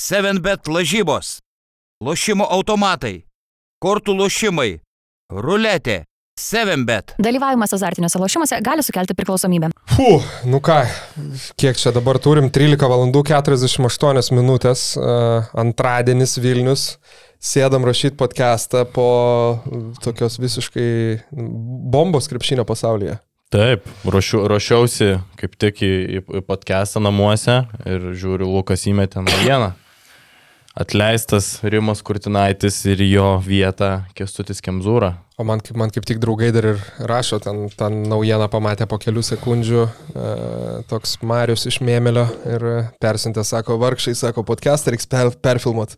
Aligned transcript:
7bet 0.00 0.64
lažybos, 0.72 1.42
lošimo 2.00 2.46
automatai, 2.48 3.26
kortų 3.84 4.14
lošimai, 4.16 4.78
ruletė, 5.28 6.06
7bet. 6.40 7.12
Dalyvavimas 7.20 7.74
azartiniuose 7.76 8.16
lošimuose 8.22 8.60
gali 8.64 8.80
sukelti 8.80 9.12
priklausomybę. 9.18 9.68
Fuh, 9.92 10.24
nu 10.48 10.62
ką, 10.64 10.78
kiek 11.60 11.76
čia 11.76 11.92
dabar 11.92 12.16
turim 12.16 12.48
13 12.48 12.80
valandų 12.80 13.20
48 13.28 14.32
minutės, 14.38 14.86
uh, 14.96 15.50
antradienis 15.60 16.38
Vilnius, 16.40 16.86
sėdam 17.36 17.84
rašyti 17.84 18.16
podcastą 18.16 18.86
po 18.88 19.10
tokios 20.00 20.40
visiškai 20.40 20.88
bombos 21.92 22.30
krepšinio 22.32 22.64
pasaulyje. 22.64 23.18
Taip, 23.52 23.84
ruošiu, 24.08 24.46
ruošiausi 24.48 25.12
kaip 25.36 25.60
tik 25.60 25.84
į, 25.84 25.92
į 26.24 26.42
podcastą 26.48 27.04
namuose 27.04 27.66
ir 27.84 28.10
žiūriu, 28.16 28.48
Lukas 28.48 28.88
įmetė 28.88 29.26
naujieną. 29.28 29.74
Atleistas 30.78 31.58
Rimas 31.66 31.98
Kurtinaitis 32.06 32.76
ir 32.86 33.00
jo 33.10 33.24
vietą 33.42 34.04
Kestutis 34.14 34.60
Kemzūra. 34.62 35.14
O 35.40 35.44
man, 35.44 35.58
kaip- 35.60 35.76
man 35.76 35.90
kaip 35.90 36.04
tik 36.06 36.20
draugai 36.22 36.52
dar 36.52 36.64
ir 36.64 36.78
rašo, 37.00 37.40
ten, 37.42 37.68
ten 37.74 38.02
naujieną 38.06 38.46
pamatė 38.52 38.86
po 38.86 38.98
kelių 38.98 39.22
sekundžių, 39.24 39.82
e, 40.14 40.82
toks 40.88 41.16
Marius 41.22 41.66
iš 41.66 41.80
Mėmelio 41.80 42.26
ir 42.46 42.66
persintė, 43.00 43.42
sako, 43.44 43.78
vargšai, 43.80 44.14
sako, 44.14 44.44
podcastą 44.44 44.92
reiks 44.92 45.06
per, 45.10 45.30
perfilmuot. 45.42 45.96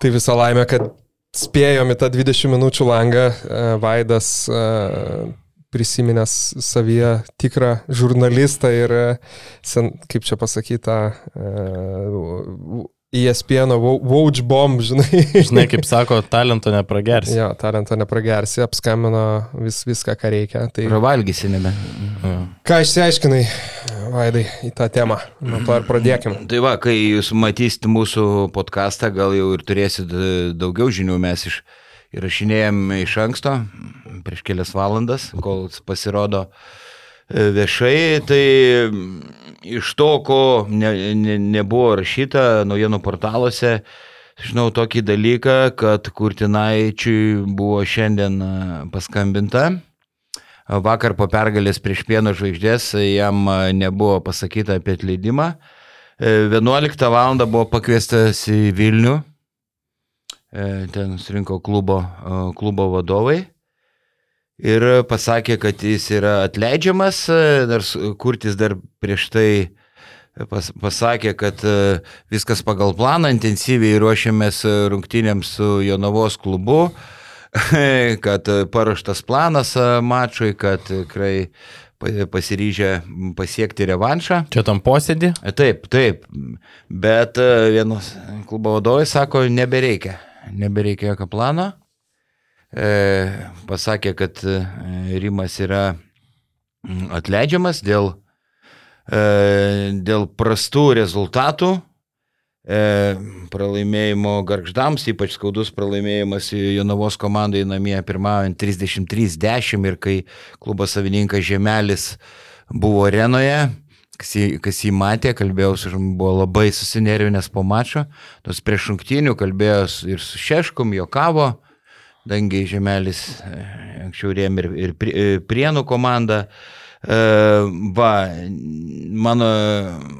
tai 0.00 0.10
visą 0.14 0.36
laimę, 0.38 0.64
kad 0.66 0.88
spėjom 1.36 1.90
į 1.92 1.96
tą 2.00 2.08
20 2.10 2.48
minučių 2.54 2.86
langą, 2.88 3.26
e, 3.28 3.76
Vaidas 3.82 4.48
e, 4.48 5.34
prisiminęs 5.70 6.54
savyje 6.64 7.24
tikrą 7.36 7.80
žurnalistą 7.90 8.70
ir, 8.72 8.90
e, 8.92 9.18
sen, 9.62 9.90
kaip 10.08 10.22
čia 10.24 10.36
pasakyta, 10.40 11.12
e, 11.36 12.86
ESPN 13.08 13.72
Vouch 14.04 14.42
Bomb, 14.44 14.82
žinai. 14.84 15.22
Žinai, 15.32 15.64
kaip 15.70 15.86
sako, 15.88 16.18
talento 16.28 16.68
nepragersi. 16.72 17.38
Jo, 17.38 17.54
talento 17.56 17.96
nepragersi, 17.96 18.60
apskambino 18.60 19.22
vis, 19.64 19.80
viską, 19.88 20.12
ką 20.20 20.32
reikia. 20.34 20.66
Tai 20.68 20.84
Pravalgysi 20.90 21.48
nebe. 21.48 21.72
Ką 22.68 22.82
išsiaiškinai, 22.84 23.40
Vaidai, 24.12 24.44
į 24.68 24.74
tą 24.76 24.90
temą? 24.92 25.16
Nuo 25.40 25.62
to 25.64 25.78
ir 25.80 25.88
pradėkim. 25.88 26.36
Tai 26.50 26.60
va, 26.64 26.74
kai 26.82 26.98
jūs 26.98 27.32
matysite 27.32 27.88
mūsų 27.88 28.26
podcastą, 28.52 29.08
gal 29.14 29.32
jau 29.36 29.54
ir 29.56 29.64
turėsit 29.64 30.12
e, 30.12 30.28
daugiau 30.56 30.92
žinių, 30.92 31.16
mes 31.24 31.46
iš, 31.48 31.62
įrašinėjom 32.16 32.82
iš 32.98 33.16
anksto, 33.24 33.54
prieš 34.28 34.44
kelias 34.44 34.74
valandas, 34.76 35.30
kol 35.44 35.70
pasirodo 35.88 36.44
e, 36.44 36.87
viešai, 37.28 38.20
tai 38.26 38.44
mm, 38.88 39.20
iš 39.62 39.94
to, 39.94 40.10
ko 40.24 40.66
ne, 40.70 41.14
ne, 41.14 41.36
nebuvo 41.38 41.96
rašyta 42.00 42.64
naujienų 42.68 43.00
portaluose, 43.04 43.82
žinau 44.40 44.70
tokį 44.72 45.02
dalyką, 45.04 45.58
kad 45.76 46.08
Kurtinaičiui 46.08 47.44
buvo 47.44 47.82
šiandien 47.84 48.40
e, 48.40 48.52
paskambinta. 48.92 49.70
Vakar 50.68 51.14
po 51.16 51.24
pergalės 51.32 51.80
prieš 51.80 52.04
pieno 52.04 52.34
žvaigždės 52.36 52.92
jam 53.00 53.46
a, 53.48 53.72
nebuvo 53.72 54.20
pasakyta 54.24 54.78
apie 54.80 54.96
atleidimą. 54.98 55.52
E, 56.18 56.48
11 56.48 57.04
val. 57.12 57.36
buvo 57.44 57.66
pakviestas 57.68 58.46
į 58.48 58.72
Vilnių. 58.76 59.18
E, 60.48 60.64
Ten 60.92 61.18
surinko 61.20 61.60
klubo, 61.60 62.00
klubo 62.56 62.88
vadovai. 62.96 63.42
Ir 64.58 64.84
pasakė, 65.06 65.54
kad 65.62 65.82
jis 65.86 66.08
yra 66.18 66.40
atleidžiamas, 66.48 67.26
nors 67.70 67.92
Kurtis 68.18 68.56
dar 68.58 68.74
prieš 68.98 69.28
tai 69.30 69.50
pas, 70.46 70.70
pasakė, 70.80 71.32
kad 71.38 71.62
e, 71.66 71.98
viskas 72.30 72.62
pagal 72.66 72.94
planą, 72.98 73.30
intensyviai 73.34 73.98
ruošiamės 74.02 74.62
e, 74.68 74.74
rungtynėms 74.92 75.56
su 75.58 75.70
Jonavos 75.86 76.38
klubu 76.38 76.88
kad 78.24 78.48
e, 78.52 78.60
paruoštas 78.70 79.24
planas 79.26 79.74
mačui, 80.04 80.52
kad 80.58 80.84
tikrai 80.86 81.48
pa- 81.98 82.28
pasiryžę 82.30 82.92
pasiekti 83.38 83.88
revanšą. 83.90 84.44
Čia 84.54 84.64
tam 84.66 84.82
posėdį? 84.84 85.32
Taip, 85.58 85.88
taip, 85.90 86.28
bet 86.88 87.40
vienas 87.74 88.12
klubo 88.46 88.76
vadovas 88.78 89.16
sako, 89.16 89.46
nebereikia, 89.50 90.18
nebereikia 90.52 91.14
jokio 91.14 91.30
plano. 91.30 91.72
E, 92.68 92.88
pasakė, 93.68 94.12
kad 94.12 94.40
e, 94.44 94.58
Rimas 95.22 95.54
yra 95.64 95.94
mm, 96.84 97.08
atleidžiamas 97.16 97.80
dėl, 97.84 98.10
e, 99.08 99.20
dėl 100.04 100.28
prastų 100.28 100.90
rezultatų. 101.00 101.76
Pralaimėjimo 102.68 104.32
garždams, 104.44 105.06
ypač 105.08 105.38
skaudus 105.38 105.70
pralaimėjimas 105.72 106.50
Jonavos 106.52 107.16
komandai 107.16 107.62
namie 107.64 107.96
pirmaujant 108.04 108.58
33-10 108.60 109.86
ir 109.88 109.96
kai 109.96 110.16
klubo 110.60 110.84
savininkas 110.84 111.46
Žemelis 111.48 112.04
buvo 112.68 113.06
arenoje, 113.08 113.70
kas 114.20 114.34
jį, 114.36 114.58
kas 114.60 114.82
jį 114.84 114.92
matė, 115.00 115.32
kalbėjau 115.38 115.78
su 115.80 115.94
žmogumi, 115.94 116.18
buvo 116.20 116.34
labai 116.42 116.66
susinervinęs 116.76 117.48
po 117.54 117.64
mačo, 117.64 118.04
nors 118.44 118.60
prieš 118.60 118.90
šimtinių 118.90 119.32
kalbėjo 119.40 119.80
su- 119.88 120.12
ir 120.12 120.20
su 120.20 120.36
Šeškum, 120.36 120.92
jokavo, 120.98 121.54
dangiai 122.28 122.66
Žemelis 122.68 123.22
e, 123.42 123.62
anksčiau 124.08 124.34
rėmė 124.36 124.64
ir, 124.64 124.74
ir 124.86 124.92
Pri- 124.98 125.14
e, 125.14 125.38
Prienų 125.44 125.84
komandą. 125.88 126.44
E, 126.44 127.18
Va, 127.94 128.10
mano 129.28 129.48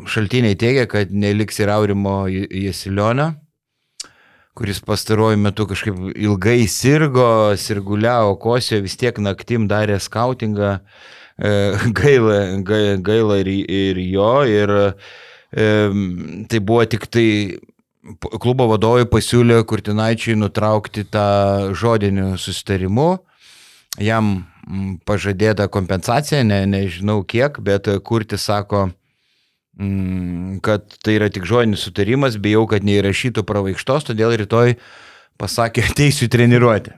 šaltiniai 0.09 0.57
teigia, 0.59 0.87
kad 0.91 1.11
neliks 1.11 1.59
ir 1.61 1.73
Aurimo 1.75 2.21
Jesilionio, 2.31 3.33
kuris 4.59 4.81
pastaruoju 4.83 5.39
metu 5.39 5.67
kažkaip 5.71 5.99
ilgai 6.19 6.61
sirgo, 6.71 7.55
sirguliavo, 7.59 8.37
kosio, 8.43 8.81
vis 8.83 8.97
tiek 8.99 9.19
naktim 9.23 9.69
darė 9.71 9.99
skautingą, 10.03 10.79
gaila, 12.01 12.39
gaila, 12.67 13.39
ir, 13.43 13.51
ir 13.55 14.01
jo, 14.03 14.33
ir 14.51 14.73
e, 15.55 15.69
tai 16.51 16.59
buvo 16.59 16.85
tik 16.91 17.07
tai 17.11 17.29
klubo 18.17 18.69
vadovai 18.71 19.07
pasiūlė 19.11 19.61
Kurtinaičiui 19.69 20.37
nutraukti 20.39 21.05
tą 21.09 21.75
žodinių 21.77 22.37
susitarimu. 22.41 23.09
Jam 24.03 24.31
mm, 24.39 25.01
pažadėta 25.09 25.69
kompensacija, 25.73 26.45
ne, 26.47 26.63
nežinau 26.71 27.21
kiek, 27.29 27.59
bet 27.65 27.91
Kurtis 28.07 28.47
sako, 28.49 28.89
mm, 29.81 30.61
kad 30.65 30.87
tai 31.03 31.19
yra 31.19 31.31
tik 31.33 31.49
žodinis 31.49 31.85
sutarimas, 31.87 32.39
bijau, 32.41 32.67
kad 32.71 32.87
neįrašytų 32.87 33.45
pravaikštos, 33.49 34.09
todėl 34.11 34.37
rytoj 34.39 34.77
pasakė, 35.41 35.87
ateisiu 35.91 36.29
į 36.29 36.33
treniruotę. 36.37 36.97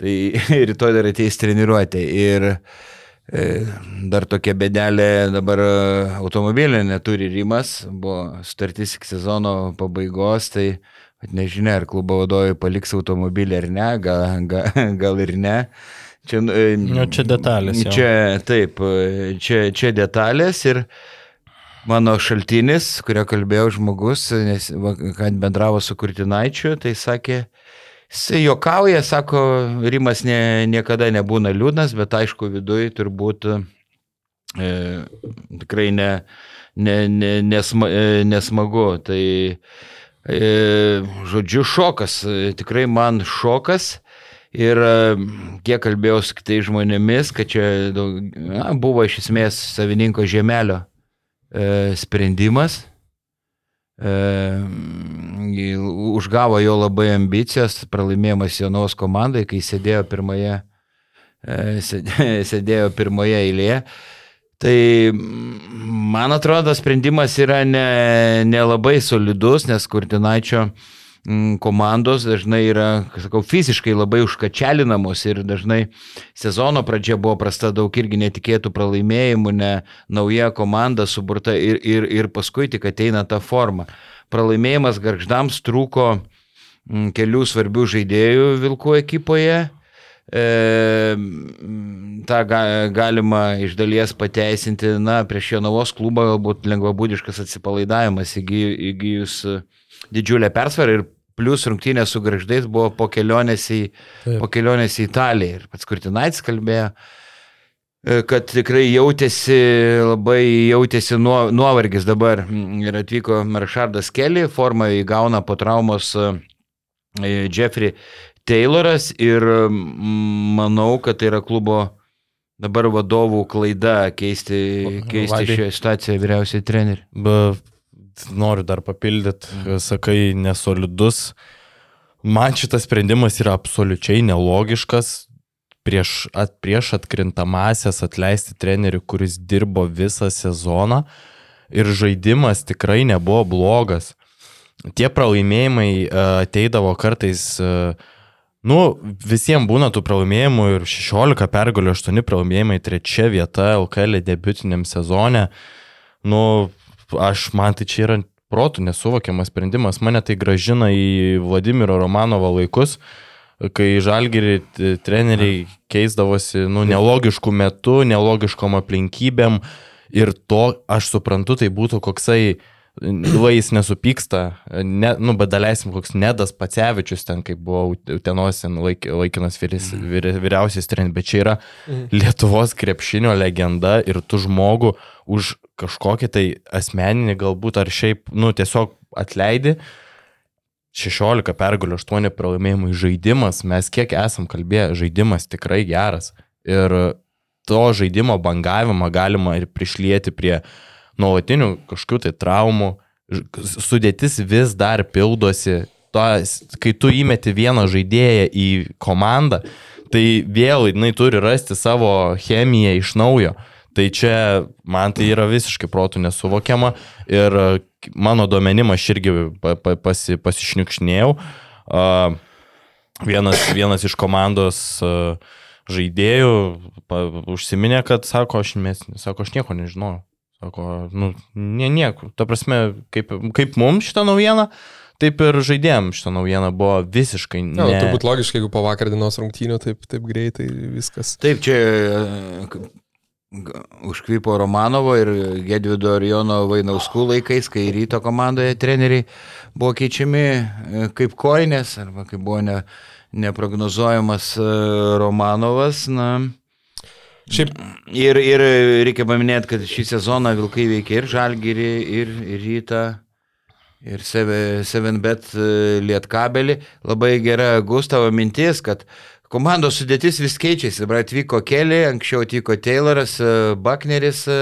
Tai 0.00 0.16
rytoj 0.72 0.96
dar 0.96 1.10
ateis 1.10 1.36
treniruotė. 1.40 2.02
Ir 2.16 2.48
e, 2.54 2.56
dar 4.10 4.26
tokia 4.26 4.56
bedelė 4.58 5.30
dabar 5.30 5.60
e, 5.62 5.70
automobilė 6.18 6.82
neturi 6.86 7.28
Rimas, 7.30 7.84
buvo 7.86 8.42
sutartis 8.46 8.96
iki 8.96 9.06
sezono 9.06 9.72
pabaigos, 9.78 10.50
tai 10.54 10.66
nežinia, 11.30 11.76
ar 11.78 11.86
klubo 11.86 12.22
vadovai 12.24 12.56
paliks 12.58 12.94
automobilį 12.96 13.58
ar 13.60 13.68
ne, 13.70 13.88
gal, 14.02 14.24
gal, 14.50 14.70
gal 15.02 15.22
ir 15.22 15.36
ne. 15.38 15.56
Čia, 16.26 16.42
e, 16.42 16.74
Nu, 16.80 17.06
čia 17.06 17.24
detalės 17.28 17.84
jau. 17.84 17.94
Čia, 17.94 18.10
taip, 18.46 18.82
e, 18.82 19.36
čia, 19.38 19.62
čia 19.70 19.94
detalės 19.94 20.64
ir 20.66 20.84
mano 21.88 22.16
šaltinis, 22.20 22.96
kurio 23.06 23.22
kalbėjau 23.28 23.70
žmogus, 23.78 24.26
nes 24.34 24.72
kad 25.16 25.38
bendravo 25.40 25.78
su 25.80 25.94
Kurtinaičiu, 25.96 26.74
tai 26.82 26.96
sakė, 26.98 27.44
jis 28.10 28.42
jokauja, 28.42 29.02
sako, 29.06 29.40
Rimas 29.86 30.24
ne, 30.26 30.66
niekada 30.66 31.10
nebūna 31.14 31.52
liūdnas, 31.54 31.94
bet 31.98 32.14
aišku, 32.18 32.50
viduje 32.50 32.90
turbūt 32.94 33.46
e, 33.46 34.74
tikrai 35.62 35.90
ne, 35.94 36.10
ne, 36.74 36.96
ne, 37.08 37.32
nesma, 37.46 37.88
e, 37.88 38.24
nesmagu. 38.26 38.88
Tai, 39.06 39.22
e, 40.26 40.42
žodžiu, 41.30 41.64
šokas, 41.64 42.20
e, 42.26 42.52
tikrai 42.58 42.88
man 42.90 43.22
šokas. 43.22 44.00
Ir 44.50 44.80
e, 44.82 44.94
kiek 45.62 45.78
kalbėjau 45.84 46.18
su 46.26 46.34
kitais 46.34 46.66
žmonėmis, 46.66 47.30
kad 47.30 47.46
čia 47.52 47.64
daug, 47.94 48.18
na, 48.34 48.72
buvo 48.74 49.06
iš 49.06 49.20
esmės 49.22 49.54
savininko 49.76 50.26
žemelio 50.26 50.82
e, 51.54 51.94
sprendimas. 51.94 52.80
E, 54.00 54.12
užgavo 56.16 56.60
jo 56.62 56.76
labai 56.80 57.10
ambicijas, 57.14 57.82
pralaimėjimas 57.92 58.60
Jonos 58.62 58.96
komandai, 58.96 59.44
kai 59.48 59.60
sėdėjo 59.64 60.04
pirmoje, 60.08 60.60
e, 61.44 61.58
sėdėjo, 62.50 62.88
pirmoje 62.96 63.42
eilėje. 63.44 63.82
Tai 64.60 64.78
mm, 65.12 65.84
man 66.16 66.32
atrodo, 66.36 66.72
sprendimas 66.76 67.36
yra 67.40 67.62
nelabai 67.64 68.44
ne 68.44 68.48
nelabai 68.48 68.98
solidus, 69.04 69.68
nes 69.68 69.86
Kurtinaičio 69.88 70.66
mm, 70.68 70.99
komandos 71.60 72.24
dažnai 72.24 72.62
yra, 72.70 73.04
sakau, 73.20 73.42
fiziškai 73.44 73.92
labai 73.92 74.22
užkačialinamos 74.24 75.24
ir 75.28 75.42
dažnai 75.44 75.82
sezono 76.34 76.80
pradžia 76.86 77.18
buvo 77.20 77.36
prasta 77.36 77.70
daug 77.76 77.92
irgi 77.92 78.16
netikėtų 78.22 78.72
pralaimėjimų, 78.72 79.52
ne 79.52 79.72
nauja 80.08 80.48
komanda 80.56 81.04
suburta 81.06 81.52
ir, 81.52 81.76
ir, 81.84 82.08
ir 82.08 82.30
paskui 82.32 82.70
tik 82.72 82.88
ateina 82.88 83.26
ta 83.28 83.40
forma. 83.40 83.84
Pralaimėjimas 84.32 85.00
garždams 85.02 85.60
trūko 85.66 86.06
mm, 86.88 87.12
kelių 87.12 87.44
svarbių 87.44 87.84
žaidėjų 87.96 88.48
Vilkų 88.64 88.96
ekipoje. 89.02 89.58
E, 90.30 90.44
mm, 91.18 92.22
tą 92.30 92.38
ga, 92.48 92.62
galima 92.94 93.58
iš 93.60 93.76
dalies 93.76 94.14
pateisinti, 94.16 94.94
na, 95.02 95.20
prieš 95.28 95.56
Jonavos 95.58 95.92
klubą 95.92 96.30
galbūt 96.32 96.64
lengvabūdiškas 96.70 97.42
atsipalaidavimas 97.44 98.38
įgy- 98.40 98.76
įgyjus 98.94 99.36
e, 99.44 99.60
didžiulę 100.14 100.50
persvarą 100.54 100.98
ir 100.98 101.06
plus 101.40 101.64
rungtynė 101.70 102.04
su 102.08 102.20
graždais 102.24 102.68
buvo 102.68 102.90
po 102.96 103.08
kelionės 103.12 103.70
į, 103.72 103.80
Taip. 104.24 104.38
po 104.42 104.50
kelionės 104.52 104.98
į 105.00 105.08
Italiją. 105.08 105.60
Ir 105.60 105.66
pats 105.72 105.88
Kurtinaitis 105.88 106.44
kalbėjo, 106.44 106.90
e, 108.04 108.20
kad 108.28 108.48
tikrai 108.50 108.86
jautėsi, 108.90 109.60
labai 110.10 110.42
jautėsi 110.70 111.20
nuo, 111.20 111.38
nuovargis 111.54 112.08
dabar. 112.08 112.44
Mm, 112.46 112.82
Ir 112.84 113.00
atvyko 113.00 113.42
Meršardas 113.48 114.12
Kelly, 114.12 114.48
formą 114.52 114.90
įgauna 115.00 115.40
po 115.46 115.56
traumos 115.60 116.12
e, 116.16 116.34
Jeffrey 117.48 117.94
Tayloras 118.48 119.10
ir 119.20 119.44
manau, 119.70 120.98
kad 121.02 121.20
tai 121.20 121.28
yra 121.30 121.40
klubo 121.44 121.82
dabar 122.60 122.88
vadovų 122.92 123.44
klaida 123.48 124.10
keisti, 124.16 125.02
keisti 125.10 125.56
šią 125.56 125.68
situaciją 125.76 126.16
vyriausiai 126.20 126.64
treneriui. 126.66 127.04
Noriu 128.30 128.64
dar 128.66 128.82
papildyti, 128.84 129.78
sakai, 129.80 130.32
nesolidus. 130.36 131.32
Man 132.22 132.52
šitas 132.56 132.84
sprendimas 132.84 133.40
yra 133.40 133.54
absoliučiai 133.56 134.22
nelogiškas. 134.26 135.26
Prieš, 135.86 136.28
at, 136.36 136.58
prieš 136.60 136.92
atkrintamasias 136.98 138.02
atleisti 138.04 138.52
trenerių, 138.60 139.00
kuris 139.08 139.38
dirbo 139.40 139.86
visą 139.88 140.28
sezoną 140.28 141.06
ir 141.72 141.88
žaidimas 141.88 142.66
tikrai 142.68 143.06
nebuvo 143.08 143.46
blogas. 143.48 144.12
Tie 144.96 145.08
pralaimėjimai 145.12 145.90
e, 146.04 146.08
ateidavo 146.44 146.92
kartais, 147.00 147.42
e, 147.60 147.92
nu, 148.64 148.78
visiems 149.24 149.68
būna 149.68 149.90
tų 149.92 150.02
pralaimėjimų 150.04 150.68
ir 150.74 150.86
16 150.88 151.48
pergalių, 151.52 151.94
8 151.96 152.24
pralaimėjimai, 152.26 152.80
trečia 152.84 153.28
vieta 153.32 153.74
LKL 153.78 154.22
debutiniam 154.24 154.86
sezone. 154.88 155.48
Nu, 156.24 156.42
aš 157.18 157.50
man 157.56 157.74
tai 157.74 157.86
čia 157.88 158.04
yra 158.06 158.18
protų 158.50 158.84
nesuvokiamas 158.88 159.50
sprendimas. 159.50 160.00
Mane 160.02 160.22
tai 160.26 160.36
gražina 160.38 160.90
į 160.90 161.38
Vladimiro 161.42 161.98
Romanovo 162.00 162.50
laikus, 162.56 162.98
kai 163.76 163.92
žalgiri 164.02 164.60
t- 164.74 164.96
treneriai 165.04 165.66
keisdavosi 165.92 166.66
nu, 166.70 166.86
nelogiškų 166.88 167.54
metų, 167.62 168.00
nelogiškom 168.10 168.78
aplinkybėm. 168.80 169.60
Ir 170.10 170.32
to 170.50 170.82
aš 170.90 171.12
suprantu, 171.12 171.60
tai 171.60 171.70
būtų 171.70 172.00
koksai 172.02 172.58
Va 173.00 173.48
jis 173.54 173.70
nesupyksta, 173.72 174.40
ne, 174.84 175.12
nu, 175.22 175.32
bet 175.38 175.52
daleisim 175.52 175.92
koks 175.94 176.10
Nedas 176.18 176.50
Pacevičius 176.52 177.22
ten, 177.24 177.40
kaip 177.46 177.60
buvo 177.64 177.94
Utenos 177.94 178.60
ten 178.60 178.76
laik, 178.82 179.06
laikinas 179.06 179.56
vyris, 179.62 179.92
vyr, 179.94 180.26
vyriausias 180.42 180.90
treneris, 180.90 181.14
bet 181.14 181.28
čia 181.30 181.38
yra 181.44 181.54
Lietuvos 182.12 182.74
krepšinio 182.76 183.32
legenda 183.38 184.00
ir 184.02 184.20
tu 184.20 184.42
žmogų 184.42 184.96
už 185.30 185.54
kažkokį 185.80 186.28
tai 186.32 186.44
asmeninį 186.76 187.36
galbūt 187.40 187.80
ar 187.80 187.90
šiaip, 187.90 188.28
nu, 188.32 188.52
tiesiog 188.56 188.94
atleidi. 189.18 189.76
16 190.96 191.54
pergalių, 191.54 191.98
8 192.00 192.32
pralaimėjimai 192.34 192.94
žaidimas, 192.98 193.62
mes 193.62 193.90
kiek 193.94 194.10
esam 194.18 194.48
kalbėję, 194.50 194.96
žaidimas 194.98 195.46
tikrai 195.46 195.84
geras. 195.86 196.32
Ir 196.66 197.14
to 197.70 197.82
žaidimo 197.94 198.38
bangavimą 198.42 199.10
galima 199.14 199.54
ir 199.60 199.68
prišlieti 199.70 200.34
prie 200.34 200.58
nuolatinių 201.20 201.70
kažkokių 201.90 202.24
tai 202.26 202.34
traumų. 202.34 202.90
Sudėtis 203.62 204.40
vis 204.42 204.74
dar 204.74 205.04
pildosi. 205.06 205.84
Tas, 206.10 206.56
kai 206.82 206.90
tu 206.90 207.12
įmeti 207.14 207.52
vieną 207.54 207.84
žaidėją 207.86 208.48
į 208.50 208.68
komandą, 208.98 209.60
tai 210.10 210.42
vėl 210.42 210.88
jinai 210.90 211.12
turi 211.14 211.38
rasti 211.38 211.76
savo 211.78 212.34
chemiją 212.34 212.96
iš 212.98 213.14
naujo. 213.14 213.54
Tai 213.96 214.06
čia 214.14 214.34
man 214.86 215.14
tai 215.16 215.26
yra 215.32 215.48
visiškai 215.50 215.88
protų 215.90 216.22
nesuvokiama 216.22 216.92
ir 217.26 217.56
e, 217.58 217.64
mano 218.14 218.46
duomenim 218.50 218.92
aš 218.94 219.08
irgi 219.16 219.34
pa, 219.62 219.74
pa, 219.74 219.96
pasi, 219.98 220.38
pasišniukšnėjau. 220.40 221.32
Vienas, 223.20 223.64
vienas 223.76 224.06
iš 224.06 224.14
komandos 224.16 224.78
uh, 225.04 225.34
žaidėjų 225.90 226.54
užsiminė, 227.50 228.02
kad 228.06 228.26
sako, 228.28 228.62
aš, 228.64 228.74
mes, 228.80 229.02
sako, 229.20 229.46
aš 229.46 229.54
nieko 229.56 229.76
nežinojau. 229.76 230.22
Sako, 230.60 230.86
nu, 231.16 231.32
ne, 231.56 231.88
nieko. 231.92 232.30
Ta 232.36 232.44
prasme, 232.48 232.80
kaip, 233.14 233.32
kaip 233.56 233.78
mums 233.80 234.10
šitą 234.10 234.26
naujieną, 234.28 234.66
taip 235.20 235.40
ir 235.44 235.60
žaidėjom 235.64 236.10
šitą 236.16 236.34
naujieną 236.36 236.72
buvo 236.76 236.98
visiškai 237.04 237.62
ne. 237.64 237.78
ne. 237.80 238.00
turbūt 238.02 238.26
logiška, 238.28 238.60
jeigu 238.60 238.68
po 238.72 238.84
vakar 238.84 239.12
dienos 239.12 239.40
rungtynių 239.40 239.80
taip, 239.82 240.04
taip 240.10 240.26
greitai 240.28 240.68
viskas. 240.98 241.36
Taip, 241.40 241.62
čia 241.64 241.78
užkvypo 244.02 244.58
Romanovo 244.58 245.16
ir 245.16 245.28
Gedvido 245.66 246.12
ir 246.20 246.28
Jono 246.28 246.60
Vainauskų 246.70 247.24
laikais, 247.32 247.66
kai 247.72 247.88
ryto 247.90 248.20
komandoje 248.22 248.76
treneriai 248.78 249.24
buvo 249.74 249.90
keičiami 249.98 250.42
e, 250.44 251.08
kaip 251.18 251.34
koinės, 251.38 251.96
arba 251.98 252.22
kai 252.28 252.38
buvo 252.38 252.60
ne, 252.62 252.76
neprognozuojamas 253.34 254.52
e, 254.54 254.68
Romanovas. 255.18 256.04
Na, 256.14 256.28
Šiaip 257.50 257.74
ir, 258.14 258.38
ir 258.38 258.62
reikia 259.08 259.26
paminėti, 259.26 259.72
kad 259.72 259.82
šį 259.82 260.04
sezoną 260.12 260.52
Vilkai 260.60 260.86
veikia 260.92 261.18
ir 261.18 261.26
Žalgirį, 261.32 261.90
ir, 262.20 262.30
ir 262.54 262.62
Rytą. 262.68 263.02
Ir 264.06 264.22
Seven- 264.24 264.86
7bet 264.86 265.50
e, 265.58 265.98
Lietkabelį. 266.06 266.78
Labai 267.10 267.34
gera 267.42 267.72
Gustavo 267.82 268.30
mintis, 268.32 268.78
kad 268.80 269.02
komandos 269.50 269.98
sudėtis 269.98 270.38
vis 270.42 270.56
keičiasi. 270.62 271.02
Dabar 271.04 271.24
atvyko 271.24 271.60
Kelly, 271.66 272.04
anksčiau 272.08 272.44
atvyko 272.46 272.78
Tayloras, 272.78 273.36
e, 273.42 273.74
Buckneris, 273.74 274.44
e, 274.46 274.60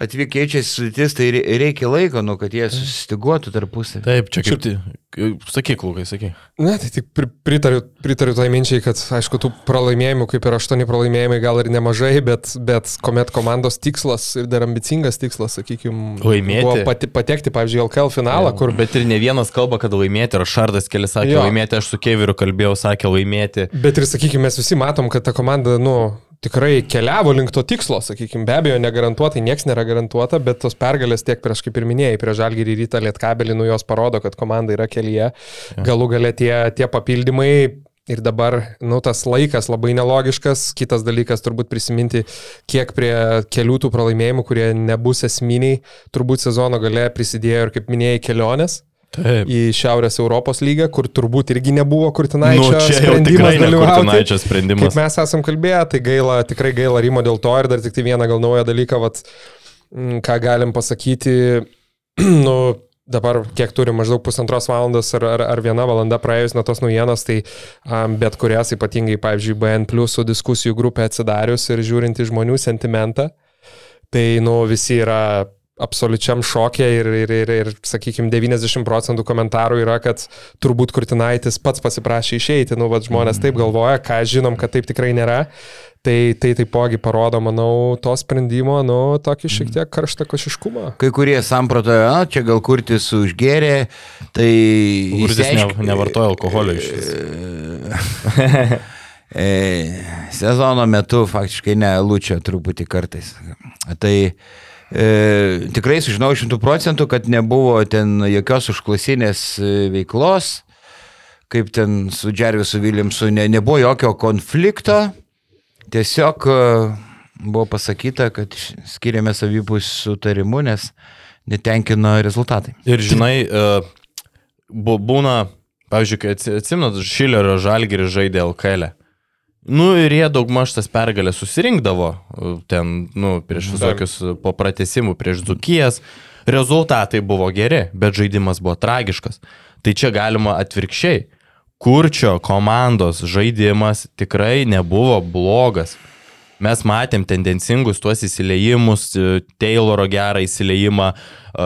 atvyko 0.00 0.28
keičiasi 0.34 0.68
sudėtis, 0.76 1.14
tai 1.16 1.30
rei- 1.32 1.58
reikia 1.62 1.88
laiko, 1.88 2.22
nu, 2.24 2.36
kad 2.40 2.52
jie 2.52 2.66
susistiguotų 2.72 3.52
tarpusavį. 3.54 4.04
Taip, 4.04 4.30
čia 4.34 4.42
kaip. 4.46 4.60
ti- 4.62 4.78
Sakyk, 5.16 5.80
Lukai, 5.80 6.02
sakyk. 6.04 6.34
Ne, 6.60 6.74
tai 6.76 6.90
tik 6.92 7.06
pri- 7.16 7.30
pritariu, 7.46 7.80
pritariu 8.04 8.34
tai 8.36 8.50
minčiai, 8.52 8.82
kad 8.84 8.98
aišku, 9.16 9.38
tų 9.40 9.48
pralaimėjimų, 9.64 10.26
kaip 10.28 10.44
ir 10.44 10.56
aštuoni 10.58 10.84
pralaimėjimai, 10.84 11.38
gal 11.40 11.56
ir 11.62 11.70
nemažai, 11.72 12.20
bet, 12.22 12.50
bet 12.60 12.84
kuomet 13.00 13.30
komandos 13.32 13.78
tikslas 13.80 14.26
ir 14.36 14.44
dar 14.52 14.66
ambicingas 14.66 15.16
tikslas, 15.16 15.56
sakykime, 15.56 16.18
Laimėti. 16.20 16.84
pati, 16.84 17.06
patekti, 17.08 17.48
pavyzdžiui, 17.54 17.80
LKL 17.88 18.12
finalą, 18.12 18.52
kur 18.58 18.72
Bet 18.76 18.94
ir 19.00 19.06
ne 19.08 19.16
vienas 19.18 19.48
kalba, 19.50 19.78
kad 19.80 19.90
laimėti, 19.96 20.34
ar 20.36 20.44
Šardas 20.44 20.90
kelias 20.92 21.16
sakė 21.16 21.32
Jo. 21.32 21.46
laimėti, 21.46 21.78
aš 21.80 21.88
su 21.94 21.96
Keviriu 21.96 22.34
kalbėjau, 22.36 22.76
sakė 22.76 23.08
laimėti. 23.08 23.70
Bet 23.72 23.96
ir, 23.96 24.04
sakykime, 24.04 24.42
mes 24.50 24.58
visi 24.60 24.76
matom, 24.76 25.08
kad 25.08 25.24
ta 25.24 25.32
komanda, 25.32 25.78
nu, 25.80 26.18
tikrai 26.44 26.82
keliavo 26.88 27.32
link 27.36 27.52
to 27.54 27.62
tikslo, 27.66 28.00
sakykime, 28.04 28.44
be 28.48 28.56
abejo, 28.60 28.76
negarantuotai, 28.82 29.42
niekas 29.44 29.66
nėra 29.68 29.86
garantuota, 29.88 30.40
bet 30.42 30.60
tos 30.64 30.76
pergalės 30.78 31.24
tiek 31.26 31.42
prieš, 31.44 31.64
kaip 31.66 31.80
ir 31.80 31.88
minėjai, 31.88 32.20
prieš 32.22 32.40
Žalgirį 32.42 32.76
rytą 32.82 33.02
Lietkabelį, 33.04 33.56
nu 33.56 33.68
jos 33.68 33.86
parodo, 33.86 34.20
kad 34.24 34.36
komanda 34.38 34.76
yra 34.76 34.88
kelyje. 34.90 35.32
Galų 35.86 36.10
gale 36.16 36.32
tie, 36.36 36.52
tie 36.76 36.88
papildymai 36.92 37.50
ir 38.06 38.22
dabar, 38.22 38.58
nu, 38.80 39.00
tas 39.02 39.24
laikas 39.26 39.70
labai 39.72 39.94
nelogiškas. 39.98 40.68
Kitas 40.78 41.02
dalykas 41.06 41.42
turbūt 41.42 41.70
prisiminti, 41.72 42.22
kiek 42.70 42.92
prie 42.96 43.14
kelių 43.50 43.80
tų 43.82 43.90
pralaimėjimų, 43.94 44.46
kurie 44.46 44.68
nebus 44.78 45.24
esminiai, 45.26 45.80
turbūt 46.14 46.46
sezono 46.46 46.78
gale 46.82 47.08
prisidėjo 47.14 47.66
ir, 47.66 47.74
kaip 47.74 47.90
minėjai, 47.92 48.22
kelionės 48.28 48.82
Taip. 49.16 49.48
į 49.48 49.60
Šiaurės 49.76 50.18
Europos 50.20 50.60
lygą, 50.64 50.88
kur 50.92 51.08
turbūt 51.08 51.52
irgi 51.54 51.74
nebuvo 51.76 52.08
Kurtinaičio 52.16 52.72
Nu, 52.72 52.80
sprendimas 52.80 53.58
dalyvauti. 53.60 54.38
Sprendimas. 54.42 54.84
Kaip 54.84 54.98
mes 54.98 55.18
esam 55.24 55.44
kalbėję, 55.46 55.82
tai 55.94 56.00
gaila, 56.04 56.40
tikrai 56.48 56.72
gaila 56.76 57.02
Rimo 57.04 57.24
dėl 57.24 57.40
to 57.42 57.54
ir 57.60 57.70
dar 57.72 57.84
tik 57.84 57.96
tai 57.96 58.04
vieną 58.06 58.28
gal 58.28 58.42
naują 58.42 58.66
dalyką, 58.68 59.00
vat, 59.02 59.22
mm, 59.94 60.20
ką 60.26 60.36
galim 60.44 60.74
pasakyti, 60.76 61.36
nu, 62.46 62.58
dabar 63.06 63.40
kiek 63.56 63.72
turi 63.74 63.94
maždaug 63.94 64.22
pusantros 64.26 64.66
valandos 64.70 65.12
ar, 65.14 65.24
ar, 65.36 65.44
ar 65.46 65.62
viena 65.62 65.86
valanda 65.86 66.18
praėjus 66.22 66.56
nuo 66.56 66.64
tos 66.66 66.82
naujienos, 66.82 67.22
tai 67.28 67.40
um, 67.86 68.16
bet 68.20 68.38
kurias 68.40 68.74
ypatingai, 68.74 69.18
pavyzdžiui, 69.22 69.58
BN 69.62 69.86
Plus 69.90 70.18
diskusijų 70.26 70.74
grupę 70.78 71.06
atsidarius 71.06 71.68
ir 71.70 71.84
žiūrint 71.86 72.18
į 72.18 72.30
žmonių 72.32 72.58
sentimentą, 72.58 73.30
tai, 74.10 74.26
nu, 74.42 74.58
visi 74.70 74.98
yra 75.04 75.46
absoliučiam 75.76 76.40
šokė 76.44 76.86
ir, 77.00 77.08
ir, 77.24 77.32
ir, 77.42 77.50
ir 77.52 77.70
sakykime, 77.84 78.30
90 78.32 78.84
procentų 78.86 79.24
komentarų 79.28 79.82
yra, 79.82 79.98
kad 80.00 80.24
turbūt 80.64 80.94
Kurtinaitis 80.96 81.60
pats 81.60 81.84
pasiprašė 81.84 82.40
išeiti, 82.40 82.78
nu, 82.80 82.88
vad 82.92 83.04
žmonės 83.04 83.40
taip 83.42 83.58
galvoja, 83.60 84.00
ką 84.00 84.22
žinom, 84.28 84.56
kad 84.60 84.72
taip 84.72 84.88
tikrai 84.88 85.12
nėra. 85.16 85.44
Tai, 86.06 86.36
tai 86.38 86.52
taipogi 86.54 87.00
parodo, 87.02 87.40
manau, 87.42 87.96
to 87.98 88.12
sprendimo, 88.14 88.76
nu, 88.86 89.18
tokį 89.18 89.48
šiek 89.50 89.72
tiek 89.74 89.88
karštą 89.90 90.22
košiškumą. 90.30 90.92
Kai 91.02 91.08
kurie 91.10 91.34
samprotoja, 91.42 92.12
na, 92.12 92.28
čia 92.30 92.44
gal 92.46 92.62
kurtis 92.62 93.08
užgėrė, 93.16 93.88
tai... 94.30 94.50
Kurtis 95.16 95.40
ne, 95.42 95.48
išsiaišk- 95.56 95.82
nevartoja 95.88 96.30
alkoholio 96.30 96.76
iš 96.78 96.92
vis. 96.94 97.10
E, 99.26 99.98
sezono 100.30 100.84
metu 100.86 101.24
faktiškai 101.26 101.74
ne, 101.74 101.88
lūčia 101.98 102.36
truputį 102.46 102.84
kartais. 102.86 103.32
Tai 103.98 104.12
e, 104.22 104.30
tikrai 105.74 105.98
sužinau 106.04 106.30
šimtų 106.38 106.60
procentų, 106.62 107.08
kad 107.10 107.26
nebuvo 107.30 107.80
ten 107.90 108.20
jokios 108.30 108.70
užklasinės 108.70 109.42
e, 109.58 109.72
veiklos, 109.90 110.60
kaip 111.50 111.72
ten 111.74 112.06
su 112.14 112.30
Džervisu 112.30 112.78
Viljamsu, 112.82 113.30
ne, 113.34 113.48
nebuvo 113.50 113.80
jokio 113.82 114.12
konflikto, 114.18 115.08
tiesiog 115.90 116.46
e, 116.46 116.58
buvo 117.42 117.66
pasakyta, 117.74 118.30
kad 118.30 118.54
skiriame 118.86 119.34
savipus 119.34 119.88
sutarimu, 120.04 120.62
nes 120.66 120.92
netenkino 121.50 122.16
rezultatai. 122.22 122.76
Ir 122.86 123.02
žinai, 123.02 123.34
e, 123.42 123.66
būna, 124.70 125.34
pavyzdžiui, 125.90 126.20
kai 126.22 126.36
atsi- 126.36 126.56
atsimenat, 126.60 127.02
Šilerio 127.02 127.58
žalgerį 127.62 128.06
žaidė 128.10 128.46
LKL. 128.46 128.90
Nu 129.68 129.96
ir 129.98 130.12
jie 130.14 130.28
daugmaž 130.30 130.76
tas 130.76 130.86
pergalę 130.88 131.32
susirinkdavo 131.34 132.08
e, 132.14 132.50
ten, 132.70 133.08
nu, 133.18 133.40
prieš 133.42 133.72
visokius 133.74 134.12
e, 134.22 134.34
po 134.38 134.52
pratesimų, 134.54 135.16
prieš 135.18 135.42
Dzukijas. 135.42 135.98
Rezultatai 136.46 137.18
buvo 137.26 137.48
geri, 137.50 137.88
bet 137.90 138.14
žaidimas 138.14 138.60
buvo 138.62 138.76
tragiškas. 138.78 139.40
Tai 139.82 139.94
čia 139.98 140.12
galima 140.14 140.54
atvirkščiai. 140.62 141.24
Kurčio 141.82 142.36
komandos 142.38 143.24
žaidimas 143.26 144.06
tikrai 144.16 144.62
nebuvo 144.70 145.18
blogas. 145.20 145.96
Mes 146.62 146.86
matėm 146.86 147.26
tendencingus 147.26 147.98
tuos 148.00 148.22
įsileijimus, 148.22 149.10
e, 149.18 149.42
Tayloro 149.58 150.06
gerą 150.06 150.46
įsileimą, 150.46 151.10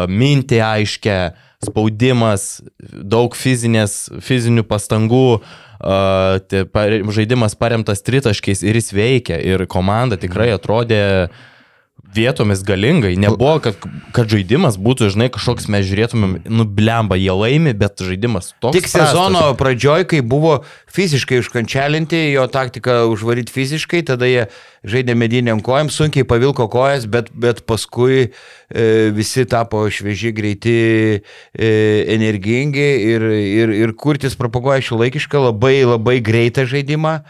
mintį 0.08 0.58
aiškę, 0.64 1.18
spaudimas, 1.66 2.62
daug 2.80 3.36
fizinės, 3.36 4.06
fizinių 4.24 4.64
pastangų, 4.64 5.26
pa- 5.42 5.69
žaidimas 5.80 7.56
paremtas 7.56 8.04
tritaškiais 8.04 8.62
ir 8.62 8.76
jis 8.76 8.92
veikia. 8.92 9.40
Ir 9.40 9.66
komanda 9.70 10.18
tikrai 10.20 10.50
atrodė 10.54 11.30
vietomis 12.14 12.62
galingai. 12.66 13.14
Nebuvo, 13.20 13.58
kad, 13.62 13.76
kad 14.14 14.30
žaidimas 14.30 14.78
būtų, 14.80 15.10
žinai, 15.14 15.28
kažkoks 15.32 15.68
mes 15.70 15.86
žiūrėtumėm, 15.88 16.36
nublemba, 16.50 17.18
jie 17.20 17.34
laimi, 17.34 17.74
bet 17.76 18.02
žaidimas 18.02 18.52
toks. 18.62 18.76
Tik 18.78 18.88
sezono 18.90 19.42
pradžioj, 19.58 20.06
kai 20.10 20.22
buvo 20.26 20.60
fiziškai 20.90 21.40
užkančialinti, 21.42 22.22
jo 22.34 22.46
taktika 22.50 23.04
užvaryti 23.10 23.54
fiziškai, 23.54 24.02
tada 24.10 24.28
jie 24.30 24.48
žaidė 24.86 25.14
mediniam 25.18 25.60
kojam, 25.64 25.90
sunkiai 25.92 26.26
pavilko 26.26 26.66
kojas, 26.72 27.04
bet, 27.10 27.28
bet 27.36 27.62
paskui 27.68 28.30
e, 28.30 28.30
visi 29.14 29.44
tapo 29.50 29.84
švieži, 29.92 30.32
greiti, 30.36 30.80
e, 31.20 31.70
energingi 32.16 32.88
ir, 33.12 33.28
ir, 33.60 33.76
ir 33.84 33.94
kurtis 33.98 34.38
propaguoja 34.40 34.82
šiuolaikišką 34.88 35.46
labai 35.50 35.76
labai 35.84 36.18
greitą 36.24 36.66
žaidimą 36.70 37.20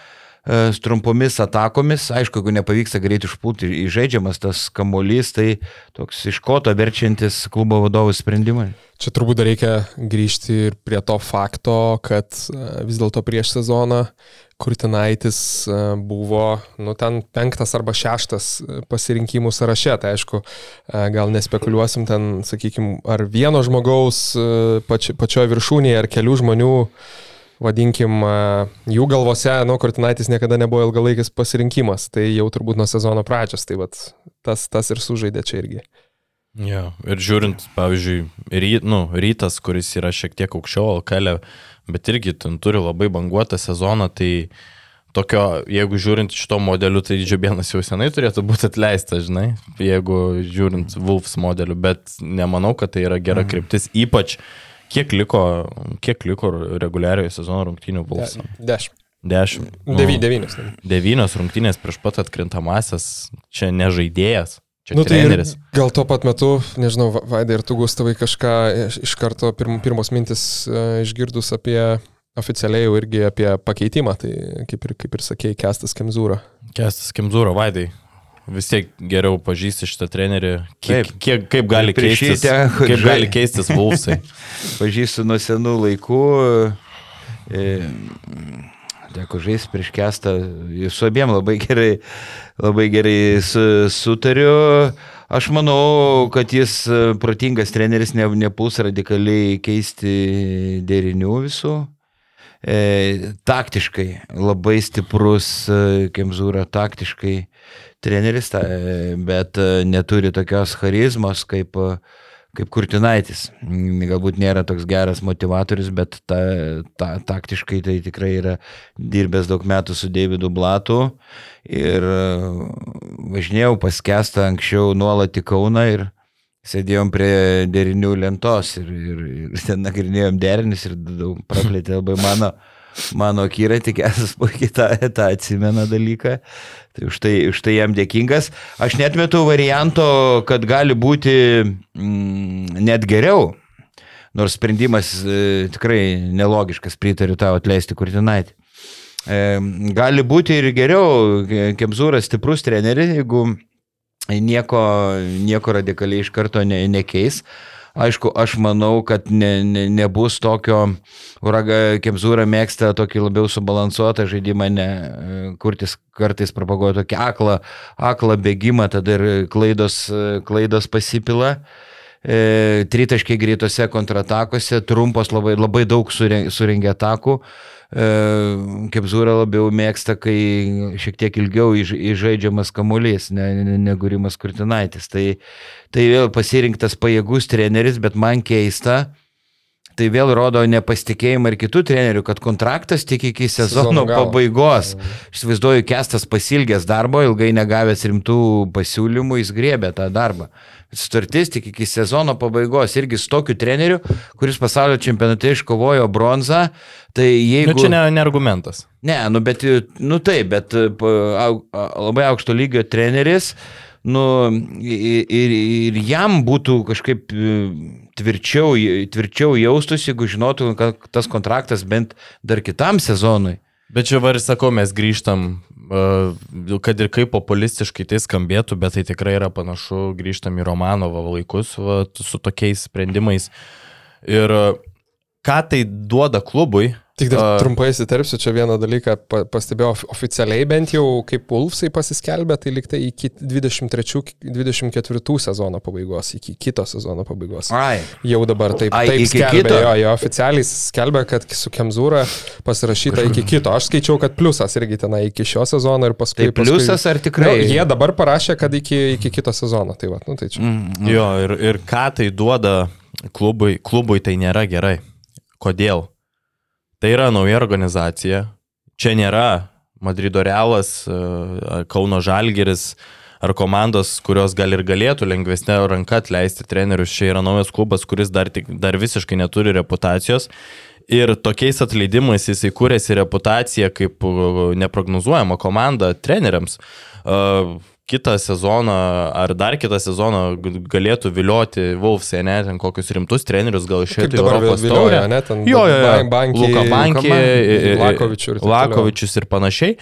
trumpomis 0.83 1.41
atakomis. 1.43 2.09
Aišku, 2.15 2.41
jeigu 2.41 2.55
nepavyksta 2.57 3.01
greit 3.03 3.27
išpulti 3.29 3.69
įžaidžiamas 3.85 4.41
tas 4.43 4.69
kamolys, 4.73 5.35
tai 5.37 5.49
toks 5.97 6.25
iš 6.33 6.41
koto 6.45 6.73
verčiantis 6.77 7.45
klubo 7.53 7.83
vadovų 7.85 8.17
sprendimai. 8.17 8.71
Čia 9.01 9.15
turbūt 9.17 9.39
dar 9.41 9.47
reikia 9.49 9.73
grįžti 9.97 10.57
ir 10.69 10.75
prie 10.85 10.99
to 11.01 11.17
fakto, 11.25 11.97
kad 12.05 12.29
e, 12.53 12.85
vis 12.85 12.99
dėlto 13.01 13.23
prieš 13.25 13.55
sezoną 13.55 14.03
Kurtinaitis 14.61 15.39
e, 15.65 15.79
buvo, 15.97 16.61
nu, 16.77 16.93
ten 17.01 17.23
penktas 17.25 17.73
arba 17.79 17.95
šeštas 17.97 18.49
e, 18.61 18.83
pasirinkimų 18.93 19.55
sąraše. 19.57 19.97
Tai 20.03 20.13
aišku, 20.19 20.43
e, 20.45 21.07
gal 21.17 21.33
nespekuliuosim 21.33 22.05
ten, 22.11 22.29
sakykime, 22.45 22.99
ar 23.09 23.25
vieno 23.25 23.65
žmogaus 23.65 24.21
e, 24.37 24.45
pači, 24.85 25.17
pačioje 25.17 25.49
viršūnėje, 25.55 25.97
ar 26.03 26.11
kelių 26.13 26.37
žmonių, 26.43 26.75
vadinkim, 27.61 28.23
jų 28.91 29.07
galvose, 29.11 29.53
nu, 29.69 29.77
Kurtinaitis 29.81 30.31
niekada 30.33 30.59
nebuvo 30.61 30.89
ilgalaikis 30.89 31.33
pasirinkimas. 31.33 32.09
Tai 32.13 32.25
jau 32.27 32.49
turbūt 32.53 32.81
nuo 32.81 32.89
sezono 32.91 33.25
pradžios. 33.27 33.67
Tai 33.69 33.83
vat, 33.85 34.01
tas, 34.47 34.67
tas 34.73 34.91
ir 34.93 35.03
sužaidė 35.03 35.45
čia 35.47 35.61
irgi. 35.63 35.85
Ja, 36.59 36.89
ir 37.07 37.21
žiūrint, 37.23 37.63
pavyzdžiui, 37.77 38.25
ry, 38.51 38.73
nu, 38.83 39.05
rytas, 39.15 39.61
kuris 39.63 39.93
yra 40.01 40.11
šiek 40.11 40.35
tiek 40.35 40.51
aukščiau 40.51 40.97
LKL, 40.97 41.37
bet 41.95 42.11
irgi 42.11 42.35
ten 42.43 42.57
turi 42.59 42.81
labai 42.83 43.07
banguotą 43.13 43.55
sezoną, 43.61 44.09
tai 44.11 44.49
tokio, 45.15 45.45
jeigu 45.71 46.01
žiūrint 46.03 46.35
šito 46.35 46.59
modeliu, 46.63 47.05
tai 47.07 47.21
Džiabienas 47.23 47.71
jau 47.71 47.85
senai 47.87 48.11
turėtų 48.11 48.43
būti 48.49 48.67
atleistas, 48.67 49.29
žinai, 49.29 49.53
jeigu 49.79 50.41
žiūrint 50.43 50.99
Wolfs 50.99 51.37
modeliu, 51.39 51.79
bet 51.79 52.19
nemanau, 52.19 52.75
kad 52.75 52.97
tai 52.97 53.07
yra 53.07 53.21
gera 53.23 53.47
kryptis, 53.47 53.87
ypač 53.95 54.41
kiek 54.91 55.13
liko, 55.17 55.43
kiek 56.05 56.25
liko 56.29 56.51
reguliariojo 56.83 57.31
sezono 57.35 57.65
rungtynių 57.71 58.03
Wolfs. 58.11 58.39
Dešimt. 58.59 58.97
Dešimt. 59.21 59.75
Devy, 59.85 60.17
devynis. 60.23 60.55
Devynios 60.87 61.35
rungtynės 61.37 61.77
prieš 61.83 61.99
pat 62.01 62.19
atkrintamasias, 62.23 63.29
čia 63.53 63.69
ne 63.75 63.91
žaidėjas, 63.93 64.59
čia 64.89 64.97
Nu, 64.97 65.03
nu, 65.03 65.09
tai 65.09 65.19
treneris. 65.21 65.57
gal 65.77 65.91
tuo 65.93 66.07
pat 66.09 66.25
metu, 66.25 66.55
nežinau, 66.81 67.11
Va- 67.13 67.25
Vaidai 67.37 67.59
ir 67.59 67.63
tu, 67.69 67.77
Gustavai, 67.77 68.15
kažką 68.17 68.55
iš, 69.05 69.13
karto 69.21 69.53
pirm, 69.53 69.77
pirmos 69.85 70.09
mintis 70.11 70.65
uh, 70.73 71.03
išgirdus 71.05 71.53
apie 71.53 71.79
oficialiai 72.41 72.87
jau 72.87 72.97
irgi 72.97 73.21
apie 73.29 73.51
pakeitimą, 73.61 74.17
tai 74.17 74.65
kaip 74.71 74.89
ir, 74.89 74.95
kaip 75.05 75.15
ir 75.19 75.27
sakėjai, 75.27 75.59
Kestas 75.67 75.93
Kemzūra. 75.99 76.41
Kestas 76.73 77.13
Kimzūro, 77.13 77.53
Vaidai. 77.59 77.91
Vis 78.51 78.67
tiek 78.67 78.89
geriau 78.99 79.39
pažįsti 79.39 79.87
šitą 79.87 80.09
trenerį. 80.11 80.53
Kiek, 80.83 81.07
Taip. 81.07 81.19
kiek, 81.23 81.47
kaip 81.53 81.69
gali 81.71 81.95
keistis, 81.95 82.43
teko 82.43 82.89
kaip 82.89 83.05
gali 83.05 83.31
keistis 83.31 83.71
Vulfsai. 83.71 84.19
pažįstu 84.81 85.25
nuo 85.29 85.39
senų 85.39 85.77
laikų. 85.85 86.25
E, 87.51 87.65
Teko 89.11 89.41
žaisti 89.43 89.73
prieš 89.73 89.89
kestą, 89.91 90.37
su 90.95 91.07
abiem 91.09 91.33
labai 91.35 91.57
gerai, 91.59 91.97
labai 92.63 92.85
gerai 92.93 93.41
su, 93.43 93.63
sutariu. 93.91 94.93
Aš 95.31 95.49
manau, 95.55 96.29
kad 96.31 96.55
jis 96.55 96.85
e, 96.87 97.01
protingas 97.23 97.75
treneris 97.75 98.15
ne, 98.15 98.29
nepuls 98.39 98.79
radikaliai 98.83 99.59
keisti 99.63 100.13
derinių 100.87 101.41
visų. 101.49 101.75
E, 102.61 103.33
taktiškai 103.49 104.09
labai 104.37 104.81
stiprus 104.85 105.47
e, 105.73 106.09
Kemzūra, 106.13 106.67
taktiškai 106.69 107.37
treneris, 108.05 108.51
ta, 108.53 108.61
e, 108.61 109.15
bet 109.17 109.57
e, 109.57 109.85
neturi 109.89 110.29
tokios 110.29 110.75
charizmos 110.77 111.47
kaip, 111.49 111.73
e, 111.81 111.97
kaip 112.59 112.69
Kurtinaitis. 112.69 113.47
Galbūt 113.65 114.37
nėra 114.43 114.67
toks 114.69 114.85
geras 114.89 115.25
motivatorius, 115.25 115.89
bet 115.89 116.21
ta, 116.29 116.41
ta, 117.01 117.15
taktiškai 117.33 117.81
tai 117.87 117.97
tikrai 118.05 118.35
yra 118.43 118.57
dirbęs 118.99 119.49
daug 119.49 119.65
metų 119.65 119.97
su 119.97 120.13
Davidu 120.13 120.53
Blatu 120.53 121.01
ir 121.65 122.05
e, 122.05 122.23
važinėjau 123.39 123.79
paskestą 123.81 124.51
anksčiau 124.51 124.93
nuolat 124.93 125.41
į 125.41 125.47
Kauną 125.49 125.89
ir 125.95 126.11
sėdėjom 126.67 127.11
prie 127.13 127.67
derinių 127.73 128.13
lentos 128.21 128.75
ir, 128.81 128.91
ir, 128.91 129.23
ir 129.49 129.65
ten 129.65 129.81
nagrinėjom 129.87 130.41
derinius 130.41 130.85
ir 130.91 130.97
daug 130.99 131.39
praplėtė 131.49 131.97
labai 131.97 132.17
mano, 132.21 132.51
mano 133.17 133.47
kyra, 133.53 133.79
tikėsis 133.81 134.35
puikiai 134.41 134.73
tą, 134.77 134.91
tą 135.17 135.31
atsimena 135.33 135.87
dalyką. 135.89 136.37
Tai 136.97 137.09
už 137.09 137.21
tai, 137.23 137.35
už 137.49 137.63
tai 137.65 137.79
jam 137.79 137.95
dėkingas. 137.97 138.51
Aš 138.83 138.99
net 139.01 139.17
metu 139.17 139.45
varianto, 139.49 140.05
kad 140.49 140.67
gali 140.69 140.97
būti 140.99 141.35
mm, 141.65 142.77
net 142.83 143.09
geriau. 143.09 143.55
Nors 144.37 144.55
sprendimas 144.55 145.09
e, 145.27 145.69
tikrai 145.75 146.21
nelogiškas, 146.39 146.95
pritariu 147.01 147.35
tau 147.41 147.57
atleisti 147.59 147.97
Kurtinaitį. 147.99 148.53
E, 149.27 149.39
gali 149.97 150.23
būti 150.23 150.61
ir 150.61 150.69
geriau, 150.77 151.41
Ke- 151.49 151.73
Kemzūras 151.81 152.29
stiprus 152.29 152.63
treneris, 152.63 153.11
jeigu 153.17 153.49
nieko, 154.39 154.81
nieko 155.43 155.75
radikaliai 155.75 156.23
iš 156.25 156.31
karto 156.35 156.63
ne, 156.65 156.85
nekeis. 156.89 157.43
Aišku, 157.91 158.31
aš 158.39 158.55
manau, 158.63 159.01
kad 159.03 159.27
ne, 159.35 159.65
ne, 159.67 159.89
nebus 159.91 160.39
tokio, 160.39 160.85
Uraga 161.43 161.99
Kemzūra 161.99 162.45
mėgsta 162.47 162.93
tokį 162.95 163.25
labiau 163.25 163.49
subalansuotą 163.51 164.29
žaidimą, 164.31 164.69
ne, 164.71 164.87
kurtis 165.59 165.97
kartais 166.15 166.55
propaguoja 166.55 167.01
tokį 167.01 167.19
aklą, 167.19 167.57
aklą 167.99 168.37
bėgimą, 168.39 168.87
tada 168.95 169.19
ir 169.19 169.27
klaidos, 169.51 170.05
klaidos 170.47 170.87
pasipila. 170.87 171.57
E, 172.21 172.85
tritaškiai 172.93 173.41
greitose 173.41 173.89
kontratakose, 173.91 174.83
trumpos 174.87 175.33
labai, 175.33 175.57
labai 175.59 175.87
daug 175.89 176.13
suren- 176.15 176.51
surengia 176.53 176.95
atakų. 176.95 177.41
kaip 177.41 177.49
Zūra 177.91 179.33
labiau 179.41 179.71
mėgsta, 179.75 180.15
kai 180.15 180.37
šiek 181.01 181.17
tiek 181.19 181.39
ilgiau 181.43 181.73
įž- 181.75 181.97
įžaidžiamas 182.13 182.71
kamuolys 182.75 183.31
ne, 183.35 183.49
ne, 183.65 183.79
negu 183.79 184.11
Rimas 184.13 184.39
Kurtinaitis. 184.39 185.09
Tai, 185.11 185.25
tai 185.91 186.07
vėl 186.13 186.31
pasirinktas 186.31 186.95
pajėgus 186.95 187.51
treneris, 187.51 187.99
bet 187.99 188.15
man 188.15 188.43
keista. 188.47 189.11
Tai 189.99 190.07
vėl 190.09 190.31
rodo 190.33 190.63
nepasitikėjimą 190.65 191.51
ir 191.51 191.57
kitų 191.61 191.83
trenerių, 191.91 192.23
kad 192.25 192.39
kontraktas 192.41 193.03
tik 193.05 193.27
iki 193.35 193.51
sezono 193.53 193.91
Sezono 193.91 194.05
pabaigos. 194.09 194.95
Aš 195.29 195.43
įsivaizduoju, 195.43 195.85
Kestas 195.85 196.25
pasilgęs 196.31 196.87
darbo, 196.89 197.21
ilgai 197.27 197.51
negavęs 197.53 198.07
rimtų 198.09 198.71
pasiūlymų, 198.73 199.43
jis 199.43 199.51
griebė 199.53 199.91
tą 199.99 200.07
darbą. 200.15 200.49
Sutartis 200.91 201.53
tik 201.55 201.69
iki 201.71 201.87
sezono 201.87 202.35
pabaigos 202.39 202.97
irgi 202.99 203.19
su 203.19 203.29
tokiu 203.31 203.55
treneriu, 203.55 204.01
kuris 204.41 204.59
pasaulio 204.59 204.99
čempionate 204.99 205.53
iškovojo 205.55 206.09
bronzą. 206.11 206.65
Tai 207.15 207.27
jeigu... 207.27 207.71
Nu, 207.71 207.79
čia 207.79 207.91
ne, 207.93 208.01
ne 208.11 208.23
argumentas. 208.23 208.87
Ne, 209.07 209.21
nu 209.31 209.41
bet, 209.41 209.63
nu 209.99 210.19
taip, 210.19 210.51
bet 210.51 210.75
au- 210.75 211.63
labai 212.11 212.27
aukšto 212.33 212.55
lygio 212.59 212.83
treneris, 212.83 213.53
nu 214.03 214.25
ir, 214.83 215.31
ir, 215.31 215.55
ir 215.95 216.03
jam 216.09 216.41
būtų 216.47 216.81
kažkaip 216.91 217.35
e, 217.35 217.57
tvirčiau, 218.19 218.75
tvirčiau 219.15 219.55
jaustus, 219.61 220.09
jeigu 220.09 220.27
žinotų, 220.31 220.75
kad 220.79 221.11
tas 221.15 221.31
kontraktas 221.31 221.87
bent 221.87 222.17
dar 222.43 222.63
kitam 222.67 222.99
sezonui. 223.03 223.61
Bet 223.91 224.07
čia 224.07 224.21
var 224.23 224.39
ir 224.39 224.43
sakau, 224.43 224.71
mes 224.71 224.93
grįžtam, 224.95 225.63
e, 225.91 226.79
kad 226.79 227.01
ir 227.03 227.11
kaip 227.11 227.33
populistiškai 227.35 228.07
tai 228.07 228.21
skambėtų, 228.23 228.79
bet 228.79 228.95
tai 228.95 229.03
tikrai 229.09 229.35
yra 229.41 229.49
panašu, 229.51 230.13
grįžtam 230.19 230.61
į 230.63 230.67
Romanovo 230.69 231.25
laikus 231.35 231.75
va, 231.75 232.05
su 232.15 232.39
tokiais 232.39 232.87
sprendimais. 232.87 233.49
Ir 234.31 234.55
e, 234.55 234.63
ką 235.47 235.59
tai 235.73 235.83
duoda 235.85 236.39
klubui? 236.39 236.93
Tik 237.21 237.31
dar 237.33 237.61
trumpai 237.61 237.91
įsiterpsiu, 237.93 238.39
čia 238.41 238.53
vieną 238.57 238.77
dalyką 238.81 239.17
pa- 239.29 239.45
pastebėjau 239.45 239.91
of- 239.95 240.05
oficialiai 240.15 240.65
bent 240.71 240.95
jau, 240.95 241.05
kaip 241.29 241.47
Wolfsai 241.53 241.91
pasiskelbė, 241.95 242.57
tai 242.63 242.73
liktai 242.77 243.01
iki 243.11 243.29
23-24 243.41 245.39
sezono 245.39 245.81
pabaigos, 245.81 246.35
iki 246.35 246.55
kito 246.59 246.85
sezono 246.87 247.25
pabaigos. 247.25 247.71
Ai. 247.73 248.01
Jau 248.25 248.43
dabar 248.49 248.75
taip, 248.79 248.95
Ai, 248.95 249.07
taip 249.11 249.27
skelbė, 249.31 249.75
jo, 249.85 249.93
jo 250.03 250.13
oficialiai 250.17 250.65
skelbė, 250.67 251.25
kad 251.29 251.47
su 251.57 251.71
Kemzūra 251.75 252.25
pasirašyta 252.67 253.25
iki 253.29 253.45
kito. 253.55 253.73
Aš 253.75 253.89
skaičiau, 253.91 254.19
kad 254.23 254.37
pliusas 254.39 254.77
irgi 254.81 254.99
tenai 255.05 255.27
iki 255.31 255.45
šio 255.47 255.65
sezono 255.69 256.09
ir 256.11 256.15
paskui... 256.19 256.49
Tai 256.51 256.57
pliusas 256.63 257.07
ar 257.11 257.21
tikrai? 257.23 257.57
Nu, 257.61 257.69
jie 257.71 257.85
dabar 257.89 258.13
parašė, 258.19 258.57
kad 258.61 258.75
iki, 258.75 258.99
iki 259.19 259.31
kito 259.41 259.53
sezono. 259.57 259.95
Tai 260.01 260.13
va, 260.15 260.21
nu, 260.29 260.37
tai 260.41 260.49
čia. 260.53 260.63
Mm, 260.65 261.09
Jo, 261.11 261.27
ir, 261.45 261.57
ir 261.71 261.81
ką 261.89 262.07
tai 262.17 262.31
duoda 262.35 262.89
klubui? 263.37 263.79
Klubui 263.83 264.21
tai 264.25 264.37
nėra 264.41 264.67
gerai. 264.71 264.99
Kodėl? 265.61 266.07
Tai 267.01 267.09
yra 267.09 267.31
nauja 267.33 267.57
organizacija. 267.57 268.43
Čia 269.01 269.15
nėra 269.17 269.45
Madrido 270.05 270.43
Realas, 270.45 271.07
e, 271.09 271.15
Kauno 271.89 272.19
Žalgeris 272.21 272.93
ar 273.41 273.55
komandos, 273.57 274.19
kurios 274.21 274.53
gal 274.53 274.77
ir 274.77 274.83
galėtų 274.85 275.25
lengvesnė 275.31 275.79
ranka 275.89 276.19
atleisti 276.21 276.67
trenerius. 276.69 277.15
Čia 277.17 277.31
yra 277.33 277.43
naujas 277.45 277.73
klubas, 277.73 278.05
kuris 278.05 278.29
dar, 278.29 278.53
tik, 278.53 278.69
dar 278.83 279.01
visiškai 279.01 279.39
neturi 279.41 279.73
reputacijos. 279.73 280.51
Ir 281.09 281.33
tokiais 281.41 281.81
atleidimais 281.81 282.45
jisai 282.53 282.69
kūrėsi 282.69 283.17
reputaciją 283.17 283.89
kaip 283.97 284.21
uh, 284.29 284.61
neprognozuojama 284.77 285.57
komanda 285.59 286.13
treneriams. 286.13 286.77
Uh, 287.25 287.81
kitą 288.11 288.35
sezoną 288.43 288.95
ar 289.43 289.55
dar 289.55 289.77
kitą 289.81 289.99
sezoną 290.03 290.41
galėtų 290.93 291.31
vilioti 291.37 291.85
Wolfs'e, 292.03 292.43
ne, 292.47 292.57
ten 292.67 292.79
kokius 292.83 293.11
rimtus 293.17 293.47
trenerius, 293.49 293.87
gal 293.91 294.03
išėtų 294.07 294.35
į 294.35 294.43
Europos 294.43 294.83
taurę. 294.91 295.23
ne, 295.31 295.41
ten 295.47 295.63
Jo, 295.69 295.85
jo, 295.87 295.99
jo. 296.03 296.07
Luka 296.11 296.25
Bankį, 296.35 296.65
Luka 296.67 296.83
i- 297.77 297.97
Lakovičių 298.03 298.55
ir. 298.57 298.63
Lakovičius 298.75 299.37
ir 299.41 299.47
panašiai. 299.55 299.97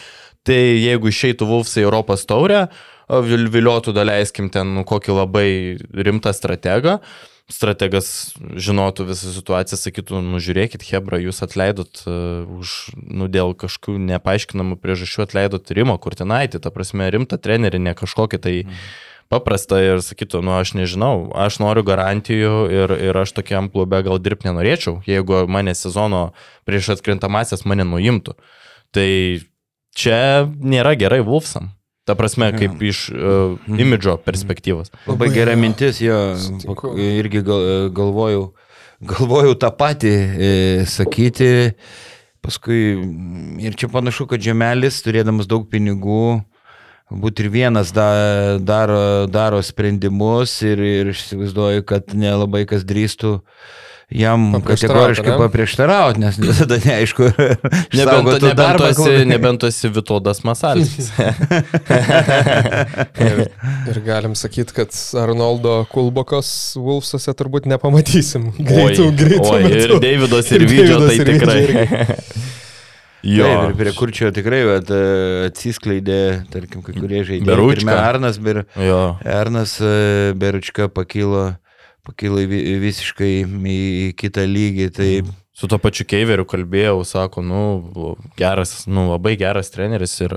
Tai 0.48 0.60
jeigu 0.88 1.10
išeitų 1.12 1.44
Wolfs'e 1.50 1.82
į 1.82 1.88
Europos 1.90 2.24
taurę, 2.24 2.68
viliotų, 3.08 3.92
daleiskim, 3.96 4.50
ten 4.52 4.84
kokį 4.84 5.14
labai 5.16 5.48
rimtą 5.94 6.32
strategą, 6.36 6.98
strategas 7.48 8.36
žinotų 8.38 9.08
visą 9.08 9.32
situaciją, 9.32 9.78
sakytų, 9.80 10.20
nu 10.24 10.40
žiūrėkit, 10.42 10.84
Hebra, 10.90 11.20
jūs 11.22 11.40
atleidot 11.44 12.02
uh, 12.04 12.44
už, 12.60 12.92
nu 12.94 13.28
dėl 13.32 13.54
kažkokių 13.56 13.96
nepaaiškinamų 14.10 14.76
priežasčių 14.82 15.24
atleidot 15.24 15.72
Rimo 15.72 15.96
Kurtinaitį, 15.96 16.60
ta 16.60 16.72
prasme, 16.74 17.08
rimtą 17.12 17.40
trenerį, 17.40 17.80
ne 17.88 17.94
kažkokį 17.96 18.40
tai 18.44 18.54
paprastą 19.32 19.80
ir 19.84 20.02
sakytų, 20.04 20.42
nu 20.44 20.54
aš 20.56 20.74
nežinau, 20.76 21.28
aš 21.36 21.60
noriu 21.64 21.84
garantijų 21.88 22.54
ir, 22.72 22.94
ir 23.08 23.20
aš 23.24 23.34
tokiam 23.40 23.68
klube 23.72 24.00
gal 24.04 24.20
dirbti 24.20 24.48
nenorėčiau, 24.48 24.98
jeigu 25.08 25.44
mane 25.48 25.76
sezono 25.76 26.30
prieš 26.68 26.94
atkrintamasias 26.96 27.64
mane 27.68 27.84
nuimtų. 27.88 28.36
Tai 28.92 29.08
čia 29.96 30.20
nėra 30.48 30.96
gerai 31.00 31.20
Wolfsam. 31.24 31.72
Ta 32.08 32.16
prasme, 32.16 32.48
kaip 32.56 32.80
iš 32.88 33.02
uh, 33.12 33.58
imidžo 33.68 34.16
perspektyvos. 34.24 34.88
Labai 35.04 35.28
gera 35.34 35.56
mintis, 35.60 36.00
jo, 36.00 36.16
irgi 36.96 37.42
gal, 37.44 37.90
galvojau, 37.92 38.46
galvojau 39.04 39.56
tą 39.60 39.68
patį 39.76 40.12
e, 40.16 40.52
sakyti. 40.88 41.50
Paskui 42.44 42.94
mm, 42.96 43.58
ir 43.60 43.76
čia 43.76 43.90
panašu, 43.92 44.24
kad 44.30 44.40
Žemelis, 44.40 45.02
turėdamas 45.04 45.50
daug 45.50 45.66
pinigų, 45.68 46.38
būt 47.10 47.42
ir 47.42 47.50
vienas 47.52 47.92
da, 47.92 48.08
daro, 48.62 49.26
daro 49.28 49.60
sprendimus 49.64 50.54
ir, 50.64 50.80
ir 50.80 51.12
aš 51.12 51.26
įsivaizduoju, 51.26 51.84
kad 51.88 52.16
nelabai 52.16 52.64
kas 52.68 52.88
drįstų 52.88 53.38
jam 54.10 54.52
Paprieštaraut, 54.52 54.94
kategoriškai 54.94 55.32
ane? 55.32 55.38
paprieštarauti, 55.42 56.20
nes 56.22 56.38
tada 56.58 56.78
neaišku, 56.84 57.22
Nebent, 57.98 58.42
nebent, 58.42 58.80
esi, 58.88 59.16
nebent 59.28 59.64
esi 59.68 59.90
Vitodas 59.92 60.40
Masalskis. 60.48 61.10
Ir, 63.28 63.42
ir 63.90 63.98
galim 64.06 64.34
sakyti, 64.38 64.72
kad 64.76 64.94
Arnoldo 65.18 65.82
Kulbokos 65.92 66.50
Wolfsuose 66.80 67.34
turbūt 67.36 67.66
nepamatysim. 67.68 68.52
Greitų, 68.56 69.10
greitų. 69.18 69.50
oi, 69.50 69.60
ir 69.66 69.74
metų. 69.74 69.98
Davidas 70.04 70.52
ir 70.54 70.64
Ir 70.64 70.70
Vydžio, 70.72 70.96
tai 71.04 71.18
ir 71.18 71.32
tikrai. 71.34 71.58
Vydžio 71.66 72.56
jo, 73.22 73.44
Taip, 73.44 73.70
ir 73.70 73.76
prie 73.78 73.92
kurčio 73.96 74.30
tikrai 74.34 74.60
vat, 74.68 74.90
e, 74.94 75.46
atsiskleidė, 75.48 76.18
tarkim, 76.52 76.82
kai 76.86 76.94
kurie 76.96 77.22
žaidėjai. 77.26 77.48
Beručka. 77.48 77.96
Arnas, 77.98 78.38
ber. 78.42 78.62
Ernas 78.78 79.76
e, 79.82 80.32
Beručka 80.38 80.88
pakilo, 80.92 81.50
pakilo 82.06 82.42
visiškai 82.44 83.32
į 83.46 83.78
kitą 84.18 84.46
lygį. 84.48 84.88
Tai 84.94 85.10
Su 85.58 85.66
to 85.66 85.74
pačiu 85.82 86.04
Keiveriu 86.06 86.44
kalbėjau, 86.46 87.00
sako, 87.02 87.42
nu, 87.42 87.60
geras, 88.38 88.84
nu, 88.86 89.08
labai 89.08 89.32
geras 89.40 89.72
treneris 89.74 90.12
ir, 90.22 90.36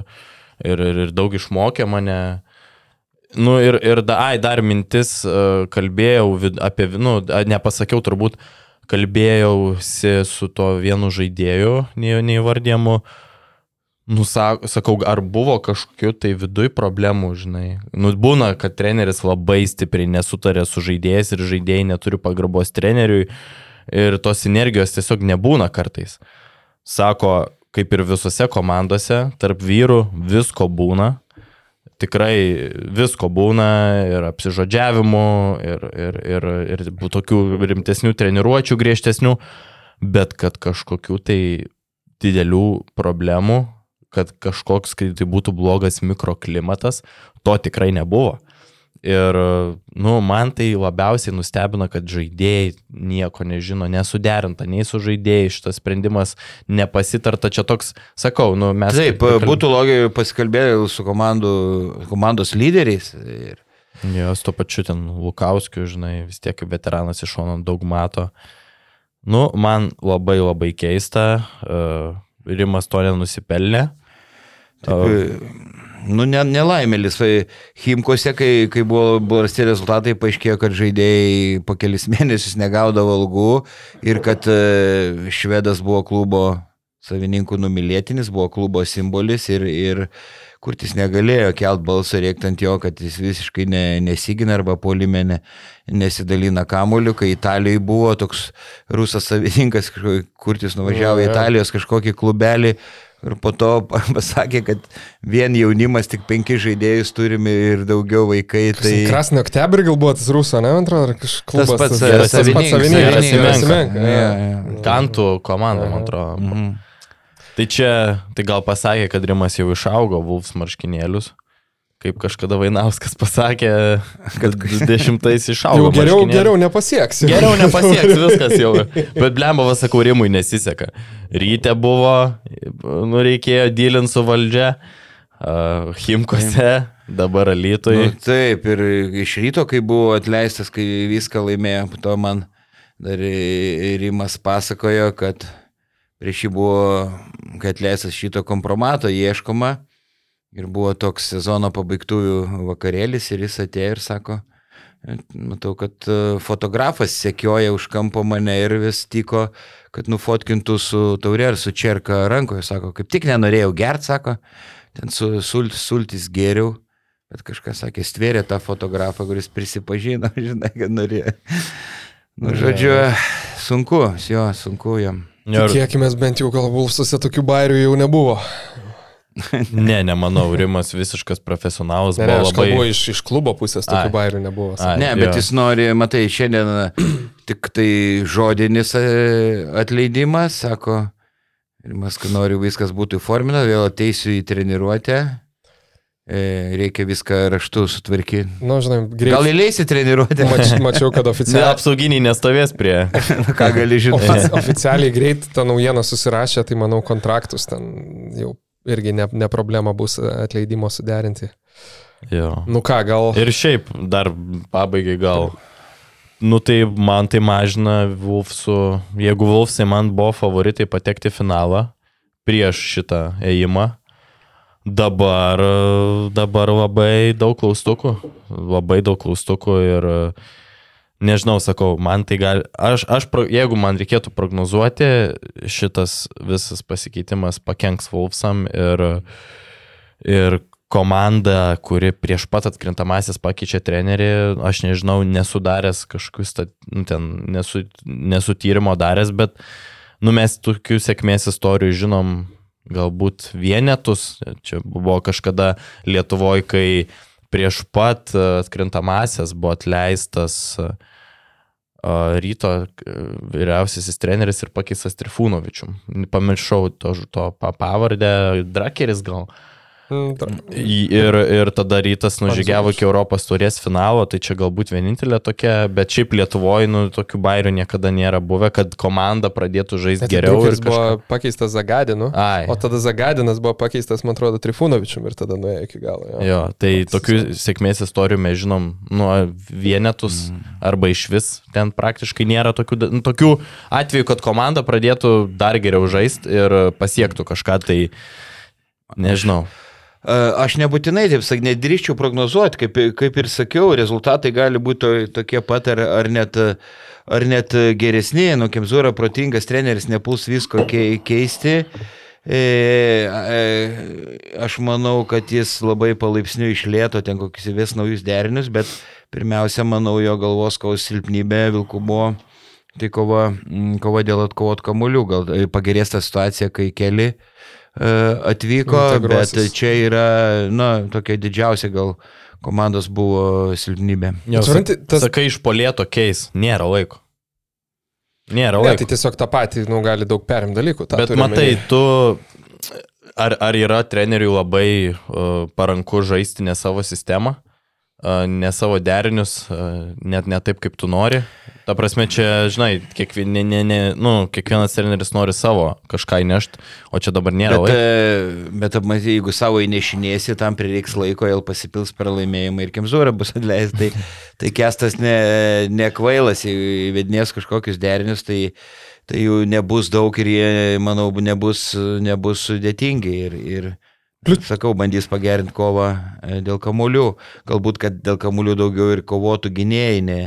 ir, 0.65 0.81
ir, 0.81 1.01
ir 1.03 1.11
daug 1.13 1.35
išmokė 1.37 1.85
mane. 1.85 2.15
Nu 3.37 3.59
ir, 3.61 3.77
ir 3.85 4.01
da, 4.01 4.17
ai, 4.31 4.39
dar 4.41 4.63
mintis, 4.65 5.19
e, 5.21 5.67
kalbėjau 5.69 6.25
vid- 6.41 6.57
apie, 6.65 6.89
nu, 6.97 7.19
nepasakiau 7.21 8.01
turbūt, 8.01 8.39
kalbėjausi 8.89 10.15
su 10.25 10.49
to 10.49 10.71
vienu 10.81 11.13
žaidėju, 11.13 11.75
neįvardėmu. 12.01 12.97
Nu, 12.97 13.30
sak- 14.27 14.67
sakau, 14.67 14.97
ar 15.07 15.21
buvo 15.21 15.55
kažkokiu 15.63 16.11
tai 16.11 16.33
viduj 16.35 16.69
problemų, 16.75 17.31
žinai. 17.39 17.79
Nu, 17.93 18.11
būna, 18.11 18.51
kad 18.59 18.75
treneris 18.75 19.23
labai 19.23 19.63
stipriai 19.69 20.09
nesutarė 20.11 20.65
su 20.67 20.83
žaidėjais 20.83 21.31
ir 21.31 21.45
žaidėjai 21.53 21.87
neturi 21.93 22.19
pagarbos 22.19 22.73
treneriui 22.75 23.29
ir 23.91 24.17
tos 24.19 24.45
energijos 24.45 24.93
tiesiog 24.97 25.23
nebūna 25.23 25.69
kartais. 25.71 26.19
Sako, 26.83 27.47
kaip 27.71 27.93
ir 27.93 28.03
visose 28.03 28.47
komandose, 28.51 29.31
tarp 29.39 29.63
vyrų 29.63 30.03
visko 30.27 30.67
būna. 30.67 31.19
Tikrai 32.01 32.71
visko 32.97 33.29
būna 33.29 33.67
ir 34.09 34.25
apsižodžiavimų, 34.31 35.27
ir, 35.61 35.83
ir, 35.93 36.15
ir, 36.25 36.47
ir 36.73 37.11
tokių 37.13 37.61
rimtesnių 37.61 38.15
treniruočių, 38.17 38.77
griežtesnių, 38.81 39.35
bet 40.01 40.33
kad 40.33 40.57
kažkokių 40.57 41.19
tai 41.21 41.41
didelių 42.21 42.65
problemų, 42.97 43.59
kad 44.13 44.31
kažkoks, 44.43 44.95
kai 44.99 45.11
tai 45.17 45.27
būtų 45.29 45.53
blogas 45.55 46.01
mikroklimatas, 46.03 47.01
to 47.45 47.57
tikrai 47.57 47.91
nebuvo. 47.95 48.37
Ir, 49.01 49.33
nu, 49.97 50.11
man 50.21 50.51
tai 50.53 50.67
labiausiai 50.77 51.33
nustebino, 51.33 51.87
kad 51.89 52.05
žaidėjai 52.05 52.75
nieko 52.93 53.47
nežino, 53.49 53.87
nesuderinta, 53.89 54.67
nei 54.69 54.85
su 54.85 54.99
žaidėjai 55.01 55.47
šitas 55.55 55.79
sprendimas 55.81 56.35
nepasitarta. 56.69 57.49
Čia 57.49 57.65
toks, 57.65 57.95
sakau, 58.13 58.53
nu, 58.53 58.69
mes... 58.77 58.93
taip, 58.93 59.17
kaip- 59.23 59.47
būtų 59.49 59.71
logiškai 59.73 60.13
pasikalbėti 60.19 60.85
su 60.93 61.05
komandų, 61.07 61.53
komandos 62.11 62.53
lyderiais. 62.53 63.13
Ir, 63.17 63.57
Jo, 64.01 64.31
su 64.33 64.47
to 64.47 64.53
pačiu 64.57 64.81
ten 64.85 65.03
Lukauskiu, 65.21 65.83
žinai, 65.85 66.23
vis 66.25 66.39
tiek 66.41 66.57
veteranas 66.65 67.21
iš 67.21 67.35
šono 67.35 67.59
daug 67.61 67.83
mato. 67.85 68.31
Nu, 69.21 69.43
man 69.53 69.91
labai 70.01 70.39
labai 70.41 70.71
keista, 70.73 71.25
uh, 71.61 72.15
Rimas 72.45 72.89
to 72.89 73.03
nenusipelnė. 73.05 73.83
Taip, 74.85 75.61
nu, 76.09 76.25
ne, 76.25 76.41
nelaimėlis. 76.47 77.19
Tai 77.19 77.29
Himkose, 77.83 78.33
kai, 78.37 78.51
kai 78.73 78.83
buvo, 78.87 79.41
rasti 79.45 79.67
rezultatai, 79.67 80.15
paaiškėjo, 80.19 80.57
kad 80.61 80.75
žaidėjai 80.77 81.61
po 81.67 81.77
kelis 81.79 82.07
mėnesius 82.13 82.57
negaudavo 82.59 83.15
algų 83.19 83.49
ir 84.07 84.21
kad 84.25 84.47
e, 84.49 85.31
švedas 85.33 85.83
buvo 85.85 86.03
klubo 86.07 86.45
savininkų 87.01 87.57
numylėtinis, 87.57 88.29
buvo 88.33 88.47
klubo 88.53 88.85
simbolis 88.85 89.49
ir, 89.49 89.65
ir 89.65 90.07
Kurtis 90.61 90.91
negalėjo 90.93 91.55
kelt 91.57 91.81
balso 91.81 92.19
rėktant 92.21 92.61
jo, 92.61 92.75
kad 92.77 92.99
jis 93.01 93.15
visiškai 93.17 93.63
ne, 93.65 93.81
nesigina 94.05 94.53
arba 94.59 94.75
polime 94.77 95.23
ne, 95.25 95.39
nesidalina 95.89 96.67
kamuoliu, 96.69 97.15
kai 97.17 97.31
Italijoje 97.33 97.81
buvo 97.81 98.11
toks 98.13 98.43
rusas 98.93 99.25
savininkas, 99.31 99.89
Kurtis 100.37 100.77
nuvažiavo 100.77 101.17
į 101.17 101.23
Jo, 101.23 101.25
jo. 101.25 101.31
Italijos 101.31 101.73
kažkokį 101.73 102.13
klubelį 102.19 102.75
ir 103.25 103.35
po 103.41 103.53
to 103.55 103.71
pasakė, 104.17 104.61
kad 104.67 104.85
vien 105.21 105.55
jaunimas 105.57 106.09
tik 106.11 106.25
penki 106.29 106.57
žaidėjus 106.61 107.13
turime 107.17 107.53
ir 107.71 107.83
daugiau 107.89 108.27
vaikai. 108.31 108.69
Tai... 108.77 108.93
Krasnio 109.09 109.43
Oktebrį 109.45 109.87
gal 109.89 109.99
buvo 110.01 110.13
tas 110.17 110.29
rusų, 110.33 110.61
ne, 110.65 110.75
man 110.77 110.87
atrodo, 110.87 111.11
ar 111.11 111.19
kažkoks 111.21 111.59
tas 111.59 111.73
pats 111.73 111.99
e, 111.99 112.13
tas 112.21 112.53
pats 112.55 112.71
savininkas, 112.75 113.65
jo. 113.65 114.79
Kantų 114.85 115.27
komanda, 115.45 115.89
man 115.91 116.05
atrodo. 116.05 116.39
Mhm. 116.41 116.71
Tai 117.51 117.67
čia, 117.67 117.91
tai 118.33 118.45
gal 118.47 118.63
pasakė, 118.63 119.09
kad 119.11 119.25
Rimas 119.27 119.57
jau 119.59 119.67
išaugo 119.73 120.21
Vulfs 120.23 120.55
marškinėlius. 120.57 121.33
Kaip 122.01 122.17
kažkada 122.17 122.57
Vainauskas 122.57 123.13
pasakė, 123.13 123.69
kad 124.41 124.55
dešimtais 124.89 125.45
išaugo. 125.53 125.83
Jau 125.83 125.91
geriau, 125.93 126.21
marškinėlius. 126.23 126.33
geriau 126.33 126.55
nepasieksi. 126.57 127.27
Geriau 127.29 127.53
nepasieks 127.59 128.15
viskas 128.25 128.55
jau. 128.57 128.71
Bet 129.17 129.35
blemba, 129.37 129.67
sakau, 129.77 130.01
Rimui 130.07 130.31
nesiseka. 130.33 130.89
Ryte 131.29 131.75
buvo, 131.77 132.15
nu 132.81 133.21
reikėjo 133.21 133.69
dylint 133.77 134.09
su 134.11 134.23
valdžia, 134.25 134.71
uh, 135.37 135.91
Himkose, 136.07 136.71
dabar 137.07 137.51
Nu, 137.51 137.55
Alytui. 137.55 138.09
taip, 138.25 138.65
ir 138.73 138.81
iš 139.21 139.37
ryto, 139.43 139.67
kai 139.69 139.79
buvo 139.85 140.15
atleistas, 140.17 140.73
kai 140.73 141.05
viską 141.11 141.45
laimėjo, 141.51 141.85
to 142.01 142.17
man 142.17 142.43
dar 143.01 143.21
Rimas 144.01 144.35
pasakojo, 144.41 145.11
kad 145.17 145.45
prieš 146.21 146.47
jį 146.47 146.51
buvo, 146.57 146.81
kai 147.61 147.71
atleistas 147.75 148.13
šito 148.17 148.41
kompromato, 148.47 149.09
ieškoma 149.09 149.75
ir 150.57 150.67
buvo 150.67 150.93
toks 150.97 151.31
sezono 151.33 151.71
pabaigtųjų 151.73 152.65
vakarėlis 152.69 153.31
ir 153.31 153.45
jis 153.45 153.59
atėjo 153.65 153.95
ir 153.95 154.01
sako, 154.03 154.39
matau, 155.33 155.73
kad 155.79 155.95
e, 156.07 156.17
fotografas 156.43 157.15
sekioja 157.23 157.73
už 157.73 157.87
kampo 157.91 158.23
mane 158.27 158.53
ir 158.61 158.75
vis 158.83 159.05
tiko, 159.09 159.47
kad 159.95 160.11
nufotkintų 160.11 160.77
su 160.79 161.01
taurė 161.23 161.51
ar 161.51 161.57
su 161.59 161.73
čerka 161.73 162.27
rankoje, 162.31 162.65
sako, 162.67 162.91
kaip 162.95 163.09
tik 163.11 163.25
nenorėjau 163.29 163.73
gert, 163.77 164.05
sako, 164.05 164.37
ten 164.97 165.09
su 165.13 165.39
sul, 165.45 165.71
sultis 165.73 166.29
geriau. 166.31 166.75
Bet 167.31 167.45
kažkas 167.47 167.85
sakė, 167.85 168.03
stvėrė 168.03 168.41
tą 168.43 168.57
fotografą, 168.59 169.23
kuris 169.23 169.47
prisipažino, 169.47 170.33
žinai, 170.49 170.73
kad 170.75 170.91
norėjo. 170.91 171.31
Nu, 172.41 172.51
žodžiu, 172.57 172.91
sunku, 173.61 174.03
jo, 174.27 174.49
sunku 174.57 174.97
jam. 174.99 175.23
Tikėkime, 175.47 176.09
bent 176.19 176.43
jau 176.43 176.51
gal 176.53 176.67
Vulfsuose 176.69 177.17
tokių 177.23 177.43
bairių 177.47 177.79
jau 177.79 177.93
nebuvo. 177.97 178.35
Ne, 179.71 180.01
nemanau, 180.03 180.49
Rimas 180.55 180.89
visiškas 180.93 181.39
profesionalas 181.39 182.17
Ne, 182.19 182.25
ne, 182.27 182.33
buvo 182.37 182.47
aš 182.49 182.55
kalbu 182.57 182.75
labai... 182.81 182.89
iš, 182.91 183.01
iš 183.13 183.21
klubo 183.27 183.53
pusės 183.55 183.87
tokių 183.87 184.09
Ai. 184.09 184.13
bairių 184.15 184.41
nebuvo. 184.43 184.73
Ai, 184.83 184.97
Ne, 184.99 185.13
bet 185.15 185.29
jo. 185.31 185.37
jis 185.39 185.51
nori, 185.55 185.85
matai, 185.95 186.25
šiandien 186.31 186.91
tik 187.47 187.69
tai 187.75 187.87
žodinis 188.27 188.91
e, 188.99 189.03
atleidimas, 189.83 190.57
sako, 190.65 191.05
mes, 191.87 192.17
kad 192.21 192.33
noriu 192.35 192.59
viskas 192.61 192.91
būtų 192.95 193.21
įformina, 193.21 193.63
vėl 193.69 193.87
ateisiu 193.87 194.33
į 194.35 194.41
treniruotę, 194.51 195.19
e, 196.27 196.41
reikia 196.81 197.05
viską 197.09 197.39
raštu 197.55 197.85
sutvarkyti. 197.95 198.49
Na, 198.61 198.75
Nu, 198.75 198.79
žinai, 198.83 198.99
Gal 199.07 199.15
greitai. 199.23 199.53
įleisi 199.53 199.85
treniruotę? 199.89 200.47
Mač, 200.51 200.73
mačiau, 200.83 201.07
kad 201.15 201.23
Ne, 201.25 201.31
oficialiai, 201.35 201.69
apsauginiai 201.71 202.25
nestovės 202.27 202.75
prie... 202.77 202.97
Ką 203.59 203.71
gali 203.79 204.01
žinoti? 204.03 204.27
ofici, 204.27 204.51
oficialiai 204.59 205.15
greit 205.15 205.47
tą 205.55 205.63
naujieną 205.71 206.03
susirašė, 206.03 206.65
tai 206.67 206.77
manau 206.83 206.99
kontraktus 207.05 207.65
ten 207.71 207.87
jau 208.37 208.53
irgi 208.85 209.13
ne, 209.13 209.27
ne 209.31 209.47
problema 209.51 209.93
bus 209.93 210.17
atleidimo 210.19 210.89
suderinti. 210.89 211.49
Jo. 212.29 212.63
Nu 212.67 212.81
ką, 212.85 213.01
gal... 213.07 213.31
Ir 213.39 213.49
šiaip 213.53 213.89
dar 214.09 214.29
pabaigai 214.73 215.17
gal. 215.21 215.51
Nu 216.41 216.57
tai 216.59 216.83
man 216.85 217.29
tai 217.29 217.41
mažina 217.43 218.03
Wolfsų, 218.09 218.77
jeigu 219.21 219.45
Wolfsai 219.45 219.85
man 219.89 220.09
buvo 220.17 220.33
favoritai 220.33 220.87
patekti 220.89 221.29
į 221.29 221.35
finalą 221.35 221.83
prieš 222.49 222.79
šitą 222.95 223.19
ėjimą, 223.45 223.91
dabar, 224.85 225.61
dabar 226.33 226.71
labai 226.73 227.33
daug 227.37 227.53
klaustukų, 227.59 228.15
labai 228.49 229.01
daug 229.05 229.19
klaustukų 229.21 229.77
ir 229.85 230.09
nežinau, 231.21 231.59
sakau, 231.63 231.95
man 232.01 232.25
tai 232.27 232.37
gali, 232.41 232.65
aš, 232.75 233.05
aš, 233.09 233.29
jeigu 233.51 233.77
man 233.79 233.99
reikėtų 234.01 234.33
prognozuoti, 234.35 235.07
šitas 235.69 236.25
visas 236.41 236.83
pasikeitimas 236.83 237.61
pakenks 237.63 238.11
Wolfsam 238.13 238.65
ir, 238.67 239.05
ir 240.25 240.59
komanda, 240.91 241.77
kuri 241.79 242.11
prieš 242.11 242.47
pat 242.51 242.67
atkrintamasis 242.67 243.39
pakeičia 243.41 243.79
trenerį, 243.83 244.31
aš 244.67 244.83
nežinau, 244.83 245.21
nesudaręs 245.23 246.03
kažkokius, 246.11 246.55
nu, 246.91 247.05
ten, 247.07 247.29
nesu, 247.55 247.85
nesu 248.05 248.57
tyrimo 248.57 248.97
daręs, 248.99 249.31
bet 249.35 249.55
nu, 250.19 250.33
mes 250.35 250.57
tokių 250.59 250.99
sėkmės 251.01 251.47
istorijų 251.53 251.95
žinom 252.03 252.33
galbūt 252.91 253.51
vienetus. 253.55 254.41
Čia 254.65 254.81
buvo 254.83 255.19
kažkada 255.23 255.75
Lietuvoje, 256.09 256.65
kai 256.67 256.87
prieš 257.51 257.83
pat 257.93 258.33
atkrintamasias 258.35 259.53
buvo 259.55 259.75
atleistas 259.77 260.55
a, 260.79 260.91
ryto 262.41 262.71
vyriausiasis 263.53 264.17
treneris 264.21 264.63
ir 264.65 264.71
pakeistas 264.73 265.17
Trifūnovičium. 265.19 265.97
Pamiršau 266.31 266.89
to, 266.97 267.13
to 267.29 267.51
pa- 267.61 267.73
pavardę, 267.77 268.63
Drakeris 268.65 269.21
gal. 269.25 269.47
Mm, 270.11 270.35
Ir, 270.71 271.35
ir 271.35 271.69
tada 271.71 272.01
rytas 272.03 272.41
nužygiavo 272.43 272.91
iki 272.91 273.05
Europos 273.05 273.45
turės 273.47 273.77
finalo, 273.79 274.25
tai 274.27 274.41
čia 274.43 274.57
galbūt 274.59 274.91
vienintelė 274.91 275.39
tokia, 275.43 275.85
bet 275.87 276.11
šiaip 276.11 276.33
Lietuvoje 276.35 276.89
nu, 276.91 277.05
tokių 277.13 277.39
bairių 277.39 277.71
niekada 277.77 278.11
nėra 278.11 278.41
buvę, 278.43 278.71
kad 278.75 278.97
komanda 278.99 279.47
pradėtų 279.53 279.99
žaisti 280.03 280.27
geriau. 280.31 280.57
Drukeris 280.59 280.81
ir 280.81 280.87
buvo 280.89 280.99
kažką- 280.99 281.27
pakeistas 281.31 281.71
Zagadinu, 281.71 282.27
Ai. 282.35 282.65
o 282.67 282.75
tada 282.75 282.99
Zagadinas 282.99 283.61
buvo 283.63 283.73
pakeistas, 283.79 284.25
man 284.27 284.35
atrodo, 284.35 284.59
Trifūnovičium 284.59 285.29
ir 285.31 285.37
tada 285.39 285.55
nuėjo 285.55 285.85
iki 285.87 286.01
galo. 286.03 286.27
Jo. 286.27 286.41
Jo, 286.49 286.59
tai 286.75 286.93
tokių 287.07 287.55
sėkmės 287.55 288.03
istorijų 288.03 288.39
mes 288.43 288.59
žinom 288.59 288.89
nuo 289.09 289.31
vienetus 289.69 290.49
mm. 290.51 290.81
arba 290.91 291.11
iš 291.13 291.23
vis. 291.31 291.51
Ten 291.71 291.93
praktiškai 291.95 292.47
nėra 292.51 292.75
tokių, 292.75 292.99
nu, 293.15 293.23
tokių 293.23 293.53
atvejų, 294.01 294.27
kad 294.27 294.43
komanda 294.43 294.83
pradėtų 294.83 295.55
dar 295.55 295.79
geriau 295.79 296.03
žaisti 296.11 296.51
ir 296.51 296.77
pasiektų 296.99 297.47
kažką. 297.47 297.79
Tai 297.81 297.99
nežinau. 299.15 299.65
Aš 300.21 300.75
nebūtinai, 300.77 301.25
taip 301.31 301.41
sakant, 301.41 301.65
nedrįščiau 301.65 302.13
prognozuoti, 302.17 302.83
kaip, 302.83 302.97
kaip 303.17 303.37
ir 303.41 303.47
sakiau, 303.49 303.87
rezultatai 303.97 304.51
gali 304.53 304.77
būti 304.77 304.99
to- 305.01 305.27
tokie 305.41 305.61
pat 305.65 305.87
ar, 305.87 305.99
ar, 305.99 306.29
net, 306.29 306.57
ar 307.25 307.45
net 307.45 307.73
geresni, 307.97 308.51
nu, 308.55 308.69
Kemzūra 308.69 309.15
protingas 309.17 309.65
treneris 309.65 310.05
nepuls 310.07 310.45
visko 310.45 310.85
kei- 310.85 311.17
keisti. 311.17 311.85
E, 312.45 313.29
e, 313.29 314.57
aš 314.61 314.77
manau, 314.81 315.25
kad 315.25 315.45
jis 315.49 315.81
labai 315.81 316.13
palaipsniui 316.17 316.73
išlėto 316.73 317.21
ten 317.25 317.37
kokius 317.37 317.73
vis 317.73 317.93
naujus 317.93 318.21
derinius, 318.25 318.69
bet 318.69 318.85
pirmiausia, 319.33 319.83
manau, 319.85 320.19
jo 320.21 320.37
galvos 320.37 320.77
kaus 320.81 321.05
silpnybė 321.05 321.71
Vilkų 321.73 322.01
buvo 322.01 322.35
tai 322.99 323.09
kova, 323.09 323.53
kova 324.01 324.23
dėl 324.25 324.41
atkovot 324.45 324.81
kamuolių. 324.81 325.25
Gal 325.29 325.53
e, 325.53 325.67
pagerės 325.69 326.13
ta 326.13 326.21
situacija, 326.21 326.69
kai 326.73 326.89
keli 326.93 327.29
e, 327.29 327.35
atvyko, 327.99 329.19
bet 329.27 329.51
čia 329.75 329.91
yra, 330.07 330.25
na, 330.71 330.91
tokia 331.11 331.35
didžiausia 331.37 331.89
gal 331.91 332.13
komandos 332.63 333.09
buvo 333.09 333.73
silpnybė. 333.75 334.35
Jau, 334.53 334.61
Supranti, 334.63 334.95
tas- 335.09 335.23
Sakai, 335.25 335.47
iš 335.49 335.57
polėto 335.65 336.05
keis, 336.09 336.49
nėra 336.53 336.85
laiko. 336.87 337.19
Nėra 338.51 338.79
Ne, 338.81 338.85
laiko. 338.91 338.97
tai 339.03 339.05
tiesiog 339.15 339.35
tą 339.39 339.47
patį, 339.47 339.87
nu, 339.89 340.01
gali 340.05 340.25
daug 340.25 340.43
perim 340.47 340.73
dalykų. 340.75 341.07
Bet 341.17 341.29
matai, 341.35 341.75
omeny. 341.75 341.87
tu. 341.89 342.39
Ar, 343.37 343.55
ar 343.63 343.73
yra 343.79 344.01
treneriui 344.03 344.51
labai 344.51 344.89
uh, 345.15 345.67
paranku 345.79 346.19
žaisti 346.21 346.63
ne 346.67 346.73
savo 346.75 346.99
sistemą, 347.01 347.55
ne 348.47 348.71
savo 348.71 348.99
derinius, 349.01 349.65
net 350.21 350.47
ne 350.49 350.59
taip, 350.61 350.79
kaip 350.83 350.97
tu 350.99 351.09
nori? 351.09 351.41
Ta 351.87 351.95
prasme, 351.97 352.27
čia, 352.29 352.69
žinai, 352.69 353.01
kiekvien, 353.17 353.49
ne, 353.49 353.63
ne, 353.65 353.79
ne, 353.83 353.97
nu, 354.13 354.45
kiekvienas 354.53 354.93
treneris 354.93 355.33
nori 355.33 355.53
savo 355.55 355.87
kažką 356.11 356.41
įnešti, 356.43 356.81
o 357.09 357.19
čia 357.23 357.33
dabar 357.33 357.55
nėra 357.57 357.79
Bet, 357.81 357.89
laiko. 357.89 357.95
e, 357.97 358.75
bet 358.83 358.97
matai, 359.01 359.35
jeigu 359.35 359.53
savo 359.55 359.81
įnešinėsi, 359.81 360.55
tam 360.59 360.77
prireiks 360.77 361.17
laiko, 361.17 361.49
jau 361.49 361.63
pasipils 361.65 362.13
pralaimėjimai 362.15 362.85
ir 362.85 362.93
Kemzūra 362.93 363.33
bus 363.33 363.55
atleistas. 363.57 363.97
Tai, 363.97 364.27
tai 364.61 364.73
kestas 364.77 365.17
ne, 365.19 365.35
ne 365.89 366.11
kvailas, 366.13 366.61
įvedinės 366.69 367.55
kažkokius 367.57 367.97
derinius, 368.01 368.45
tai, 368.45 368.61
tai 369.25 369.41
jų 369.47 369.63
nebus 369.69 370.13
daug 370.13 370.37
ir 370.43 370.53
jie, 370.53 370.71
manau, 371.01 371.31
nebus, 371.41 371.89
nebus 372.21 372.69
sudėtingi. 372.69 373.35
Ir, 373.49 373.57
ir 373.65 373.91
sakau, 374.65 374.95
bandys 374.97 375.27
pagerinti 375.29 375.69
kovą 375.77 376.05
e, 376.41 376.55
dėl 376.65 376.79
kamuolių. 376.81 377.25
Galbūt, 377.69 377.99
kad 378.01 378.15
dėl 378.25 378.39
kamuolių 378.41 378.73
daugiau 378.79 379.11
ir 379.13 379.19
kovotų 379.21 379.69
gynėjai, 379.77 380.23
ne, 380.25 380.37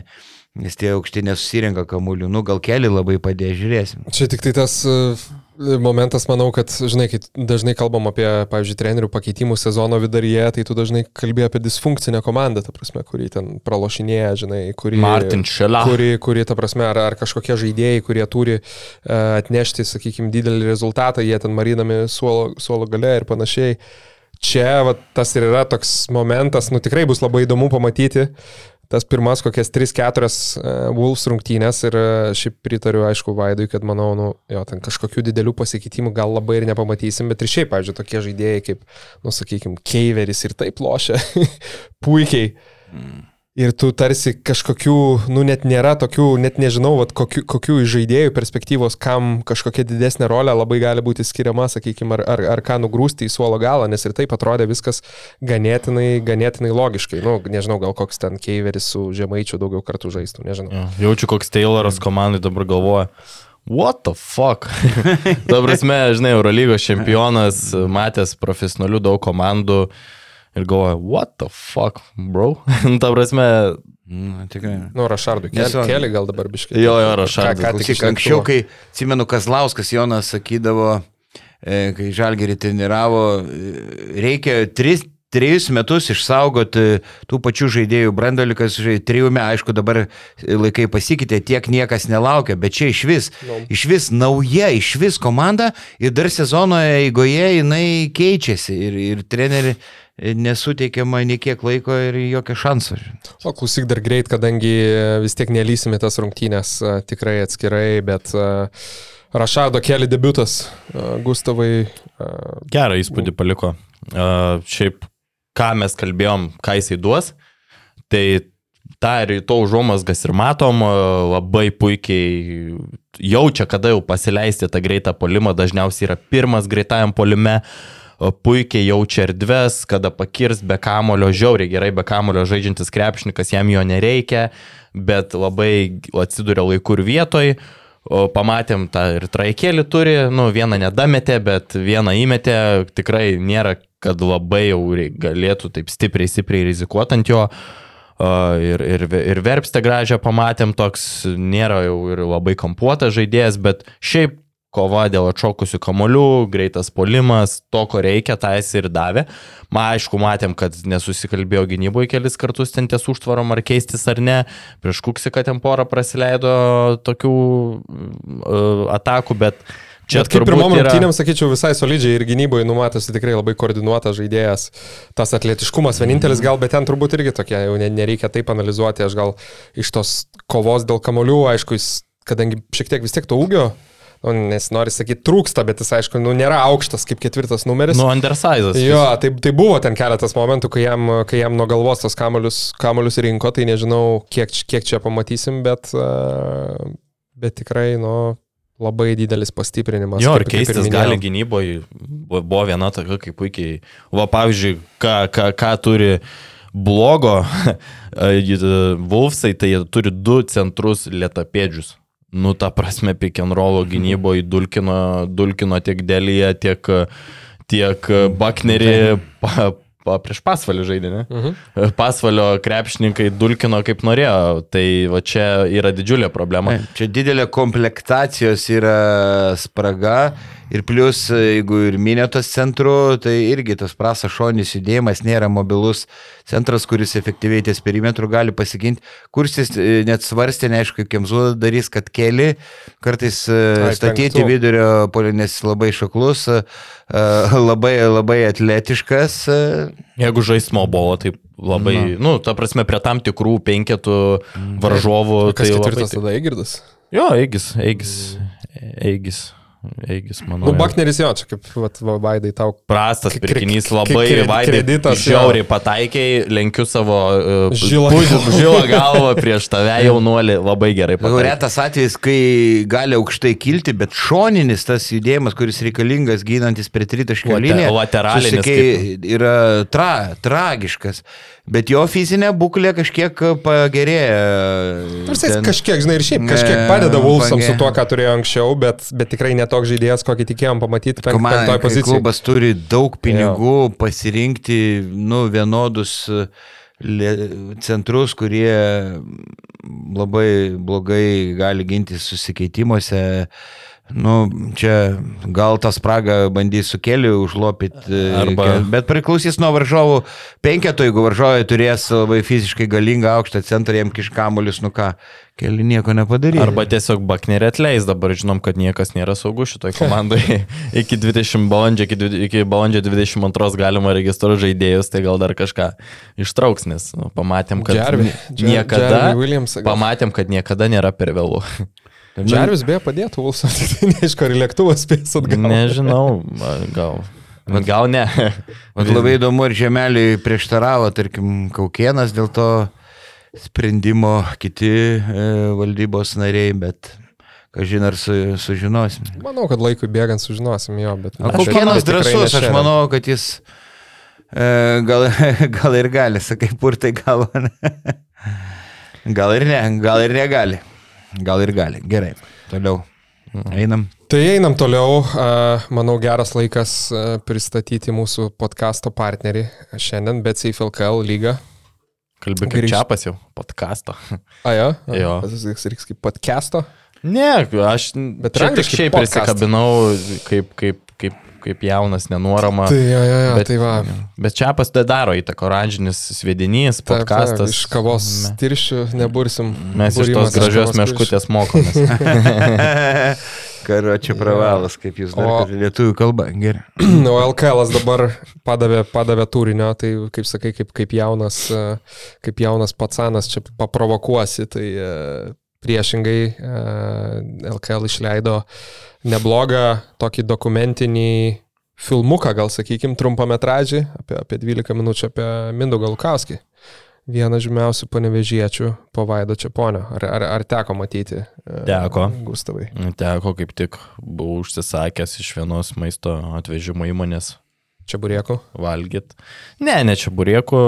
nes 0.58 0.76
tie 0.78 0.92
aukšti 0.94 1.24
nesusirenka 1.26 1.86
kamuolių. 1.90 2.28
Nu, 2.30 2.44
gal 2.46 2.60
keli 2.62 2.90
labai 2.90 3.18
padėjo, 3.22 3.56
žiūrėsim. 3.62 4.04
Čia 4.14 4.28
tik 4.30 4.44
tai 4.44 4.54
tas, 4.56 4.82
e, 4.86 5.16
Momentas, 5.54 6.24
manau, 6.26 6.48
kad, 6.50 6.66
žinai, 6.66 7.04
kai 7.06 7.20
dažnai 7.38 7.76
kalbam 7.78 8.08
apie, 8.10 8.26
pavyzdžiui, 8.50 8.74
trenerių 8.74 9.08
pakeitimų 9.14 9.54
sezono 9.54 10.00
viduryje, 10.02 10.48
tai 10.56 10.64
tu 10.66 10.74
dažnai 10.74 11.04
kalbė 11.14 11.44
apie 11.46 11.60
disfunkcinę 11.62 12.24
komandą, 12.26 12.64
ta 12.66 12.74
prasme, 12.74 13.04
kurį 13.06 13.28
ten 13.36 13.52
pralošinėja, 13.62 14.32
žinai, 14.42 14.58
kurį... 14.74 14.98
Martin 15.04 15.44
Šela. 15.46 15.84
Kuri, 15.86 16.16
kuri, 16.18 16.42
ta 16.48 16.56
prasme, 16.58 16.82
ar, 16.88 16.98
ar 17.04 17.14
kažkokie 17.20 17.54
žaidėjai, 17.60 18.02
kurie 18.02 18.26
turi 18.26 18.56
uh, 18.58 19.36
atnešti, 19.38 19.86
sakykime, 19.86 20.32
didelį 20.34 20.66
rezultatą, 20.72 21.22
jie 21.22 21.38
ten 21.38 21.54
marinami 21.54 22.02
suolo, 22.10 22.56
suolo 22.58 22.90
gale 22.90 23.14
ir 23.20 23.28
panašiai. 23.30 23.78
Čia 24.44 24.82
va, 24.84 24.96
tas 25.14 25.30
ir 25.38 25.46
yra 25.46 25.62
toks 25.70 26.08
momentas, 26.12 26.72
nu 26.74 26.82
tikrai 26.82 27.06
bus 27.06 27.22
labai 27.22 27.46
įdomu 27.46 27.70
pamatyti, 27.70 28.26
tas 28.92 29.06
pirmas 29.08 29.42
kokias 29.44 29.72
3-4 29.74 30.28
uh, 30.28 30.70
Wolves 30.96 31.26
rungtynės 31.30 31.82
ir 31.88 31.98
uh, 31.98 32.30
šiaip 32.36 32.58
pritariu, 32.64 33.04
aišku, 33.08 33.34
Vaidui, 33.38 33.68
kad 33.72 33.86
manau, 33.86 34.12
nu, 34.18 34.30
jo, 34.52 34.64
ten 34.68 34.82
kažkokių 34.84 35.26
didelių 35.30 35.54
pasikeitimų 35.58 36.14
gal 36.16 36.34
labai 36.36 36.60
ir 36.60 36.68
nepamatysim, 36.70 37.30
bet 37.32 37.44
ir 37.44 37.52
šiaip, 37.56 37.72
pavyzdžiui, 37.74 37.98
tokie 38.00 38.24
žaidėjai 38.28 38.64
kaip, 38.70 38.88
nu, 39.24 39.34
sakykime, 39.34 39.80
Keiveris 39.84 40.44
ir 40.48 40.56
taip 40.58 40.82
lošia 40.84 41.20
puikiai. 42.04 42.54
Mm. 42.94 43.22
Ir 43.54 43.70
tu 43.70 43.92
tarsi 43.94 44.32
kažkokių, 44.34 44.94
nu 45.30 45.44
net 45.46 45.62
nėra 45.62 45.92
tokių, 45.94 46.24
net 46.42 46.56
nežinau, 46.58 46.96
vat, 46.98 47.12
kokių, 47.14 47.44
kokių 47.46 47.76
iš 47.84 47.92
žaidėjų 47.92 48.32
perspektyvos, 48.34 48.96
kam 48.98 49.44
kažkokia 49.46 49.84
didesnė 49.86 50.26
rolė 50.26 50.56
labai 50.58 50.80
gali 50.82 51.04
būti 51.06 51.22
skiriama, 51.22 51.68
sakykime, 51.70 52.16
ar, 52.16 52.22
ar, 52.32 52.42
ar 52.56 52.62
ką 52.66 52.80
nugrūsti 52.82 53.28
į 53.28 53.30
suolo 53.30 53.60
galą, 53.62 53.86
nes 53.92 54.02
ir 54.02 54.14
taip 54.18 54.34
atrodė 54.34 54.66
viskas 54.66 55.04
ganėtinai, 55.38 56.18
ganėtinai 56.26 56.72
logiškai. 56.74 57.20
Nu, 57.22 57.36
nežinau, 57.46 57.78
gal 57.84 57.94
koks 57.94 58.18
ten 58.24 58.42
Keiveris 58.42 58.90
su 58.90 59.04
Žemaičiu 59.14 59.62
daugiau 59.62 59.86
kartų 59.86 60.10
žaistų, 60.16 60.48
nežinau. 60.48 60.74
Ja, 60.74 60.88
jaučiu, 61.06 61.30
koks 61.30 61.54
Tayloras 61.54 62.02
komandai 62.02 62.42
dabar 62.42 62.66
galvoja. 62.66 63.06
What 63.70 64.02
the 64.02 64.16
fuck? 64.18 64.66
Dabar, 65.54 65.78
žinai, 65.78 66.34
Eurolygos 66.34 66.82
čempionas, 66.84 67.62
matęs 67.70 68.34
profesionalių 68.42 69.04
daug 69.06 69.22
komandų 69.24 69.84
ir 70.56 70.66
galvoju, 70.70 71.00
what 71.02 71.36
the 71.42 71.48
fuck, 71.50 72.00
bro? 72.16 72.54
Nu, 72.88 72.98
ta 72.98 73.12
prasme. 73.14 73.46
Na, 74.04 74.44
tikrai. 74.52 74.76
Nu, 74.94 75.06
Rašardui, 75.08 75.48
keli, 75.54 75.86
keli 75.88 76.10
gal 76.12 76.26
dabar 76.28 76.50
biškai. 76.52 76.76
Jo, 76.76 76.98
jo, 77.00 77.14
Rašardui. 77.22 77.64
Ką, 77.64 77.72
ką 77.72 77.86
tik 77.88 78.04
anksčiau, 78.10 78.42
kai, 78.44 78.58
atsimenu, 78.92 79.24
Kazlauskas 79.28 79.94
Jonas 79.94 80.28
sakydavo, 80.34 80.98
e, 81.64 81.78
kai 81.96 82.10
Žalgerį 82.14 82.58
treniravo, 82.60 83.24
e, 83.40 83.72
reikia 84.26 84.58
tris, 84.76 85.06
trejus 85.34 85.68
metus 85.74 86.10
išsaugoti 86.14 86.84
tų 87.30 87.40
pačių 87.44 87.70
žaidėjų 87.78 88.14
brandolikas, 88.16 88.78
trijų 88.78 89.32
metų, 89.34 89.46
aišku, 89.54 89.74
dabar 89.76 90.04
laikai 90.42 90.86
pasikeitė, 90.92 91.40
tiek 91.44 91.68
niekas 91.72 92.08
nelaukia, 92.10 92.56
bet 92.60 92.76
čia 92.78 92.92
iš 92.92 93.02
vis, 93.10 93.30
no. 93.48 93.58
iš 93.72 93.84
vis 93.90 94.08
nauja, 94.14 94.70
iš 94.74 94.94
vis 95.02 95.18
komanda 95.22 95.72
ir 96.02 96.14
dar 96.14 96.30
sezono 96.32 96.78
eigoje 96.78 97.58
jinai 97.58 97.84
keičiasi 98.14 98.78
ir, 98.88 98.98
ir 99.14 99.26
treneri 99.28 99.74
nesuteikiama 100.14 101.24
nei 101.26 101.40
kiek 101.42 101.62
laiko 101.66 101.96
ir 101.98 102.18
jokio 102.28 102.54
šanso. 102.54 102.98
O 103.42 103.52
klausyk 103.56 103.88
dar 103.90 103.98
greit, 104.04 104.30
kadangi 104.30 104.70
vis 105.24 105.34
tiek 105.34 105.50
nelysime 105.50 105.98
tas 106.02 106.20
rungtynės 106.22 106.76
tikrai 107.10 107.40
atskirai, 107.42 107.98
bet 108.06 108.30
Rašado 109.34 109.80
keli 109.82 110.06
debutas, 110.06 110.68
Gustavai. 111.24 111.88
Gerą 112.70 113.00
įspūdį 113.02 113.34
paliko. 113.34 113.72
Šiaip, 114.70 115.08
ką 115.58 115.72
mes 115.80 115.96
kalbėjom, 115.98 116.50
ką 116.64 116.76
jisai 116.80 116.98
duos, 117.00 117.32
tai 118.12 118.24
tą 119.02 119.16
ir 119.24 119.40
to 119.48 119.58
užuomasgas 119.64 120.24
ir 120.26 120.34
matom, 120.36 120.84
labai 121.32 121.68
puikiai 121.70 122.78
jaučia, 123.18 123.66
kada 123.70 123.94
jau 123.94 124.00
pasileisti 124.04 124.70
tą 124.70 124.82
greitą 124.84 125.14
polimą, 125.16 125.54
dažniausiai 125.56 126.10
yra 126.10 126.18
pirmas 126.18 126.70
greitajam 126.70 127.14
polime. 127.16 127.60
Uh, 127.60 128.00
puikiai 128.18 128.86
jaučia 128.86 129.28
erdves, 129.28 129.84
kada 129.88 130.10
pakirs 130.10 130.62
be 130.62 130.78
kamulio, 130.78 131.30
žiauriai 131.32 131.70
gerai 131.70 131.90
be 131.94 132.04
kamulio 132.06 132.44
žaidžiantis 132.48 132.92
krepšininkas, 132.94 133.52
jam 133.52 133.70
jo 133.70 133.82
nereikia, 133.86 134.48
bet 134.94 135.34
labai 135.34 136.00
atsiduria 136.12 136.66
laiku 136.66 136.98
ir 136.98 137.04
vietoj. 137.08 137.56
O 138.04 138.26
pamatėm 138.28 138.84
tą 138.92 139.06
ir 139.16 139.24
traikėlį 139.32 139.82
turi, 139.88 140.14
nu 140.28 140.50
vieną 140.52 140.76
nedametė, 140.82 141.38
bet 141.40 141.72
vieną 141.72 142.12
įmetė, 142.20 142.56
tikrai 142.92 143.38
nėra, 143.40 143.78
kad 144.04 144.20
labai 144.20 144.68
jau 144.68 144.82
galėtų 145.24 145.72
taip 145.78 145.90
stipriai, 145.92 146.30
stipriai 146.30 146.68
rizikuoti 146.68 147.18
ant 147.18 147.32
jo. 147.32 147.48
Uh, 148.14 148.60
ir, 148.62 148.78
ir, 148.78 149.08
ir 149.10 149.40
verpstę 149.42 149.80
gražią 149.82 150.20
pamatėm, 150.22 150.70
toks 150.78 151.24
nėra 151.26 151.80
jau 151.88 151.96
ir 152.14 152.22
labai 152.22 152.54
kampuotas 152.54 153.16
žaidėjas, 153.16 153.58
bet 153.58 153.82
šiaip 153.98 154.38
kova 154.74 155.06
dėl 155.12 155.28
atšokusių 155.30 155.78
kamolių, 155.82 156.26
greitas 156.50 156.90
polimas, 156.94 157.60
to, 157.72 157.84
ko 157.90 158.02
reikia, 158.04 158.36
tą 158.40 158.52
jis 158.56 158.72
ir 158.80 158.90
davė. 158.92 159.24
Ma, 159.74 159.92
aišku, 159.94 160.18
matėm, 160.20 160.56
kad 160.58 160.76
nesusikalbėjo 160.88 161.64
gynyboje 161.74 162.10
kelis 162.14 162.38
kartus 162.40 162.74
ten 162.74 162.88
ties 162.90 163.06
užtvarom 163.10 163.54
ar 163.54 163.62
keistis 163.66 164.06
ar 164.10 164.20
ne. 164.22 164.40
Prieš 164.82 165.02
Kuksiką 165.06 165.44
ten 165.46 165.62
porą 165.62 165.86
praleido 165.90 166.54
tokių 167.06 167.34
uh, 167.34 168.86
atakų, 168.98 169.38
bet 169.44 169.62
Čia 170.10 170.20
Bet 170.22 170.32
kaip 170.34 170.44
pirmom 170.48 170.74
yra... 170.76 170.88
rungtynėm, 170.88 171.14
sakyčiau, 171.16 171.48
visai 171.52 171.72
solidžiai 171.76 172.18
ir 172.18 172.26
gynyboje 172.28 172.66
numatosi 172.68 173.14
tikrai 173.14 173.36
labai 173.36 173.54
koordinuotas 173.56 174.18
žaidėjas. 174.18 174.68
Tas 175.16 175.32
atletiškumas 175.36 176.02
vienintelis 176.02 176.42
gal, 176.44 176.60
bet 176.60 176.74
ten 176.76 176.84
turbūt 176.88 177.16
irgi 177.16 177.32
tokie, 177.36 177.56
jau 177.66 177.78
nereikia 177.80 178.28
taip 178.32 178.52
analizuoti. 178.52 179.06
Aš 179.06 179.16
gal 179.16 179.34
iš 179.80 179.94
tos 179.96 180.14
kovos 180.50 180.84
dėl 180.88 181.00
kamolių, 181.04 181.40
aišku, 181.54 181.78
jis, 181.78 182.04
kadangi 182.28 182.60
šiek 182.76 182.92
tiek 182.92 183.04
vis 183.06 183.16
tiek 183.16 183.28
to 183.30 183.40
ūgio 183.40 183.72
nu, 184.24 184.46
nes 184.48 184.70
nori 184.72 184.92
sakyti, 184.94 185.20
trūksta, 185.26 185.64
bet 185.68 185.82
jis 185.82 185.92
aišku, 185.98 186.20
nu, 186.22 186.32
nėra 186.36 186.62
aukštas 186.70 187.04
kaip 187.08 187.20
ketvirtas 187.20 187.66
numeris. 187.68 187.98
Nu, 188.00 188.06
undersized. 188.08 188.78
Jo, 188.80 189.02
tai, 189.20 189.30
tai 189.44 189.52
buvo 189.56 189.76
ten 189.84 189.96
keletas 189.98 190.32
momentų, 190.36 190.70
kai 190.72 190.86
jam, 190.86 191.10
kai 191.28 191.42
jam 191.42 191.58
nuo 191.58 191.66
galvos 191.70 192.04
tos 192.04 192.16
kamolius, 192.18 192.60
kamolius 192.80 193.20
rinko, 193.24 193.52
tai 193.54 193.68
nežinau, 193.68 194.22
kiek, 194.32 194.52
kiek 194.70 194.86
čia 194.88 195.02
pamatysim, 195.04 195.60
bet, 195.66 195.92
bet 197.36 197.58
tikrai, 197.60 197.94
nu, 198.00 198.14
labai 198.80 199.14
didelis 199.18 199.52
pastiprinimas. 199.54 200.22
Jo, 200.24 200.34
ir 200.40 200.46
keistis 200.50 200.88
gali 200.92 201.18
gynyboje, 201.20 201.82
buvo 202.34 202.64
viena 202.66 202.90
tokia, 202.94 203.20
kaip 203.22 203.36
puikiai. 203.38 203.78
Va, 204.14 204.26
pavyzdžiui, 204.30 204.78
ką, 205.02 205.14
ką, 205.34 205.50
ką 205.58 205.74
turi 205.84 206.10
blogo 206.74 207.36
Wolfsai, 209.12 209.54
tai 209.54 209.70
jie 209.74 209.84
turi 209.94 210.10
du 210.10 210.40
centrus 210.50 211.06
lietapėdžius. 211.10 211.94
Nu, 212.34 212.50
ta 212.58 212.72
prasme, 212.74 213.14
roll 213.54 213.84
gynyboje 213.86 214.42
dulkino, 214.42 215.26
dulkino 215.30 215.78
tiek 215.78 216.02
Delyje, 216.02 216.50
tiek, 216.58 216.90
tiek 217.70 218.08
Baknerį 218.40 218.96
pa, 219.38 219.70
pa, 220.04 220.18
prieš 220.22 220.42
pasvalį 220.44 220.86
žaidė, 220.90 221.10
ne? 221.12 221.22
Uh 221.28 221.38
mhm. 221.38 221.54
-huh. 221.76 221.92
Pasvalio 221.96 222.48
krepšininkai 222.64 223.30
dulkino 223.30 223.82
kaip 223.86 224.04
norėjo, 224.06 224.64
tai 224.70 225.06
va 225.10 225.20
čia 225.20 225.46
yra 225.66 225.92
didžiulė 225.92 226.28
problema. 226.32 226.78
Čia 226.94 227.08
didelė 227.08 227.46
komplektacijos 227.50 228.68
yra 228.70 229.56
spraga 229.56 230.34
Ir 230.72 230.80
plus, 230.86 231.26
jeigu 231.28 231.82
ir 231.90 231.96
minėtas 232.00 232.48
centru, 232.48 233.18
tai 233.20 233.34
irgi 233.50 233.76
tas 233.80 233.92
prasas 233.96 234.32
šonis 234.32 234.72
judėjimas 234.78 235.20
nėra 235.26 235.50
mobilus 235.52 236.06
centras, 236.48 236.86
kuris 236.88 237.12
efektyviai 237.20 237.64
ties 237.66 237.82
perimetru 237.84 238.28
gali 238.32 238.54
pasiginti. 238.56 239.04
Kursis 239.34 239.74
e, 239.76 240.02
net 240.08 240.24
svarstė, 240.24 240.70
neaišku, 240.72 241.04
Kemzu 241.10 241.50
darys, 241.60 241.90
kad 241.92 242.08
keli, 242.08 242.54
kartais 243.04 243.42
e, 243.52 243.58
Ai, 243.90 243.94
statyti 243.96 244.38
penktų. 244.38 244.46
vidurio 244.48 244.88
polinės 245.12 245.58
labai 245.66 245.90
šaklus, 245.96 246.46
e, 246.48 246.62
labai, 247.68 247.96
labai 248.08 248.40
atletiškas. 248.48 249.40
Jeigu 250.20 250.46
žais 250.48 250.70
mobo, 250.76 251.04
tai 251.20 251.34
labai, 251.60 251.98
Na. 252.14 252.22
nu, 252.28 252.38
ta 252.40 252.56
prasme, 252.56 252.86
prie 252.88 253.02
tam 253.04 253.20
tikrų 253.24 253.58
penketų 253.68 254.16
mm. 254.40 254.78
varžovų. 254.84 255.42
Kas 255.52 255.68
tai 255.68 255.76
ketvirtas 255.76 256.08
labai... 256.08 256.16
tada 256.16 256.38
Eigirdas? 256.38 256.78
Jo, 257.14 257.28
Eigis, 257.36 257.74
Eigis, 257.76 258.14
Eigis. 258.72 258.96
Eigis, 259.04 259.44
manau. 260.48 260.68
Nu, 260.68 260.72
Bakneris 260.78 261.18
jo, 261.20 261.30
čia 261.38 261.48
kaip 261.50 261.68
vat, 261.78 261.98
va, 262.04 262.16
Vaidai 262.22 262.52
tau. 262.56 262.74
Prastas 262.90 263.36
pirkinys, 263.42 263.90
labai 263.94 264.26
Vaidai. 264.48 264.60
Kreditas. 264.68 265.22
Žiauriai 265.24 265.66
pataikiai, 265.68 266.44
lenkiu 266.52 266.86
savo 266.88 267.18
uh, 267.70 267.76
žilą, 267.78 268.82
galvą 268.94 269.32
prieš 269.38 269.70
tave 269.72 269.96
jaunuolį, 270.06 270.58
labai 270.64 270.92
gerai 270.96 271.18
pataikiai. 271.20 271.46
Retas 271.48 271.78
atvejis, 271.82 272.18
kai 272.24 272.38
gali 272.90 273.18
aukštai 273.18 273.54
kilti, 273.60 273.96
bet 274.04 274.14
šoninis 274.16 274.86
tas 274.88 275.08
judėjimas, 275.12 275.56
kuris 275.58 275.82
reikalingas 275.86 276.46
gynantis 276.46 276.92
prie 276.92 277.08
tritaškio 277.10 277.58
liniją, 277.62 277.90
lateralinis, 277.94 278.62
kaip... 278.64 279.26
yra 279.36 279.56
tra, 279.92 280.12
tragiškas 280.44 281.24
bet 281.64 281.90
jo 281.92 282.02
fizinė 282.10 282.50
būklė 282.56 282.92
kažkiek 282.98 283.40
pagerėja. 283.64 284.36
Nors 285.28 285.44
jis 285.46 285.56
kažkiek, 285.64 286.02
žinai, 286.04 286.18
ir 286.20 286.26
šiaip 286.26 286.44
kažkiek 286.50 286.84
padeda 286.90 287.20
Vulsams 287.24 287.64
su 287.64 287.76
tuo, 287.80 287.88
ką 287.94 288.04
turėjo 288.10 288.36
anksčiau, 288.38 288.76
bet, 288.80 289.06
bet 289.16 289.32
tikrai 289.32 289.54
netoks 289.58 289.88
žaidėjas, 289.92 290.26
kokį 290.28 290.48
tikėjom 290.52 290.82
pamatyti 290.84 291.24
penk, 291.24 291.40
penktoje 291.40 291.82
pozicijoje. 291.86 292.10
Klubas 292.10 292.42
turi 292.44 292.74
daug 292.76 293.16
pinigų 293.24 293.74
jo. 293.86 293.90
pasirinkti, 294.00 294.78
nu, 295.04 295.46
vienodus 295.52 296.16
centrus, 297.84 298.36
kurie 298.38 298.70
labai 300.14 300.50
blogai 300.78 301.56
gali 301.58 301.84
ginti 301.88 302.20
susikeitimuose 302.20 303.24
Nu, 304.12 304.50
čia 304.76 305.16
gal 305.48 305.78
tą 305.80 305.88
spragą 305.88 306.50
bandys 306.52 306.90
su 306.92 306.98
keliu 307.00 307.38
užlopyti, 307.46 308.12
Arba- 308.36 308.82
bet 308.92 309.06
priklausys 309.08 309.56
nuo 309.58 309.70
varžovų 309.72 310.18
penketo, 310.62 311.06
jeigu 311.06 311.24
varžovai 311.24 311.64
turės 311.64 312.04
labai 312.12 312.42
fiziškai 312.44 312.84
galingą 312.92 313.32
aukštą 313.40 313.62
centrą, 313.64 313.96
jiem 313.96 314.12
kiškamulius, 314.12 314.82
nu 314.84 314.90
ką, 314.92 315.14
keli 315.56 315.86
nieko 315.88 316.12
nepadarys. 316.12 316.60
Arba 316.60 316.84
tiesiog 316.84 317.24
Baknerį 317.24 317.70
atleis, 317.72 318.04
dabar 318.04 318.36
žinom, 318.36 318.60
kad 318.60 318.76
niekas 318.76 319.14
nėra 319.16 319.32
saugus 319.40 319.72
šitoj 319.72 319.96
komandai. 320.02 320.60
iki 320.92 321.16
20 321.16 321.64
balandžio, 321.72 322.04
iki, 322.04 322.20
iki 322.50 322.64
balandžio 322.68 323.00
22 323.08 323.72
galima 323.80 324.12
registruoti 324.20 324.66
žaidėjus, 324.68 325.08
tai 325.16 325.24
gal 325.24 325.40
dar 325.40 325.56
kažką 325.56 325.94
ištrauks, 326.44 326.84
nes 326.92 327.08
nu, 327.16 327.32
pamatėm, 327.34 327.80
kad 327.88 327.96
Jeremy- 327.96 328.30
Jer- 328.52 328.68
niekada, 328.68 329.08
Jeremy 329.32 329.40
Williamsą 329.40 329.80
gal. 329.80 329.94
pamatėm, 329.96 330.30
kad 330.30 330.52
niekada 330.52 330.92
nėra 330.92 331.08
per 331.16 331.32
vėlų. 331.32 331.64
Džervis 332.34 332.82
beje 332.86 332.98
padėtų 333.04 333.44
Vulsą, 333.44 333.68
tai 333.94 334.10
neaišku, 334.10 334.42
ar 334.48 334.54
į 334.54 334.60
lėktuvą 334.64 334.96
spės 334.98 335.36
atgal. 335.38 335.68
Nežinau, 335.70 336.26
gal. 336.96 337.20
Gal 337.86 338.10
ne. 338.12 338.24
Vat 338.98 339.08
labai 339.08 339.36
įdomu, 339.38 339.62
ar 339.64 339.72
žemeliui 339.76 340.40
prieštaravo, 340.44 341.06
tarkim, 341.16 341.70
Kaukienas 341.72 342.34
dėl 342.36 342.50
to 342.52 342.66
sprendimo, 343.56 344.42
kiti 344.60 344.90
e, 344.90 345.46
valdybos 345.78 346.34
nariai, 346.42 346.74
bet, 346.76 347.12
kažin 347.72 348.04
ar 348.04 348.18
su, 348.18 348.34
sužinosim. 348.60 349.30
Manau, 349.46 349.64
kad 349.70 349.80
laikui 349.80 350.10
bėgant 350.12 350.42
sužinosim 350.42 350.98
jo, 351.00 351.14
bet... 351.22 351.38
O 351.40 351.46
bet- 351.46 351.56
Kaukienas 351.62 352.02
bet 352.02 352.10
tikrai 352.10 352.34
ne 352.34 352.40
drasus, 352.42 352.58
aš 352.60 352.68
manau, 352.74 352.96
kad 353.12 353.30
jis 353.30 353.46
e, 354.50 354.66
gal, 355.08 355.28
gal 355.78 355.96
ir 356.02 356.10
gali, 356.12 356.42
sakai, 356.44 356.72
purtai 356.82 357.14
galvo. 357.22 357.48
ne? 357.54 357.70
Gal 359.38 359.54
ir 359.56 359.64
ne, 359.64 359.78
gal 360.04 360.20
ir 360.20 360.34
negali. 360.36 360.82
Gal 361.42 361.64
ir 361.64 361.72
gali. 361.74 362.00
Gerai, 362.06 362.34
toliau. 362.70 363.02
Einam. 363.70 364.08
Tai 364.30 364.40
einam 364.42 364.74
toliau. 364.78 365.22
a, 365.38 365.46
Manau, 365.94 366.16
geras 366.22 366.54
laikas 366.56 366.94
pristatyti 367.46 368.14
mūsų 368.14 368.50
podkasto 368.58 369.12
partnerį 369.14 369.66
šiandien, 370.00 370.42
bet 370.46 370.58
Safe 370.62 370.82
LKL 370.84 371.22
lyga. 371.26 371.56
Kalbi 372.44 372.66
kaip 372.66 372.74
Grįžt. 372.76 372.92
čiapas 372.92 373.24
jau, 373.24 373.36
podkasto. 373.56 374.16
A, 374.66 374.74
jo? 374.76 374.88
Tas 375.46 375.86
reiks 375.88 376.08
kaip 376.10 376.20
podkasto. 376.24 376.84
Ne, 377.24 377.64
aš 377.88 378.10
Bet 378.44 378.58
čia 378.58 378.68
tik 378.76 378.84
šiaip 378.90 379.14
prisikabinau 379.16 380.12
kaip, 380.44 380.74
kaip, 380.76 380.98
kaip, 381.16 381.38
kaip 381.64 381.82
jaunas, 381.88 382.28
nenuorama. 382.32 382.86
Tai, 382.92 382.98
jo, 383.00 383.20
jo, 383.24 383.38
jo, 383.46 383.54
Bet- 383.58 383.68
tai 383.70 383.78
va. 383.80 383.92
Bet 384.46 384.56
čiapas 384.58 384.92
tai 384.94 385.04
daro 385.08 385.34
įtaką, 385.38 385.66
oranžinis 385.70 386.20
svedinys, 386.36 387.00
Taip, 387.00 387.06
taip, 387.08 387.24
podkastas. 387.24 387.72
Iš 387.74 387.84
kavos 387.92 388.28
Me- 388.44 388.54
tirščių 388.60 389.04
nebursim. 389.16 389.72
Mes 389.96 390.14
iš 390.16 390.20
Būrimas 390.28 390.52
tos 390.52 390.58
gražios 390.60 390.94
meškutės 390.98 391.48
mokomės. 391.52 391.96
Karo 393.84 394.14
čia 394.16 394.32
pravalas, 394.38 394.94
kaip 395.00 395.18
jūs 395.20 395.34
darote 395.36 395.76
lietuvių 395.76 396.14
kalbą. 396.16 396.46
Gerai. 396.56 396.84
O 397.34 397.36
LKL 397.50 397.82
dabar 397.92 398.22
padavė, 398.64 399.02
padavė 399.10 399.44
turinio, 399.52 399.90
tai 399.98 400.14
kaip 400.32 400.48
sakai, 400.48 400.72
kaip, 400.76 400.92
kaip, 400.96 401.12
jaunas, 401.18 401.58
a, 401.74 401.82
kaip 402.44 402.62
jaunas 402.64 402.94
pacanas 402.96 403.50
čia 403.52 403.60
paprovokuosi, 403.80 404.66
tai 404.72 404.86
a, 405.04 405.10
priešingai 405.84 406.40
LKL 407.74 408.08
išleido 408.08 408.62
neblogą 409.28 410.00
tokį 410.20 410.44
dokumentinį 410.48 411.28
filmuką, 412.04 412.50
gal 412.58 412.68
sakykim, 412.74 413.14
trumpametražį, 413.16 414.00
apie, 414.18 414.36
apie 414.40 414.58
12 414.58 414.96
minučių 414.98 415.28
apie 415.30 415.48
Mindaugą 415.78 416.10
Lukauskį. 416.16 416.58
Vieną 417.24 417.56
žymiausių 417.62 418.04
panevežiečių 418.12 418.88
po 419.16 419.22
Vaido 419.24 419.54
Čiaponio. 419.56 420.02
Ar, 420.12 420.26
ar, 420.28 420.42
ar 420.58 420.64
teko 420.68 420.92
matyti? 420.98 421.38
e, 421.40 421.84
Teko. 421.88 422.26
Gustavai. 422.44 422.90
Teko 423.16 423.54
kaip 423.56 423.72
tik, 423.72 423.96
buvau 424.20 424.58
užsisakęs 424.60 425.38
iš 425.40 425.54
vienos 425.56 425.94
maisto 425.96 426.34
atvežimo 426.58 427.06
įmonės 427.08 427.54
Čia 428.04 428.18
burėko. 428.20 428.58
valgyt. 428.76 429.32
Ne, 429.80 429.96
ne 430.04 430.12
čia 430.20 430.28
burėku, 430.36 430.82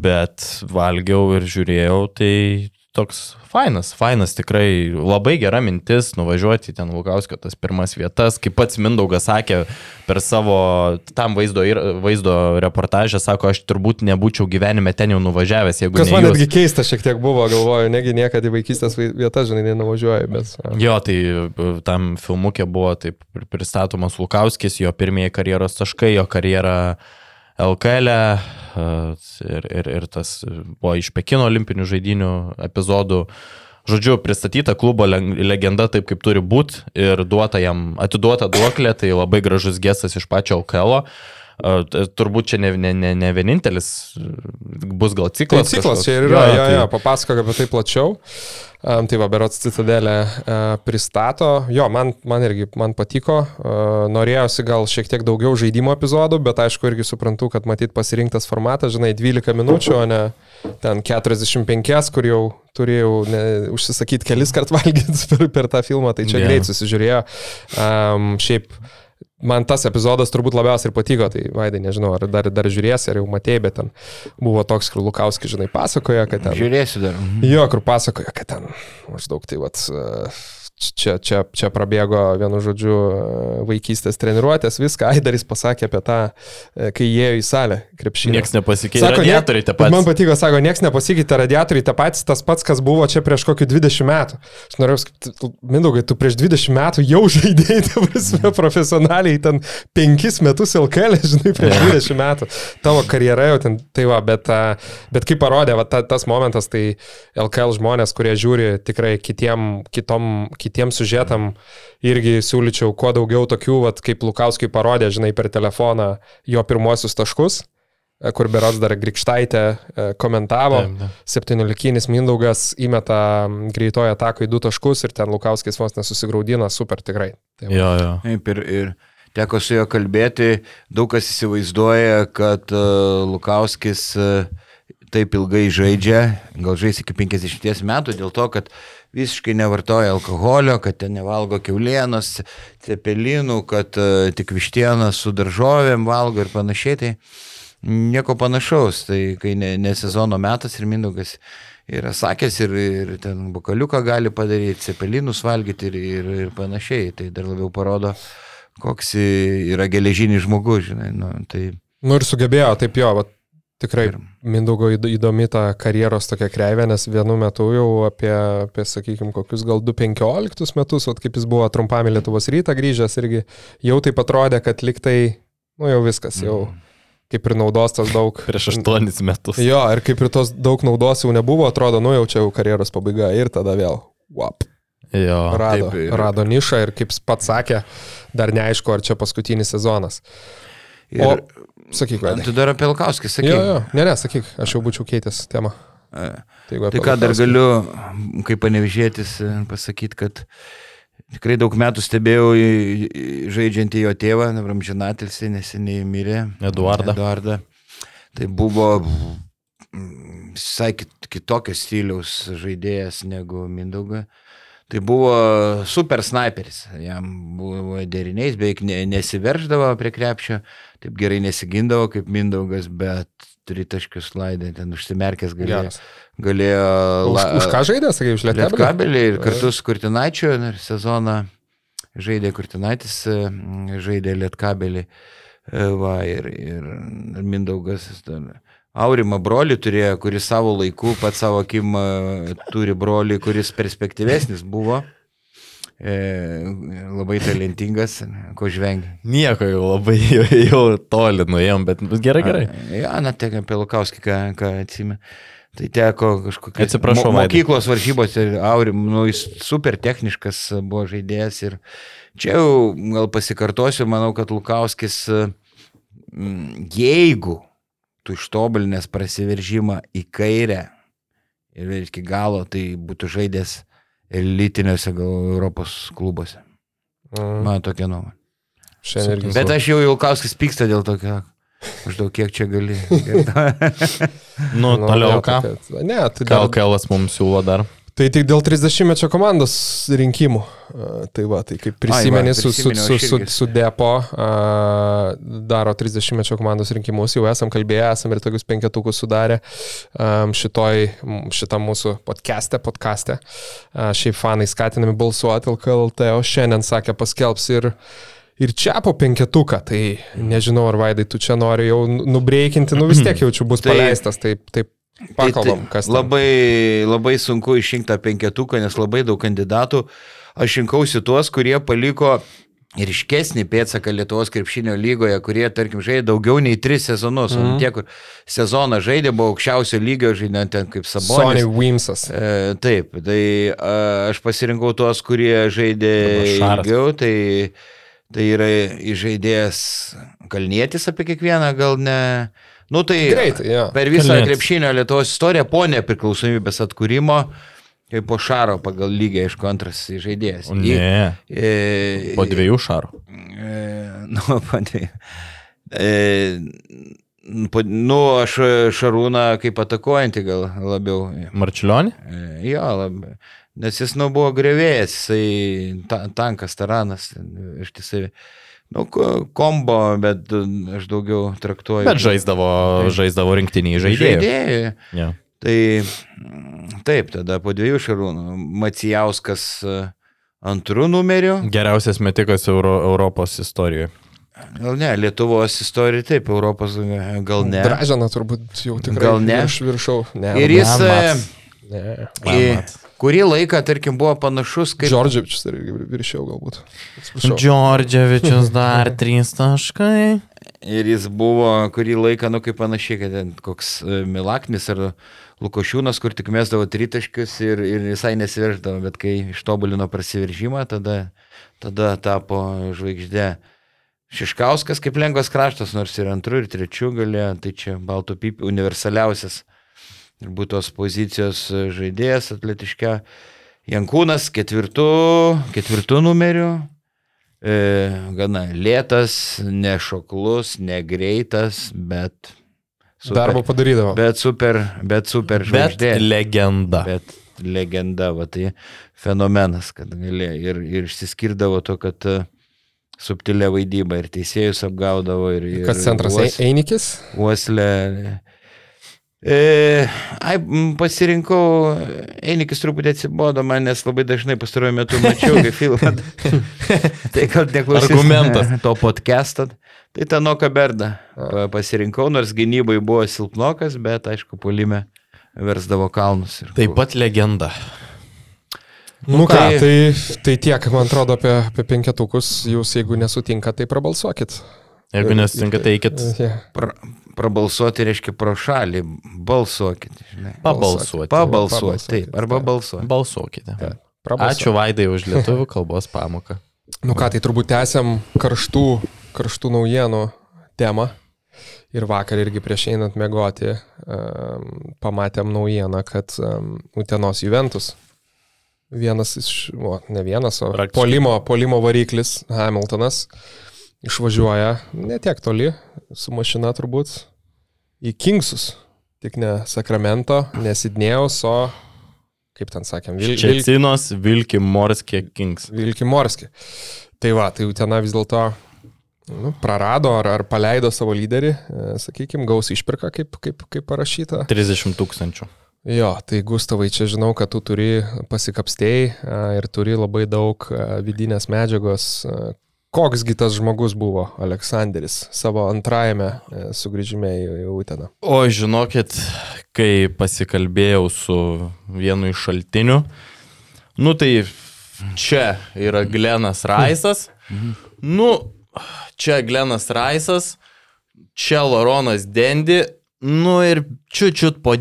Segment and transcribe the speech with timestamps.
[0.00, 2.32] bet valgiau ir žiūrėjau, tai
[2.96, 8.78] toks fainas, fainas tikrai, labai gera mintis nuvažiuoti ten Lukauskio tas pirmas vietas, kaip pats
[8.80, 9.60] Mindaugas sakė
[10.08, 10.56] per savo
[11.14, 12.32] tam vaizdo, ir- vaizdo
[12.64, 16.32] reportažą, sako, aš turbūt nebūčiau gyvenime ten jau nuvažiavęs, jeigu Kas man jūs.
[16.34, 20.56] netgi keista šiek tiek buvo, galvoju, negi niekada į vaikystės vai- vietas, žinai, nenuvažiuoju, bet...
[20.82, 26.26] Jo, tai e, tam filmukė buvo taip pri- pristatomas Lukauskis, jo pirmieji karjeros taškai, jo
[26.26, 26.96] karjera
[27.58, 28.18] LKL e,
[29.48, 32.32] ir, ir, ir tas buvo iš Pekino olimpinių žaidinių
[32.68, 33.24] epizodų.
[33.88, 39.40] Žodžiu, pristatyta klubo legenda taip, kaip turi būti ir duota jam, atiduota duoklė, tai labai
[39.40, 40.98] gražus gestas iš pačio LKL.
[42.14, 43.88] Turbūt čia ne, ne, ne, ne vienintelis,
[44.20, 44.28] e,
[44.94, 45.72] bus gal Tai ciklas.
[45.72, 46.04] ciklas kažkoks.
[46.06, 48.12] čia ir yra, jo, tai- jo, papasakok apie tai plačiau.
[48.14, 50.52] Um, tai va, Berots Citadelė uh,
[50.86, 51.64] pristato.
[51.74, 53.40] Jo, man, man irgi man patiko.
[53.58, 58.46] Uh, norėjosi gal šiek tiek daugiau žaidimo epizodų, bet aišku irgi suprantu, kad matyt pasirinktas
[58.46, 60.20] formatas, žinai, 12 minučių, o ne
[60.84, 62.40] ten 45, kur jau
[62.78, 63.42] turėjau ne,
[63.74, 66.46] užsisakyti kelis kart valgyti per, per tą filmą, tai čia yeah.
[66.46, 67.20] greit susižiūrėjo.
[67.82, 68.70] Um, šiaip
[69.42, 73.20] man tas epizodas turbūt labiausiai ir patiko, tai Vaidai, nežinau, ar dar, dar žiūrėsi, ar
[73.20, 73.90] jau matėjai, bet ten
[74.42, 76.56] buvo toks, kur Lukauskis, žinai, pasakoja, kad ten...
[76.58, 77.18] Žiūrėsiu dar.
[77.46, 78.68] Jo, kur pasakoja, kad ten
[79.10, 80.32] maždaug tai vat, e,
[80.78, 83.18] čia, čia, čia prabėgo vienu žodžiu e,
[83.68, 85.10] vaikystės treniruotės, viską.
[85.12, 86.18] Aidaris pasakė apie tą,
[86.74, 88.36] e, kai įėjo į salę krepšinį.
[88.38, 89.02] Niekas nepasikeitė.
[89.02, 89.94] Sako, Radiatoriai tie patys.
[89.94, 93.68] Man patiko, sako, niekas nepasikeitė, radiatoriai tie patys, tas pats, kas buvo čia prieš kokį
[93.74, 94.40] 20 metų.
[94.70, 99.60] Aš norėjau, Mindaugai, tu prieš 20 metų jau žaidėjai, ta prasme, profesionaliai, ten
[99.98, 102.48] 5 metus LKL, žinai, prieš 20 metų.
[102.84, 104.78] Tavo karjera jau ten, tai va, bet, a,
[105.14, 106.84] bet kaip parodė, va, ta, tas momentas, tai
[107.38, 111.50] LKL žmonės, kurie žiūri tikrai kitiem, kitom, kitiem sužetam,
[112.04, 116.14] irgi siūlyčiau kuo daugiau tokių, va, kaip Lukauskiai parodė, žinai, per telefoną
[116.48, 120.84] jo pirmuosius taškus e, kur berots dar Grikštaitė e, komentavo.
[120.86, 121.36] Taip, taip.
[121.48, 123.20] 17 Mindaugas įmeta
[123.74, 127.32] greitoje atako į du taškus ir ten Lukauskis vos nesusigaudina, super tikrai.
[127.58, 127.72] Tai.
[127.72, 128.14] Jo, jo.
[128.26, 128.96] Taip, ir, ir
[129.36, 134.48] teko su juo kalbėti, daug kas įsivaizduoja, kad uh, Lukauskis uh,
[135.12, 136.20] taip ilgai žaidžia,
[136.58, 138.68] gal žais iki 50 metų, dėl to, kad
[139.16, 142.40] visiškai nevartoja alkoholio, kad ten nevalgo keulienos,
[142.84, 146.98] cepelinų, kad uh, tik vištieną su daržovėm valgo ir panašiai.
[147.00, 147.14] Tai
[147.88, 151.36] nieko panašaus, tai kai ne, ne sezono metas ir Mindaugas
[151.88, 157.14] yra sakęs ir, ir ten bukaliuką gali padaryti, cepelinus valgyti ir, ir, ir panašiai.
[157.16, 158.12] Tai dar labiau parodo,
[158.82, 161.12] koks yra geležinis žmogus, žinai.
[161.16, 163.24] Nu, tai Nu ir sugebėjo, taip jo, va,
[163.78, 168.30] Tikrai Ir- Mindaugo įd- įdomi ta karjeros tokia kreivė, nes vienu metu jau apie,
[168.68, 173.16] apie sakykime, kokius gal 2-15 metus, vat kaip jis buvo trumpam į Lietuvos rytą grįžęs,
[173.18, 173.40] irgi
[173.82, 175.36] jau taip atrodė, kad liktai,
[175.82, 176.68] nu jau viskas, jau
[177.28, 178.38] kaip ir naudos tas daug.
[178.46, 179.58] Prieš aštuonis metus.
[179.58, 182.94] Jo, ir kaip ir tos daug naudos jau nebuvo, atrodo, nu jau čia jau karjeros
[182.94, 183.98] pabaiga ir tada vėl.
[184.30, 184.62] Wap.
[185.12, 185.42] Jo.
[185.58, 187.82] Rado, taip ir- rado nišą ir kaip pats sakė,
[188.36, 190.20] dar neaišku, ar čia paskutinis sezonas.
[191.10, 191.36] Ir, O,
[191.90, 192.44] sakyk, Vaidai.
[192.44, 193.50] tu dar apie Lukauskį sakai.
[193.52, 195.72] Jo, jo, ne, ne, sakyk, aš jau būčiau keitęs temą.
[196.12, 196.28] E,
[196.68, 197.46] Tai apie ką dar Lukauskį.
[197.46, 199.36] galiu, kaip panevižėtis,
[199.68, 200.44] pasakyti, kad
[201.32, 202.52] tikrai daug metų stebėjau
[203.52, 206.46] žaidžiantį jo tėvą, Ramžinatilsi, neseniai mirė.
[206.64, 207.12] Eduardą.
[207.16, 207.58] Eduardą.
[208.36, 208.90] Tai buvo
[210.54, 214.26] visai kit- kitokio stiliaus žaidėjas negu Mindauga.
[214.88, 215.32] Tai buvo
[215.84, 216.86] super sniperis.
[217.04, 217.26] Jam
[217.58, 220.62] buvo deriniais, beveik ne, nesiverždavo prie krepšio,
[221.04, 223.28] taip gerai nesigindavo kaip Mindaugas, bet
[223.68, 225.82] tritaškius laidė, ten užsimerkęs galėjo.
[225.90, 225.98] Geras.
[226.40, 226.86] galėjo
[227.34, 228.70] Už, už ką žaidė, sakai, už Lietkabelį?
[228.78, 231.36] Lietkabelį ir kartu su Kurtinaičiu sezoną
[232.16, 233.36] žaidė Kurtinaitis, e,
[234.00, 235.04] žaidė Lietkabelį.
[235.68, 236.88] E, Va, ir, ir
[237.44, 238.08] Mindaugas.
[238.24, 238.54] ten-
[238.96, 245.02] Aurimą brolį turėjo, kuris savo laiku, pats savo akim e, turi brolį, kuris perspektyvesnis buvo.
[245.98, 246.14] E,
[247.10, 248.20] labai talentingas,
[248.58, 249.16] ko žvengia.
[249.26, 252.64] Nieko jau labai jau, jau toli nuėjom, bet gerai, gerai.
[252.94, 255.18] Ja, na, tiek apie Lukauskį, ką, ką atsimė.
[255.78, 256.86] Tai teko kažkokia.
[256.86, 257.44] Atsiprašau, Vaidai.
[257.50, 261.78] Mokyklos varžybose, Aurim, nu, jis super techniškas buvo žaidėjas ir
[262.38, 265.20] čia jau gal pasikartosiu, manau, kad Lukauskis,
[266.94, 267.60] jeigu
[268.28, 270.82] tu ištobulinęs prasiveržimą į kairę
[271.78, 273.78] ir iki galo, tai būtų žaidęs
[274.28, 276.60] elitiniuose gal Europos klubuose.
[277.32, 278.34] Mm, Man tokia nuomonė.
[279.08, 279.54] Šiandien irgi.
[279.56, 281.40] Bet aš jau Ilkauskis pyksta dėl tokio.
[282.04, 282.98] Maždaug kiek čia gali.
[284.74, 285.60] Nu, Nu, toliau ką?
[286.02, 287.84] Ne, tai dar, LKL mums siūlo dar?
[288.18, 289.72] Tai tik dėl 30-mečio komandos
[290.18, 290.58] rinkimų.
[290.58, 294.48] A, Tai va, tai kaip prisimeni su, su, su, su, su Depo a,
[295.38, 299.60] daro 30-mečio komandos rinkimus, jau esam kalbėję, esam ir tokius penketukus sudarę
[300.18, 301.04] am, šitoj,
[301.54, 303.38] šitam mūsų podcast'e, podcast'e.
[303.94, 307.92] A, Šiaip fanai skatinami balsuoti LKLT, o šiandien sakė paskelbs ir
[308.58, 313.20] Ir čia po penketuką, tai nežinau, ar Vaidai, tu čia nori jau nubreikinti, nu vis
[313.22, 314.90] tiek jaučiu bus Tai- paleistas, taip, taip
[315.36, 316.14] pakalbam, kas ten.
[316.14, 320.06] labai, labai sunku išrinkti tą penketuką, nes labai daug kandidatų.
[320.58, 322.38] Aš rinkausi tuos, kurie paliko
[322.96, 327.52] ryškesnį pėdsaką Lietuvos krepšinio lygoje, kurie, tarkim, žaidė daugiau nei tris sezonus.
[327.54, 327.66] Mm.
[327.66, 327.82] Mhm.
[327.82, 328.06] Tie, kur
[328.48, 331.68] sezoną žaidė, buvo aukščiausio lygio, žaidė ten kaip Sonny Sabonis.
[331.68, 332.24] Wimsas.
[332.32, 333.42] E, taip, tai
[333.76, 333.92] a,
[334.32, 336.14] aš pasirinkau tuos, kurie žaidė
[336.56, 337.34] ilgiau, tai,
[338.34, 338.72] tai yra
[339.20, 339.84] žaidėjas
[340.48, 342.20] Kalnietis apie kiekvieną, gal ne.
[342.90, 343.82] Nu tai Greitai, jo.
[343.92, 344.48] per visą Kalnietis.
[344.48, 347.36] krepšinio Lietuvos istoriją po nepriklausomybės atkūrimo,
[348.08, 350.70] kaip po Šaro pagal lygį, aišku, antras žaidėjas.
[350.72, 353.10] Ne, E, po dviejų šarų.
[353.28, 353.82] E,
[354.32, 355.10] nu, po dviejų.
[355.92, 356.08] E,
[357.72, 358.56] po, nu, aš
[358.96, 361.26] Šarūną kaip atakuojantį gal labiau.
[361.52, 362.14] Marčiulionį?
[362.28, 363.36] E, Jo, labai.
[363.78, 367.28] Nes jis, nu, buvo grevėjas, jisai ta, tankas, taranas,
[367.84, 368.24] ištisai.
[368.94, 370.62] Nu, ko- kombo, bet e,
[370.96, 372.06] aš daugiau traktuoju.
[372.08, 372.68] Bet žaisdavo,
[373.12, 374.38] žaisdavo rinktiniai žaidėjai.
[374.40, 374.92] Žaidėjai.
[375.18, 375.32] Ja.
[375.58, 378.56] Tai mm, taip, tada po dviejų šarūnų.
[378.84, 379.98] Macijauskas e,
[380.64, 381.58] antrų numeriu.
[381.74, 384.08] Geriausias metikas Euro, Europos istorijoje.
[384.78, 387.82] Gal ne, Lietuvos istorija taip, Europos e, gal ne.
[387.84, 389.60] Dražana turbūt jau tikrai Gal ne?
[389.66, 390.18] virš viršau.
[390.38, 391.44] Ne, Ir jis e, mats.
[391.92, 392.28] Ne.
[392.48, 392.62] į
[393.20, 395.10] kurį laiką, tarkim, buvo panašus kaip...
[395.12, 396.80] Džordževičius irgi viršiau galbūt.
[397.48, 400.38] Džordževičius dar trys taškai.
[400.84, 405.10] Ir jis buvo kurį laiką, nu kaip panašiai, kad ten koks e, Milaknis ar
[405.64, 411.16] Lukošiūnas, kur tik mesdavo tritaškius ir, ir visai nesiverždavo, bet kai ištobulino prasiveržimą, tada,
[411.82, 412.60] tada tapo
[412.94, 413.56] žvaigždė.
[414.38, 419.62] Šiškauskas kaip lengvas kraštas, nors ir antrų, ir trečių galėjo, tai čia baltų pip universaliausias
[420.42, 423.18] ir būtos pozicijos e, žaidėjas atletiškia.
[423.88, 425.06] Jankūnas ketvirtų,
[425.72, 426.68] ketvirtų numerių.
[427.58, 427.76] E,
[428.38, 429.32] gana lėtas,
[429.64, 432.52] nešoklus, negreitas, bet
[433.18, 434.12] super, Darbo padarydavo.
[434.14, 436.12] bet super, bet super Bet žvaigždė.
[436.22, 437.00] legenda.
[437.08, 437.34] Bet
[437.64, 438.68] legenda, va, tai
[439.18, 442.36] fenomenas, kad galėjo ir, ir išsiskirdavo to, kad e,
[443.18, 445.66] subtilė vaidyba ir teisėjus apgaudavo ir...
[445.80, 446.36] ir Kas centras?
[446.38, 447.08] uos- Ei- Einikis?
[447.34, 447.88] Uoslė.
[449.38, 450.08] E,
[450.42, 450.56] ai,
[450.98, 451.92] pasirinkau,
[452.42, 456.10] Einikis truputį atsibodo man, nes labai dažnai pastaruoju metu mačiau, kai filmą.
[457.36, 458.72] tai gal neklausys Argumentas.
[458.82, 459.68] to podcast'o.
[460.16, 465.04] Tai Tanoka Berda pa- pasirinkau, nors gynybai buvo silpnokas, bet aišku, polime
[465.54, 466.58] versdavo kalnus.
[466.66, 467.70] Ir Taip pat legenda.
[469.28, 472.64] Nu ką, tai- tai, tai tiek, man atrodo, apie, apie penketukus.
[472.70, 474.58] Jūs, jeigu nesutinkat, tai prabalsuokit.
[475.14, 476.58] Jeigu nesutinka, tai eikit Yeah.
[476.76, 476.90] pra,
[477.38, 479.00] prabalsuoti reiškia pro šalį,
[479.48, 480.12] balsuokit.
[480.34, 480.52] Žinai.
[480.62, 481.30] pabalsuoti.
[481.30, 482.66] Pabalsuoti, Pabalsuokit, taip, arba taip.
[482.66, 483.06] balsuoti.
[483.08, 483.76] Balsuokite.
[484.26, 484.58] Prabalsuokit.
[484.66, 486.58] Ačiū Vaidai už lietuvių kalbos pamoką.
[487.04, 488.84] Nu ką, tai turbūt tęsiam karštų,
[489.36, 490.22] karštų naujienų
[490.80, 491.08] temą.
[491.96, 497.94] Ir vakar irgi prieš einant mėgoti um, pamatėm naujieną, kad um, Utenos Juventus,
[498.92, 503.26] vienas iš, o, ne vienas, o polimo, polimo variklis Hamiltonas
[504.06, 505.72] išvažiuoja netiek toli
[506.14, 507.10] su mašina turbūt
[508.04, 508.72] į Kingsus.
[509.18, 511.56] Tik ne Sakramento, ne Sidnėjaus, o,
[512.54, 515.72] kaip ten sakėm, Vil, Vil, Čecinos Vilki Morskė Kings.
[515.74, 516.46] Vilkimorski.
[517.18, 518.44] Tai va, tai Utena vis dėlto
[519.34, 521.50] nu, prarado ar, ar paleido savo lyderį,
[521.98, 524.44] sakykime, gaus išpirką, kaip, kaip, kaip parašyta.
[524.50, 525.50] 30 tūkstančių.
[525.88, 531.00] Jo, tai Gustavai, čia žinau, kad tu turi pasikapstėjai a, ir turi labai daug a,
[531.02, 532.08] vidinės medžiagos.
[532.90, 538.08] Koksgi tas žmogus buvo Aleksandris savo antrajame e, sugrįžime į, Uteną?
[538.24, 539.12] O žinokit,
[539.76, 541.36] kai pasikalbėjau su
[541.92, 543.02] vienu iš šaltinių,
[544.00, 544.30] nu tai
[545.20, 547.26] čia yra Glenas Raisas,
[548.00, 548.30] nu
[549.20, 550.54] čia Glenas Raisas,
[551.36, 552.80] čia Loronas Dendi,
[553.20, 554.78] nu ir čiut-čiut po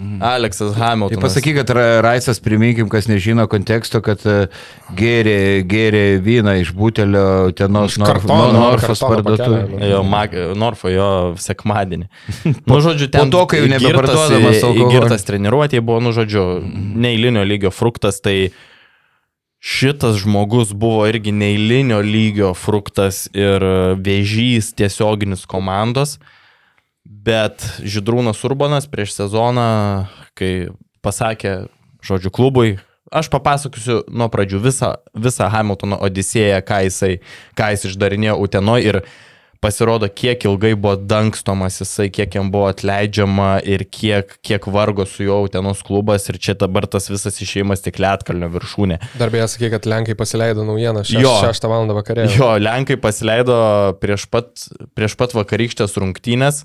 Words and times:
Dendžių 0.00 0.24
Aleksas 0.24 0.72
Tai 0.74 0.80
Hamiltonas. 0.80 1.20
pasakyk, 1.22 1.56
kad 1.60 1.70
Ra- 1.76 2.00
Raisas, 2.04 2.40
priminkim, 2.40 2.88
kas 2.88 3.04
nežino 3.10 3.44
konteksto, 3.52 4.00
kad 4.00 4.22
e, 4.24 4.46
gėrė, 4.96 5.36
gėrė 5.68 6.02
vyną 6.24 6.54
iš 6.62 6.72
butelio 6.72 7.52
tenos 7.52 7.98
kartono, 8.00 8.48
Norfos 8.56 8.98
kartono 8.98 9.20
parduotuvė. 9.20 9.60
pakelio, 9.68 9.90
Jo, 9.90 10.54
Norfo 10.56 10.88
jo 10.88 11.10
sekmadienį. 11.36 12.08
Nu, 12.70 12.80
žodžiu, 12.80 13.10
ten 13.12 13.30
to, 13.30 13.44
kai 13.50 13.60
jau 13.60 13.68
nebeparduodamas 13.76 14.62
alkoholis. 14.64 14.80
Įgirtas 14.86 15.28
treniruotė 15.28 15.80
buvo, 15.84 16.00
nu, 16.00 16.12
žodžiu, 16.16 16.46
neįlinio 16.96 17.44
lygio 17.44 17.70
fruktas, 17.74 18.20
tai 18.24 18.50
šitas 19.60 20.16
žmogus 20.22 20.72
buvo 20.72 21.04
irgi 21.10 21.32
neįlinio 21.36 22.00
lygio 22.00 22.54
fruktas 22.56 23.26
ir 23.36 23.60
vėžys 24.00 24.72
tiesioginis 24.78 25.44
komandos, 25.44 26.16
bet 27.04 27.64
Židrūnas 27.80 28.40
Urbanas 28.46 28.86
prieš 28.90 29.14
sezoną, 29.18 29.68
kai 30.38 30.68
pasakė, 31.04 31.68
žodžiu, 32.04 32.30
klubui, 32.34 32.76
aš 33.10 33.30
papasakosiu 33.32 34.02
nuo 34.12 34.28
pradžių 34.30 34.60
visą, 34.62 34.92
visą 35.16 35.48
Hamiltono 35.52 35.98
odisėją, 36.06 36.60
ką 36.66 36.84
jisai, 36.86 37.16
ką 37.58 37.72
jis 37.74 37.88
išdarinėjo 37.90 38.36
Utenoj 38.44 38.84
ir 38.92 39.00
pasirodo, 39.60 40.08
kiek 40.08 40.40
ilgai 40.48 40.70
buvo 40.72 40.94
dangstomas 40.96 41.74
jisai, 41.82 42.06
kiek 42.08 42.32
jam 42.38 42.48
buvo 42.52 42.70
atleidžiama 42.72 43.58
ir 43.68 43.82
kiek, 43.92 44.38
kiek 44.40 44.64
vargo 44.72 45.04
su 45.04 45.26
juo 45.26 45.42
Utenos 45.44 45.82
klubas 45.84 46.24
ir 46.32 46.38
čia 46.40 46.54
dabar 46.56 46.86
tas 46.88 47.10
visas 47.12 47.36
išėjimas 47.44 47.84
tik 47.84 47.98
Lietkalnio 48.00 48.48
viršūnė. 48.54 48.96
Dar 49.20 49.28
beje, 49.34 49.50
sakai, 49.52 49.68
kad 49.74 49.84
Lenkai 49.90 50.16
paleido 50.16 50.64
naujieną 50.64 51.02
šeš, 51.04 51.20
Jo. 51.20 51.34
6 51.44 51.68
val. 51.68 51.84
vakare. 51.98 52.24
Jo, 52.38 52.54
Lenkai 52.56 52.96
pasileido 53.00 53.58
prieš 54.00 54.24
pat, 54.32 54.48
prieš 54.96 55.18
pat 55.20 55.36
vakarykštės 55.36 55.98
rungtynės, 56.00 56.62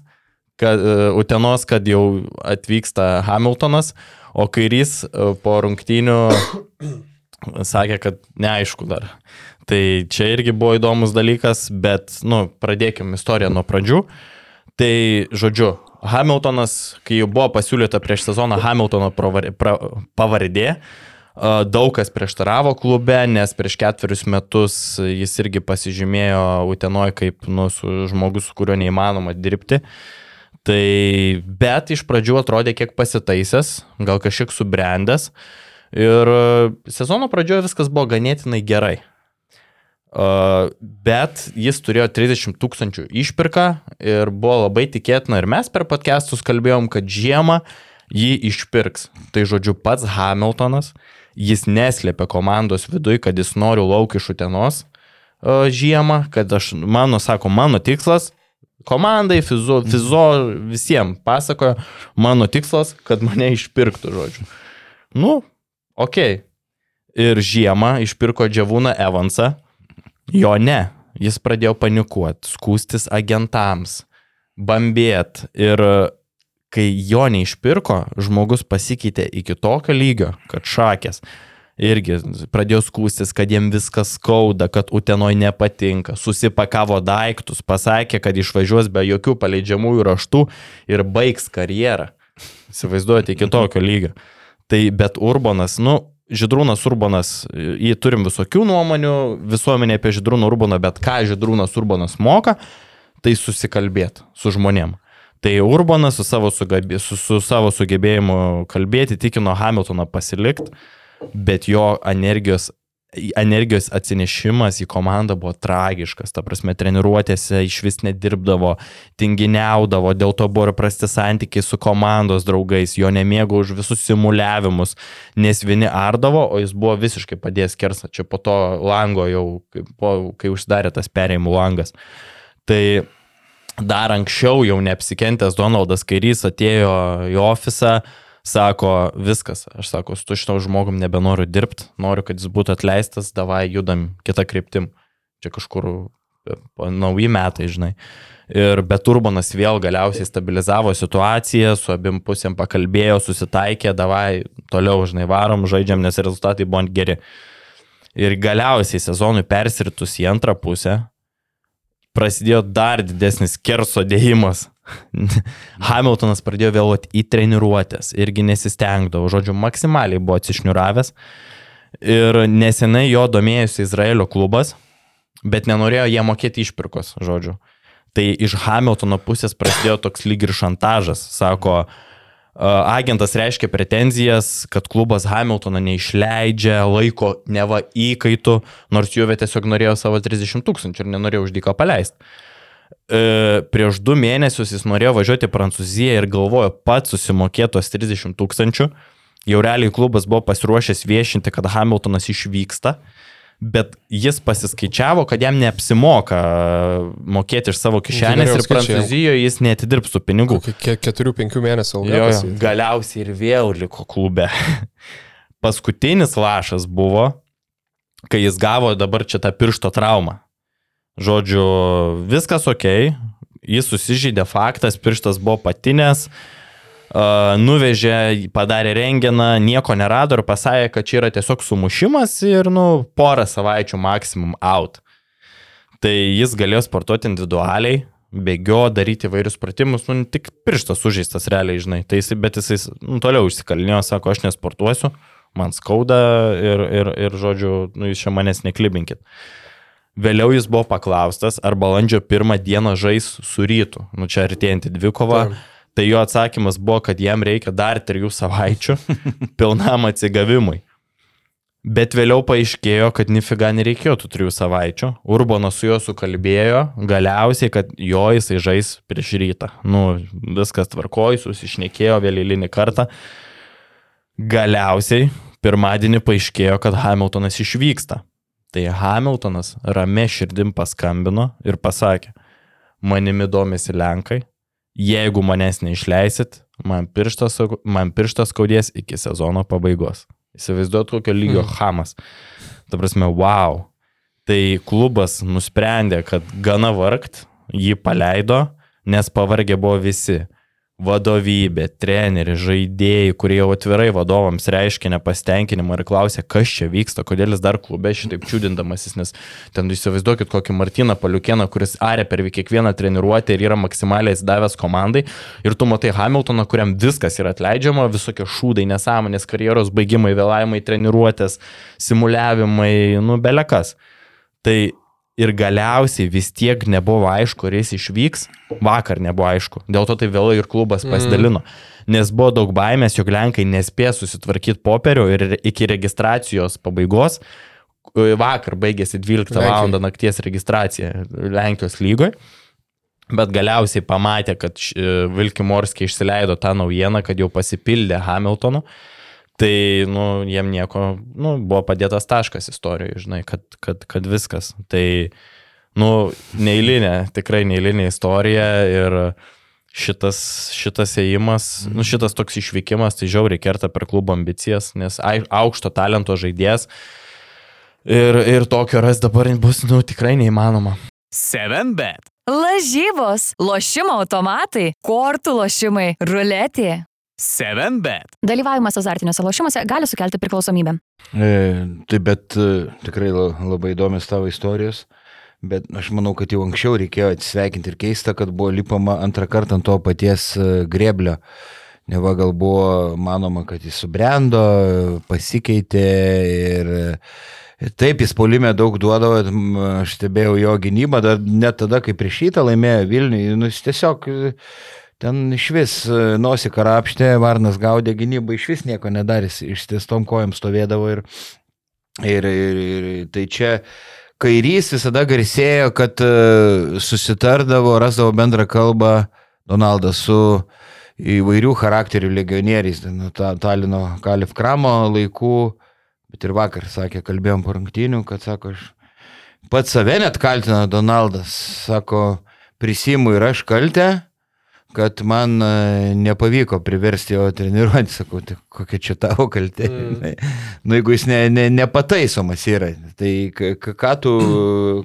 kad, 0.61 0.79
e, 0.79 1.09
Utenos, 1.17 1.65
kad 1.69 1.87
jau 1.87 2.25
atvyksta 2.43 3.23
Hamiltonas, 3.27 3.93
o 4.35 4.47
kairys 4.51 5.03
e, 5.05 5.33
po 5.43 5.57
rungtynių 5.65 6.19
sakė, 7.73 7.99
kad 8.03 8.21
neaišku 8.39 8.87
dar. 8.89 9.09
Tai 9.65 9.81
čia 10.11 10.29
irgi 10.35 10.53
buvo 10.53 10.75
įdomus 10.77 11.15
dalykas, 11.15 11.67
bet, 11.73 12.19
nu, 12.27 12.45
pradėkime 12.61 13.17
istoriją 13.17 13.49
nuo 13.53 13.65
pradžių. 13.65 14.03
Tai, 14.77 14.93
žodžiu, 15.33 15.75
Hamiltonas, 16.05 16.99
kai 17.07 17.21
jau 17.21 17.27
buvo 17.31 17.47
pasiūlyta 17.55 17.99
prieš 18.03 18.27
sezoną 18.27 18.59
Hamiltono 18.61 19.09
pravar, 19.15 19.47
pra, 19.57 19.77
pavardė, 20.19 20.75
a, 20.75 21.55
daug 21.65 21.93
kas 21.97 22.11
prieštaravo 22.13 22.75
klube, 22.79 23.17
nes 23.31 23.55
prieš 23.57 23.79
ketverius 23.81 24.25
metus 24.29 24.75
jis 24.99 25.33
irgi 25.41 25.63
pasižymėjo 25.65 26.43
Utenoj 26.71 27.15
kaip 27.17 27.49
nu, 27.49 27.71
su 27.73 28.05
žmogus, 28.11 28.51
su 28.51 28.57
kuriuo 28.59 28.77
neįmanoma 28.83 29.33
dirbti. 29.33 29.81
Tai, 30.65 30.85
bet 31.45 31.91
iš 31.93 32.01
pradžių 32.09 32.39
atrodė 32.41 32.73
kiek 32.73 32.95
pasitaisęs, 32.97 33.83
gal 34.01 34.17
kažkiek 34.23 34.53
subrendęs. 34.53 35.29
Ir 35.93 36.31
a, 36.31 36.71
sezono 36.89 37.29
pradžioje 37.29 37.67
viskas 37.67 37.91
buvo 37.91 38.09
ganėtinai 38.15 38.63
gerai. 38.65 38.95
Uh, 40.15 40.69
bet 40.79 41.49
jis 41.59 41.81
turėjo 41.83 42.05
30 42.15 42.55
tūkstančių 42.55 43.03
išpirką 43.19 43.65
ir 43.99 44.29
buvo 44.31 44.61
labai 44.61 44.85
tikėtina 44.87 45.41
ir 45.41 45.47
mes 45.51 45.67
per 45.67 45.83
podcastus 45.89 46.39
kalbėjom, 46.39 46.87
kad 46.87 47.03
žiemą 47.03 47.57
jį 48.15 48.29
išpirks. 48.47 49.09
Tai 49.35 49.43
žodžiu 49.43 49.73
pats 49.75 50.07
Hamiltonas, 50.15 50.93
jis 51.35 51.65
neslėpė 51.67 52.29
komandos 52.31 52.87
viduje, 52.87 53.19
kad 53.27 53.35
jis 53.35 53.57
nori 53.59 53.83
lauk 53.83 54.15
iš 54.15 54.29
Utenos 54.31 54.85
uh, 54.85 55.67
žiemą, 55.67 56.23
kad 56.31 56.47
aš, 56.47 56.71
mano, 56.79 57.19
sako, 57.19 57.51
mano 57.51 57.83
tikslas, 57.83 58.31
komandai, 58.87 59.41
fizo, 59.45 59.81
fizo 59.89 60.23
visiems 60.71 61.19
pasakojo, 61.25 61.75
mano 62.15 62.47
tikslas, 62.51 62.93
kad 63.07 63.25
mane 63.25 63.51
išpirktų, 63.57 64.13
žodžiu. 64.15 64.49
Nu, 65.15 65.39
okei. 65.95 66.41
Okay. 66.41 66.43
Ir 67.15 67.39
žiemą 67.39 67.93
išpirko 68.03 68.49
Džiavūną 68.51 68.91
Evansą, 68.99 69.53
Jo 70.33 70.55
ne, 70.57 70.89
jis 71.21 71.37
pradėjo 71.41 71.75
panikuoti, 71.77 72.49
skūstis 72.49 73.05
agentams, 73.13 74.01
bambėt 74.57 75.45
ir 75.53 75.81
kai 76.73 76.87
jo 77.07 77.27
neišpirko, 77.31 78.01
žmogus 78.17 78.65
pasikeitė 78.65 79.27
iki 79.41 79.55
tokio 79.55 79.93
lygio, 79.95 80.31
kad 80.49 80.65
šakės 80.65 81.21
irgi 81.77 82.19
pradėjo 82.53 82.81
skūstis, 82.85 83.33
kad 83.35 83.51
jiem 83.51 83.69
viskas 83.73 84.15
skauda, 84.15 84.67
kad 84.71 84.91
Utenoj 84.95 85.35
nepatinka, 85.39 86.15
susipakavo 86.19 87.01
daiktus, 87.03 87.61
pasakė, 87.65 88.21
kad 88.23 88.37
išvažiuos 88.37 88.89
be 88.93 89.03
jokių 89.05 89.35
paleidžiamųjų 89.41 90.07
raštų 90.07 90.45
ir 90.91 91.03
baigs 91.03 91.49
karjerą. 91.51 92.11
Įsivaizduojate, 92.71 93.35
iki 93.35 93.47
tokio 93.51 93.83
lygio. 93.83 94.11
Tai 94.71 94.81
bet 94.95 95.19
Urbanas, 95.21 95.77
nu, 95.79 96.01
Židrūnas 96.25 96.81
Urbanas, 96.89 97.29
jį 97.53 97.93
turim 98.01 98.23
visokių 98.25 98.63
nuomonių 98.65 99.13
visuomenė 99.45 99.99
apie 99.99 100.09
Židrūną 100.15 100.47
Urbaną, 100.49 100.79
bet 100.81 100.97
ką 101.03 101.19
Židrūnas 101.29 101.75
Urbanas 101.77 102.17
moka, 102.17 102.55
tai 103.21 103.35
susikalbėti 103.37 104.25
su 104.33 104.53
žmonėm. 104.55 104.95
Tai 105.45 105.53
Urbanas 105.61 106.17
su 106.17 106.25
savo, 106.25 106.49
sugabė, 106.49 106.97
su, 106.97 107.13
su 107.19 107.37
savo 107.45 107.69
sugebėjimu 107.69 108.65
kalbėti 108.71 109.19
tikino 109.21 109.53
Hamiltoną 109.53 110.07
pasilikti, 110.09 110.71
bet 111.33 111.69
jo 111.69 111.95
energijos, 112.05 112.71
energijos 113.37 113.87
atsinešimas 113.95 114.81
į 114.83 114.87
komandą 114.91 115.35
buvo 115.39 115.53
tragiškas. 115.53 116.33
Ta 116.35 116.43
prasme, 116.45 116.75
treniruotėse 116.77 117.61
iš 117.65 117.79
vis 117.85 118.01
nedirbdavo, 118.05 118.75
tinginiaudavo, 119.19 120.13
dėl 120.17 120.35
to 120.37 120.47
buvo 120.51 120.69
ir 120.69 120.75
prasti 120.77 121.09
santykiai 121.09 121.63
su 121.65 121.79
komandos 121.81 122.47
draugais, 122.47 122.97
jo 122.99 123.11
nemėgo 123.13 123.61
už 123.63 123.75
visus 123.79 124.03
simuliavimus, 124.05 124.95
nes 125.39 125.63
vieni 125.65 125.89
ardavo, 125.89 126.45
o 126.51 126.61
jis 126.63 126.75
buvo 126.75 126.97
visiškai 127.05 127.39
padėjęs 127.41 127.79
kersą, 127.79 128.11
čia 128.11 128.27
po 128.27 128.41
to 128.41 128.55
lango 128.83 129.29
jau, 129.31 129.45
po, 129.99 130.15
kai 130.39 130.51
užsidarė 130.53 130.93
tas 130.95 131.11
perėjimų 131.11 131.55
langas. 131.55 131.95
Tai 132.65 133.05
dar 133.79 134.13
anksčiau 134.15 134.63
jau 134.67 134.77
neapsikentęs 134.83 135.57
Donaldas 135.57 136.05
Kairys 136.07 136.45
atėjo 136.47 136.93
į 137.31 137.39
ofisą, 137.43 137.99
sako, 138.45 138.91
viskas, 139.17 139.65
aš 139.73 139.89
sako, 139.89 140.15
su 140.15 140.37
šito 140.37 140.59
žmogum 140.61 140.99
nebenoriu 141.01 141.47
dirbti, 141.49 141.89
noriu, 142.01 142.23
kad 142.25 142.39
jis 142.39 142.51
būtų 142.53 142.75
atleistas, 142.75 143.33
davai 143.35 143.65
judam 143.67 144.11
kitą 144.27 144.45
kryptim. 144.47 144.91
Čia 145.43 145.51
kažkur 145.53 145.89
po 146.77 146.89
nauji 146.93 147.27
metai, 147.31 147.67
žinai. 147.71 147.93
Ir 148.53 148.83
bet 148.85 149.07
Urbanas 149.09 149.49
vėl 149.57 149.79
galiausiai 149.81 150.27
stabilizavo 150.27 150.93
situaciją, 150.93 151.73
su 151.79 151.89
abiem 151.95 152.19
pusėm 152.21 152.53
pakalbėjo, 152.57 153.17
susitaikė, 153.25 153.95
davai 153.97 154.43
toliau, 154.69 155.01
žinai, 155.09 155.25
varom, 155.29 155.65
žaidžiam, 155.69 156.03
nes 156.05 156.21
rezultatai 156.21 156.67
buvo 156.69 156.85
geri. 156.93 157.17
Ir 158.15 158.37
galiausiai 158.39 159.01
sezonui 159.01 159.43
persiritus 159.43 160.13
į 160.21 160.29
antrą 160.35 160.53
pusę, 160.55 160.99
prasidėjo 162.15 162.61
dar 162.63 163.03
didesnis 163.05 163.57
kerso 163.57 164.05
dėjimas. 164.07 164.69
Hamiltonas 165.89 166.43
pradėjo 166.45 166.71
vėluoti 166.75 167.11
į 167.17 167.25
treniruotės, 167.33 168.13
irgi 168.17 168.45
nesistengdavo, 168.45 169.29
žodžiu, 169.33 169.55
maksimaliai 169.57 170.21
buvo 170.21 170.37
atsišniuravęs. 170.39 171.13
Ir 172.05 172.41
nesenai 172.51 173.05
jo 173.07 173.23
domėjusi 173.31 173.85
Izraelio 173.85 174.27
klubas, 174.27 174.73
bet 175.43 175.69
nenorėjo 175.69 176.09
jie 176.11 176.25
mokėti 176.27 176.65
išpirkos, 176.65 177.15
žodžiu. 177.23 177.55
Tai 178.15 178.25
iš 178.31 178.55
Hamiltono 178.63 179.17
pusės 179.19 179.55
prasidėjo 179.57 179.97
toks 180.07 180.23
lyg 180.27 180.45
ir 180.47 180.53
šantažas. 180.55 181.19
Sako, 181.35 181.83
agentas 182.55 183.35
reiškia 183.35 183.67
pretenzijas, 183.67 184.65
kad 184.71 184.87
klubas 184.87 185.25
Hamiltoną 185.27 185.81
neišleidžia, 185.83 186.85
laiko 186.87 187.35
neva 187.51 187.81
įkaitų, 187.91 188.61
nors 188.95 189.11
Juve 189.15 189.35
tiesiog 189.35 189.67
norėjo 189.67 189.95
savo 189.99 190.21
30 190.23 190.63
tūkstančių 190.63 191.03
ir 191.03 191.11
nenorėjo 191.17 191.49
uždyką 191.49 191.75
paleisti. 191.75 192.15
E, 193.11 193.61
prieš 193.75 193.99
du 193.99 194.15
mėnesius 194.17 194.71
jis 194.71 194.85
norėjo 194.87 195.17
važiuoti 195.17 195.49
į 195.49 195.51
Prancūziją 195.51 196.15
ir 196.21 196.29
galvojo 196.31 196.71
pats 196.87 197.11
susimokėtos 197.11 197.91
30 197.91 198.37
tūkstančių. 198.39 198.89
Jau 199.45 199.61
realiai 199.61 199.91
klubas 199.93 200.25
buvo 200.25 200.41
pasiruošęs 200.47 201.03
viešinti, 201.05 201.51
kad 201.53 201.67
Hamiltonas 201.75 202.31
išvyksta 202.31 202.95
bet 203.59 203.95
jis 204.09 204.39
pasiskaičiavo, 204.43 205.25
kad 205.29 205.41
jam 205.41 205.57
neapsimoka 205.59 206.39
mokėti 207.37 207.71
iš 207.71 207.79
savo 207.79 208.01
kišenės 208.03 208.51
ir 208.51 208.65
Prancūzijoje 208.69 209.43
jis 209.43 209.59
netidirbs 209.63 210.13
tų 210.13 210.21
pinigų. 210.27 210.59
4-5 210.83 211.61
mėnesių 211.63 212.03
jo, 212.09 212.27
galiausiai 212.61 213.23
ir 213.25 213.31
vėl 213.37 213.71
liko 213.85 214.07
klube. 214.09 214.49
Paskutinis 215.63 216.35
lašas 216.37 216.85
buvo, 216.85 217.29
kai 218.29 218.43
jis 218.43 218.59
gavo 218.61 218.93
dabar 218.99 219.25
čia 219.25 219.41
tą 219.41 219.53
piršto 219.55 219.91
traumą. 219.95 220.41
Žodžiu, 221.15 221.63
viskas 222.27 222.67
ok, 222.67 222.85
jis 223.63 223.87
susižydė 223.87 224.43
faktas, 224.49 224.99
pirštas 224.99 225.39
buvo 225.39 225.55
patinės, 225.63 226.27
uh, 226.27 226.64
nuvežė, 227.61 228.49
padarė 228.53 228.95
rengeną, 228.97 229.55
nieko 229.63 229.95
nerado 229.95 230.37
ir 230.37 230.43
pasakė, 230.47 230.89
kad 230.93 231.07
čia 231.07 231.19
yra 231.21 231.31
tiesiog 231.31 231.63
sumušimas 231.63 232.33
ir, 232.47 232.69
nu, 232.73 233.05
porą 233.15 233.45
savaičių 233.47 233.99
maksimum 234.01 234.55
out. 234.59 234.99
Tai 236.03 236.11
jis 236.11 236.55
galėjo 236.59 236.83
sportuoti 236.85 237.29
individualiai, 237.31 238.03
bėgio, 238.35 238.89
daryti 238.91 239.29
vairius 239.31 239.55
pratimus, 239.61 240.09
nu, 240.09 240.25
tik 240.27 240.51
pirštas 240.67 240.99
sužeistas 240.99 241.47
realiai, 241.51 241.79
žinai. 241.81 242.01
Tai 242.03 242.19
jis, 242.19 242.33
bet 242.41 242.59
jisai 242.59 242.79
nu, 242.99 243.21
toliau 243.23 243.47
išsikalinėjo, 243.47 244.01
sako, 244.03 244.33
aš 244.33 244.43
nesportuosiu, 244.43 245.13
man 245.55 245.71
skauda 245.75 246.17
ir, 246.59 246.83
ir, 246.99 247.11
ir 247.27 247.37
žodžiu, 247.39 247.75
nu, 247.95 248.09
jūs 248.11 248.25
čia 248.25 248.33
manęs 248.35 248.65
neklibinkit. 248.67 249.23
Vėliau 250.19 250.51
jis 250.55 250.67
buvo 250.71 250.83
paklaustas, 250.87 251.61
ar 251.63 251.75
balandžio 251.79 252.21
pirmą 252.23 252.55
dieną 252.63 252.95
žais 252.99 253.27
su 253.43 253.65
rytu, 253.67 254.03
nu 254.15 254.27
čia 254.31 254.45
artėjantį 254.49 254.93
dvikovą. 254.99 255.41
Taip 255.47 255.71
Tai 255.95 256.03
jo 256.03 256.19
atsakymas 256.19 256.77
buvo, 256.77 256.99
kad 257.07 257.21
jam 257.23 257.43
reikia 257.45 257.71
dar 257.71 258.01
trijų 258.03 258.31
savaičių 258.33 258.97
pilnam 259.59 260.09
atsigavimui. 260.09 260.81
Bet 261.85 262.15
vėliau 262.17 262.41
paaiškėjo, 262.41 263.11
kad 263.13 263.29
nifiga 263.29 263.69
nereikėjo 263.77 264.15
tų 264.23 264.29
trijų 264.33 264.51
savaičių. 264.55 265.11
Urbanas 265.35 265.77
su 265.77 265.91
juo 265.91 265.99
sukalbėjo, 266.01 266.79
galiausiai, 267.11 267.69
kad 267.69 267.91
jo 268.01 268.23
jisai 268.33 268.57
žais 268.57 268.89
prieš 269.05 269.35
rytą. 269.37 269.69
Nu, 269.85 270.17
viskas 270.57 270.89
tvarkoj, 270.89 271.37
susišnekėjo 271.43 272.17
vėlylinį 272.25 272.71
kartą. 272.73 273.05
Galiausiai 274.35 275.29
pirmadienį 275.61 276.23
paaiškėjo, 276.25 276.79
kad 276.81 276.97
Hamiltonas 277.05 277.61
išvyksta. 277.61 278.23
Tai 278.73 278.87
Hamiltonas 279.03 279.75
rame 279.85 280.25
širdim 280.25 280.73
paskambino 280.75 281.51
ir 281.63 281.77
pasakė, 281.77 282.33
manimi 283.05 283.45
domisi 283.47 283.93
Lenkai, 283.93 284.41
jeigu 284.95 285.43
manęs 285.43 285.81
neišleisit, 285.83 286.61
man 286.87 287.07
pirštas, 287.07 287.59
man 287.83 288.11
pirštas 288.15 288.53
skaudės 288.53 288.91
iki 288.95 289.19
sezono 289.19 289.65
pabaigos. 289.67 290.25
Įsivaizduot, 290.55 291.11
kokio 291.11 291.35
lygio 291.35 291.61
mm. 291.65 291.75
hamas. 291.79 292.15
Ta 292.89 292.99
prasme, 292.99 293.27
wow. 293.27 293.83
Tai 294.47 294.61
klubas 294.87 295.41
nusprendė, 295.43 296.21
kad 296.23 296.45
gana 296.63 296.93
vargt, 296.95 297.43
jį 297.73 297.97
paleido, 297.99 298.61
nes 299.09 299.29
pavargę 299.33 299.75
buvo 299.79 299.97
visi 300.05 300.43
vadovybė, 300.95 301.89
treneriai, 301.99 302.55
žaidėjai, 302.55 303.33
kurie 303.35 303.57
jau 303.57 303.67
atvirai 303.73 304.07
vadovams 304.15 304.69
reiškia 304.71 305.09
nepastenkinimą 305.11 305.97
ir 305.97 306.03
klausia, 306.07 306.39
kas 306.39 306.71
čia 306.71 306.87
vyksta, 306.91 307.25
kodėl 307.27 307.51
jis 307.51 307.63
dar 307.63 307.75
klube 307.83 308.13
šitaip 308.15 308.45
čiūdindamasis, 308.47 309.17
nes 309.19 309.35
ten 309.75 309.91
įsivaizduokit 309.91 310.47
kokį 310.53 310.77
Martiną 310.79 311.17
Paliukieną, 311.19 311.67
kuris 311.71 311.97
arė 311.99 312.23
per 312.29 312.45
kiekvieną 312.47 312.95
treniruotę 312.95 313.57
ir 313.57 313.65
yra 313.67 313.75
maksimaliai 313.79 314.39
davęs 314.39 314.79
komandai 314.79 315.25
ir 315.67 315.75
tu 315.75 315.87
matai 315.89 316.15
Hamiltoną, 316.15 316.63
kuriam 316.71 316.95
viskas 317.01 317.41
yra 317.43 317.51
atleidžiama, 317.51 318.07
visokie 318.13 318.47
šūdai, 318.47 318.87
nesąmonės, 318.95 319.49
karjeros 319.51 319.91
baigimai, 319.91 320.31
vėlavimai, 320.37 320.79
treniruotės, 320.79 321.59
simuliavimai, 322.07 323.19
nu 323.19 323.35
belekas. 323.43 323.97
Tai 324.63 324.79
ir 325.39 325.51
galiausiai 325.55 326.29
vis 326.31 326.49
tiek 326.55 326.85
nebuvo 326.87 327.27
aišku, 327.27 327.67
ar 327.67 327.75
jis 327.75 327.95
išvyks. 327.97 328.47
Vakar 328.83 329.19
nebuvo 329.23 329.49
aišku. 329.51 329.83
Dėl 329.91 330.07
to 330.07 330.17
tai 330.19 330.29
vėlai 330.31 330.57
ir 330.61 330.69
klubas 330.71 331.05
mm. 331.05 331.15
pasidalino. 331.15 331.61
Mm. 331.61 331.93
Nes 332.15 332.31
buvo 332.31 332.51
daug 332.55 332.73
baimės, 332.75 333.17
jog 333.17 333.31
Lenkai 333.33 333.65
nespės 333.67 334.21
susitvarkyti 334.21 334.79
popierių 334.85 335.25
ir 335.33 335.47
iki 335.57 335.89
registracijos 335.91 336.77
pabaigos. 336.79 337.41
Vakar 338.15 338.77
baigėsi 338.79 339.19
12 339.19 339.57
val. 339.59 339.89
nakties 339.99 340.39
registracija 340.45 341.25
Lenkijos 341.33 341.97
lygoje. 341.99 342.35
Bet 343.25 343.49
galiausiai 343.49 344.05
pamatė, 344.05 344.53
kad 344.61 344.77
Vilkimorskiai 345.33 346.05
išsileido 346.05 346.55
tą 346.61 346.75
naujieną, 346.77 347.23
kad 347.25 347.41
jau 347.41 347.49
pasipildė 347.49 348.19
Hamiltonu. 348.21 348.83
Uh, 348.85 349.14
Tai, 349.55 349.75
nu, 350.11 350.43
jiem 350.43 350.67
nieko, 350.73 351.15
nu, 351.35 351.55
buvo 351.63 351.81
padėtas 351.87 352.27
taškas 352.27 352.67
istorijoje, 352.73 353.21
žinai, 353.23 353.41
kad, 353.47 353.63
kad, 353.79 354.03
kad 354.11 354.27
viskas. 354.27 354.73
Tai, 354.91 355.05
nu, 355.95 356.09
neįlinė, 356.59 357.29
tikrai 357.35 357.63
neįlinė 357.67 358.09
istorija 358.11 358.67
ir 358.91 359.19
šitas, 359.95 360.39
šitas 360.75 361.15
ėjimas, 361.23 361.69
nu, 361.87 362.03
šitas 362.03 362.35
toks 362.35 362.59
išvykimas, 362.59 363.15
tai 363.15 363.31
žiauriai 363.31 363.61
kerta 363.63 363.87
per 363.91 364.07
klubo 364.09 364.35
ambicijas, 364.35 364.91
nes 364.99 365.21
aukšto 365.23 365.93
talento 365.95 366.35
žaidėjas 366.35 366.89
ir, 368.03 368.41
ir 368.43 368.67
tokio 368.67 369.01
ras 369.05 369.23
dabar 369.23 369.49
bus, 369.61 369.85
nu, 369.87 370.01
tikrai 370.03 370.35
neįmanoma. 370.39 370.97
7bet. 371.35 372.27
Lažybos, 372.45 373.55
lošimo 373.57 374.19
automatai, 374.21 374.91
kortų 375.03 375.55
lošimai, 375.63 376.11
ruletė. 376.21 377.05
7bet. 377.41 378.37
Dalyvavimas 378.47 378.97
azartiniuose 378.97 379.43
lošimuose 379.43 379.83
gali 379.87 380.07
sukelti 380.07 380.39
priklausomybę. 380.39 380.95
E, 381.35 381.49
tai 382.07 382.19
bet 382.23 382.55
e, 382.55 382.67
tikrai 383.03 383.31
labai 383.35 383.91
įdomios 383.95 384.27
tavo 384.29 384.47
istorijos. 384.47 385.03
Bet 385.65 385.87
aš 385.97 386.11
manau, 386.15 386.35
kad 386.37 386.51
jau 386.51 386.61
anksčiau 386.63 386.95
reikėjo 387.01 387.33
atsisveikinti 387.33 387.91
ir 387.91 387.97
keista, 387.99 388.35
kad 388.37 388.51
buvo 388.53 388.69
lipama 388.75 389.17
antrą 389.25 389.49
kartą 389.51 389.79
ant 389.79 389.87
to 389.87 389.97
paties 390.03 390.53
e, 390.55 390.85
greblio. 390.87 391.35
Neva 392.11 392.35
gal 392.37 392.53
buvo 392.53 393.15
manoma, 393.17 393.65
kad 393.67 393.83
jis 393.83 393.97
subrendo, 394.03 394.63
pasikeitė 395.27 396.09
ir 396.79 396.91
Taip, 397.99 398.21
jis 398.23 398.31
polime 398.31 398.69
daug 398.71 398.95
duodavo, 398.95 399.41
aš 399.99 400.13
stebėjau 400.15 400.53
jo 400.55 400.75
gynybą, 400.79 401.19
dar 401.21 401.41
net 401.43 401.75
tada, 401.81 401.99
kai 401.99 402.13
prieš 402.15 402.37
šitą 402.39 402.63
laimėjo 402.63 403.01
Vilniui, 403.09 403.57
nu, 403.59 403.67
jis 403.67 403.81
tiesiog 403.83 404.29
Ten 405.21 405.53
iš 405.55 405.69
vis 405.71 405.93
e, 406.11 406.35
nosi 406.41 406.67
karapštė, 406.73 407.37
Varnas 407.39 407.77
gaudė 407.79 408.11
gynybą, 408.19 408.57
iš 408.57 408.65
vis 408.73 408.81
nieko 408.83 409.07
nedarys, 409.13 409.61
ištiestom 409.63 410.25
kojom 410.27 410.51
stovėdavo 410.55 411.07
ir, 411.13 411.21
ir, 412.19 412.47
ir, 412.49 412.81
ir 412.81 413.29
tai 413.31 413.45
čia 413.47 413.69
kairys 414.43 414.91
visada 414.91 415.23
garsėjo, 415.27 415.93
kad 415.95 416.19
e, 416.19 416.99
susitardavo, 416.99 417.95
rasdavo 418.03 418.35
bendrą 418.35 418.67
kalbą 418.67 419.13
Donaldas 419.65 420.19
su 420.27 420.35
įvairių 421.15 421.71
charakterių 421.79 422.33
legionieriais, 422.35 422.99
nuo 423.07 423.31
Talino 423.31 424.03
Kalif 424.21 424.51
Kramo 424.53 425.07
laikų, 425.15 425.55
bet 426.35 426.43
ir 426.43 426.53
vakar 426.59 426.91
sakė, 426.91 427.23
kalbėjom 427.23 427.63
po 427.63 427.79
rungtynių, 427.79 428.25
kad 428.27 428.43
sako, 428.43 428.75
aš 428.75 428.91
pats 429.71 429.95
save 429.95 430.19
net 430.19 430.43
kaltina 430.43 430.83
Donaldas, 430.91 431.55
sako, 431.87 432.41
prisimu 432.83 433.37
ir 433.39 433.47
aš 433.53 433.63
kaltę, 433.63 434.09
kad 434.95 435.21
man 435.27 435.59
e, 435.61 435.69
nepavyko 436.15 436.79
priversti 436.85 437.35
jo 437.35 437.49
treniruoti, 437.55 438.13
sakau, 438.13 438.41
tai 438.45 438.57
kokia 438.71 439.01
čia 439.09 439.15
tavo 439.19 439.47
kaltė. 439.51 439.89
Mm. 439.91 440.35
nu, 440.85 440.97
jeigu 440.97 441.15
jis 441.15 441.27
ne, 441.29 441.39
ne, 441.53 441.67
nepataisomas 441.73 442.65
yra, 442.71 442.93
tai 443.19 443.51
ką 443.53 444.13
tu, 444.23 444.35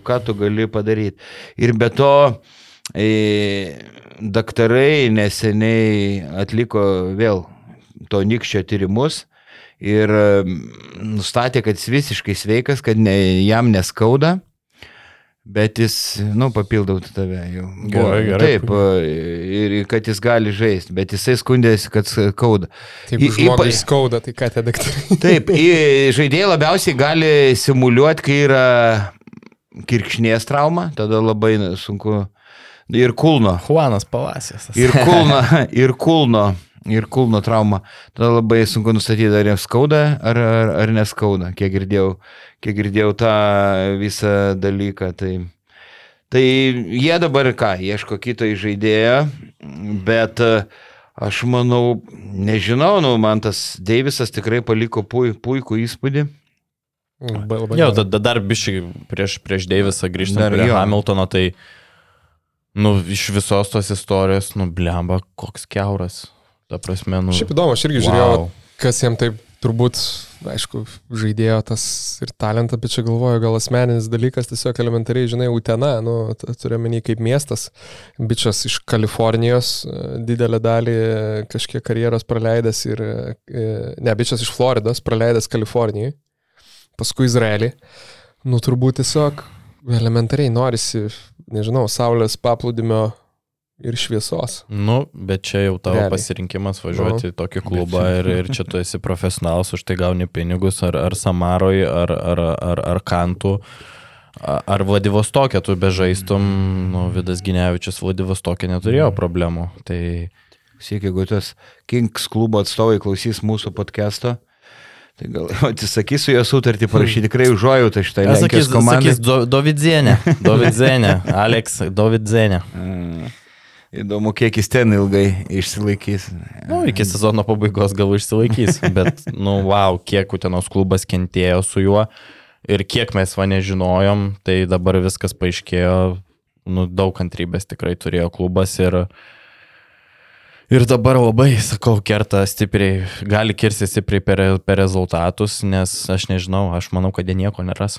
ką 0.06 0.20
tu 0.26 0.36
gali 0.38 0.68
padaryti. 0.70 1.18
Ir 1.60 1.74
be 1.78 1.90
to, 1.94 2.12
e, 2.94 3.08
daktarai 4.20 5.08
neseniai 5.14 6.20
atliko 6.42 6.84
vėl 7.18 7.44
to 8.10 8.22
nikščio 8.26 8.62
tyrimus 8.68 9.24
ir 9.80 10.12
e, 10.12 10.44
nustatė, 11.00 11.64
kad 11.64 11.78
jis 11.80 11.90
visiškai 11.92 12.36
sveikas, 12.36 12.84
kad 12.84 13.00
ne, 13.00 13.16
jam 13.46 13.72
neskauda. 13.72 14.38
Bet 15.44 15.78
jis, 15.80 15.94
nu, 16.36 16.50
papildau 16.52 16.98
tave 17.00 17.40
jau. 17.48 17.64
Gerai, 17.88 18.18
gerai. 18.26 18.48
Taip, 18.58 18.72
ir 19.56 19.86
kad 19.88 20.04
jis 20.04 20.20
gali 20.20 20.52
žaisti, 20.52 20.92
bet 20.94 21.14
jisai 21.16 21.38
skundėsi, 21.40 21.88
kad 21.94 22.08
skauda. 22.08 22.68
Taip, 23.08 23.24
žmogui 23.38 23.72
skauda, 23.72 24.20
tai 24.20 24.34
ką 24.36 24.50
tie 24.52 24.64
daktarai? 24.66 25.16
Taip, 25.24 25.54
žaidėjai 26.18 26.50
labiausiai 26.52 26.98
gali 26.98 27.32
simuliuoti, 27.56 28.26
kai 28.26 28.38
yra 28.50 28.66
kirkšnės 29.88 30.44
trauma, 30.50 30.90
tada 30.98 31.22
labai 31.24 31.56
sunku. 31.80 32.26
Ir 32.90 33.14
kulno. 33.14 33.54
Juanas 33.68 34.04
Palasės. 34.04 34.68
Ir 34.76 34.92
kulno, 34.92 35.40
ir 35.82 35.94
kulno 35.96 36.50
ir 36.88 37.06
kulno 37.06 37.40
trauma, 37.44 37.82
tada 38.16 38.30
labai 38.38 38.62
sunku 38.68 38.94
nustatyti, 38.96 39.28
ar 39.36 39.48
jiems 39.50 39.66
skauda, 39.66 40.02
ar, 40.22 40.38
ar, 40.38 40.74
ar 40.82 40.92
neskauda, 40.96 41.52
kiek 41.56 41.72
girdėjau, 41.74 42.14
kiek 42.64 42.76
girdėjau 42.78 43.14
tą 43.20 43.32
visą 44.00 44.34
dalyką. 44.60 45.10
Tai, 45.20 45.32
tai 46.32 46.44
jie 46.96 47.18
dabar 47.22 47.52
ką, 47.52 47.74
ieško 47.90 48.20
kito 48.22 48.48
žaidėjo, 48.48 49.18
bet 50.06 50.40
e, 50.44 50.52
aš 51.20 51.42
manau, 51.50 52.00
nežinau, 52.32 52.98
nu, 53.04 53.16
man 53.20 53.44
tas 53.44 53.76
Deivisas 53.76 54.32
tikrai 54.32 54.62
paliko 54.64 55.04
pui, 55.04 55.34
puikų 55.36 55.82
įspūdį. 55.84 56.28
Jo, 57.76 57.90
da, 57.92 58.16
dar 58.16 58.40
biškai 58.40 58.78
prieš, 59.10 59.36
prieš 59.44 59.68
Deivisą 59.68 60.08
grįžtant 60.08 60.46
dar, 60.46 60.56
prie 60.56 60.70
jo. 60.70 60.78
Hamiltono, 60.78 61.28
tai, 61.28 61.50
nu, 62.72 62.96
iš 63.04 63.28
visos 63.36 63.68
tos 63.68 63.92
istorijos, 63.92 64.54
nu, 64.56 64.70
blemba, 64.72 65.20
koks 65.36 65.68
keuras. 65.68 66.22
Ta 66.70 66.78
prasme, 66.78 67.18
nu. 67.26 67.34
Šiaip 67.34 67.50
įdomu, 67.54 67.74
aš 67.74 67.86
irgi 67.88 67.98
wow. 67.98 68.06
žiūrėjau, 68.06 68.42
kas 68.80 69.02
jam 69.02 69.16
taip 69.18 69.38
turbūt, 69.60 69.98
aišku, 70.48 70.82
žaidėjo 71.20 71.58
tas 71.68 71.82
ir 72.24 72.30
talentą, 72.40 72.78
bet 72.80 72.94
čia 72.94 73.04
galvoju, 73.04 73.42
gal 73.42 73.56
asmeninis 73.58 74.08
dalykas, 74.12 74.48
tiesiog 74.48 74.78
elementariai, 74.80 75.28
žinai, 75.28 75.50
Utena, 75.52 75.92
nu, 76.04 76.14
turiu 76.40 76.78
menį 76.80 77.02
kaip 77.04 77.20
miestas, 77.24 77.68
bičias 78.16 78.62
iš 78.70 78.78
Kalifornijos, 78.88 79.72
didelę 80.28 80.62
dalį 80.64 80.96
kažkiek 81.52 81.84
karjeros 81.84 82.24
praleidęs 82.28 82.84
ir, 82.88 83.04
e, 83.04 83.64
ne, 84.00 84.16
bičias 84.16 84.46
iš 84.46 84.52
Floridos, 84.56 85.04
praleidęs 85.04 85.50
Kalifornijai, 85.52 86.14
paskui 87.00 87.28
Izraelį, 87.28 87.74
nu, 88.48 88.62
turbūt 88.64 89.02
tiesiog 89.02 89.44
elementariai 90.00 90.52
norisi, 90.52 91.08
nežinau, 91.52 91.84
saulės 91.92 92.40
paplūdimio 92.40 93.10
ir 93.84 93.96
šviesos. 93.96 94.64
Nu, 94.68 95.04
bet 95.12 95.44
čia 95.48 95.64
jau 95.66 95.78
tavo 95.78 95.98
Realiai. 95.98 96.12
pasirinkimas 96.12 96.82
važiuoti 96.84 97.28
nu. 97.28 97.32
į 97.32 97.36
tokį 97.38 97.62
klubą 97.64 98.02
ir, 98.18 98.28
ir 98.42 98.50
čia 98.52 98.66
tu 98.68 98.80
esi 98.80 99.00
profesionalas, 99.02 99.72
už 99.76 99.84
tai 99.88 99.96
gauni 100.00 100.28
pinigus 100.28 100.82
ar, 100.86 100.98
ar 101.00 101.16
Samaroj, 101.16 101.80
ar, 101.88 102.12
ar, 102.12 102.44
ar, 102.72 102.84
ar 102.94 103.00
Kantų. 103.04 103.56
Ar 104.40 104.84
Vladivostokė 104.86 105.58
tu 105.66 105.74
bežaistum, 105.76 106.44
nu, 106.92 107.08
Vidas 107.12 107.42
Ginevičius 107.44 107.98
Vladivostokė 108.00 108.70
neturėjo 108.70 109.10
problemų. 109.16 109.70
Tai... 109.88 109.98
Siek, 110.80 111.02
jeigu 111.04 111.26
tas 111.28 111.50
Kings 111.90 112.24
klubo 112.32 112.62
atstovai 112.62 112.96
klausys 113.04 113.42
mūsų 113.44 113.74
podcast'o, 113.76 114.38
Tai 115.20 115.28
gal 115.28 115.50
atsisakys 115.72 116.24
su 116.24 116.32
jo 116.32 116.40
sutartį 116.48 116.88
parašyti, 116.88 117.26
tikrai 117.28 117.50
užuoju 117.52 117.92
tai 117.92 118.04
šitą 118.08 118.24
Lenkijos 118.24 118.70
komandą. 118.72 119.02
Sakys 119.04 119.20
do, 119.20 119.42
Dovidzenė, 119.44 120.16
Dovidzenė, 120.40 121.10
Aleks 121.44 121.82
Dovidzenė. 121.92 122.62
Įdomu, 123.90 124.30
kiek 124.30 124.54
jis 124.54 124.68
ten 124.70 124.92
ilgai 124.94 125.48
išsilaikys. 125.50 126.28
Nu, 126.70 126.84
iki 126.86 127.02
sezono 127.02 127.42
pabaigos 127.42 127.90
gal 127.98 128.12
išsilaikys, 128.14 128.78
bet, 128.96 129.24
nu, 129.34 129.56
wow, 129.66 129.98
kiek 129.98 130.30
Utenos 130.30 130.70
klubas 130.70 131.02
kentėjo 131.10 131.64
su 131.66 131.82
juo 131.82 132.04
ir 132.70 132.84
kiek 132.86 133.10
mes 133.18 133.34
va 133.34 133.48
nežinojom, 133.50 134.24
tai 134.46 134.62
dabar 134.70 135.00
viskas 135.02 135.34
paaiškėjo, 135.34 135.96
nu, 136.70 136.86
daug 136.86 137.10
kantrybės 137.16 137.66
tikrai 137.66 137.96
turėjo 137.98 138.28
klubas 138.30 138.76
ir, 138.78 138.98
ir 140.70 140.86
dabar 140.86 141.18
labai, 141.18 141.56
sakau, 141.64 141.96
kerta 141.98 142.44
stipriai, 142.46 143.08
gali 143.26 143.58
kirsti 143.58 143.90
stipriai 143.90 144.22
per, 144.22 144.44
per 144.62 144.78
rezultatus, 144.84 145.64
nes 145.66 145.96
aš 146.14 146.28
nežinau, 146.30 146.68
aš 146.78 146.92
manau, 146.94 147.10
kad 147.16 147.26
jie 147.26 147.34
nieko 147.42 147.66
neras 147.66 147.98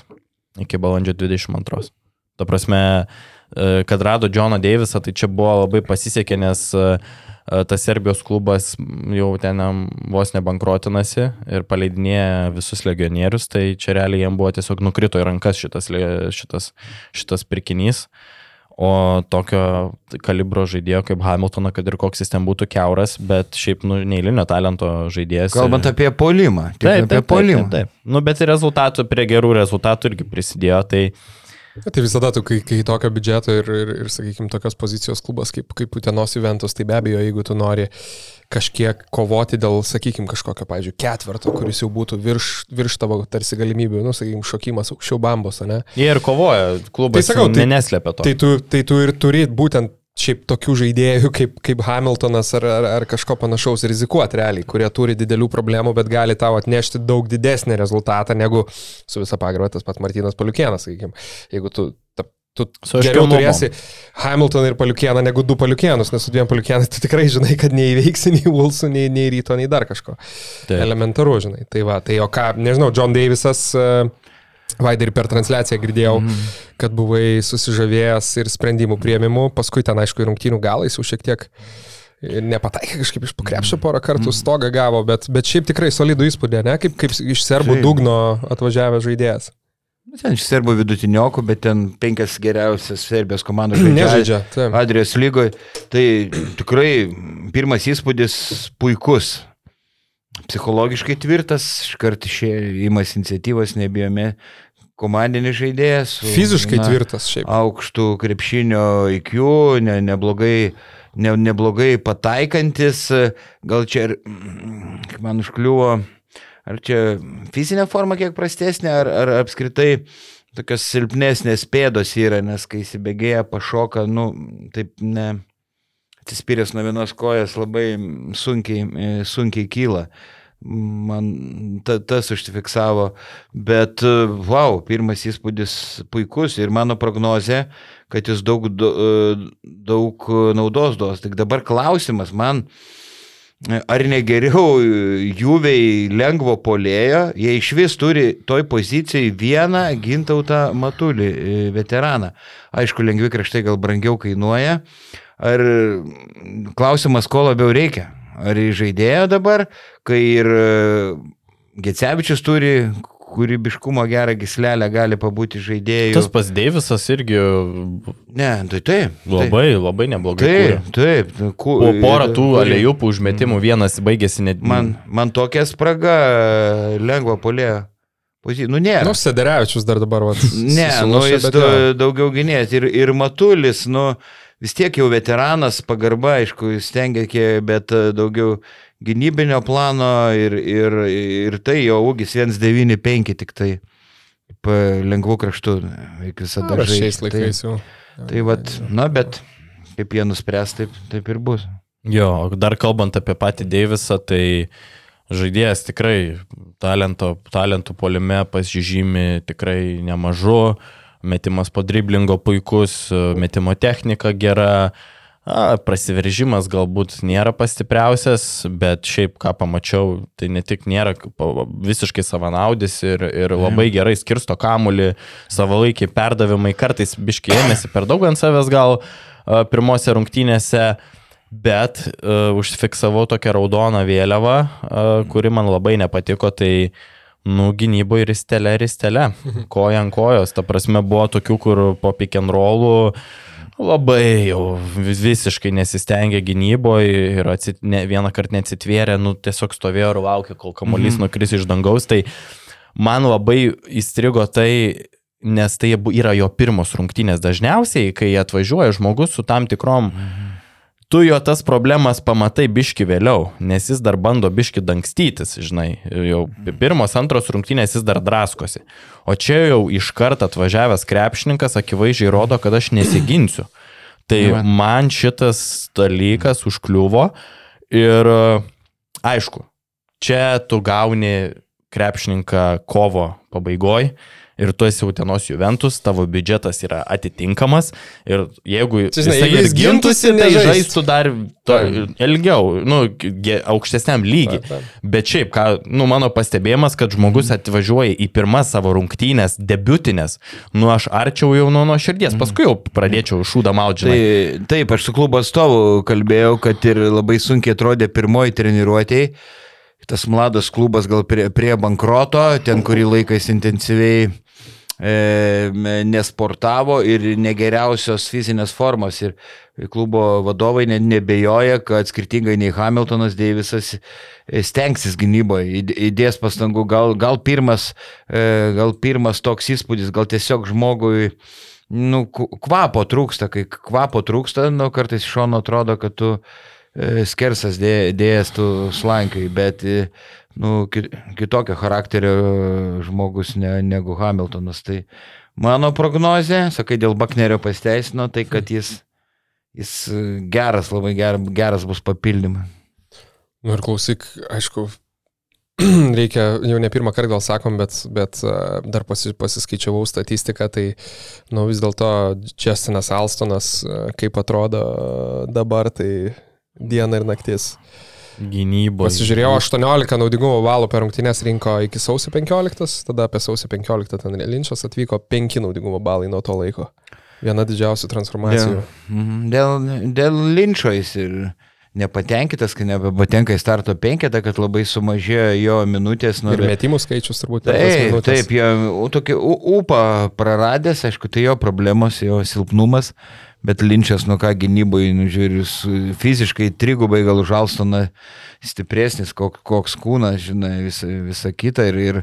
iki 0.56 0.80
balandžio 0.80 1.18
22. 1.20 1.90
Ta 2.40 2.48
prasme, 2.48 2.80
E, 2.80 3.31
kad 3.86 4.02
rado 4.02 4.28
Džoną 4.28 4.58
Deivisą, 4.60 5.00
tai 5.04 5.12
čia 5.12 5.28
buvo 5.28 5.62
labai 5.62 5.82
pasisekė, 5.84 6.38
nes 6.40 6.64
e, 6.72 6.84
e, 6.96 7.64
tas 7.68 7.84
Serbijos 7.84 8.22
klubas 8.24 8.72
jau 9.12 9.32
ten 9.42 9.60
vos 10.12 10.32
nebankrotinasi 10.32 11.26
ir 11.52 11.66
paleidinėja 11.68 12.52
visus 12.56 12.86
legionierius, 12.88 13.50
tai 13.52 13.72
čia 13.76 13.98
realiai 13.98 14.24
jiem 14.24 14.38
buvo 14.40 14.52
tiesiog 14.56 14.84
nukrito 14.88 15.20
į 15.20 15.26
rankas 15.28 15.60
šitas, 15.60 15.90
šitas, 16.32 16.72
šitas 17.12 17.44
pirkinys. 17.48 18.06
O 18.82 19.20
tokio 19.28 19.92
kalibro 20.24 20.62
žaidėjo 20.66 21.02
kaip 21.10 21.20
Hamiltoną, 21.22 21.74
kad 21.76 21.86
ir 21.86 21.98
koks 22.00 22.22
jis 22.24 22.32
ten 22.32 22.46
būtų 22.48 22.64
keuras, 22.72 23.18
bet 23.20 23.52
šiaip 23.52 23.84
nu, 23.84 23.98
neįlinio 24.08 24.46
talento 24.48 24.88
žaidėjas. 25.12 25.52
Kalbant 25.52 25.84
apie 25.90 26.08
polimą. 26.08 26.70
Taip, 26.80 27.04
apie 27.04 27.18
taip, 27.18 27.28
polimą. 27.28 27.66
Taip, 27.68 27.84
taip, 27.84 27.92
taip. 27.92 28.08
Nu, 28.08 28.24
bet 28.24 28.40
ir 28.40 28.48
rezultatų, 28.48 29.04
prie 29.12 29.28
gerų 29.28 29.52
rezultatų 29.60 30.14
irgi 30.14 30.26
prisidėjo. 30.32 30.80
Tai 30.88 31.02
uh, 31.10 31.41
Tai 31.72 32.02
visada 32.04 32.28
tu, 32.34 32.42
kai, 32.44 32.58
kai 32.66 32.82
tokio 32.84 33.08
biudžeto 33.14 33.54
ir, 33.56 33.68
ir, 33.72 33.92
ir 34.04 34.10
sakykime, 34.12 34.50
tokios 34.52 34.76
pozicijos 34.76 35.22
klubas 35.24 35.54
kaip, 35.54 35.72
kaip 35.78 35.96
Utenos 35.96 36.36
Juventus, 36.36 36.76
tai 36.76 36.84
be 36.88 36.98
abejo, 36.98 37.22
jeigu 37.24 37.44
tu 37.48 37.56
nori 37.56 37.86
kažkiek 38.52 39.06
kovoti 39.14 39.56
dėl, 39.60 39.80
sakykime, 39.86 40.28
kažkokio, 40.28 40.66
pavyzdžiui, 40.68 40.98
ketverto, 41.00 41.54
kuris 41.56 41.80
jau 41.80 41.88
būtų 41.92 42.20
virš, 42.20 42.50
virš 42.76 42.98
tavo 43.00 43.22
tarsi 43.24 43.56
galimybių, 43.56 44.02
nu, 44.04 44.12
sakykime, 44.16 44.44
šokimas 44.44 44.92
aukščiau 44.92 45.20
bambos, 45.22 45.62
ne? 45.64 45.80
Jie 45.96 46.10
ir 46.12 46.20
kovoja, 46.24 46.76
klubas 46.92 47.24
tai, 47.24 47.32
sakau, 47.32 47.48
tai, 47.56 47.64
neslėpia 47.72 48.12
to. 48.18 48.28
Tai 48.28 48.36
tu, 48.44 48.52
tai 48.74 48.84
tu 48.88 49.00
ir 49.00 49.16
turi 49.16 49.46
būtent 49.48 49.96
šiaip 50.18 50.44
tokių 50.50 50.74
žaidėjų 50.82 51.30
kaip, 51.34 51.54
kaip 51.64 51.82
Hamiltonas 51.86 52.52
ar, 52.58 52.66
ar, 52.68 52.88
ar 52.98 53.06
kažko 53.08 53.36
panašaus 53.40 53.86
rizikuoti 53.88 54.38
realiai, 54.42 54.66
kurie 54.68 54.88
turi 54.92 55.16
didelių 55.18 55.48
problemų, 55.52 55.94
bet 55.96 56.10
gali 56.12 56.36
tau 56.38 56.58
atnešti 56.58 57.00
daug 57.08 57.30
didesnį 57.30 57.78
rezultatą 57.80 58.36
negu 58.36 58.66
su 58.68 59.22
visa 59.22 59.40
pagarba 59.40 59.70
tas 59.72 59.86
pats 59.86 60.02
Martinas 60.04 60.36
Paliukienas, 60.38 60.84
sakykime. 60.84 61.16
Jeigu 61.54 61.72
tu, 61.72 61.88
ta, 62.18 62.26
tu 62.52 62.68
su 62.84 63.00
geriau 63.00 63.24
turėsi 63.30 63.72
Hamiltoną 64.20 64.74
ir 64.74 64.78
Paliukieną 64.80 65.24
negu 65.24 65.46
du 65.48 65.56
Paliukienus, 65.58 66.12
nes 66.12 66.28
su 66.28 66.34
dviem 66.34 66.50
Paliukienais 66.50 66.92
tu 66.92 67.00
tikrai 67.02 67.24
žinai, 67.32 67.56
kad 67.60 67.72
neįveiksi 67.76 68.36
nei 68.36 68.44
Wilsų, 68.52 68.92
nei, 68.92 69.08
nei 69.12 69.32
Ryto, 69.32 69.56
nei 69.56 69.70
dar 69.72 69.88
kažko. 69.88 70.18
Taip. 70.68 70.76
Elementaru, 70.76 71.38
žinai. 71.46 71.64
Tai 71.72 71.88
va, 71.88 72.02
tai 72.04 72.20
o 72.20 72.28
ką, 72.28 72.52
nežinau, 72.60 72.92
John 72.92 73.16
Davisas. 73.16 73.70
Uh, 73.72 74.12
Vaidai 74.80 75.08
ir 75.08 75.14
per 75.14 75.28
transliaciją 75.30 75.80
girdėjau, 75.82 76.18
mm. 76.22 76.44
kad 76.80 76.94
buvai 76.96 77.40
susižavėjęs 77.44 78.28
ir 78.42 78.50
sprendimų 78.52 78.98
prieimimu, 79.02 79.48
paskui 79.56 79.84
ten 79.86 80.00
aišku 80.02 80.24
ir 80.24 80.30
rungtynių 80.30 80.60
galais 80.62 80.96
jau 80.98 81.04
šiek 81.06 81.24
tiek 81.26 81.48
nepataikė 82.22 83.00
kažkaip 83.00 83.24
iš 83.26 83.32
pakrepšio 83.34 83.78
porą 83.82 83.98
kartų 84.02 84.30
mm. 84.30 84.36
stogą 84.38 84.70
gavo, 84.74 85.02
bet, 85.06 85.26
bet 85.32 85.48
šiaip 85.48 85.66
tikrai 85.72 85.90
solidų 85.94 86.28
įspūdį, 86.30 86.62
ne, 86.68 86.76
kaip, 86.82 86.94
kaip 87.00 87.14
iš 87.18 87.42
serbų 87.42 87.76
Šiaip. 87.76 87.84
dugno 87.84 88.16
atvažiavęs 88.54 89.02
žaidėjas. 89.08 89.50
Nu, 90.02 90.18
ten 90.18 90.34
iš 90.34 90.42
serbų 90.48 90.74
vidutiniokų, 90.80 91.44
bet 91.46 91.60
ten 91.66 91.84
penkias 92.02 92.34
geriausias 92.42 93.04
Serbijos 93.06 93.44
komandos 93.46 93.82
žaidžia. 94.14 94.42
Adrijos 94.74 95.14
lygoje. 95.18 95.54
Tai 95.92 96.04
tikrai 96.58 96.92
pirmas 97.54 97.86
įspūdis 97.90 98.34
puikus. 98.82 99.40
Psichologiškai 100.48 101.16
tvirtas, 101.22 101.66
iškart 101.86 102.26
įmas 102.26 103.14
iniciatyvas, 103.18 103.76
nebijome 103.78 104.32
komandinis 104.98 105.56
žaidėjas. 105.58 106.16
Fiziškai 106.22 106.80
na, 106.80 106.88
tvirtas 106.88 107.28
šiaip. 107.30 107.48
Aukštų 107.50 108.08
krepšinio 108.22 108.84
IQ, 109.18 109.36
ne, 109.84 109.98
neblogai, 110.04 110.72
ne, 111.18 111.36
neblogai 111.40 111.96
pataikantis, 112.02 113.06
gal 113.66 113.88
čia 113.90 114.08
ir 114.08 114.16
man 115.24 115.42
užkliuvo, 115.42 115.96
ar 116.68 116.82
čia 116.86 117.00
fizinė 117.54 117.88
forma 117.90 118.18
kiek 118.20 118.36
prastesnė, 118.36 118.92
ar, 119.02 119.10
ar 119.24 119.34
apskritai 119.40 120.04
tokios 120.56 120.84
silpnesnės 120.84 121.64
pėdos 121.72 122.14
yra, 122.20 122.42
nes 122.44 122.66
kai 122.68 122.82
įsibėgėja, 122.84 123.46
pašoka, 123.48 124.04
nu, 124.06 124.30
taip 124.74 124.94
ne. 125.00 125.30
Atsispyręs 126.22 126.74
nuo 126.74 126.86
vienos 126.86 127.12
kojas 127.18 127.56
labai 127.58 127.96
sunkiai, 128.38 129.24
sunkiai 129.26 129.68
kyla. 129.68 130.06
man 130.64 131.80
ta, 131.84 131.98
tas 131.98 132.30
užsifiksavo, 132.30 133.12
bet 133.52 134.02
wow, 134.46 134.80
pirmas 134.86 135.24
įspūdis 135.26 135.74
puikus 136.12 136.58
ir 136.60 136.70
mano 136.70 136.96
prognozė, 137.00 137.64
kad 138.12 138.28
jis 138.28 138.42
daug, 138.46 138.68
daug 139.62 140.26
naudos 140.58 140.98
duos. 141.00 141.22
Tik 141.24 141.34
dabar 141.38 141.64
klausimas 141.66 142.32
man, 142.32 142.66
ar 143.62 144.04
negeriau 144.10 144.78
Juviai 145.38 146.08
lengvo 146.12 146.56
polėjo, 146.62 147.28
jie 147.38 147.56
iš 147.58 147.72
vis 147.78 147.98
turi 147.98 148.28
toj 148.46 148.66
pozicijai 148.70 149.32
vieną 149.34 149.88
gintautą 150.02 150.68
matulį, 150.74 151.32
veteraną. 151.74 152.32
Aišku, 152.74 153.04
lengvi 153.06 153.32
kraštai 153.32 153.64
gal 153.66 153.80
brangiau 153.82 154.18
kainuoja. 154.20 154.80
Ar 155.42 155.62
klausimas, 156.78 157.26
ko 157.30 157.48
labiau 157.48 157.72
reikia? 157.74 158.10
Ar 158.42 158.58
į 158.58 158.70
žaidėją 158.78 159.26
dabar, 159.30 159.66
kai 160.06 160.20
ir 160.38 160.48
Gecevičius 161.82 162.42
turi 162.44 162.74
kūrybiškumo 163.32 164.04
gerą 164.10 164.34
gislelę 164.38 164.88
gali 164.92 165.16
pabūti 165.20 165.60
žaidėjų. 165.62 166.16
Tas 166.16 166.28
pas 166.32 166.50
Deivisas 166.54 167.06
irgi. 167.14 167.38
Ne, 168.32 168.50
tai 168.72 168.82
taip. 168.84 169.14
Labai, 169.24 169.64
taip. 169.72 169.78
labai 169.86 170.08
neblogai. 170.12 170.50
Taip, 170.50 170.90
kūrė. 170.90 170.92
taip. 170.98 171.32
Ku, 171.56 171.78
po 171.80 171.94
porą 172.02 172.28
tų 172.36 172.48
alėjupų 172.62 173.12
užmetimų 173.14 173.62
vienas 173.62 173.98
baigėsi 174.04 174.44
net. 174.48 174.60
Man, 174.60 174.94
man 175.06 175.32
tokia 175.34 175.64
spraga 175.68 176.18
lengva 177.00 177.38
polėjo. 177.40 177.86
Nu, 178.42 178.80
nėra. 178.82 179.04
Nu, 179.06 179.14
Sederevičius 179.14 179.84
dar 179.86 180.00
dabar, 180.02 180.24
va. 180.26 180.32
Ne, 180.58 180.88
nu, 181.06 181.20
jis 181.30 181.44
da, 181.54 181.66
daugiau 181.94 182.32
gynės. 182.34 182.72
Ir, 182.74 182.88
ir 182.90 183.12
Matulis, 183.14 183.84
nu, 183.86 184.08
vis 184.62 184.76
tiek 184.78 184.96
jau 184.98 185.08
veteranas, 185.12 185.80
pagarba, 185.86 186.38
aišku, 186.40 186.72
jis 186.76 186.90
tengia, 186.94 187.26
bet 187.66 187.92
daugiau 188.14 188.60
gynybinio 189.02 189.60
plano 189.66 190.30
ir, 190.34 190.54
ir, 190.54 190.98
ir 191.10 191.58
tai 191.64 191.80
jo 191.82 191.98
ūgis 192.06 192.36
195 192.38 193.34
tik 193.42 193.54
tai 193.58 193.72
lengvų 194.62 195.38
kraštų, 195.42 195.76
visada 196.38 196.76
žaidžia. 196.78 196.98
Šiais 197.00 197.20
laikais 197.24 197.62
tai, 197.62 197.68
jau. 197.68 197.76
Tai 198.28 198.42
vad, 198.46 198.70
na, 198.92 199.08
bet 199.10 199.40
kaip 199.96 200.14
jie 200.14 200.24
nuspręs, 200.28 200.76
taip, 200.78 200.98
taip 201.10 201.28
ir 201.32 201.40
bus. 201.42 201.66
Jo, 202.08 202.50
dar 202.58 202.76
kalbant 202.80 203.14
apie 203.18 203.34
patį 203.38 203.66
Deivisą, 203.70 204.18
tai 204.18 204.68
žaidėjas 205.32 205.86
tikrai 205.86 206.16
talento, 206.82 207.36
talentų 207.54 207.94
polime 207.98 208.42
pasižymi 208.50 209.44
tikrai 209.46 210.02
nemažu, 210.04 210.76
metimas 211.22 211.70
po 211.70 211.84
driblingo 211.86 212.38
puikus, 212.42 213.08
metimo 213.38 213.74
technika 213.78 214.32
gera, 214.32 214.92
A, 215.42 215.74
prasiveržimas 215.74 216.68
galbūt 216.70 217.16
nėra 217.26 217.50
pastipriausias, 217.50 218.44
bet 218.78 219.08
šiaip 219.10 219.40
ką 219.42 219.50
pamačiau, 219.58 220.20
tai 220.38 220.46
ne 220.54 220.60
tik 220.62 220.84
nėra 220.86 221.16
visiškai 221.82 222.22
savanaudis 222.22 223.00
ir, 223.02 223.24
ir 223.26 223.54
labai 223.58 223.88
gerai 223.90 224.14
skirsto 224.14 224.54
kamulį, 224.54 225.08
savalaikiai 225.50 226.12
perdavimai, 226.14 226.76
kartais 226.78 227.16
biškiai 227.18 227.58
ėmėsi 227.58 227.90
per 227.90 228.06
daug 228.06 228.22
ant 228.28 228.38
savęs 228.38 228.70
gal 228.70 229.00
pirmose 229.72 230.14
rungtynėse, 230.14 230.84
bet 231.50 232.04
uh, 232.06 232.54
užfiksavau 232.62 233.26
tokią 233.34 233.56
raudoną 233.58 234.06
vėliavą, 234.06 234.56
uh, 234.62 235.10
kuri 235.26 235.50
man 235.50 235.66
labai 235.74 235.98
nepatiko, 236.00 236.54
tai 236.54 236.92
Nu, 237.42 237.72
gynyboje 237.74 238.28
ristelė, 238.30 238.76
ristelė, 238.78 239.32
koja 239.74 240.02
ant 240.04 240.14
kojos, 240.14 240.54
ta 240.54 240.62
prasme 240.66 241.02
buvo 241.02 241.26
tokių, 241.38 241.56
kur 241.58 241.80
po 242.02 242.12
pick 242.14 242.38
and 242.38 242.52
rollų 242.54 243.12
labai 243.82 244.46
jau 244.46 244.76
visiškai 244.94 245.72
nesistengė 245.74 246.42
gynyboje 246.44 247.40
ir 247.40 247.48
atsit, 247.50 247.80
ne, 247.82 248.04
vieną 248.06 248.30
kartą 248.34 248.54
neatsitvėrė, 248.58 249.16
nu, 249.18 249.32
tiesiog 249.34 249.74
stovėjo 249.74 250.12
ir 250.14 250.20
laukė, 250.22 250.54
kol 250.60 250.76
kamuolys 250.76 251.16
-hmm. 251.16 251.26
nukris 251.26 251.56
iš 251.56 251.66
dangaus. 251.66 252.06
Tai 252.06 252.22
man 252.94 253.26
labai 253.26 253.72
įstrigo 253.88 254.46
tai, 254.46 255.08
nes 255.42 255.78
tai 255.78 255.96
yra 256.14 256.36
jo 256.38 256.48
pirmos 256.48 256.94
rungtynės 256.94 257.42
dažniausiai, 257.42 258.12
kai 258.14 258.36
atvažiuoja 258.38 258.92
žmogus 258.92 259.34
su 259.34 259.42
tam 259.42 259.66
tikrom 259.66 260.12
-hmm 260.12 260.52
tu 261.12 261.20
jo 261.22 261.36
tas 261.44 261.60
problemas 261.60 262.22
pamatai 262.24 262.64
biški 262.72 263.04
vėliau, 263.04 263.50
nes 263.60 263.90
jis 263.90 263.98
dar 264.00 264.16
bando 264.16 264.48
biški 264.48 264.80
dangstytis, 264.80 265.58
žinai, 265.60 265.98
jau 266.08 266.46
pirmos, 266.80 267.12
antros 267.20 267.50
rungtynės 267.52 267.98
jis 267.98 268.06
dar 268.08 268.22
draskosi. 268.24 268.80
O 269.28 269.36
čia 269.36 269.58
jau 269.74 269.82
iš 269.92 270.08
karto 270.16 270.48
atvažiavęs 270.48 271.04
krepšininkas 271.10 271.76
akivaizdžiai 271.76 272.32
rodo, 272.32 272.56
kad 272.56 272.72
aš 272.78 272.94
nesiginsiu. 272.96 273.66
Tai 274.24 274.40
man 274.64 275.12
šitas 275.12 275.90
dalykas 275.98 276.64
užkliuvo 276.70 277.28
ir 277.92 278.32
aišku, 279.20 279.66
čia 280.16 280.62
tu 280.64 280.80
gauni 280.80 281.52
krepšininką 281.92 282.86
kovo 282.88 283.34
pabaigoje 283.52 284.14
ir 284.62 284.72
tu 284.72 284.86
esi 284.86 285.04
Utenos 285.06 285.48
Juventus, 285.50 285.98
tavo 286.04 286.24
biudžetas 286.30 286.82
yra 286.86 287.02
atitinkamas 287.10 287.92
ir 288.28 288.46
jeigu 288.68 289.06
Žinai, 289.08 289.36
jisai 289.36 289.50
jis 289.50 289.74
gintųsi, 289.76 290.32
tai 290.38 290.50
žaistų 290.54 291.04
dar 291.06 291.30
to, 291.68 291.78
ilgiau, 292.22 292.78
nu, 292.86 293.02
aukštesniam 293.74 294.24
lygiai. 294.26 294.80
Bet 295.02 295.30
šiaip, 295.30 295.52
ką, 295.54 295.66
nu, 295.86 296.06
mano 296.10 296.30
pastebėjimas, 296.34 296.96
kad 296.98 297.14
žmogus 297.14 297.50
mhm. 297.50 297.60
atvažiuoja 297.60 298.16
į 298.16 298.28
pirmas 298.34 298.72
savo 298.74 298.94
rungtynės, 298.96 299.58
debutinės, 299.58 300.38
nu, 300.76 300.90
aš 300.94 301.08
arčiau 301.12 301.56
jau 301.58 301.70
nuo, 301.74 301.84
nuo 301.88 301.98
širdies, 302.02 302.34
mhm. 302.34 302.42
paskui 302.42 302.68
jau 302.68 302.76
pradėčiau 302.94 303.42
šūdą 303.46 303.74
maudžią. 303.76 304.12
Tai, 304.12 304.68
taip, 304.72 304.94
aš 304.94 305.08
su 305.08 305.16
klubo 305.16 305.42
atstovu 305.42 306.02
kalbėjau, 306.08 306.54
kad 306.62 306.86
ir 306.88 307.02
labai 307.08 307.40
sunkiai 307.42 307.76
atrodė 307.76 308.10
pirmoji 308.12 308.56
treniruotėjai 308.58 309.32
tas 310.06 310.26
mladas 310.26 310.70
klubas 310.70 311.08
gal 311.10 311.24
prie, 311.28 311.48
prie 311.54 311.74
bankroto, 311.80 312.42
ten 312.64 312.82
kurį 312.86 313.08
laiką 313.16 313.36
jis 313.38 313.50
intensyviai 313.54 314.28
e, 315.02 316.02
nesportavo 316.08 317.00
ir 317.06 317.32
negeriausios 317.38 318.28
fizinės 318.32 318.74
formos. 318.74 319.20
Ir 319.22 319.36
klubo 319.92 320.42
vadovai 320.46 320.84
ne, 320.90 320.98
nebejoja, 321.00 321.80
kad 321.86 322.10
skirtingai 322.10 322.58
nei 322.60 322.72
Hamiltonas, 322.74 323.36
Deivisas 323.38 323.94
e, 323.96 324.62
stengsis 324.66 325.16
gynyboje, 325.20 325.82
įdės 326.10 326.38
pastangų. 326.42 326.86
Gal, 326.90 327.16
gal, 327.18 327.40
pirmas, 327.44 327.92
e, 328.28 328.72
gal 328.76 328.94
pirmas 329.00 329.42
toks 329.44 329.72
įspūdis, 329.76 330.12
gal 330.14 330.28
tiesiog 330.28 330.68
žmogui 330.70 331.32
nu, 331.92 332.24
kvapo 332.32 333.04
trūksta, 333.08 333.48
kai 333.52 333.64
kvapo 333.68 334.22
trūksta, 334.24 334.68
nu, 334.72 334.90
kartais 334.94 335.24
iš 335.24 335.34
šono 335.34 335.60
atrodo, 335.60 335.98
kad 336.00 336.16
tu 336.16 336.36
skersas 337.28 337.78
dėjęs 337.80 338.52
tu 338.56 338.66
slankiai, 338.92 339.48
bet 339.52 339.84
nu, 340.60 340.86
kitokio 341.38 341.76
charakterio 341.80 342.34
žmogus 343.06 343.54
ne, 343.56 343.78
negu 343.86 344.16
Hamiltonas. 344.18 344.82
Tai 344.84 345.02
mano 345.56 345.92
prognozė, 345.96 346.66
sakai, 346.74 347.00
dėl 347.00 347.16
Baknerio 347.18 347.60
pasteisino, 347.62 348.28
tai 348.32 348.44
kad 348.48 348.68
jis, 348.72 348.98
jis 349.76 349.94
geras, 350.52 350.92
labai 350.92 351.14
ger, 351.16 351.40
geras 351.56 351.88
bus 351.88 352.04
papildymas. 352.04 352.68
Nu 353.62 353.76
ir 353.76 353.80
klausyk, 353.84 354.26
aišku, 354.50 354.88
reikia, 356.18 356.46
jau 356.66 356.78
ne 356.82 356.88
pirmą 356.92 357.12
kartą 357.14 357.30
gal 357.30 357.42
sakom, 357.44 357.76
bet, 357.80 357.94
bet 358.12 358.40
dar 358.84 359.06
pasi, 359.08 359.32
pasiskaičiavau 359.38 360.02
statistiką, 360.10 360.66
tai 360.68 360.88
nu, 361.54 361.68
vis 361.70 361.80
dėlto 361.80 362.08
Justinas 362.52 363.12
Alstonas, 363.14 363.74
kaip 364.18 364.40
atrodo 364.42 364.82
dabar, 365.48 365.92
tai 365.94 366.34
diena 366.78 367.20
ir 367.20 367.26
naktis. 367.28 367.76
Gynybos. 368.40 369.12
Pasižiūrėjau 369.12 369.52
18 369.58 370.16
naudingumo 370.18 370.62
balų 370.64 370.88
per 370.90 371.04
rungtynės 371.04 371.42
rinko 371.46 371.76
iki 371.86 372.00
sausio 372.00 372.32
15, 372.32 373.02
tada 373.10 373.26
apie 373.28 373.42
sausio 373.44 373.68
15 373.70 374.22
ten 374.22 374.38
Linčas 374.48 374.86
atvyko 374.88 375.20
5 375.30 375.60
naudingumo 375.62 376.00
balai 376.02 376.30
nuo 376.32 376.40
to 376.44 376.56
laiko. 376.56 376.88
Viena 377.42 377.66
didžiausių 377.66 378.08
transformacijų. 378.08 378.78
Dėl, 378.78 378.86
mhm, 379.12 379.44
dėl, 379.52 380.08
dėl 380.16 380.40
Linčo 380.56 380.94
jis 380.94 381.12
ir 381.20 381.36
nepatenkintas, 381.98 382.72
kai 382.76 382.86
nebepatenka 382.88 383.52
į 383.52 383.60
starto 383.60 383.94
penketą, 384.00 384.40
kad 384.44 384.56
labai 384.60 384.84
sumažėjo 384.88 385.50
jo 385.60 385.78
minutės. 385.90 386.40
Nu, 386.44 386.54
ir 386.56 386.64
metimų 386.64 387.00
skaičius 387.02 387.42
turbūt. 387.42 387.68
Taip, 387.68 388.16
taip, 388.24 388.52
jo 388.56 389.08
tokį 389.12 389.36
upą 389.76 390.04
praradęs, 390.38 391.04
aišku, 391.10 391.28
tai 391.32 391.44
jo 391.50 391.56
problemos, 391.60 392.22
jo 392.24 392.40
silpnumas. 392.48 393.12
Bet 393.62 393.82
Linčias, 393.82 394.24
nu 394.26 394.34
ką, 394.42 394.50
gynyboje, 394.58 395.12
nu 395.14 395.28
žiūrėjus, 395.30 395.72
fiziškai 396.18 396.72
trigubai 396.74 397.20
gal 397.22 397.38
už 397.38 397.52
Alstoną 397.54 398.08
stipresnis, 398.62 399.30
koks, 399.38 399.60
koks 399.66 399.94
kūnas, 400.02 400.40
žinai, 400.48 400.80
visa, 400.88 401.06
visa 401.06 401.52
kita. 401.54 401.86
Ir, 401.92 401.98
ir, 402.02 402.18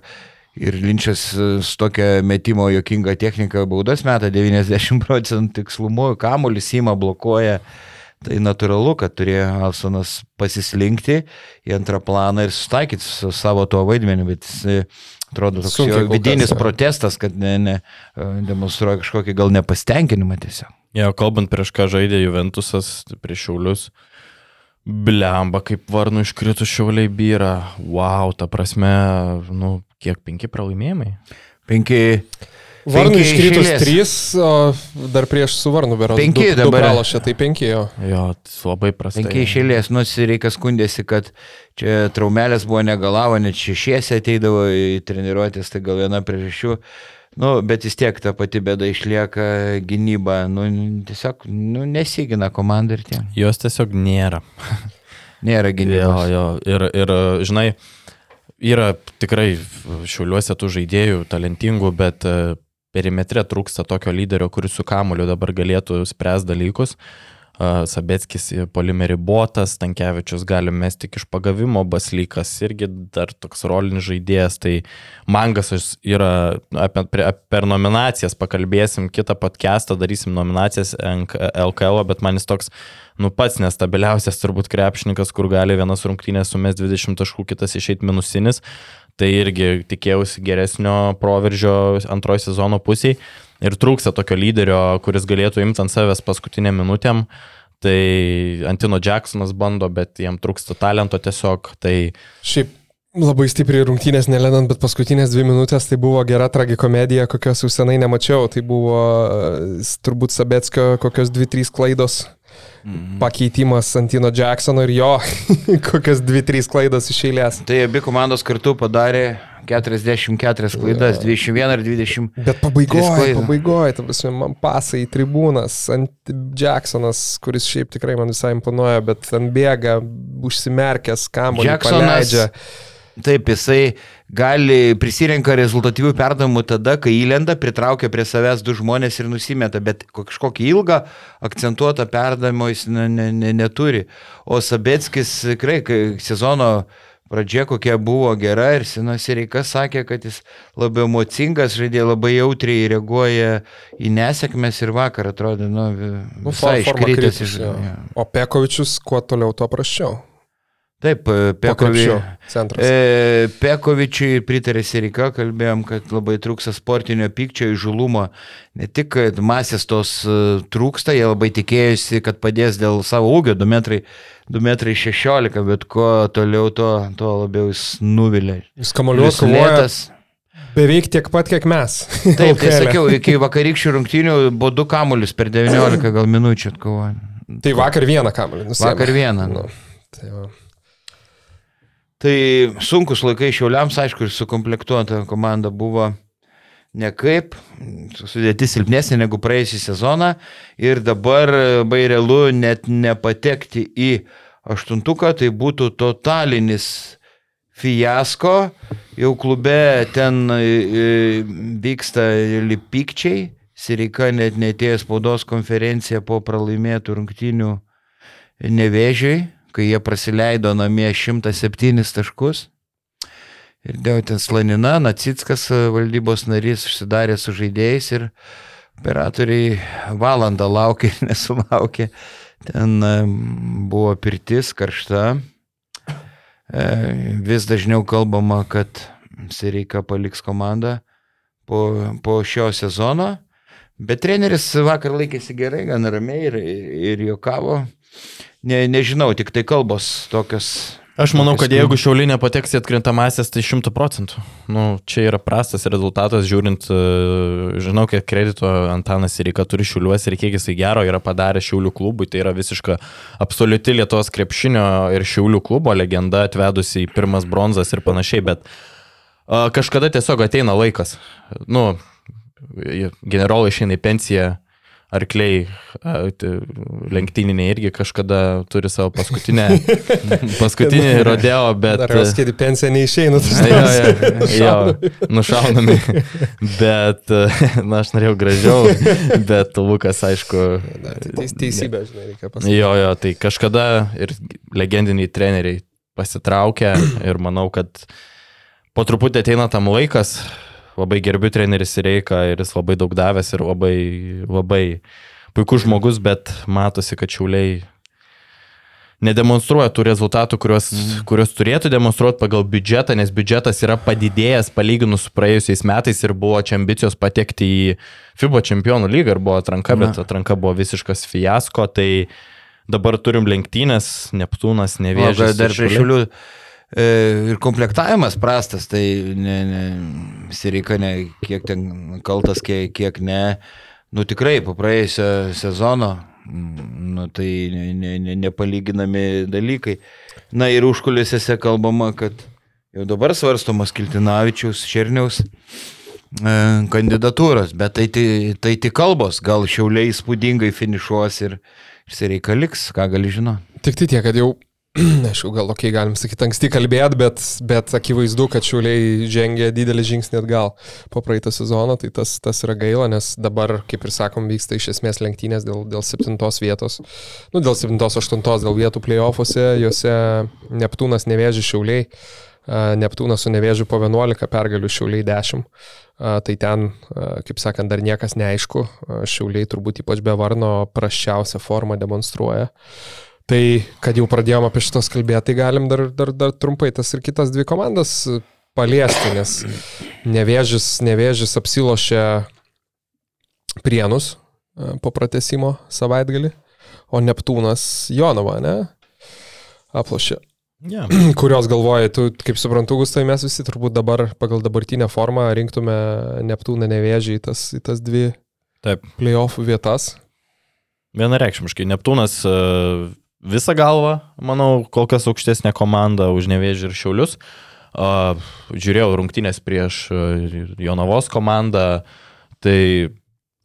ir 0.59 0.79
Linčias 0.83 1.29
su 1.31 1.77
tokia 1.79 2.19
metimo 2.27 2.67
jokinga 2.73 3.15
technika 3.19 3.63
baudas 3.69 4.03
meta 4.07 4.27
90 4.35 4.99
procentų 5.07 5.61
tikslumu, 5.61 6.11
kamuolį 6.19 6.65
įma 6.81 6.97
blokuoja. 6.99 7.61
Tai 8.19 8.35
natūralu, 8.43 8.97
kad 8.99 9.13
turėjo 9.15 9.45
Alsonas 9.63 10.17
pasislinkti 10.35 11.21
į 11.63 11.71
antrą 11.77 12.01
planą 12.03 12.49
ir 12.49 12.51
sustaikyti 12.51 12.99
su 12.99 13.31
savo 13.31 13.63
tuo 13.71 13.85
vaidmeniu, 13.87 14.25
bet 14.27 14.43
jis 14.43 14.89
atrodo 15.31 15.63
toks 15.63 15.79
vidinis 16.11 16.51
kas, 16.51 16.59
protestas, 16.59 17.15
kad 17.21 17.39
ne, 17.39 17.55
ne, 17.63 17.77
demonstruoja 18.43 18.99
kažkokį 19.05 19.37
gal 19.39 19.55
nepastenkinimą 19.55 20.35
tiesiog. 20.43 20.75
Jo, 20.97 21.11
kalbant 21.13 21.51
prieš 21.51 21.69
ką 21.75 21.85
žaidė 21.91 22.23
Juventusas, 22.23 23.03
prieš 23.21 23.47
Šiaulius, 23.47 23.89
Blemba, 24.89 25.59
kaip 25.61 25.83
varnų 25.91 26.23
iškritus 26.25 26.69
šiauliai 26.71 27.09
byra. 27.13 27.75
Wow, 27.77 28.31
ta 28.33 28.47
prasme, 28.49 28.89
nu, 29.53 29.83
kiek 30.01 30.17
penki 30.25 30.49
pralaimėjimai? 30.49 31.11
Penki. 31.69 31.99
Varnų 32.89 33.19
iškritus 33.21 33.69
trys, 33.83 34.13
o 34.39 34.71
dar 35.13 35.27
prieš 35.29 35.59
su 35.59 35.69
Varnu 35.75 35.97
berodas. 35.99 36.23
Penki 36.23 36.47
du, 36.47 36.57
dabar. 36.63 36.87
Pralašė, 36.87 37.21
tai 37.27 37.35
penki 37.37 37.67
jo. 37.67 37.83
Jo, 38.01 38.23
labai 38.71 38.89
prastai. 38.97 39.27
Penki 39.27 39.43
išėlės, 39.45 39.91
nors 39.93 40.15
reikia 40.17 40.49
skundėsi, 40.55 41.05
kad 41.05 41.29
čia 41.77 42.07
traumelės 42.15 42.65
buvo 42.69 42.81
negalavo, 42.87 43.37
net 43.43 43.59
šešiesi 43.59 44.17
ateidavo 44.17 44.65
į 44.73 45.03
treniruotės, 45.05 45.69
tai 45.75 45.83
gal 45.85 46.01
viena 46.01 46.23
priežasčių. 46.25 46.79
Nu, 47.39 47.53
bet 47.63 47.85
vis 47.87 47.95
tiek 47.95 48.17
ta 48.19 48.33
pati 48.35 48.59
bėda 48.59 48.89
išlieka 48.91 49.43
gynyba. 49.87 50.41
Nu, 50.51 50.65
tiesiog 51.07 51.45
nu, 51.47 51.85
nesigina 51.87 52.49
komanda 52.51 52.97
ir 52.97 53.05
tie. 53.07 53.21
Jos 53.39 53.61
tiesiog 53.61 53.95
nėra. 53.95 54.41
nėra 55.47 55.71
gynybos. 55.71 56.03
Jo, 56.03 56.25
jo. 56.33 56.43
Ir, 56.67 56.87
ir, 56.99 57.13
žinai, 57.47 57.67
yra 58.59 58.91
tikrai 59.23 59.53
šiuliuose 60.03 60.57
tų 60.59 60.71
žaidėjų 60.75 61.23
talentingų, 61.31 61.93
bet 61.95 62.27
perimetre 62.91 63.45
trūksta 63.47 63.85
tokio 63.87 64.11
lyderio, 64.11 64.49
kuris 64.51 64.75
su 64.75 64.83
kamuliu 64.83 65.27
dabar 65.29 65.55
galėtų 65.55 66.01
spręs 66.09 66.43
dalykus. 66.49 66.97
Sabetskis 67.59 68.45
polimerį 68.71 69.17
botas, 69.19 69.73
Tankievičius 69.81 70.45
gali 70.47 70.71
mesti 70.71 71.07
tik 71.07 71.17
iš 71.19 71.25
pagavimo, 71.27 71.83
Baslykas 71.83 72.53
irgi 72.63 72.87
dar 73.11 73.33
toks 73.35 73.65
rolinis 73.67 74.05
žaidėjas, 74.07 74.55
tai 74.63 74.73
Mangas 75.27 75.73
yra 75.99 76.59
apie, 76.71 77.03
per 77.51 77.67
nominacijas, 77.67 78.37
pakalbėsim 78.39 79.09
kitą 79.11 79.35
podcastą, 79.39 79.99
darysim 79.99 80.31
nominacijas 80.37 80.95
LKL, 80.99 82.05
bet 82.07 82.23
man 82.23 82.39
jis 82.39 82.47
toks, 82.47 82.71
nu 83.19 83.27
pats 83.27 83.59
nestabiliausias 83.59 84.39
turbūt 84.39 84.71
krepšininkas, 84.71 85.35
kur 85.35 85.51
gali 85.51 85.75
vienas 85.75 86.07
rungtynės 86.07 86.55
sumės 86.55 86.79
20 86.79 87.19
taškų, 87.19 87.49
kitas 87.51 87.75
išeit 87.75 88.07
minusinis, 88.07 88.63
Tai 89.19 89.27
irgi 89.27 89.83
tikėjausi 89.91 90.39
geresnio 90.47 90.95
proveržio 91.19 91.99
antrojo 92.07 92.39
sezono 92.45 92.79
pusiai 92.79 93.17
ir 93.63 93.77
trūksta 93.79 94.13
tokio 94.15 94.37
lyderio, 94.39 94.81
kuris 95.05 95.27
galėtų 95.29 95.63
imti 95.63 95.83
ant 95.83 95.93
savęs 95.93 96.23
paskutinę 96.25 96.73
minutėm. 96.75 97.25
Tai 97.79 97.99
Antino 98.67 98.99
Jacksonas 98.99 99.53
bando, 99.55 99.87
bet 99.87 100.19
jam 100.19 100.35
trūksta 100.41 100.75
talento 100.75 101.15
tiesiog. 101.15 101.71
Tai... 101.79 101.93
Šiaip 102.43 102.73
labai 103.19 103.47
stipriai 103.49 103.85
rungtynės 103.87 104.27
nelenant, 104.29 104.67
bet 104.69 104.81
paskutinės 104.83 105.31
dvi 105.31 105.45
minutės 105.47 105.87
tai 105.87 105.97
buvo 106.01 106.19
gera 106.27 106.49
tragikomedija, 106.51 107.29
kokios 107.31 107.63
jau 107.63 107.71
senai 107.71 107.95
nemačiau. 108.01 108.49
Tai 108.51 108.65
buvo 108.67 108.99
turbūt 110.03 110.35
Sabetskio 110.35 110.91
kokios 110.99 111.31
dvi, 111.31 111.47
trys 111.55 111.71
klaidos 111.71 112.25
Mhm. 112.83 113.19
Pakeitimas 113.19 113.95
Antino 113.95 114.31
Jacksono 114.35 114.83
ir 114.83 114.89
jo 114.89 115.19
kokias 115.91 116.21
2-3 116.23 116.69
klaidas 116.71 117.09
iš 117.11 117.23
eilės. 117.29 117.59
Tai 117.67 117.83
abi 117.85 118.01
komandos 118.03 118.43
kartu 118.45 118.75
padarė 118.79 119.37
44 119.69 120.81
klaidas, 120.81 121.21
21 121.21 121.75
ir 121.77 121.85
20. 121.85 122.29
Bet 122.35 122.61
pabaigoje, 122.63 123.35
pabaigoje, 123.37 123.95
ta 123.99 124.05
prasme, 124.07 124.33
man 124.41 124.57
pasai 124.59 125.05
tribūnas, 125.11 125.77
ant 125.95 126.33
Jacksonas, 126.59 127.23
kuris 127.43 127.69
šiaip 127.69 127.93
tikrai 127.95 128.17
man 128.19 128.33
visai 128.33 128.55
imponuoja, 128.57 129.01
bet 129.05 129.25
ten 129.29 129.51
bėga, 129.55 129.99
užsimerkęs, 130.49 131.29
kamuolį 131.35 131.81
paleidžia. 131.85 132.49
Taip, 133.23 133.49
jisai 133.51 133.95
gali 134.31 134.95
prisirenka 134.99 135.55
rezultatyvių 135.57 136.13
perdavimų 136.15 136.63
tada, 136.69 136.95
kai 137.01 137.11
įlenda, 137.17 137.57
pritraukia 137.59 138.07
prie 138.13 138.23
savęs 138.27 138.61
du 138.63 138.75
žmonės 138.77 139.19
ir 139.19 139.27
nusimeta, 139.31 139.81
bet 139.83 140.05
kažkokį 140.15 140.69
ilgą 140.69 141.01
akcentuotą 141.43 142.05
perdavimą 142.11 142.69
jis 142.71 142.85
ne, 142.87 143.07
ne, 143.11 143.27
ne, 143.35 143.51
neturi. 143.57 144.05
O 144.45 144.61
Sabetskis 144.63 145.33
tikrai, 145.49 145.81
sezono 146.23 146.69
pradžia 147.29 147.65
kokia 147.69 147.97
buvo 147.97 148.31
gera 148.39 148.71
ir 148.77 148.85
senas 148.89 149.27
Reikas 149.29 149.73
sakė, 149.75 150.05
kad 150.09 150.25
jis 150.25 150.41
labai 150.79 151.05
emocingas, 151.05 151.77
žaidė 151.79 152.05
labai 152.07 152.35
jautriai 152.37 152.87
reaguoja 152.93 153.61
į 153.99 154.13
nesėkmės 154.15 154.81
ir 154.85 154.93
vakar 154.95 155.31
atrodė, 155.33 155.69
nu, 155.71 155.89
nu 155.93 156.49
visai 156.49 156.79
iškritęs 156.83 157.43
iš... 157.45 157.59
O 158.17 158.25
Pekovičius 158.25 158.97
kuo 159.05 159.21
toliau, 159.21 159.53
tuo 159.53 159.69
prašiau. 159.71 160.17
Taip, 160.99 161.29
e, 161.31 161.53
Pekovi, 161.55 162.01
e, 162.75 163.47
Pekovičiui 163.61 164.41
pritarė 164.43 164.81
Sirika, 164.83 165.29
kalbėjom, 165.31 165.85
kad 165.87 166.11
labai 166.11 166.35
trūksta 166.43 166.73
sportinio 166.75 167.29
pykčio 167.31 167.69
įžulumo. 167.71 168.25
Ne 168.75 168.89
tik, 168.91 169.13
kad 169.15 169.39
masės 169.39 169.87
tos 169.87 170.11
e, 170.27 170.35
trūksta, 170.67 171.15
jie 171.15 171.23
labai 171.23 171.53
tikėjusi, 171.55 172.19
kad 172.25 172.43
padės 172.43 172.81
dėl 172.81 172.99
savo 173.07 173.31
ūgio 173.37 173.55
2 173.55 173.69
metrai, 173.77 174.01
2 174.51 174.65
metrai 174.67 174.97
16, 174.99 175.63
bet 175.71 175.87
kuo 175.87 176.11
toliau, 176.35 176.67
to, 176.75 176.91
to 177.15 177.33
labiau 177.45 177.71
jis 177.71 177.87
nuvilė. 178.03 178.59
Jis 178.75 178.91
kamuoliuos 178.99 179.39
kovojas. 179.39 180.03
Beveik 180.75 181.07
tiek 181.15 181.31
pat, 181.31 181.47
kiek 181.47 181.63
mes. 181.63 182.01
Taip, 182.27 182.59
tai 182.59 182.75
sakiau, 182.83 183.07
iki 183.15 183.39
vakarykščių 183.39 183.95
rungtynių 184.01 184.39
buvo 184.51 184.75
du 184.75 184.83
kamuolius 184.91 185.31
per 185.31 185.47
19 185.47 186.11
gal 186.19 186.27
minučių 186.27 186.75
atkovoję. 186.75 187.19
Tai 187.63 187.79
vakar 187.85 188.03
vieną 188.11 188.35
kamuolį. 188.35 188.73
Vakar 188.75 189.15
vieną. 189.15 189.53
Nu. 189.55 189.69
Tai 190.11 190.33
va. 190.35 190.49
Tai 192.19 192.35
sunkus 192.83 193.21
laikai 193.23 193.53
šiauliams, 193.55 193.95
aišku, 194.01 194.25
ir 194.27 194.33
sukomplektuota 194.35 195.21
komanda 195.29 195.71
buvo 195.71 196.09
nekaip, 196.99 197.53
sudėtis 198.17 198.73
silpnesnė 198.75 199.21
negu 199.21 199.39
praėjusią 199.39 199.79
sezoną 199.85 200.33
ir 200.81 200.99
dabar 201.05 201.51
labai 201.53 202.01
realu 202.11 202.49
net 202.51 202.89
nepatekti 202.89 203.85
į 203.95 204.09
aštuntuką, 204.69 205.31
tai 205.39 205.51
būtų 205.53 205.93
totalinis 205.95 206.89
fiasko, 207.79 208.55
jau 209.15 209.31
klube 209.39 210.09
ten 210.11 210.49
e, 210.51 210.59
e, 210.59 211.07
vyksta 211.85 212.27
lipikčiai, 212.67 213.47
Sirika 213.79 214.27
net 214.35 214.57
netėjo 214.59 214.97
spaudos 214.99 215.45
konferencija 215.47 216.19
po 216.19 216.41
pralaimėtų 216.43 217.13
rungtinių 217.15 217.69
nevėžiai, 218.75 219.45
kai 219.71 219.89
jie 219.89 219.99
praleido 220.01 220.73
namie 220.73 221.09
107 221.13 222.03
taškus. 222.15 222.67
Ir 223.87 223.95
Deutins 224.03 224.49
Lanina, 224.51 224.97
Nacitskas 224.99 225.69
valdybos 225.71 226.43
narys 226.51 226.83
užsidarė 226.89 227.37
su 227.39 227.53
žaidėjais 227.55 228.09
ir 228.11 228.25
operatoriai 228.99 229.77
valandą 230.19 230.67
laukė 230.67 231.13
ir 231.13 231.21
nesulaukė. 231.29 232.09
Ten 232.67 232.99
buvo 233.87 234.17
pirtis 234.19 234.73
karšta. 234.75 235.37
E, 236.69 236.83
vis 237.39 237.69
dažniau 237.69 238.03
kalbama, 238.03 238.65
kad 238.67 238.99
Sereika 239.49 240.03
paliks 240.03 240.43
komandą 240.43 240.97
po, 241.65 242.11
po 242.23 242.41
šio 242.43 242.67
sezono. 242.75 243.37
Bet 243.99 244.21
treneris 244.23 244.67
vakar 244.83 245.15
laikėsi 245.15 245.55
gerai, 245.55 245.85
gan 245.87 246.03
ramiai 246.11 246.45
ir, 246.51 246.59
ir, 246.59 246.83
ir 247.13 247.25
jokavo 247.31 247.79
ne, 248.63 248.87
nežinau, 248.91 249.31
tik 249.37 249.53
tai 249.55 249.65
kalbos 249.67 250.27
tokios. 250.31 250.99
Aš 251.19 251.33
manau, 251.35 251.57
kad 251.59 251.73
jeigu 251.73 251.97
Šiaulinė 251.99 252.37
pateks 252.39 252.77
į 252.77 252.77
atkrintamasias, 252.79 253.49
tai 253.51 253.59
šimtų 253.65 253.91
procentų. 253.91 254.39
Nu, 254.71 254.83
čia 255.03 255.25
yra 255.27 255.39
prastas 255.43 255.83
rezultatas, 255.91 256.45
žiūrint, 256.47 256.85
e, 256.87 256.99
žinau, 257.83 258.05
kiek 258.07 258.23
kredito 258.23 258.69
Antanas 258.87 259.35
Irika 259.43 259.65
turi 259.67 259.83
Šiauliuose 259.83 260.31
ir 260.31 260.37
kiek 260.39 260.55
jisai 260.55 260.77
gero 260.79 261.03
yra 261.03 261.19
padarę 261.19 261.59
Šiaulių 261.59 261.91
klubui. 261.97 262.29
Tai 262.31 262.39
yra 262.45 262.53
visiška 262.55 262.95
absoliuti 263.43 263.97
Lietuvos 263.97 264.31
krepšinio 264.31 264.85
ir 265.11 265.27
Šiaulių 265.27 265.59
klubo 265.67 265.91
legenda 265.97 266.45
atvedusi 266.47 267.03
į 267.03 267.11
pirmas 267.11 267.43
bronzas 267.43 267.91
ir 267.91 267.99
panašiai, 268.05 268.45
bet 268.53 268.63
uh, 268.63 269.67
kažkada 269.75 270.07
tiesiog 270.15 270.47
ateina 270.47 270.77
laikas. 270.79 271.17
Nu, 271.67 271.97
generolai 273.27 273.75
išeina 273.75 273.99
į 273.99 274.03
pensiją 274.07 274.49
arkliai 275.09 275.63
lenktyniniai 277.09 277.73
irgi 277.73 277.89
kažkada 277.93 278.39
turi 278.69 278.91
savo 278.93 279.09
paskutinę, 279.15 279.65
paskutinį 280.61 281.13
rodeo, 281.25 281.71
bet... 281.81 282.03
Ar 282.05 282.13
jūs 282.19 282.33
skaityti 282.35 282.55
pensiją 282.59 282.91
neišeina, 282.93 283.41
tai 283.41 283.71
jo, 283.71 283.79
jo, 284.53 284.53
jo, 284.59 285.11
nušaunami. 285.33 285.97
Bet, 286.77 287.25
na, 287.89 288.03
aš 288.03 288.13
norėjau 288.13 288.37
gražiau, 288.43 288.85
bet 289.49 289.81
Lukas, 289.81 290.21
aišku... 290.29 290.65
Teis, 291.25 291.57
teisybė, 291.57 292.05
žinai, 292.11 292.29
reikia 292.29 292.53
pasakyti. 292.53 292.77
Jo, 292.77 292.93
jo, 293.01 293.11
tai 293.25 293.33
kažkada 293.47 293.85
ir 294.19 294.37
legendiniai 294.77 295.31
treneriai 295.33 295.81
pasitraukia 296.19 296.93
ir 297.25 297.41
manau, 297.41 297.69
kad 297.73 298.05
po 298.93 299.05
truputį 299.09 299.41
ateina 299.41 299.69
tam 299.73 299.89
laikas, 299.89 300.37
labai 300.99 301.21
gerbiu 301.23 301.51
treneris 301.53 301.97
Reika 302.03 302.43
ir 302.51 302.61
jis 302.61 302.75
labai 302.75 302.97
daug 302.99 303.15
davęs 303.17 303.53
ir 303.55 303.63
labai, 303.65 303.95
labai 304.47 304.83
puikus 305.57 305.85
žmogus, 305.85 306.19
bet 306.23 306.51
matosi, 306.67 307.17
kad 307.19 307.31
šiauliai 307.31 307.79
nedemonstruoja 309.23 309.91
tų 309.91 310.05
rezultatų, 310.07 310.59
kuriuos, 310.63 310.89
mm. 310.95 311.23
kuriuos 311.27 311.51
turėtų 311.57 311.91
demonstruoti 311.91 312.39
pagal 312.39 312.63
biudžetą, 312.71 313.17
nes 313.19 313.33
biudžetas 313.35 313.81
yra 313.83 313.97
padidėjęs 313.99 314.71
palyginus 314.75 315.27
su 315.27 315.33
praėjusiais 315.35 315.83
metais 315.87 316.23
ir 316.23 316.33
buvo 316.39 316.61
čia 316.63 316.77
ambicijos 316.79 317.19
patekti 317.19 317.67
į 317.67 317.81
FIBO 318.39 318.63
čempionų 318.69 319.11
lygą 319.11 319.35
ir 319.35 319.41
buvo 319.43 319.59
atranka, 319.59 319.97
Na. 319.97 320.07
bet 320.07 320.21
atranka 320.23 320.55
buvo 320.55 320.77
visiškas 320.79 321.25
fiasko, 321.27 321.89
tai 321.91 322.09
dabar 322.89 323.19
turim 323.21 323.49
lenktynės, 323.49 324.31
Neptūnas, 324.39 324.97
Nevėžis. 325.03 325.59
Dar 325.59 325.75
prie 325.75 325.91
šiulių 325.91 326.21
e, 326.23 326.29
ir 326.97 327.59
komplektavimas 327.61 328.37
prastas, 328.41 328.87
tai 328.89 329.03
ne, 329.37 329.57
ne, 329.69 329.83
Sireika 330.55 330.97
ne, 330.97 331.29
kiek 331.45 331.67
ten 331.67 332.21
kaltas, 332.25 332.63
kiek, 332.65 332.93
kiek 332.97 333.19
ne. 333.21 333.59
Nu 334.15 334.25
tikrai, 334.25 334.57
po 334.65 334.73
praėjusio 334.77 335.53
sezono, 335.53 336.15
nu 336.49 337.27
tai 337.29 337.49
ne, 337.73 337.85
ne, 337.93 338.15
ne, 338.23 338.37
nepalyginami 338.47 339.45
dalykai. 339.51 339.99
Na 340.57 340.71
ir 340.73 340.87
užkulėsiuose 340.87 341.59
kalbama, 341.61 342.09
kad 342.17 342.33
jau 342.95 343.05
dabar 343.05 343.35
svarstomas 343.37 343.93
Kiltinavičiaus, 343.93 344.81
Šerniaus 344.89 345.43
e, 345.43 346.55
kandidatūros, 346.89 347.75
bet 347.77 347.99
tai, 347.99 348.07
tai, 348.09 348.25
tai 348.57 348.73
tik 348.81 348.97
kalbos, 348.97 349.43
gal 349.45 349.69
šiauliai 349.69 350.09
įspūdingai 350.09 350.73
finišuos 350.73 351.37
ir, 351.45 351.59
Jis 352.09 352.25
reikaliks, 352.25 352.87
ką 352.95 353.05
gali 353.11 353.29
žinoti. 353.29 353.61
Tik 353.85 353.97
tai 353.99 354.07
tiek, 354.09 354.23
kad 354.25 354.37
jau, 354.37 354.55
aišku, 355.29 355.51
gal 355.53 355.69
ok, 355.69 355.83
galim 355.93 356.15
sakyti, 356.17 356.47
anksti 356.47 356.69
kalbėt, 356.73 357.13
bet, 357.19 357.43
bet 357.69 357.91
akivaizdu, 357.93 358.47
kad 358.49 358.65
šiuliai 358.65 359.27
žengė 359.29 359.69
didelį 359.75 360.05
žingsnį 360.07 360.39
atgal 360.41 360.73
po 361.13 361.21
praeitą 361.21 361.53
sezoną, 361.53 361.99
tai 362.01 362.09
tas, 362.15 362.39
tas 362.41 362.63
yra 362.65 362.73
gaila, 362.79 363.05
nes 363.13 363.35
dabar, 363.37 363.83
kaip 363.89 364.07
ir 364.07 364.15
sakom, 364.15 364.49
vyksta 364.49 364.79
iš 364.79 364.89
esmės 364.95 365.21
lenktynės 365.21 365.67
dėl, 365.67 365.85
dėl 365.93 366.01
septintos 366.05 366.57
vietos, 366.63 366.99
nu, 367.53 367.61
dėl 367.61 367.77
septintos, 367.77 368.17
aštuntos, 368.17 368.65
dėl 368.65 368.79
vietų 368.81 369.03
playoffuose, 369.05 369.69
juose 369.83 370.15
Neptūnas 370.73 371.29
nevėži 371.29 371.65
šiuliai. 371.69 372.09
Neptūnas 372.69 373.45
su 373.45 373.49
nevėžiu 373.49 373.87
po 373.89 373.97
11 373.97 374.45
pergalių, 374.51 374.89
šiauliai 374.93 375.25
10. 375.25 375.63
Tai 376.19 376.55
ten, 376.61 376.89
kaip 377.47 377.61
sakant, 377.61 377.89
dar 377.89 378.03
niekas 378.05 378.35
neaišku. 378.37 378.83
Šiauliai 379.25 379.65
turbūt 379.69 380.03
ypač 380.03 380.21
be 380.21 380.35
varno 380.37 380.73
praščiausią 380.93 381.61
formą 381.63 381.97
demonstruoja. 381.97 382.67
Tai, 383.49 383.61
kad 384.03 384.17
jau 384.19 384.27
pradėjome 384.29 384.69
apie 384.69 384.83
šitos 384.85 385.09
kalbėti, 385.09 385.49
tai 385.49 385.57
galim 385.57 385.87
dar, 385.89 386.05
dar, 386.13 386.31
dar 386.35 386.53
trumpai 386.53 386.91
tas 386.93 387.09
ir 387.15 387.23
kitas 387.25 387.49
dvi 387.53 387.65
komandas 387.65 388.11
paliesti, 388.77 389.31
nes 389.33 389.55
nevėžis, 390.29 390.99
nevėžis 391.05 391.57
apsilošė 391.57 392.21
prienus 393.81 394.35
po 395.01 395.11
pratesimo 395.15 395.75
savaitgalį, 395.89 396.53
o 397.09 397.23
Neptūnas 397.25 397.81
Jonava, 398.13 398.59
ne? 398.63 398.75
Aplošė 399.97 400.37
Yeah. 400.79 401.11
Kurios 401.39 401.67
galvoja, 401.67 402.07
tu, 402.07 402.29
kaip 402.31 402.55
suprantu, 402.55 402.95
Gustai, 403.01 403.25
mes 403.27 403.43
visi 403.43 403.65
turbūt 403.67 403.91
dabar 403.91 404.29
pagal 404.39 404.61
dabartinę 404.63 405.09
formą 405.11 405.49
rinktume 405.57 405.95
Neptūną 406.47 406.87
nevėžį 406.87 407.35
į 407.35 407.41
tas, 407.49 407.65
į 407.75 407.81
tas 407.83 407.99
dvi 407.99 408.29
Taip. 408.85 409.03
playoffų 409.19 409.65
vietas. 409.67 410.13
Vienareikšmiškai, 411.19 411.83
Neptūnas 411.89 412.37
e, 412.47 412.53
visą 413.41 413.75
galvą, 413.77 414.19
manau, 414.41 414.83
kol 414.91 415.07
kas 415.09 415.27
aukštesnė 415.29 415.73
komanda 415.75 416.29
už 416.35 416.49
nevėžį 416.51 416.89
ir 416.89 416.97
šiaulius. 416.97 417.37
Žiūrėjau 417.95 419.15
rungtynės 419.17 419.61
prieš 419.65 420.03
e, 420.13 420.65
Jonavos 420.77 421.29
komandą, 421.31 422.03
tai 422.61 423.09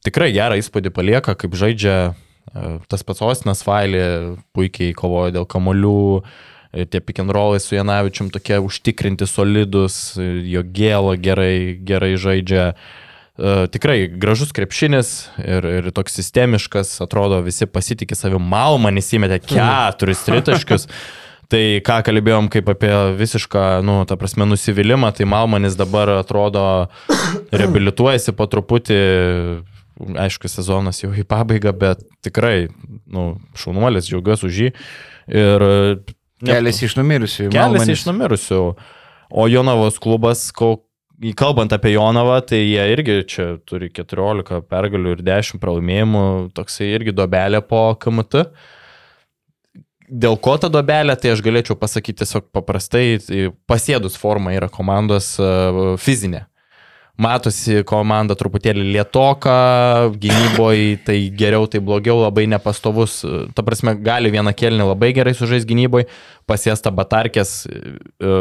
tikrai 0.07 0.31
gerą 0.33 0.57
įspūdį 0.62 0.95
palieka, 0.97 1.35
kaip 1.37 1.53
žaidžia 1.61 1.97
e, 2.09 2.14
tas 2.89 3.05
pats 3.05 3.20
Osinas 3.27 3.61
Vailė, 3.68 4.41
puikiai 4.57 4.97
kovoja 4.97 5.35
dėl 5.37 5.45
kamolių, 5.45 6.25
tie 6.89 7.03
pick 7.05 7.20
and 7.20 7.31
rollai 7.31 7.61
su 7.62 7.77
Janavičium 7.77 8.33
tokie 8.35 8.57
užtikrinti, 8.64 9.29
solidus, 9.29 10.16
jo 10.16 10.64
gėlo 10.64 11.14
gerai, 11.20 11.77
gerai 11.85 12.14
žaidžia. 12.18 12.70
Uh, 12.72 13.03
tikrai 13.74 14.07
gražus 14.09 14.53
krepšinis 14.55 15.11
ir, 15.43 15.66
ir 15.80 15.91
toks 15.95 16.14
sistemiškas, 16.20 16.97
atrodo, 17.03 17.41
visi 17.43 17.66
pasitikė 17.66 18.14
savim, 18.18 18.43
Malmanis 18.43 19.11
įmetė 19.16 19.41
keturis 19.49 20.24
tritaškius. 20.26 20.89
Tai 21.53 21.61
ką 21.85 21.99
kalbėjom 22.07 22.47
kaip 22.51 22.70
apie 22.72 22.91
visišką, 23.18 23.82
nu, 23.85 23.99
ta 24.09 24.16
prasme, 24.18 24.47
nusivylimą, 24.49 25.11
tai 25.14 25.26
Malmanis 25.28 25.76
dabar 25.76 26.09
atrodo 26.16 26.62
reabilituojasi 27.61 28.32
po 28.35 28.47
truputį, 28.51 28.97
aišku, 30.24 30.49
sezonas 30.49 31.03
jau 31.03 31.12
į 31.12 31.26
pabaigą, 31.28 31.74
bet 31.76 32.01
tikrai, 32.24 32.70
nu, 33.05 33.35
šaunuolis, 33.61 34.09
džiaugiuosi 34.09 34.49
už 34.49 34.61
jį. 34.64 34.72
Ir 35.37 35.66
Kelias 36.45 36.80
iš 36.85 36.97
numirusių. 36.99 37.49
Kelias 37.53 37.93
iš 37.93 38.05
numirusių. 38.09 38.61
O 39.35 39.47
Jonavos 39.49 40.01
klubas, 40.03 40.47
kol, 40.55 40.78
kalbant 41.39 41.73
apie 41.73 41.95
Jonavą, 41.95 42.39
tai 42.47 42.61
jie 42.65 42.87
irgi 42.95 43.19
čia 43.31 43.47
turi 43.67 43.91
14 43.95 44.62
pergalių 44.71 45.17
ir 45.17 45.27
10 45.27 45.61
pralaimėjimų, 45.62 46.25
toksai 46.57 46.91
irgi 46.95 47.15
dobelė 47.17 47.62
po 47.67 47.87
KMT. 48.01 48.47
Dėl 50.05 50.37
ko 50.43 50.57
ta 50.61 50.69
dobelė, 50.69 51.17
tai 51.17 51.33
aš 51.33 51.43
galėčiau 51.45 51.79
pasakyti 51.81 52.23
tiesiog 52.23 52.51
paprastai, 52.53 53.07
tai 53.25 53.47
pasėdus 53.71 54.19
forma 54.21 54.53
yra 54.53 54.69
komandos 54.73 55.35
e, 55.41 55.47
fizinė 56.03 56.45
matosi 57.21 57.83
komanda 57.87 58.35
truputėlį 58.39 58.89
lietoka, 58.97 59.55
gynyboje 60.19 60.99
tai 61.07 61.19
geriau, 61.31 61.69
tai 61.71 61.79
blogiau, 61.85 62.19
labai 62.25 62.49
nepastovus. 62.51 63.21
Ta 63.55 63.62
prasme, 63.67 63.95
gali 64.03 64.33
vieną 64.35 64.55
kelnį 64.57 64.89
labai 64.89 65.12
gerai 65.15 65.35
sužaisti 65.37 65.71
gynyboje, 65.71 66.09
pasiesta 66.51 66.91
Batarkės, 66.95 67.53
e, 67.71 68.35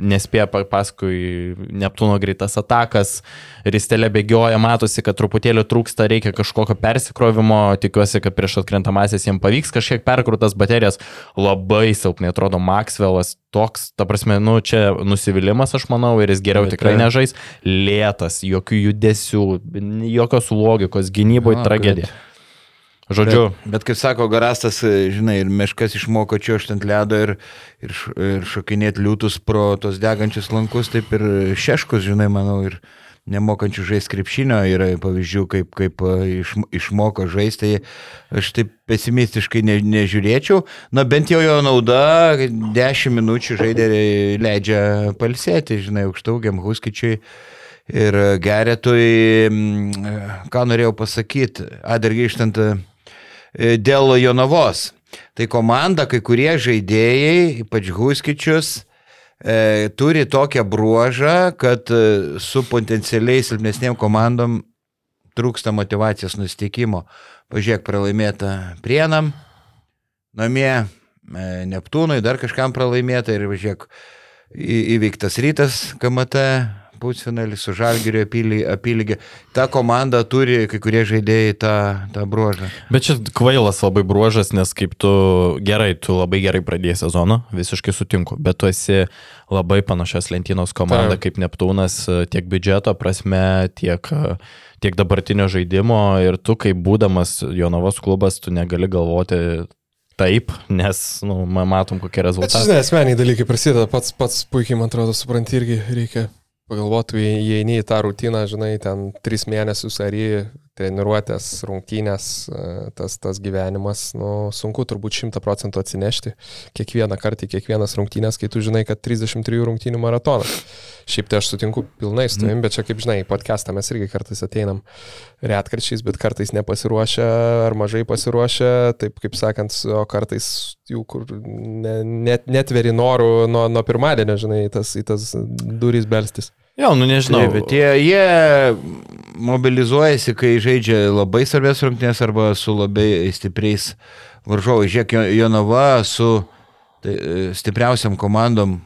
nespėja 0.00 0.48
paskui 0.48 1.54
Neptūno 1.68 2.16
greitas 2.22 2.56
atakas, 2.58 3.20
Ristelė 3.68 4.08
bėgioja, 4.14 4.56
matosi, 4.62 5.04
kad 5.04 5.18
truputėlį 5.18 5.66
trūksta, 5.68 6.08
reikia 6.08 6.32
kažkokio 6.32 6.78
persikrovimo, 6.80 7.60
tikiuosi, 7.82 8.22
kad 8.24 8.36
prieš 8.38 8.62
atkrentamasis 8.62 9.28
jiems 9.28 9.42
pavyks 9.44 9.74
kažkiek 9.74 10.06
perkrūtas 10.06 10.56
baterijas, 10.58 10.96
labai 11.36 11.92
silpnai 11.92 12.32
atrodo 12.32 12.60
Maxwellas, 12.62 13.36
toks, 13.54 13.90
ta 13.96 14.04
prasme, 14.08 14.38
nu 14.44 14.58
čia 14.60 14.92
nusivylimas, 15.06 15.74
aš 15.76 15.88
manau, 15.92 16.14
ir 16.20 16.32
jis 16.32 16.44
geriau 16.44 16.68
tikrai 16.68 16.94
nežais, 17.00 17.34
lėtas, 17.64 18.42
jokių 18.44 18.80
judesių, 18.88 19.44
jokios 20.12 20.50
logikos, 20.54 21.12
gynyboje 21.14 21.62
tragedija. 21.64 22.10
Kad... 22.10 22.24
Žodžiu. 23.08 23.44
Bet, 23.48 23.68
bet 23.72 23.84
kaip 23.88 23.96
sako 23.96 24.26
Garastas, 24.28 24.82
žinai, 24.84 25.38
ir 25.40 25.48
meškas 25.48 25.96
išmoko 25.96 26.36
čiuošti 26.44 26.74
ant 26.74 26.84
ledo 26.84 27.16
ir, 27.16 27.30
ir, 27.80 27.94
ir 28.20 28.44
šokinėti 28.44 29.00
liūtus 29.00 29.38
pro 29.40 29.70
tos 29.80 29.96
degančius 30.02 30.50
lankus, 30.52 30.90
taip 30.92 31.14
ir 31.16 31.24
šeškus, 31.56 32.04
žinai, 32.04 32.28
manau, 32.32 32.60
ir 32.68 32.76
nemokančių 33.32 33.84
žaisti 33.90 34.12
krepšinio 34.14 34.58
yra 34.70 34.90
pavyzdžių, 35.02 35.44
kaip, 35.52 35.70
kaip 35.78 36.04
iš, 36.40 36.54
išmoko 36.74 37.28
žaisti, 37.30 37.78
tai 37.78 38.40
aš 38.40 38.52
taip 38.56 38.72
pesimistiškai 38.88 39.62
ne, 39.66 39.78
nežiūrėčiau. 39.84 40.64
Na 40.96 41.04
bent 41.08 41.32
jau 41.32 41.40
jo 41.44 41.60
nauda, 41.64 42.36
10 42.40 43.16
minučių 43.20 43.60
žaidė 43.62 43.88
leidžia 44.42 44.82
palsėti, 45.20 45.80
žinai, 45.86 46.08
aukštaugiam 46.10 46.60
huskičiui. 46.64 47.20
Ir 47.88 48.16
geretui, 48.44 49.48
ką 50.52 50.64
norėjau 50.68 50.90
pasakyti, 50.92 51.64
dar 51.80 52.12
grįžtant 52.12 52.58
E, 53.56 53.76
dėl 53.80 54.16
Jonavos. 54.20 54.92
Tai 55.38 55.46
komanda, 55.48 56.04
kai 56.10 56.20
kurie 56.20 56.50
žaidėjai, 56.60 57.64
ypač 57.64 57.88
Huskičius, 57.96 58.82
e, 59.44 59.88
turi 59.96 60.26
tokią 60.26 60.64
bruožą, 60.64 61.52
kad 61.58 61.90
e, 61.90 62.38
su 62.42 62.64
potencialiai 62.68 63.44
silpnesniem 63.44 63.96
komandom 63.96 64.60
trūksta 65.38 65.72
motivacijos 65.74 66.38
nusteikimo. 66.38 67.04
Pažiūrėk, 67.52 67.84
pralaimėta 67.86 68.54
Prienam, 68.84 69.32
namie 70.36 70.70
e, 70.70 70.84
Neptūnui, 71.70 72.20
dar 72.24 72.40
kažkam 72.40 72.74
pralaimėta 72.76 73.36
ir 73.36 73.46
pažiūrėk, 73.50 73.88
įveiktas 74.96 75.38
rytas 75.44 75.80
KMT, 76.00 76.44
pusfinalį 77.00 77.58
su 77.58 77.74
Žalgirio 77.76 78.24
apylygė. 78.72 79.18
Ta 79.56 79.68
komanda 79.72 80.20
turi 80.28 80.66
kai 80.70 80.80
kurie 80.82 81.04
žaidėjai 81.08 81.56
tą, 81.62 81.74
tą 82.14 82.26
bruožą. 82.30 82.70
Bet 82.92 83.08
čia 83.08 83.18
kvailas 83.36 83.82
labai 83.84 84.04
bruožas, 84.08 84.52
nes 84.56 84.74
kaip 84.76 84.94
tu 85.00 85.10
gerai, 85.64 85.94
tu 85.94 86.18
labai 86.18 86.42
gerai 86.44 86.62
pradėjai 86.64 87.02
sezoną, 87.04 87.42
visiškai 87.54 87.94
sutinku, 87.94 88.38
bet 88.38 88.60
tu 88.60 88.70
esi 88.70 89.06
labai 89.52 89.80
panašios 89.86 90.30
lentynos 90.34 90.74
komanda 90.76 91.16
Ta. 91.16 91.22
kaip 91.24 91.40
Neptūnas 91.40 92.02
tiek 92.30 92.48
biudžeto 92.50 92.92
prasme, 92.98 93.70
tiek 93.78 94.10
tiek 94.82 94.94
dabartinio 94.94 95.48
žaidimo 95.50 96.20
ir 96.22 96.38
tu 96.38 96.54
kaip 96.58 96.78
būdamas 96.84 97.40
Jonavos 97.42 97.98
klubas, 98.02 98.38
tu 98.42 98.54
negali 98.54 98.86
galvoti 98.90 99.66
taip, 100.18 100.52
nes 100.70 101.00
nu, 101.26 101.44
matom, 101.46 102.00
kokie 102.02 102.24
rezultatai. 102.26 102.64
Žinai, 102.66 102.82
asmeniai 102.82 103.18
dalykai 103.18 103.46
prasideda, 103.46 103.86
pats, 103.90 104.10
pats 104.18 104.42
puikiai, 104.50 104.78
man 104.80 104.90
atrodo, 104.90 105.14
supranti, 105.14 105.58
irgi 105.60 105.78
reikia 105.94 106.26
pagalvotų, 106.68 107.18
įeini 107.18 107.80
į 107.82 107.86
tą 107.88 108.02
rutiną, 108.06 108.44
žinai, 108.50 108.74
ten 108.82 109.10
tris 109.24 109.46
mėnesius 109.50 110.00
ar 110.04 110.16
į 110.16 110.28
treniruotės, 110.78 111.46
rungtynės, 111.66 112.24
e, 112.48 112.64
tas, 112.98 113.16
tas 113.22 113.40
gyvenimas, 113.42 114.12
nu, 114.18 114.50
sunku 114.54 114.84
turbūt 114.88 115.16
šimta 115.22 115.42
procentų 115.42 115.82
atsinešti 115.82 116.34
kiekvieną 116.78 117.18
kartą 117.20 117.48
kiekvienas 117.50 117.96
rungtynės, 117.98 118.38
kai 118.40 118.50
tu 118.52 118.62
žinai, 118.64 118.84
kad 118.88 119.00
33 119.04 119.62
rungtynių 119.68 120.00
maratonas. 120.02 120.52
Šiaip 121.08 121.30
tai 121.30 121.40
aš 121.40 121.50
sutinku 121.54 121.86
pilnai 122.00 122.28
su 122.28 122.42
tavim, 122.42 122.60
bet 122.64 122.76
čia 122.76 122.84
kaip 122.86 123.00
žinai, 123.02 123.22
podcastą 123.28 123.72
mes 123.76 123.88
irgi 123.94 124.10
kartais 124.12 124.44
ateinam 124.44 124.82
retkarčiais, 125.40 126.04
bet 126.06 126.20
kartais 126.20 126.52
nepasiruošę 126.54 127.26
ar 127.64 127.76
mažai 127.78 128.04
pasiruošę, 128.08 128.70
taip 129.00 129.18
kaip 129.24 129.38
sakant, 129.40 129.74
o 129.88 130.04
kartais 130.10 130.50
jų 130.90 131.02
kur 131.08 131.26
ne, 131.32 131.98
net, 132.28 132.46
netveri 132.50 132.92
norų 132.94 133.48
nuo, 133.50 133.66
nuo 133.72 133.84
pirmadienio, 133.88 134.36
žinai, 134.40 134.62
tas, 134.72 134.94
į 135.00 135.06
tas 135.08 135.32
durys 135.80 136.06
belstis. 136.08 136.52
Jo, 136.78 136.92
nu 136.94 137.08
nežinau. 137.10 137.42
Taip, 137.42 137.56
bet 137.56 137.72
jie, 137.74 137.88
jie 138.06 138.26
mobilizuojasi, 139.38 140.34
kai 140.38 140.56
žaidžia 140.62 141.08
labai 141.10 141.42
svarbės 141.48 141.82
rungtynės 141.82 142.22
arba 142.22 142.52
su 142.58 142.74
labai 142.76 143.26
stipriais 143.34 143.92
varžovais. 144.48 144.92
Žiūrėk, 144.94 145.16
Jonava 145.34 146.04
su 146.06 146.28
tai, 147.02 147.16
stipriausiam 147.58 148.14
komandom 148.18 148.78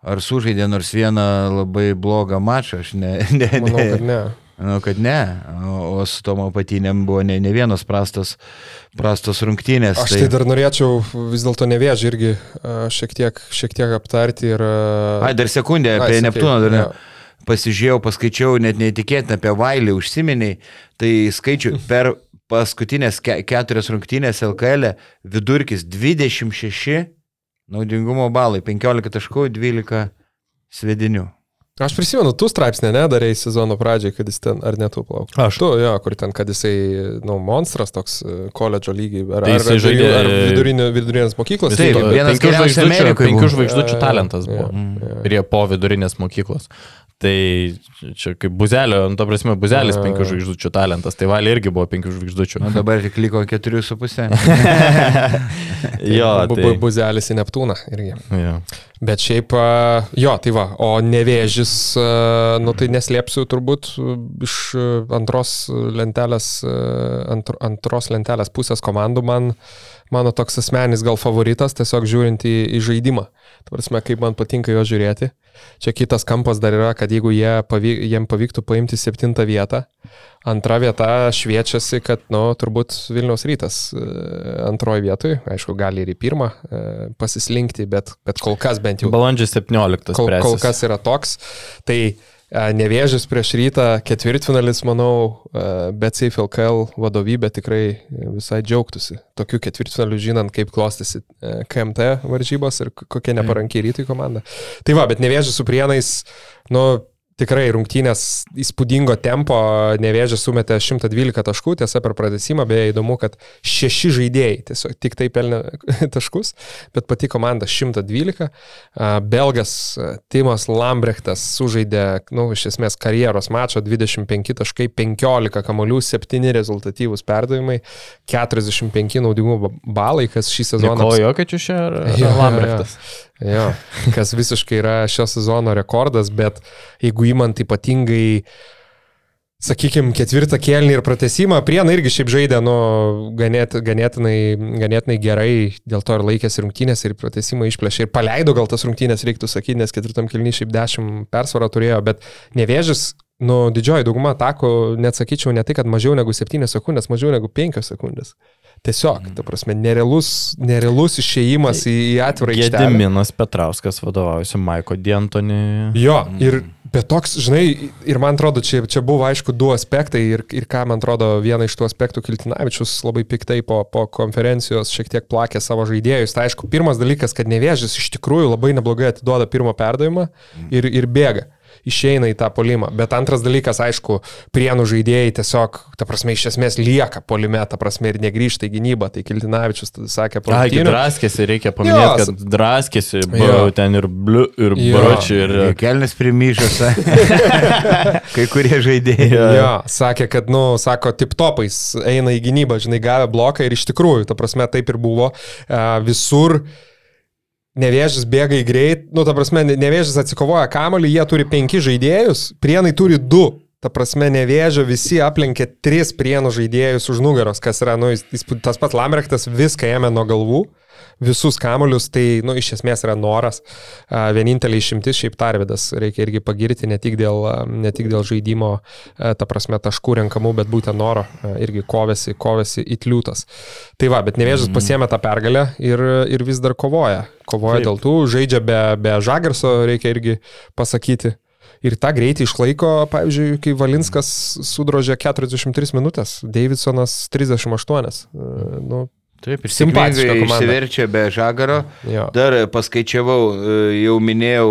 ar 0.00 0.20
sužaidė 0.24 0.68
nors 0.70 0.92
vieną 0.96 1.24
labai 1.60 1.90
blogą 1.96 2.40
mačą, 2.40 2.80
aš 2.84 2.94
ne. 2.96 3.18
ne, 3.32 3.48
ne. 3.60 3.60
Manau, 3.64 3.80
kad 3.80 4.04
ne. 4.04 4.20
Manau, 4.60 4.80
kad 4.84 5.00
ne. 5.00 5.18
O, 5.64 6.04
su 6.08 6.20
Tomo 6.24 6.50
patinėm 6.52 7.06
buvo 7.08 7.22
ne, 7.24 7.38
ne 7.40 7.52
vienos 7.56 7.84
prastos, 7.88 8.34
prastos 9.00 9.40
rungtynės. 9.48 10.00
Aš 10.04 10.18
tai 10.18 10.28
dar 10.32 10.44
norėčiau 10.48 11.00
vis 11.32 11.44
dėlto 11.46 11.68
nevėžį 11.72 12.10
irgi 12.12 12.34
uh, 12.36 12.82
šiek 12.92 13.16
tiek, 13.16 13.40
šiek 13.48 13.76
tiek 13.76 13.94
aptarti 13.96 14.52
ir... 14.52 14.60
Uh... 14.60 15.24
Ai, 15.24 15.32
dar 15.36 15.48
sekundę 15.52 15.96
apie 15.96 16.20
Neptūną 16.24 16.58
dar 16.66 16.76
ne. 16.76 16.82
jo. 16.84 16.90
Pasižiūrėjau, 17.50 17.98
paskaičiau, 18.04 18.58
net 18.62 18.78
neįtikėtina 18.78 19.38
apie 19.40 19.50
Vailį 19.58 19.96
užsiminiai, 19.98 20.58
tai 21.00 21.12
skaičiu 21.34 21.74
per 21.90 22.12
paskutinės 22.50 23.18
ke 23.22 23.40
keturias 23.46 23.90
rungtynės 23.90 24.42
LKL 24.46 24.92
vidurkis 25.26 25.84
26 25.86 27.08
naudingumo 27.70 28.30
balai, 28.34 28.62
15 28.66 29.12
taškų, 29.18 29.48
12 29.54 30.08
svedinių. 30.74 31.28
Aš 31.80 31.94
prisimenu, 31.96 32.34
tu 32.36 32.44
straipsnė 32.50 32.90
nedarėjai 32.92 33.36
sezono 33.40 33.72
pradžiai, 33.80 34.12
kad 34.12 34.28
jis 34.28 34.36
ten, 34.44 34.58
ar 34.68 34.76
ne 34.76 34.90
tu 34.92 35.00
plauk? 35.06 35.30
Aš. 35.40 35.56
Tu, 35.62 35.68
jo, 35.80 35.92
kur 36.04 36.12
ten, 36.18 36.34
kad 36.36 36.50
jisai, 36.52 36.74
nu, 37.24 37.38
monstras 37.40 37.88
toks, 37.94 38.18
e, 38.20 38.34
koledžo 38.52 38.92
lygiai, 38.92 39.22
ar, 39.38 39.46
Tai 39.48 39.54
ar, 39.56 39.64
žaidė- 39.80 40.10
ar 40.18 40.28
vidurinio, 40.50 40.90
vidurinės 40.92 41.38
mokyklos. 41.38 41.78
Taip, 41.80 41.94
lygio? 41.96 42.10
vienas 42.12 42.36
penkių 42.36 42.50
geriausių 42.50 42.74
žvaigždučių, 42.84 43.16
penkių 43.22 43.38
buvo. 43.40 43.52
žvaigždučių 43.54 43.94
Jo, 43.94 43.96
jo, 43.96 44.02
talentas 44.04 44.44
jo, 44.50 44.58
buvo. 44.58 44.84
jo. 45.08 45.22
Prie 45.24 45.40
po 45.54 45.62
vidurinės 45.72 46.18
mokyklos. 46.20 46.68
Tai 47.20 47.32
čia 48.16 48.30
kaip 48.40 48.54
buzelio, 48.56 49.02
nu, 49.12 49.16
to 49.20 49.26
prasme, 49.28 49.52
buzelis 49.60 49.98
Jo, 49.98 50.00
jo. 50.00 50.04
penkių 50.06 50.24
žvaigždučių 50.30 50.70
talentas. 50.72 51.18
Tai 51.20 51.26
valė 51.28 51.52
irgi 51.58 51.68
buvo 51.68 51.84
penkių 51.92 52.14
žvaigždučių. 52.14 52.62
Na 52.64 52.70
dabar 52.72 53.02
tik 53.04 53.18
liko 53.20 53.42
4,5. 53.44 54.30
jo, 56.18 56.30
Bu- 56.48 56.56
tai. 56.56 56.64
bu- 56.64 56.78
Buzelis 56.80 57.28
į 57.32 57.36
Neptūną 57.40 57.76
irgi. 57.92 58.14
Jo. 58.40 58.54
Bet 59.04 59.20
šiaip, 59.24 59.52
a, 59.56 60.02
jo, 60.20 60.32
tai 60.44 60.52
va, 60.52 60.64
o 60.80 60.88
nevėžis, 61.04 61.72
a, 62.00 62.56
nu 62.60 62.72
tai 62.76 62.88
neslėpsiu 62.92 63.44
turbūt 63.48 63.92
a, 64.00 64.16
iš 64.44 64.56
a, 64.76 64.86
antros 65.20 65.54
lentelės, 65.72 66.48
a, 66.64 66.74
antr, 67.36 67.56
antros 67.64 68.10
lentelės 68.12 68.52
pusės 68.52 68.80
komandų 68.84 69.24
man, 69.24 69.52
mano 70.12 70.32
toks 70.36 70.60
asmenis 70.64 71.04
gal 71.06 71.16
favoritas, 71.20 71.76
tiesiog 71.78 72.08
žiūrint 72.08 72.44
į, 72.48 72.56
į 72.76 72.82
žaidimą. 72.90 73.28
Prasme, 73.68 74.00
kaip 74.02 74.22
man 74.22 74.34
patinka 74.38 74.72
jo 74.72 74.82
žiūrėti. 74.86 75.30
Čia 75.82 75.92
kitas 75.96 76.24
kampas 76.26 76.60
dar 76.62 76.74
yra, 76.76 76.90
kad 76.96 77.10
jeigu 77.12 77.32
jie 77.34 77.60
pavyk, 77.68 78.00
jiem 78.08 78.26
pavyktų 78.30 78.64
paimti 78.66 78.96
septintą 78.98 79.44
vietą, 79.48 79.82
antra 80.48 80.78
vieta 80.82 81.08
šviečiasi, 81.34 82.00
kad, 82.06 82.22
nu, 82.32 82.42
turbūt 82.58 82.96
Vilniaus 83.12 83.44
rytas 83.48 83.80
e, 83.92 84.04
antroji 84.68 85.04
vietoj, 85.06 85.36
aišku, 85.54 85.76
gali 85.78 86.06
ir 86.06 86.14
į 86.14 86.16
pirmą 86.22 86.50
e, 86.50 86.82
pasislinkti, 87.20 87.86
bet, 87.90 88.14
bet 88.26 88.42
kol 88.42 88.56
kas 88.60 88.80
bent 88.82 89.04
jau 89.04 89.12
Balandžio 89.12 89.50
17. 89.50 90.14
kol, 90.14 90.14
kol 90.16 90.30
spręsis. 90.30 90.64
kas 90.64 90.84
yra 90.88 91.00
toks. 91.02 91.36
Tai 91.88 92.00
nevėžis 92.50 93.28
prieš 93.30 93.52
rytą 93.58 93.84
ketvirtfinalis, 94.02 94.82
manau, 94.86 95.46
e, 95.54 95.64
bet 95.94 96.18
Safe 96.18 96.40
LKL 96.42 96.88
vadovybė 96.98 97.50
tikrai 97.54 97.82
visai 98.10 98.58
džiaugtųsi. 98.66 99.20
Tokiu 99.38 99.60
ketvirtfinaliu 99.62 100.18
žinant, 100.18 100.50
kaip 100.54 100.72
klostėsi 100.74 101.20
e, 101.20 101.60
KMT 101.70 102.26
varžybos 102.26 102.82
ir 102.82 102.90
kokia 102.90 103.36
neparankiai 103.38 103.86
rytui 103.86 104.06
komanda. 104.08 104.42
Tai 104.82 104.98
va, 104.98 105.06
bet 105.10 105.22
nevėžis 105.22 105.60
su 105.60 105.66
prienais, 105.68 106.10
nu, 106.74 106.84
tikrai 107.40 107.66
rungtynės 107.74 108.22
įspūdingo 108.62 109.16
tempo, 109.22 109.56
nevėžės 110.00 110.44
sumetė 110.46 110.78
112 110.82 111.44
taškų, 111.50 111.76
tiesa 111.82 112.02
per 112.04 112.14
pratesimą, 112.18 112.66
beje 112.70 112.92
įdomu, 112.92 113.16
kad 113.20 113.36
šeši 113.66 114.12
žaidėjai 114.20 114.60
tiesiog 114.70 114.96
tik 115.02 115.18
tai 115.18 115.30
pelnė 115.34 115.62
taškus, 116.14 116.54
bet 116.96 117.08
pati 117.10 117.30
komanda 117.32 117.68
112. 117.70 118.46
A, 118.46 119.10
Belgas 119.20 119.74
Timas 120.32 120.68
Lambrechtas 120.70 121.42
sužaidė, 121.56 122.06
nu, 122.36 122.50
iš 122.54 122.68
esmės 122.72 122.98
karjeros 123.00 123.50
mačo 123.52 123.82
25 123.84 124.54
taškai, 124.62 124.90
15 125.00 125.64
kamolių, 125.66 126.00
7 126.04 126.50
rezultatyvūs 126.60 127.26
perdavimai, 127.26 127.80
45 128.30 129.20
naudingumo 129.24 129.74
balai, 129.84 130.28
kas 130.30 130.52
šį 130.52 130.70
sezoną... 130.74 130.98
Dėkoju, 131.00 131.34
kad 131.40 131.56
jūs 131.56 131.68
čia 131.70 131.80
Jo, 131.80 132.16
jo, 132.16 132.28
jo. 132.28 132.30
Lambrechtas. 132.38 132.96
Jo, 133.40 133.70
kas 134.14 134.34
visiškai 134.36 134.82
yra 134.82 134.98
šio 135.08 135.24
sezono 135.30 135.72
rekordas, 135.76 136.28
bet 136.32 136.60
jeigu 137.00 137.30
įmant 137.30 137.62
ypatingai, 137.64 138.42
sakykime, 139.64 140.12
ketvirtą 140.16 140.58
kelnį 140.60 140.98
ir 140.98 141.02
pratesimą, 141.04 141.60
Priena 141.64 141.92
irgi 141.96 142.12
šiaip 142.12 142.32
žaidė, 142.32 142.60
nu, 142.64 142.74
ganėt, 143.40 143.78
ganėtinai, 143.84 144.36
ganėtinai 144.80 145.16
gerai, 145.20 145.54
dėl 145.88 146.04
to 146.04 146.16
ir 146.16 146.26
laikėsi 146.28 146.64
rungtynės 146.64 147.04
ir 147.08 147.16
pratesimą 147.20 147.68
išplėšė 147.70 148.06
ir 148.06 148.12
paleido 148.12 148.56
gal 148.56 148.68
tas 148.68 148.84
rungtynės, 148.88 149.24
reiktų 149.28 149.48
sakyti, 149.48 149.78
nes 149.80 149.96
ketvirtam 149.96 150.28
kelnį 150.32 150.54
šiaip 150.60 150.72
10 150.76 151.26
persvarą 151.32 151.68
turėjo, 151.72 152.00
bet 152.04 152.24
nevėžis, 152.60 153.10
nu, 153.40 153.62
didžioji 153.72 154.08
dauguma 154.08 154.34
atako, 154.36 154.98
net 155.00 155.16
sakyčiau, 155.16 155.52
ne 155.56 155.64
tai, 155.64 155.76
kad 155.80 155.88
mažiau 155.88 156.12
negu 156.16 156.36
7 156.36 156.68
sekundės, 156.68 157.08
mažiau 157.12 157.32
negu 157.32 157.48
5 157.48 157.80
sekundės. 157.88 158.36
Tiesiog, 158.80 159.26
ta 159.36 159.44
prasme, 159.44 159.74
nerealus, 159.76 160.54
nerealus 160.56 161.18
išėjimas 161.20 161.82
į, 161.84 161.96
į 162.14 162.18
atvirą 162.24 162.54
aikštelę. 162.54 162.86
Gediminas 162.86 163.32
Petrauskas 163.36 164.00
vadovaujasi 164.00 164.60
Maiko 164.60 164.96
Dientoni. 164.96 165.58
Jo, 166.00 166.22
ir 166.40 166.62
bet 166.88 167.10
toks, 167.10 167.36
žinai, 167.44 167.90
ir 168.08 168.20
man 168.22 168.38
atrodo, 168.38 168.62
čia, 168.64 168.80
čia 168.88 169.02
buvo 169.04 169.26
aišku 169.28 169.52
du 169.52 169.68
aspektai 169.74 170.22
ir, 170.32 170.46
ir 170.56 170.64
ką 170.70 170.86
man 170.88 171.02
atrodo, 171.02 171.28
vieną 171.44 171.68
iš 171.68 171.76
tų 171.76 171.90
aspektų 171.90 172.24
Kiltinavičius 172.24 172.96
labai 173.04 173.26
piktai 173.28 173.60
po, 173.66 173.82
po 173.84 174.06
konferencijos 174.08 174.94
šiek 174.96 175.12
tiek 175.12 175.28
plakė 175.28 175.60
savo 175.60 175.84
žaidėjus. 175.90 176.32
Tai 176.32 176.48
aišku, 176.48 176.70
pirmas 176.72 176.98
dalykas, 177.00 177.36
kad 177.36 177.52
nevėžis 177.52 177.98
iš 178.00 178.10
tikrųjų 178.16 178.54
labai 178.54 178.72
neblogai 178.78 179.12
atiduoda 179.12 179.44
pirmą 179.50 179.76
perdavimą 179.76 180.30
ir, 180.72 180.88
ir 180.88 181.10
bėga 181.10 181.50
išeina 181.88 182.28
į 182.30 182.36
tą 182.40 182.48
polimą. 182.54 182.90
Bet 182.96 183.12
antras 183.16 183.42
dalykas, 183.44 183.80
aišku, 183.84 184.20
prienų 184.54 184.84
žaidėjai 184.90 185.32
tiesiog, 185.40 185.78
ta 186.00 186.06
prasme, 186.08 186.34
iš 186.36 186.46
esmės 186.52 186.78
lieka 186.80 187.22
polime, 187.24 187.60
ta 187.70 187.78
prasme, 187.80 188.10
ir 188.12 188.18
negrįžta 188.22 188.66
į 188.68 188.72
gynybą. 188.76 189.10
Tai 189.14 189.22
Kiltinavičius 189.26 189.94
tada 189.96 190.08
sakė, 190.12 190.42
po 190.44 190.52
Ai, 190.52 190.68
rungtynių- 190.68 190.86
draskėsi, 190.90 191.46
reikia 191.50 191.72
paminėti, 191.76 192.00
Jo, 192.00 192.26
kad 192.34 192.44
draskėsi, 192.56 193.22
buvo 193.30 193.48
Jo. 193.50 193.70
ten 193.76 193.94
ir 193.98 194.08
bliu, 194.08 194.46
ir 194.60 194.76
Jo. 194.76 194.98
bročių, 195.00 195.40
ir... 195.46 195.56
Kelnis 195.80 196.14
primyšęs. 196.18 196.78
Kai 198.34 198.46
kurie 198.52 198.80
žaidėjai. 198.84 199.30
Jo, 199.56 199.70
sakė, 199.90 200.28
kad, 200.32 200.50
nu, 200.52 200.62
sako, 200.80 201.12
tip 201.16 201.34
topais 201.38 201.80
eina 202.06 202.34
į 202.36 202.42
gynybą, 202.48 202.78
žinai, 202.82 203.00
gavę 203.02 203.28
bloką 203.32 203.64
ir 203.66 203.74
iš 203.76 203.86
tikrųjų, 203.90 204.28
ta 204.30 204.36
prasme, 204.38 204.66
taip 204.70 204.88
ir 204.92 204.98
buvo. 205.00 205.30
Visur 206.06 206.60
nevėžis 207.80 208.26
bėga 208.28 208.58
į 208.60 208.66
greit, 208.68 209.06
nu, 209.16 209.24
ta 209.26 209.34
prasme, 209.36 209.64
ne- 209.66 209.76
nevėžis 209.80 210.18
atsikovoja 210.20 210.68
kamalį, 210.72 211.10
jie 211.16 211.24
turi 211.32 211.46
penki 211.48 211.80
žaidėjus, 211.82 212.50
prienai 212.62 212.92
turi 212.96 213.18
du. 213.18 213.46
Ta 213.80 213.88
prasme, 213.88 214.26
nevėžio 214.28 214.82
visi 214.84 215.16
aplenkė 215.24 215.64
tris 215.80 216.10
prienų 216.12 216.50
žaidėjus 216.52 217.06
už 217.14 217.22
nugaros, 217.24 217.62
kas 217.64 217.80
yra, 217.80 217.94
nu, 217.96 218.10
jis- 218.12 218.44
tas 218.60 218.76
pats 218.76 218.92
Lamrektas 218.92 219.48
viską 219.48 219.88
ėmė 219.96 220.10
nuo 220.12 220.26
galvų, 220.28 220.66
visus 221.20 221.58
kamolius, 221.60 222.08
tai, 222.12 222.40
nu, 222.46 222.54
iš 222.58 222.74
esmės 222.78 223.04
yra 223.04 223.16
noras. 223.18 223.60
Vienintelė 224.10 224.80
išimtis 224.80 225.18
šiaip 225.20 225.36
Tarvidas, 225.40 225.90
reikia 226.00 226.24
irgi 226.24 226.42
pagirti 226.44 226.88
ne 226.90 226.98
tik 227.02 227.18
dėl, 227.20 227.44
ne 227.68 227.92
tik 227.96 228.08
dėl 228.12 228.24
žaidimo, 228.26 228.72
ta 229.18 229.48
prasme, 229.48 229.78
taškų 229.82 230.16
renkamų, 230.22 230.54
bet 230.62 230.72
būtent 230.72 230.98
noro, 230.98 231.26
irgi 231.60 231.84
kovėsi, 231.86 232.34
kovėsi 232.40 232.84
įtliūtas. 232.96 233.44
Tai 234.00 234.10
va, 234.12 234.22
bet 234.26 234.40
nevėžis 234.40 234.72
pasiemė 234.74 235.10
tą 235.12 235.20
pergalę 235.22 235.68
ir, 235.82 236.02
ir 236.32 236.46
vis 236.48 236.62
dar 236.64 236.74
kovoja. 236.78 237.26
Kovoja 237.50 237.80
Taip. 237.80 237.88
dėl 237.88 238.02
tų, 238.02 238.16
žaidžia 238.30 238.64
be, 238.64 238.80
be 239.00 239.20
Žagarso, 239.24 239.80
reikia 239.88 240.14
irgi 240.14 240.40
pasakyti. 240.78 241.36
Ir 241.86 241.96
tą 241.96 242.10
greitį 242.12 242.44
išlaiko, 242.44 242.90
pavyzdžiui, 243.08 243.54
kai 243.64 243.72
Valinskas 243.78 244.28
sudrožė 244.68 245.16
43 245.20 245.94
minutės, 245.96 246.40
Davidsonas 246.44 247.22
38. 247.32 248.10
E, 248.36 248.80
Nu, 248.80 249.06
Taip, 249.40 249.62
ir 249.64 249.72
Simpatiška 249.72 250.20
simpatiškai 250.20 250.46
išsiverčia 250.46 251.06
be 251.08 251.30
žagaro. 251.32 251.78
jo. 252.04 252.26
Dar 252.34 252.52
paskaičiavau, 252.72 253.42
e, 253.54 253.56
jau 254.02 254.18
minėjau 254.20 254.68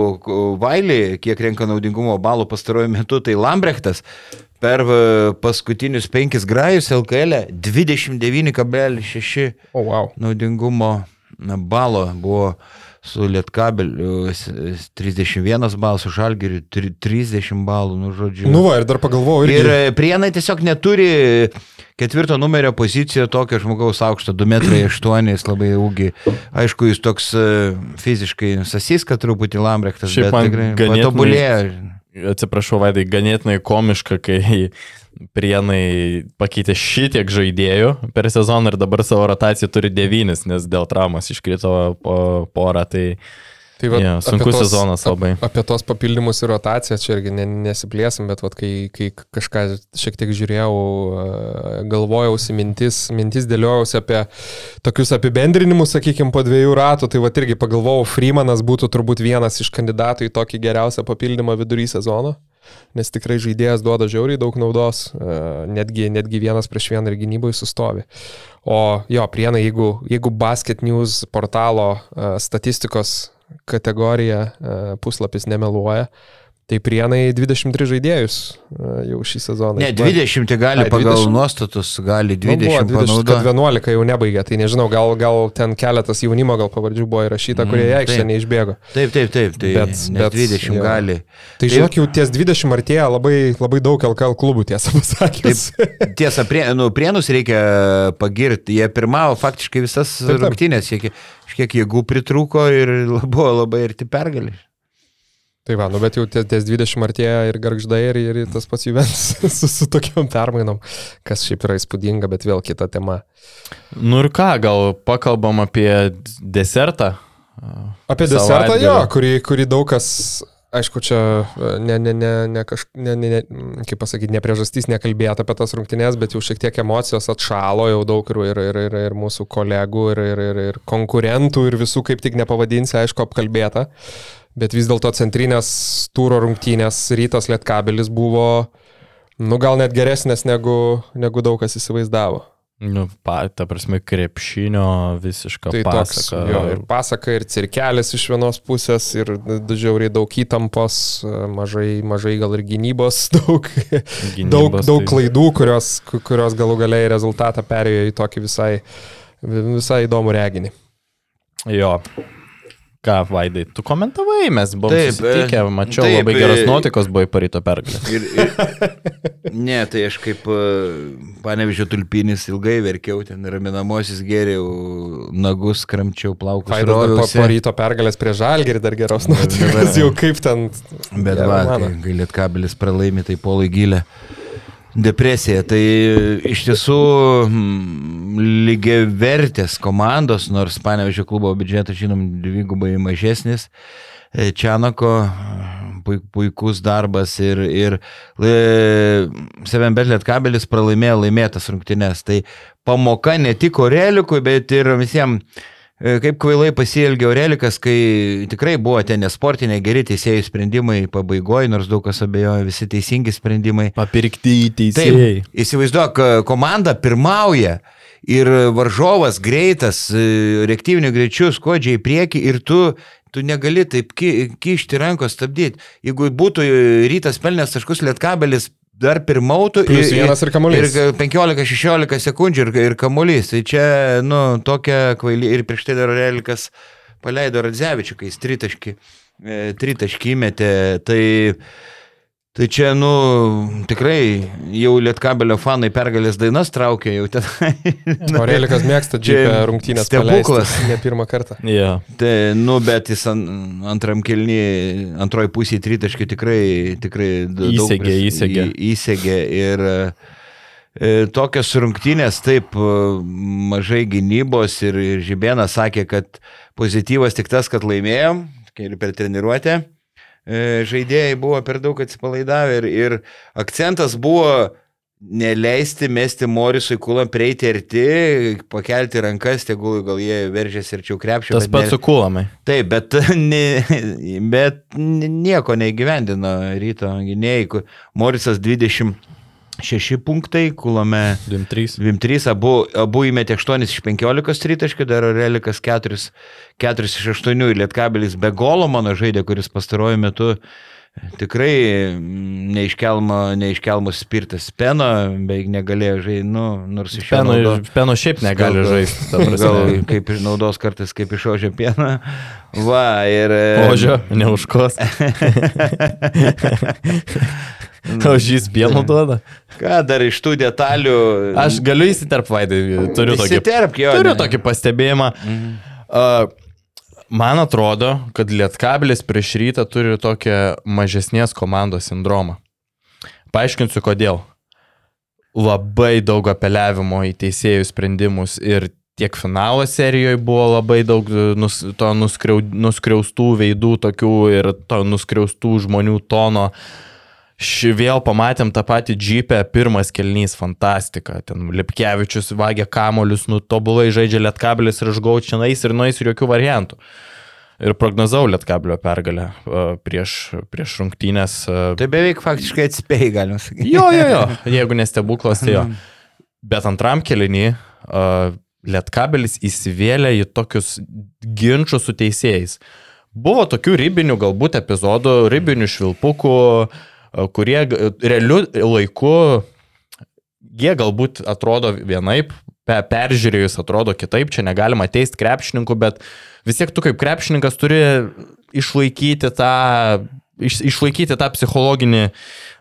Vailį, 0.62 1.18
kiek 1.24 1.42
renka 1.48 1.66
naudingumo 1.70 2.18
balų 2.22 2.46
pastaruoju 2.52 2.90
metu, 2.94 3.18
tai 3.26 3.36
Lambrechtas 3.40 4.04
per 4.62 4.80
e, 4.84 4.86
paskutinius 5.42 6.08
penkis 6.12 6.46
grajus 6.46 6.92
LKL 6.94 7.34
29,6 7.50 9.54
oh, 9.74 9.84
wow. 9.88 10.06
naudingumo 10.20 11.00
balo 11.40 12.12
buvo 12.20 12.54
su 13.10 13.28
Lietkabeliu 13.28 14.30
31 15.00 15.76
balas, 15.78 16.06
su 16.06 16.14
Žalgiriu 16.14 16.62
30 16.70 17.66
balų, 17.68 17.98
nu 18.00 18.14
žodžiu. 18.16 18.50
Nu 18.52 18.64
va, 18.68 18.78
ir 18.80 18.88
dar 18.90 19.02
pagalvojau. 19.02 19.48
Irgi. 19.48 19.60
Ir 19.60 19.70
e, 19.74 19.92
prienai 19.98 20.32
tiesiog 20.36 20.62
neturi 20.66 21.10
ketvirto 22.00 22.38
numerio 22.40 22.72
pozicijoje 22.72 23.28
tokio 23.28 23.60
žmogaus 23.60 24.02
aukšto, 24.06 24.34
2 24.38 24.50
metrai 24.54 24.82
8, 24.88 25.34
jis 25.34 25.48
labai 25.50 25.74
ūgi. 25.76 26.12
Aišku, 26.64 26.90
jis 26.92 27.02
toks 27.04 27.34
e, 27.36 27.48
fiziškai 28.00 28.56
sasiska 28.70 29.20
truputį 29.20 29.64
Lambrechtas, 29.66 30.16
bet 30.16 30.36
tikrai 30.48 30.74
patobulėjo. 30.80 31.56
Atsiprašau, 32.30 32.80
Vaidai, 32.82 33.04
ganėtinai 33.08 33.60
komiška, 33.64 34.18
kai 34.24 34.40
Prienai 35.36 36.24
pakeitė 36.40 36.72
šitiek 36.80 37.28
žaidėjų 37.28 37.92
per 38.16 38.30
sezoną 38.32 38.72
ir 38.72 38.80
dabar 38.80 39.04
savo 39.04 39.26
rotaciją 39.28 39.68
turi 39.68 39.92
devynis, 39.92 40.46
nes 40.48 40.64
dėl 40.72 40.88
traumas 40.88 41.28
iškrito 41.34 41.72
po 42.00 42.16
porą. 42.56 42.86
Tai, 42.88 43.04
tai 43.82 43.90
va, 43.92 44.00
ja, 44.00 44.14
sunkus 44.24 44.56
tos, 44.56 44.62
sezonas 44.64 45.04
labai. 45.04 45.34
Ap, 45.36 45.50
apie 45.50 45.66
tos 45.68 45.84
papildymus 45.84 46.40
ir 46.40 46.54
rotaciją 46.54 46.96
čia 47.04 47.18
irgi 47.18 47.34
nesiplėsim, 47.36 48.30
bet 48.32 48.46
vat, 48.46 48.56
kai, 48.56 48.72
kai 48.96 49.10
kažką 49.36 49.66
šiek 50.00 50.20
tiek 50.22 50.32
žiūrėjau, 50.40 50.78
galvojausi 51.92 52.56
mintis, 52.56 53.02
mintis 53.12 53.50
dėliojausi 53.52 54.00
apie 54.00 54.24
tokius 54.88 55.12
apibendrinimus, 55.20 55.98
sakykime, 55.98 56.32
po 56.32 56.46
dviejų 56.48 56.78
ratų, 56.80 57.12
tai 57.12 57.20
va 57.26 57.34
irgi 57.44 57.60
pagalvojau, 57.60 58.08
Freemanas 58.08 58.64
būtų 58.64 58.88
turbūt 58.96 59.20
vienas 59.26 59.60
iš 59.60 59.74
kandidatų 59.76 60.32
į 60.32 60.34
tokį 60.40 60.64
geriausią 60.70 61.04
papildymą 61.12 61.60
vidury 61.60 61.92
sezono 61.92 62.38
nes 62.98 63.12
tikrai 63.14 63.40
žaidėjas 63.42 63.84
duoda 63.86 64.08
žiauriai 64.10 64.40
daug 64.42 64.58
naudos, 64.60 65.10
e, 65.14 65.40
netgi, 65.70 66.10
netgi 66.14 66.42
vienas 66.44 66.70
prieš 66.72 66.92
vieną 66.94 67.12
ir 67.12 67.20
gynybai 67.22 67.54
sustovi. 67.56 68.06
O 68.66 69.02
jo, 69.10 69.26
prienai, 69.32 69.64
jeigu, 69.66 69.92
jeigu 70.10 70.32
Basket 70.32 70.84
News 70.86 71.24
portalo 71.32 71.92
e, 71.96 72.32
statistikos 72.44 73.32
kategorija 73.70 74.42
e, 74.42 74.78
puslapis 75.02 75.48
nemeluoja, 75.50 76.10
Tai 76.70 76.78
prienai 76.86 77.32
23 77.34 77.88
žaidėjus 77.90 78.36
e, 78.46 78.90
jau 79.10 79.24
šį 79.26 79.40
sezoną. 79.42 79.82
Ne, 79.82 79.88
20 79.98 80.46
tai 80.52 80.58
gali 80.62 80.84
Ai, 80.84 80.92
pagal 80.94 81.16
20. 81.18 81.32
nuostatus, 81.34 81.96
gali 82.06 82.38
20. 82.38 82.92
Nu, 82.94 83.24
20 83.26 83.32
11 83.48 83.90
jau 83.96 84.04
nebaigė, 84.06 84.44
tai 84.46 84.60
nežinau, 84.62 84.86
gal, 84.92 85.16
gal 85.18 85.50
ten 85.56 85.74
keletas 85.80 86.22
jaunimo 86.22 86.60
gal 86.62 86.70
pavardžių 86.70 87.08
buvo 87.10 87.24
įrašyta, 87.26 87.66
kurie 87.72 87.88
mm, 87.88 87.96
aikštė 88.04 88.28
neišbėgo. 88.30 88.78
Taip, 88.94 89.16
taip, 89.18 89.34
taip, 89.34 89.58
tai 89.58 89.74
bet, 89.80 89.98
bet 90.20 90.38
20 90.38 90.68
jau. 90.70 90.78
gali. 90.86 91.18
Tai 91.58 91.72
žinok, 91.74 91.98
jau 91.98 92.08
ties 92.20 92.36
20 92.38 92.78
artėja 92.78 93.10
labai, 93.16 93.36
labai 93.58 93.82
daug 93.90 94.06
LKL 94.14 94.38
klubų, 94.38 94.70
tiesą 94.70 94.94
pasakius. 95.00 95.66
Taip, 95.74 96.16
tiesa, 96.22 96.46
prie, 96.54 96.68
nu, 96.78 96.92
prienus 96.94 97.34
reikia 97.34 97.66
pagirti, 98.22 98.78
jie 98.78 98.94
pirmavo 98.94 99.34
faktiškai 99.42 99.88
visas 99.90 100.20
rungtynės, 100.30 100.94
kiek 101.58 101.80
jėgų 101.82 102.06
pritrūko 102.14 102.70
ir 102.78 102.98
buvo 103.34 103.56
labai 103.64 103.88
arti 103.90 104.06
pergalės. 104.06 104.69
Tai 105.70 105.76
va, 105.78 105.86
nu 105.86 106.00
bet 106.02 106.16
jau 106.18 106.24
ties, 106.26 106.48
ties 106.50 106.64
20 106.66 107.04
artėja 107.06 107.42
ir 107.46 107.58
garždai 107.62 108.00
ir, 108.08 108.18
ir 108.26 108.38
tas 108.50 108.66
pats 108.66 108.88
Juventus 108.88 109.36
su, 109.60 109.68
su 109.70 109.86
tokiam 109.94 110.26
permainom, 110.26 110.80
kas 111.22 111.44
šiaip 111.46 111.68
yra 111.68 111.76
įspūdinga, 111.78 112.26
bet 112.32 112.48
vėl 112.50 112.64
kita 112.66 112.88
tema. 112.90 113.20
Nu 113.94 114.24
ir 114.24 114.32
ką, 114.34 114.48
gal 114.64 114.96
pakalbam 115.06 115.62
apie 115.62 115.92
desertą? 116.42 117.12
Apie 118.10 118.26
desertą, 118.32 118.80
jo, 118.82 118.96
kurį, 119.14 119.36
kurį 119.46 119.68
daug 119.70 119.86
kas, 119.94 120.08
aišku, 120.70 121.02
čia 121.02 121.50
ne, 121.82 121.98
ne, 122.00 122.14
ne, 122.14 122.32
ne, 122.48 122.64
kaž, 122.68 122.86
ne, 122.94 123.16
ne, 123.18 123.30
ne 123.42 123.86
kaip 123.90 124.00
pasakyti, 124.02 124.34
ne 124.34 124.42
priežastys 124.44 124.90
nekalbėti 124.92 125.42
apie 125.42 125.56
tas 125.58 125.74
rungtynės, 125.78 126.18
bet 126.22 126.36
jau 126.36 126.42
šiek 126.46 126.62
tiek 126.62 126.78
emocijos 126.84 127.30
atšalo 127.34 127.90
jau 127.90 128.04
daug 128.08 128.30
ir, 128.34 128.42
ir, 128.52 128.82
ir, 128.86 128.98
ir, 129.08 129.18
mūsų 129.18 129.48
kolegų, 129.50 130.06
ir, 130.14 130.22
ir, 130.34 130.44
ir, 130.50 130.62
ir 130.70 130.80
konkurentų, 130.90 131.66
ir 131.70 131.80
visų 131.82 132.06
kaip 132.12 132.22
tik 132.26 132.38
nepavadinsi, 132.40 133.00
aišku, 133.02 133.26
apkalbėta. 133.26 133.88
Bet 134.60 134.76
vis 134.76 134.90
dėlto 134.90 135.12
centrinės 135.16 135.72
tūro 136.14 136.42
rungtynės 136.44 137.02
rytas 137.18 137.50
Lietkabelis 137.50 138.10
buvo, 138.14 138.70
nu 139.42 139.60
gal 139.62 139.80
net 139.82 139.94
geresnės 139.96 140.46
negu, 140.46 141.02
negu 141.18 141.46
daug 141.46 141.62
kas 141.62 141.78
įsivaizdavo. 141.80 142.44
Nu, 142.80 143.10
pa, 143.28 143.42
ta 143.52 143.66
prasme, 143.68 144.00
krepšinio 144.00 145.20
visiška 145.20 145.74
tai 145.74 145.82
pasaka. 145.84 146.16
Toks, 146.16 146.30
jo, 146.54 146.62
ir 146.72 146.80
pasaka, 146.88 147.34
ir 147.36 147.44
cirkelis 147.52 148.14
iš 148.16 148.24
vienos 148.32 148.62
pusės, 148.64 149.10
ir 149.20 149.34
žiauriai 149.68 150.14
daug 150.16 150.32
įtampos, 150.32 151.02
mažai, 151.52 152.00
mažai 152.08 152.38
gal 152.40 152.56
ir 152.56 152.64
gynybos, 152.70 153.26
daug, 153.36 153.68
gynybos, 154.38 154.48
daug, 154.56 154.80
daug 154.80 155.04
tai... 155.04 155.10
klaidų, 155.12 155.46
kurios, 155.60 155.92
kurios 156.08 156.56
galų 156.60 156.80
galiai 156.86 157.12
rezultatą 157.12 157.68
perėjo 157.68 158.08
į 158.08 158.16
tokį 158.22 158.48
visai, 158.48 158.72
visai 159.44 160.06
įdomų 160.08 160.40
reginį. 160.40 160.72
Jo, 161.76 161.98
Ką, 163.00 163.14
Vaidai, 163.30 163.62
tu 163.72 163.80
komentavai, 163.80 164.50
mes 164.52 164.74
buvome 164.76 165.06
susitikę, 165.14 165.62
e, 165.62 165.72
mačiau, 165.72 166.04
taip, 166.04 166.18
labai 166.18 166.34
geros 166.36 166.58
e, 166.60 166.66
nuotaikos 166.68 167.08
buvo 167.08 167.22
į 167.24 167.30
paryto 167.32 167.62
pergalę. 167.64 168.00
Ir, 168.12 168.26
ir, 168.36 169.54
ne, 169.56 169.78
tai 169.88 170.02
aš 170.10 170.18
kaip 170.20 170.42
e, 170.52 170.58
panevižio 171.46 171.86
tulpinis 171.88 172.44
ilgai 172.52 172.82
verkiau, 172.84 173.22
ten 173.24 173.48
raminamosius 173.54 174.20
geriau, 174.28 174.66
nagus 175.32 175.86
kramčiau, 175.88 176.36
plaukus. 176.42 176.74
Vaidas 176.76 177.22
po 177.22 177.30
paryto 177.40 177.72
pergalės 177.78 178.20
prie 178.20 178.36
žalgerį 178.42 178.84
dar 178.84 179.00
geros 179.00 179.30
nuotaikos, 179.32 179.96
jau 180.04 180.12
kaip 180.20 180.44
ten. 180.44 180.68
Bet 181.16 181.40
va, 181.40 181.62
kai 181.78 181.94
galėt 182.04 182.36
kabelis 182.36 182.76
pralaimi, 182.84 183.24
tai 183.24 183.40
polai 183.40 183.72
gilė 183.72 184.04
depresija. 185.04 185.64
Tai 185.68 185.80
iš 186.50 186.66
tiesų 186.68 187.00
hmm, 187.46 188.42
lygiai 188.68 189.08
vertės 189.08 189.78
komandos, 189.82 190.50
nors 190.54 190.80
Panevežio 190.84 191.26
klubo 191.30 191.52
biudžetas, 191.58 191.98
žinom, 192.00 192.26
dvigubai 192.44 192.96
mažesnis. 193.02 193.70
E, 194.34 194.52
Čianako 194.52 195.14
puikus 196.34 196.80
darbas 196.82 197.36
ir, 197.44 197.60
ir 197.70 197.98
Seven 199.70 199.98
Betlet 199.98 200.24
kabelis 200.26 200.66
pralaimėjo 200.70 201.20
laimėtas 201.26 201.70
rungtynes. 201.70 202.24
Tai 202.26 202.40
pamoka 202.88 203.36
ne 203.38 203.54
tik 203.58 203.78
Orelikui, 203.84 204.42
bet 204.46 204.74
ir 204.74 204.90
visiems 204.98 205.44
E, 205.44 205.79
kaip 206.00 206.40
kvailai 206.40 206.72
pasielgė 206.76 207.28
Aurelikas, 207.28 207.80
kai 207.84 208.48
tikrai 208.52 208.78
buvo 208.80 209.02
ten 209.04 209.24
nesportiniai 209.26 209.84
geri 209.84 210.06
teisėjų 210.08 210.46
sprendimai 210.48 211.04
pabaigoje, 211.12 211.72
nors 211.72 211.90
daug 211.92 212.04
kas 212.06 212.24
abejoja, 212.24 212.64
visi 212.68 212.88
teisingi 212.90 213.34
sprendimai. 213.36 213.90
Papirkti 213.98 214.58
teisėjai. 214.80 215.32
Taip, 215.44 215.54
įsivaizduok, 215.66 216.24
komanda 216.48 216.96
pirmauja 216.96 217.80
ir 218.30 218.50
varžovas 218.76 219.40
greitas, 219.44 220.06
e, 220.12 220.66
reaktyvinių 220.68 221.12
greičių 221.16 221.54
skodžiai 221.56 222.00
į 222.00 222.04
priekį 222.04 222.44
ir 222.52 222.64
tu 222.64 222.82
Tu 223.30 223.44
negali 223.46 223.84
taip 223.86 224.16
ki, 224.18 224.56
kišti 224.58 224.98
rankos 224.98 225.36
stabdyti. 225.36 225.78
Jeigu 226.06 226.32
būtų 226.34 226.66
rytas 227.12 227.38
pelnęs 227.42 227.76
taškus 227.76 228.02
lietkabelis 228.02 228.72
dar 229.00 229.22
pirmautų 229.26 229.86
ir, 229.88 230.02
ir 230.14 230.52
kamuolys. 230.54 230.96
Ir 230.96 231.14
15-16 231.20 232.24
sekundžių 232.28 232.66
ir, 232.66 232.72
ir 232.90 232.98
kamuolys. 233.00 233.54
Tai 233.54 233.62
čia, 233.68 233.84
nu, 234.26 234.42
tokia 234.66 235.16
kvaili. 235.20 235.54
Ir 235.56 235.66
prieš 235.68 235.88
tai 235.90 235.98
dar 236.00 236.12
Relikas 236.14 236.70
paleido 237.24 237.64
Radzevičių, 237.66 238.18
kai 238.20 238.30
jis 238.30 238.40
tritaškį, 238.44 238.96
e, 239.44 239.62
tritaškį 239.80 240.36
įmetė. 240.36 240.74
Tai 241.08 241.22
Tai 242.60 242.68
čia, 242.68 242.90
nu, 242.92 243.08
tikrai 243.88 244.50
jau 244.76 244.98
Lietkabelio 245.00 245.56
fanai 245.56 245.88
pergalės 245.96 246.36
dainas 246.36 246.68
traukia 246.76 247.14
jau 247.14 247.28
ten. 247.32 247.46
Aurelikas 248.42 248.82
mėgsta 248.84 249.16
džipę 249.16 249.54
rungtynės. 249.70 250.10
Stebuklas. 250.10 250.74
Ne 250.90 250.98
pirmą 251.00 251.24
kartą. 251.30 251.56
Yeah. 251.70 252.02
Tai, 252.20 252.32
nu, 252.60 252.80
bet 252.84 253.12
jis 253.14 253.22
an, 253.32 253.46
antram 253.88 254.20
kelnį, 254.26 254.58
antroji 255.24 255.52
pusė 255.56 255.80
tritaškių 255.86 256.28
tikrai, 256.34 256.64
tikrai 257.00 257.30
įsegė, 257.70 258.16
įsegė. 258.26 258.66
Į, 258.66 258.90
įsegė 258.90 259.38
ir 259.56 259.84
e, 259.86 260.02
tokios 261.32 261.72
rungtynės, 261.80 262.42
taip, 262.44 262.76
mažai 263.72 264.02
gynybos 264.10 264.82
ir, 264.84 265.00
ir 265.14 265.24
Žibėnas 265.30 265.78
sakė, 265.80 266.04
kad 266.10 266.42
pozityvas 266.80 267.40
tik 267.40 267.54
tas, 267.54 267.72
kad 267.72 267.88
laimėjom, 267.88 268.44
ir 268.84 269.00
per 269.00 269.16
treniruotę. 269.16 269.78
E, 270.50 270.84
žaidėjai 270.90 271.38
buvo 271.40 271.60
per 271.66 271.78
daug 271.84 272.00
atsipalaidavę 272.02 272.80
ir, 272.82 272.88
ir 272.90 273.18
akcentas 273.54 274.16
buvo 274.18 274.72
neleisti 275.20 276.08
mesti 276.10 276.48
Morisui 276.48 276.98
kulą 276.98 277.26
prieiti 277.30 277.68
arti, 277.70 278.04
pakelti 278.72 279.22
rankas, 279.22 279.66
tegul 279.68 280.00
gal 280.08 280.22
jie 280.24 280.46
veržėsi 280.54 280.96
arčiau 280.98 281.20
krepšio. 281.20 281.58
Tas 281.58 281.68
pats 281.70 281.90
ne... 281.90 281.92
su 281.92 282.00
kulomai. 282.02 282.46
Taip, 282.68 282.90
bet, 282.94 283.18
ne, 283.52 283.84
bet 284.52 284.86
nieko 284.98 285.76
neįgyvendino 285.80 286.56
ryto 286.82 287.12
gynėjai. 287.28 287.84
Morisas 288.18 288.64
20 288.64 289.38
6 289.82 290.20
punktai, 290.26 290.70
Kulame 290.76 291.38
23, 291.48 292.50
abu, 292.52 292.74
abu 292.98 293.26
įmetė 293.30 293.58
8 293.60 293.88
iš 293.88 294.00
15 294.06 294.66
tritaškių, 294.66 295.08
dar 295.10 295.30
Relikas 295.36 295.82
4, 295.86 296.20
4 296.82 297.10
iš 297.10 297.32
8 297.36 297.68
ir 297.70 297.82
Lietkabelis 297.84 298.38
be 298.40 298.52
golo 298.52 298.90
mano 298.92 299.16
žaidė, 299.16 299.46
kuris 299.48 299.72
pastaruoju 299.72 300.22
metu 300.22 300.56
tikrai 301.40 302.16
mm, 302.16 302.70
neiškelmo, 302.76 303.40
neiškelmus 303.60 304.22
spirtas 304.24 304.70
peno, 304.72 305.08
beveik 305.48 305.68
negalėjo 305.74 306.20
žaisti, 306.28 306.48
nu, 306.48 306.66
nors 306.88 307.18
iš 307.20 307.32
peno, 307.32 307.56
naudo, 307.56 307.92
peno 307.96 308.16
šiaip 308.20 308.44
negali 308.46 308.86
žaisti. 308.88 309.42
Gal 309.60 309.76
kaip 310.10 310.32
naudos 310.46 310.80
kartais 310.82 311.16
kaip 311.18 311.34
iš 311.36 311.50
ožio 311.56 311.72
pieną. 311.76 312.12
Va, 312.86 313.26
ir... 313.28 313.52
Ožio, 313.90 314.20
neužkos. 314.30 315.00
O 318.30 318.40
šis 318.40 318.70
pieno 318.74 319.04
duoda? 319.04 319.40
Ką 319.80 320.02
dar 320.08 320.24
iš 320.26 320.40
tų 320.44 320.56
detalių? 320.60 321.18
Aš 321.60 321.80
galiu 321.86 322.10
įsiterpti, 322.10 322.54
Vaidai, 322.54 322.80
turiu, 323.18 323.38
tokį, 323.40 324.04
jo, 324.04 324.16
turiu 324.16 324.34
ne. 324.34 324.38
tokį 324.40 324.62
pastebėjimą. 324.66 325.30
Mhm. 325.44 325.74
Uh, 326.10 326.50
man 327.30 327.62
atrodo, 327.62 328.16
kad 328.38 328.52
Lietkabilis 328.52 329.24
prieš 329.26 329.56
rytą 329.62 329.86
turi 329.90 330.18
tokią 330.22 330.80
mažesnės 330.86 331.54
komandos 331.58 332.10
sindromą. 332.10 332.58
Paaiškinsiu 333.54 334.04
kodėl. 334.06 334.44
Labai 335.58 336.20
daug 336.22 336.46
apeliavimo 336.50 337.24
į 337.26 337.34
teisėjų 337.42 337.88
sprendimus 337.90 338.60
ir 338.62 338.92
tiek 339.20 339.36
finalo 339.36 339.84
serijoje 339.90 340.38
buvo 340.38 340.68
labai 340.78 341.02
daug 341.04 341.28
nus, 341.60 341.82
to 342.00 342.12
nuskriau, 342.16 342.62
nuskriaustų 342.62 343.48
veidų 343.60 343.96
tokių 344.06 344.34
ir 344.54 344.70
to 344.88 345.02
nuskriaustų 345.04 345.74
žmonių 345.88 346.20
tono. 346.32 346.70
Uh, 346.70 347.09
Ši 347.60 347.90
vėl 347.92 348.22
pamatėm 348.24 348.70
tą 348.72 348.86
patį 348.88 349.18
džipę, 349.20 349.58
pirmas 349.74 350.14
kelnys, 350.16 350.54
fantastika. 350.56 351.42
Ten 351.44 351.74
Lipkevičius 351.76 352.54
vagia 352.56 352.86
kamolius, 352.88 353.50
nu 353.52 353.60
tobulai 353.60 354.06
žaidžia 354.16 354.40
lietkabelis 354.46 355.04
ir 355.04 355.12
aš 355.12 355.20
gau 355.26 355.34
čia 355.44 355.60
nais 355.60 355.84
ir 355.84 355.92
nueis 355.92 356.22
ir 356.22 356.30
jokių 356.32 356.48
variantų. 356.54 357.00
Ir 357.84 357.96
prognozau 358.00 358.46
lietkabelio 358.48 358.96
pergalę 359.04 359.50
uh, 359.50 359.92
prieš, 360.08 360.38
prieš 360.72 360.96
rungtynės. 361.02 361.58
Uh, 361.68 361.82
tai 362.00 362.08
beveik 362.12 362.40
faktiškai 362.44 362.88
atspėjai, 362.88 363.30
galima 363.36 363.60
sakyti. 363.60 363.92
Jo, 363.92 364.08
jo, 364.16 364.24
jo, 364.32 364.42
jeigu 364.78 365.00
nestebuklas, 365.00 365.66
tai 365.68 365.76
jo. 365.76 365.86
Bet 366.64 366.88
antram 366.88 367.20
kelinį 367.28 367.68
uh, 367.74 368.56
lietkabelis 368.88 369.60
įsivėlė 369.68 370.38
į 370.40 370.48
tokius 370.56 370.96
ginčius 371.44 372.08
su 372.08 372.16
teisėjais. 372.16 372.80
Buvo 373.36 373.68
tokių 373.68 374.00
ribinių 374.00 374.40
galbūt 374.40 374.80
epizodų, 374.80 375.42
ribinių 375.52 375.92
švilpukų, 375.92 376.58
uh, 376.88 377.08
kurie 377.56 377.84
realiu 378.24 378.64
laiku, 378.74 379.36
jie 380.80 380.96
galbūt 380.98 381.44
atrodo 381.50 381.94
vienaip, 381.98 382.54
peržiūrėjus 382.90 383.78
atrodo 383.82 384.16
kitaip, 384.18 384.50
čia 384.54 384.66
negalima 384.66 385.08
teisti 385.12 385.38
krepšininkų, 385.40 385.98
bet 386.02 386.24
vis 386.68 386.80
tiek 386.80 386.92
tu 386.94 387.04
kaip 387.06 387.20
krepšininkas 387.22 387.78
turi 387.80 388.00
išlaikyti 388.74 389.52
tą, 389.58 389.74
iš, 390.60 390.80
išlaikyti 390.92 391.38
tą 391.40 391.50
psichologinį 391.54 392.24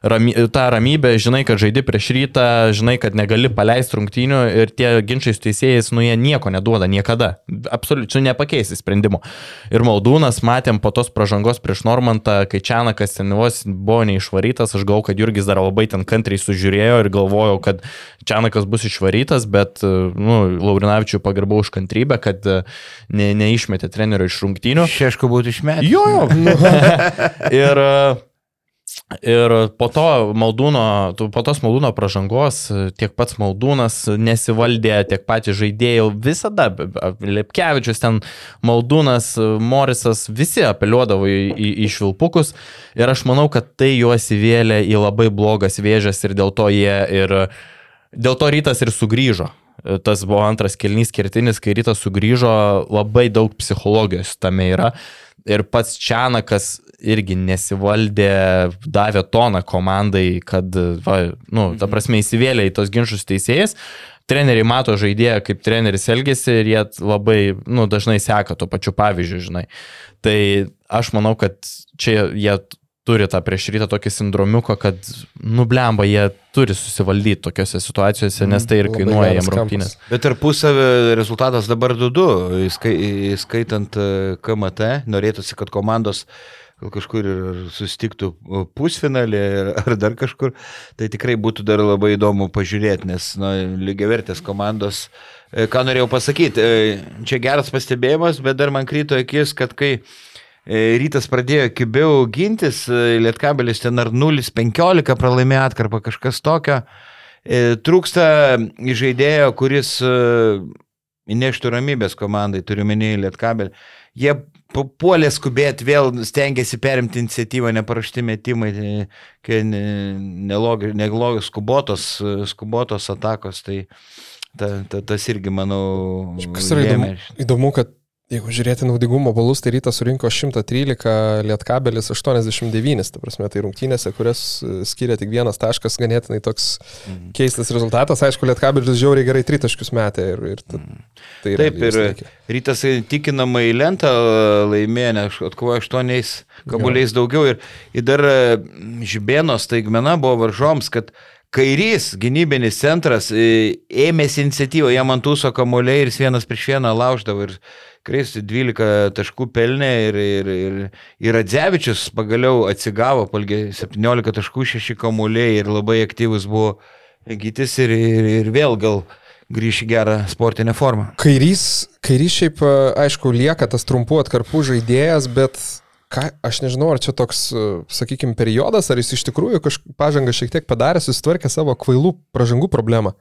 ramy, 0.02 0.34
tą 0.52 0.66
ramybę, 0.70 1.14
žinai, 1.18 1.42
kad 1.46 1.60
žaidi 1.60 1.82
prieš 1.86 2.10
rytą, 2.14 2.46
žinai, 2.76 2.98
kad 3.02 3.16
negali 3.18 3.50
paleisti 3.50 3.98
rungtynių 3.98 4.40
ir 4.62 4.72
tie 4.74 4.98
ginčiai 5.06 5.34
su 5.36 5.42
teisėjais, 5.46 5.90
nu 5.94 6.05
jie 6.05 6.14
nieko 6.18 6.52
neduoda 6.55 6.86
niekada. 6.90 7.38
Absoliučiai 7.70 8.24
nepakeisti 8.28 8.78
sprendimo. 8.78 9.22
Ir 9.74 9.84
Maldūnas 9.86 10.42
matėm 10.46 10.82
po 10.82 10.92
tos 10.94 11.10
pažangos 11.14 11.62
prieš 11.62 11.84
Normantą, 11.88 12.40
kai 12.50 12.62
Čianakas 12.62 13.18
ten 13.18 13.34
vos 13.34 13.62
buvo 13.66 14.05
neišvarytas, 14.09 14.74
aš 14.74 14.86
galvoju, 14.86 15.09
kad 15.10 15.22
Jurgis 15.22 15.48
dar 15.48 15.62
labai 15.62 15.88
ten 15.90 16.06
kantriai 16.09 16.40
sužiūrėjo 16.42 17.02
ir 17.02 17.10
galvojau, 17.14 17.59
kad 17.64 17.82
Čianakas 18.28 18.68
bus 18.68 18.84
išvarytas, 18.86 19.46
bet, 19.50 19.82
nu, 19.82 20.38
Laurinavičiui 20.60 21.22
pagarbau 21.24 21.62
už 21.62 21.72
kantrybę, 21.74 22.18
kad 22.22 22.44
ne, 22.44 23.30
neišmetė 23.38 23.88
trenerio 23.92 24.28
iš 24.28 24.40
rungtynių. 24.44 24.84
Šešku 24.90 25.30
būtų 25.30 25.55
išmetęs. 25.55 25.88
Jo, 25.88 26.05
jo. 26.12 26.26
ir 27.59 27.68
Ir 29.24 29.53
po 29.81 29.86
to 29.93 30.03
Maldūno, 30.36 30.82
po 31.32 31.43
tos 31.45 31.61
Maldūno 31.65 31.90
pažangos 31.97 32.59
tiek 33.01 33.12
pats 33.16 33.39
Maldūnas 33.40 33.97
nesivaldė, 34.20 34.95
tiek 35.09 35.24
patys 35.28 35.57
žaidėjai 35.61 36.09
visada, 36.24 36.66
Lepkevičius 37.20 38.03
ten, 38.03 38.20
Maldūnas, 38.65 39.31
Morisas, 39.65 40.27
visi 40.28 40.65
apeliuodavo 40.66 41.28
į, 41.28 41.39
į, 41.53 41.70
į 41.85 41.90
švilpukus 41.95 42.53
ir 42.99 43.12
aš 43.12 43.24
manau, 43.28 43.47
kad 43.53 43.70
tai 43.81 43.95
juos 43.95 44.28
įvėlė 44.35 44.82
į 44.89 45.01
labai 45.01 45.28
blogas 45.32 45.81
vėžės 45.81 46.24
ir 46.28 46.36
dėl 46.36 46.53
to 46.57 46.69
jie 46.73 46.99
ir 47.23 47.39
dėl 48.12 48.36
to 48.40 48.53
rytas 48.53 48.85
ir 48.85 48.93
sugrįžo. 48.93 49.49
Tas 50.05 50.24
buvo 50.27 50.43
antras 50.43 50.74
kelnys 50.77 51.15
kertinis, 51.15 51.61
kai 51.62 51.77
rytas 51.78 52.01
sugrįžo, 52.03 52.53
labai 52.90 53.28
daug 53.32 53.55
psichologijos 53.57 54.35
tame 54.43 54.73
yra. 54.74 54.93
Ir 55.49 55.62
pats 55.65 55.95
Čianakas 56.03 56.81
irgi 56.99 57.37
nesivaldė, 57.39 58.31
davė 58.87 59.23
toną 59.31 59.62
komandai, 59.66 60.41
kad, 60.45 60.75
va, 61.05 61.19
nu, 61.47 61.73
ta 61.79 61.87
mhm. 61.87 61.93
prasme, 61.93 62.23
įsivėlė 62.23 62.69
į 62.69 62.75
tos 62.79 62.93
ginčius 62.95 63.27
teisėjas. 63.29 63.77
Treneriai 64.29 64.66
mato 64.66 64.93
žaidėją, 65.01 65.39
kaip 65.47 65.62
treneris 65.65 66.05
elgesi 66.12 66.59
ir 66.61 66.69
jie 66.69 66.83
labai, 67.01 67.39
nu, 67.65 67.87
dažnai 67.89 68.19
seka 68.20 68.59
to 68.59 68.69
pačiu 68.69 68.93
pavyzdžiu, 68.93 69.47
žinai. 69.47 69.65
Tai 70.25 70.37
aš 70.93 71.15
manau, 71.16 71.33
kad 71.39 71.57
čia 71.97 72.27
jie 72.37 72.59
turi 73.09 73.25
tą 73.31 73.41
prieš 73.41 73.70
rytą 73.73 73.87
tokį 73.89 74.12
sindromiuką, 74.12 74.77
kad 74.83 75.01
nublemba, 75.41 76.05
jie 76.05 76.27
turi 76.53 76.77
susivaldyti 76.77 77.41
tokiuose 77.47 77.81
situacijose, 77.81 78.45
nes 78.51 78.69
tai 78.69 78.83
ir 78.83 78.91
mhm. 78.91 78.99
kainuoja 78.99 79.33
jiem 79.39 79.51
rungtynės. 79.55 79.97
Bet 80.11 80.27
tarpusavio 80.27 81.16
rezultatas 81.16 81.70
dabar 81.70 81.97
2-2, 81.97 82.29
įskaitant 83.33 83.97
e, 83.97 84.12
KMT, 84.45 84.93
norėtųsi, 85.09 85.57
kad 85.57 85.73
komandos 85.73 86.27
uh, 86.27 86.68
gal 86.78 86.92
kažkur 86.94 87.26
ir 87.26 87.59
susitiktų 87.74 88.30
pusfinalį 88.78 89.40
ar 89.82 89.96
dar 89.98 90.14
kažkur, 90.18 90.55
tai 90.98 91.10
tikrai 91.10 91.34
būtų 91.40 91.66
dar 91.66 91.82
labai 91.82 92.14
įdomu 92.14 92.48
pažiūrėti, 92.55 93.09
nes 93.10 93.32
na, 93.40 93.55
lygiavertės 93.82 94.42
komandos, 94.46 95.06
e, 95.50 95.66
ką 95.70 95.82
norėjau 95.88 96.09
pasakyti, 96.12 96.62
e, 96.62 97.22
čia 97.26 97.40
geras 97.42 97.72
pastebėjimas, 97.74 98.38
bet 98.44 98.60
dar 98.60 98.70
man 98.74 98.86
kryto 98.86 99.18
akis, 99.18 99.56
kad 99.59 99.74
kai 99.78 99.96
e, 99.98 100.82
rytas 101.02 101.26
pradėjo 101.30 101.72
kibiau 101.74 102.26
gintis, 102.30 102.84
Lietkabelis 102.88 103.82
ten 103.82 103.98
ar 103.98 104.12
0-15 104.14 105.18
pralaimėjo 105.18 105.64
atkarpą 105.66 106.02
kažkas 106.10 106.42
tokio, 106.44 106.82
trūksta 107.86 108.24
žaidėjo, 108.76 109.50
kuris 109.56 109.96
įneštų 111.32 111.70
ramybės 111.72 112.16
komandai, 112.18 112.60
turiu 112.66 112.84
minėjai 112.88 113.22
Lietkabelį. 113.22 113.72
Jie 114.18 114.34
puolė 114.74 115.31
skubėti, 115.32 115.86
vėl 115.89 116.11
stengiasi 116.28 116.78
perimti 116.82 117.23
iniciatyvą, 117.23 117.73
neparašti 117.78 118.24
metimai, 118.27 118.73
nelogiškos 119.49 121.51
skubotos, 121.51 122.09
skubotos 122.53 123.09
atakos, 123.15 123.62
tai 123.66 123.78
ta, 124.59 124.66
ta, 124.90 125.03
tas 125.03 125.28
irgi, 125.32 125.51
manau, 125.55 126.36
kas 126.55 126.70
yra 126.74 126.86
įdomu, 126.86 127.12
įdomu, 127.45 127.73
kad 127.77 127.95
Jeigu 128.28 128.52
žiūrėti 128.52 128.84
naudingumo 128.84 129.30
balus, 129.32 129.62
tai 129.64 129.70
rytas 129.72 129.96
surinko 130.02 130.28
113, 130.28 131.05
lietkabelis 131.48 132.10
89, 132.12 133.09
ta 133.14 133.22
prasme, 133.22 133.46
tai 133.48 133.62
rungtynėse, 133.64 134.12
kurias 134.18 134.42
e, 134.60 134.72
skiria 134.90 135.16
tik 135.16 135.30
vienas 135.32 135.56
taškas, 135.56 135.96
ganėtinai 135.96 136.42
toks 136.44 136.66
mhm. 137.06 137.30
keistas 137.38 137.72
rezultatas. 137.72 138.20
Aišku, 138.26 138.44
lietkabelis 138.50 139.00
žiauriai 139.00 139.24
gerai 139.24 139.46
tritaškius 139.48 139.94
metė 139.96 140.26
ir, 140.34 140.44
ir 140.52 140.60
ta, 140.60 140.76
mhm. 140.76 141.00
tai 141.46 141.55
Taip, 141.62 141.80
ir 141.80 141.96
reikia. 141.96 142.28
rytas 142.52 142.84
tikinamai 143.09 143.70
lentą 143.72 144.12
laimėjo, 144.74 145.16
nes 145.22 145.40
atkovojo 145.48 145.80
8 145.86 146.68
kabuliais 146.68 147.16
daugiau 147.16 147.48
ir, 147.55 147.64
ir 147.96 148.05
dar 148.05 148.26
e, 148.28 148.38
Žibėno 149.09 149.56
staigmena 149.56 150.18
buvo 150.20 150.42
varžoms, 150.44 150.92
kad 150.92 151.14
Kairys, 151.55 152.11
gynybinis 152.20 152.77
centras, 152.77 153.31
e, 153.33 153.79
ėmėsi 153.89 154.43
iniciatyvą, 154.45 154.91
jam 154.93 155.15
ant 155.15 155.25
tūso 155.25 155.49
kamuoliai 155.57 156.03
ir 156.05 156.11
vienas 156.12 156.45
prieš 156.45 156.75
vieną 156.75 156.93
lauždavo. 156.93 157.47
Ir, 157.49 157.55
Kris 158.09 158.35
12 158.41 159.12
taškų 159.16 159.49
pelnė 159.53 159.89
ir, 160.09 160.16
ir, 160.16 160.47
ir, 160.49 160.77
ir 161.20 161.39
Adzevičius 161.41 162.07
pagaliau 162.16 162.62
atsigavo, 162.70 163.27
palgė 163.29 163.66
17 163.77 164.33
taškų 164.39 164.65
6 164.70 164.97
kamuoliai 165.01 165.59
ir 165.59 165.69
labai 165.69 165.99
aktyvus 166.07 166.47
buvo 166.49 166.79
gytis 167.29 167.75
ir, 167.85 167.93
ir, 167.93 168.31
ir 168.39 168.53
vėl 168.55 168.79
gal 168.81 169.03
grįš 169.53 169.83
į 169.85 169.91
gerą 169.91 170.16
sportinę 170.29 170.73
formą. 170.77 171.11
Kairys, 171.20 171.89
kairys 172.05 172.39
šiaip, 172.41 172.65
aišku, 173.05 173.33
lieka 173.33 173.69
tas 173.69 173.85
trumpų 173.89 174.23
atkarpų 174.23 174.65
žaidėjas, 174.70 175.29
bet 175.33 175.61
ką, 176.12 176.24
aš 176.44 176.62
nežinau, 176.64 176.90
ar 176.94 177.01
čia 177.02 177.14
toks, 177.16 177.48
sakykime, 177.93 178.36
periodas, 178.39 178.90
ar 178.90 179.01
jis 179.01 179.14
iš 179.18 179.26
tikrųjų 179.28 179.60
kažkokią 179.64 179.97
pažangą 180.01 180.35
šiek 180.36 180.52
tiek 180.55 180.68
padarė, 180.68 181.02
susitvarkė 181.05 181.51
savo 181.52 181.74
kvailų 181.78 182.16
pažangų 182.36 182.70
problemą. 182.72 183.14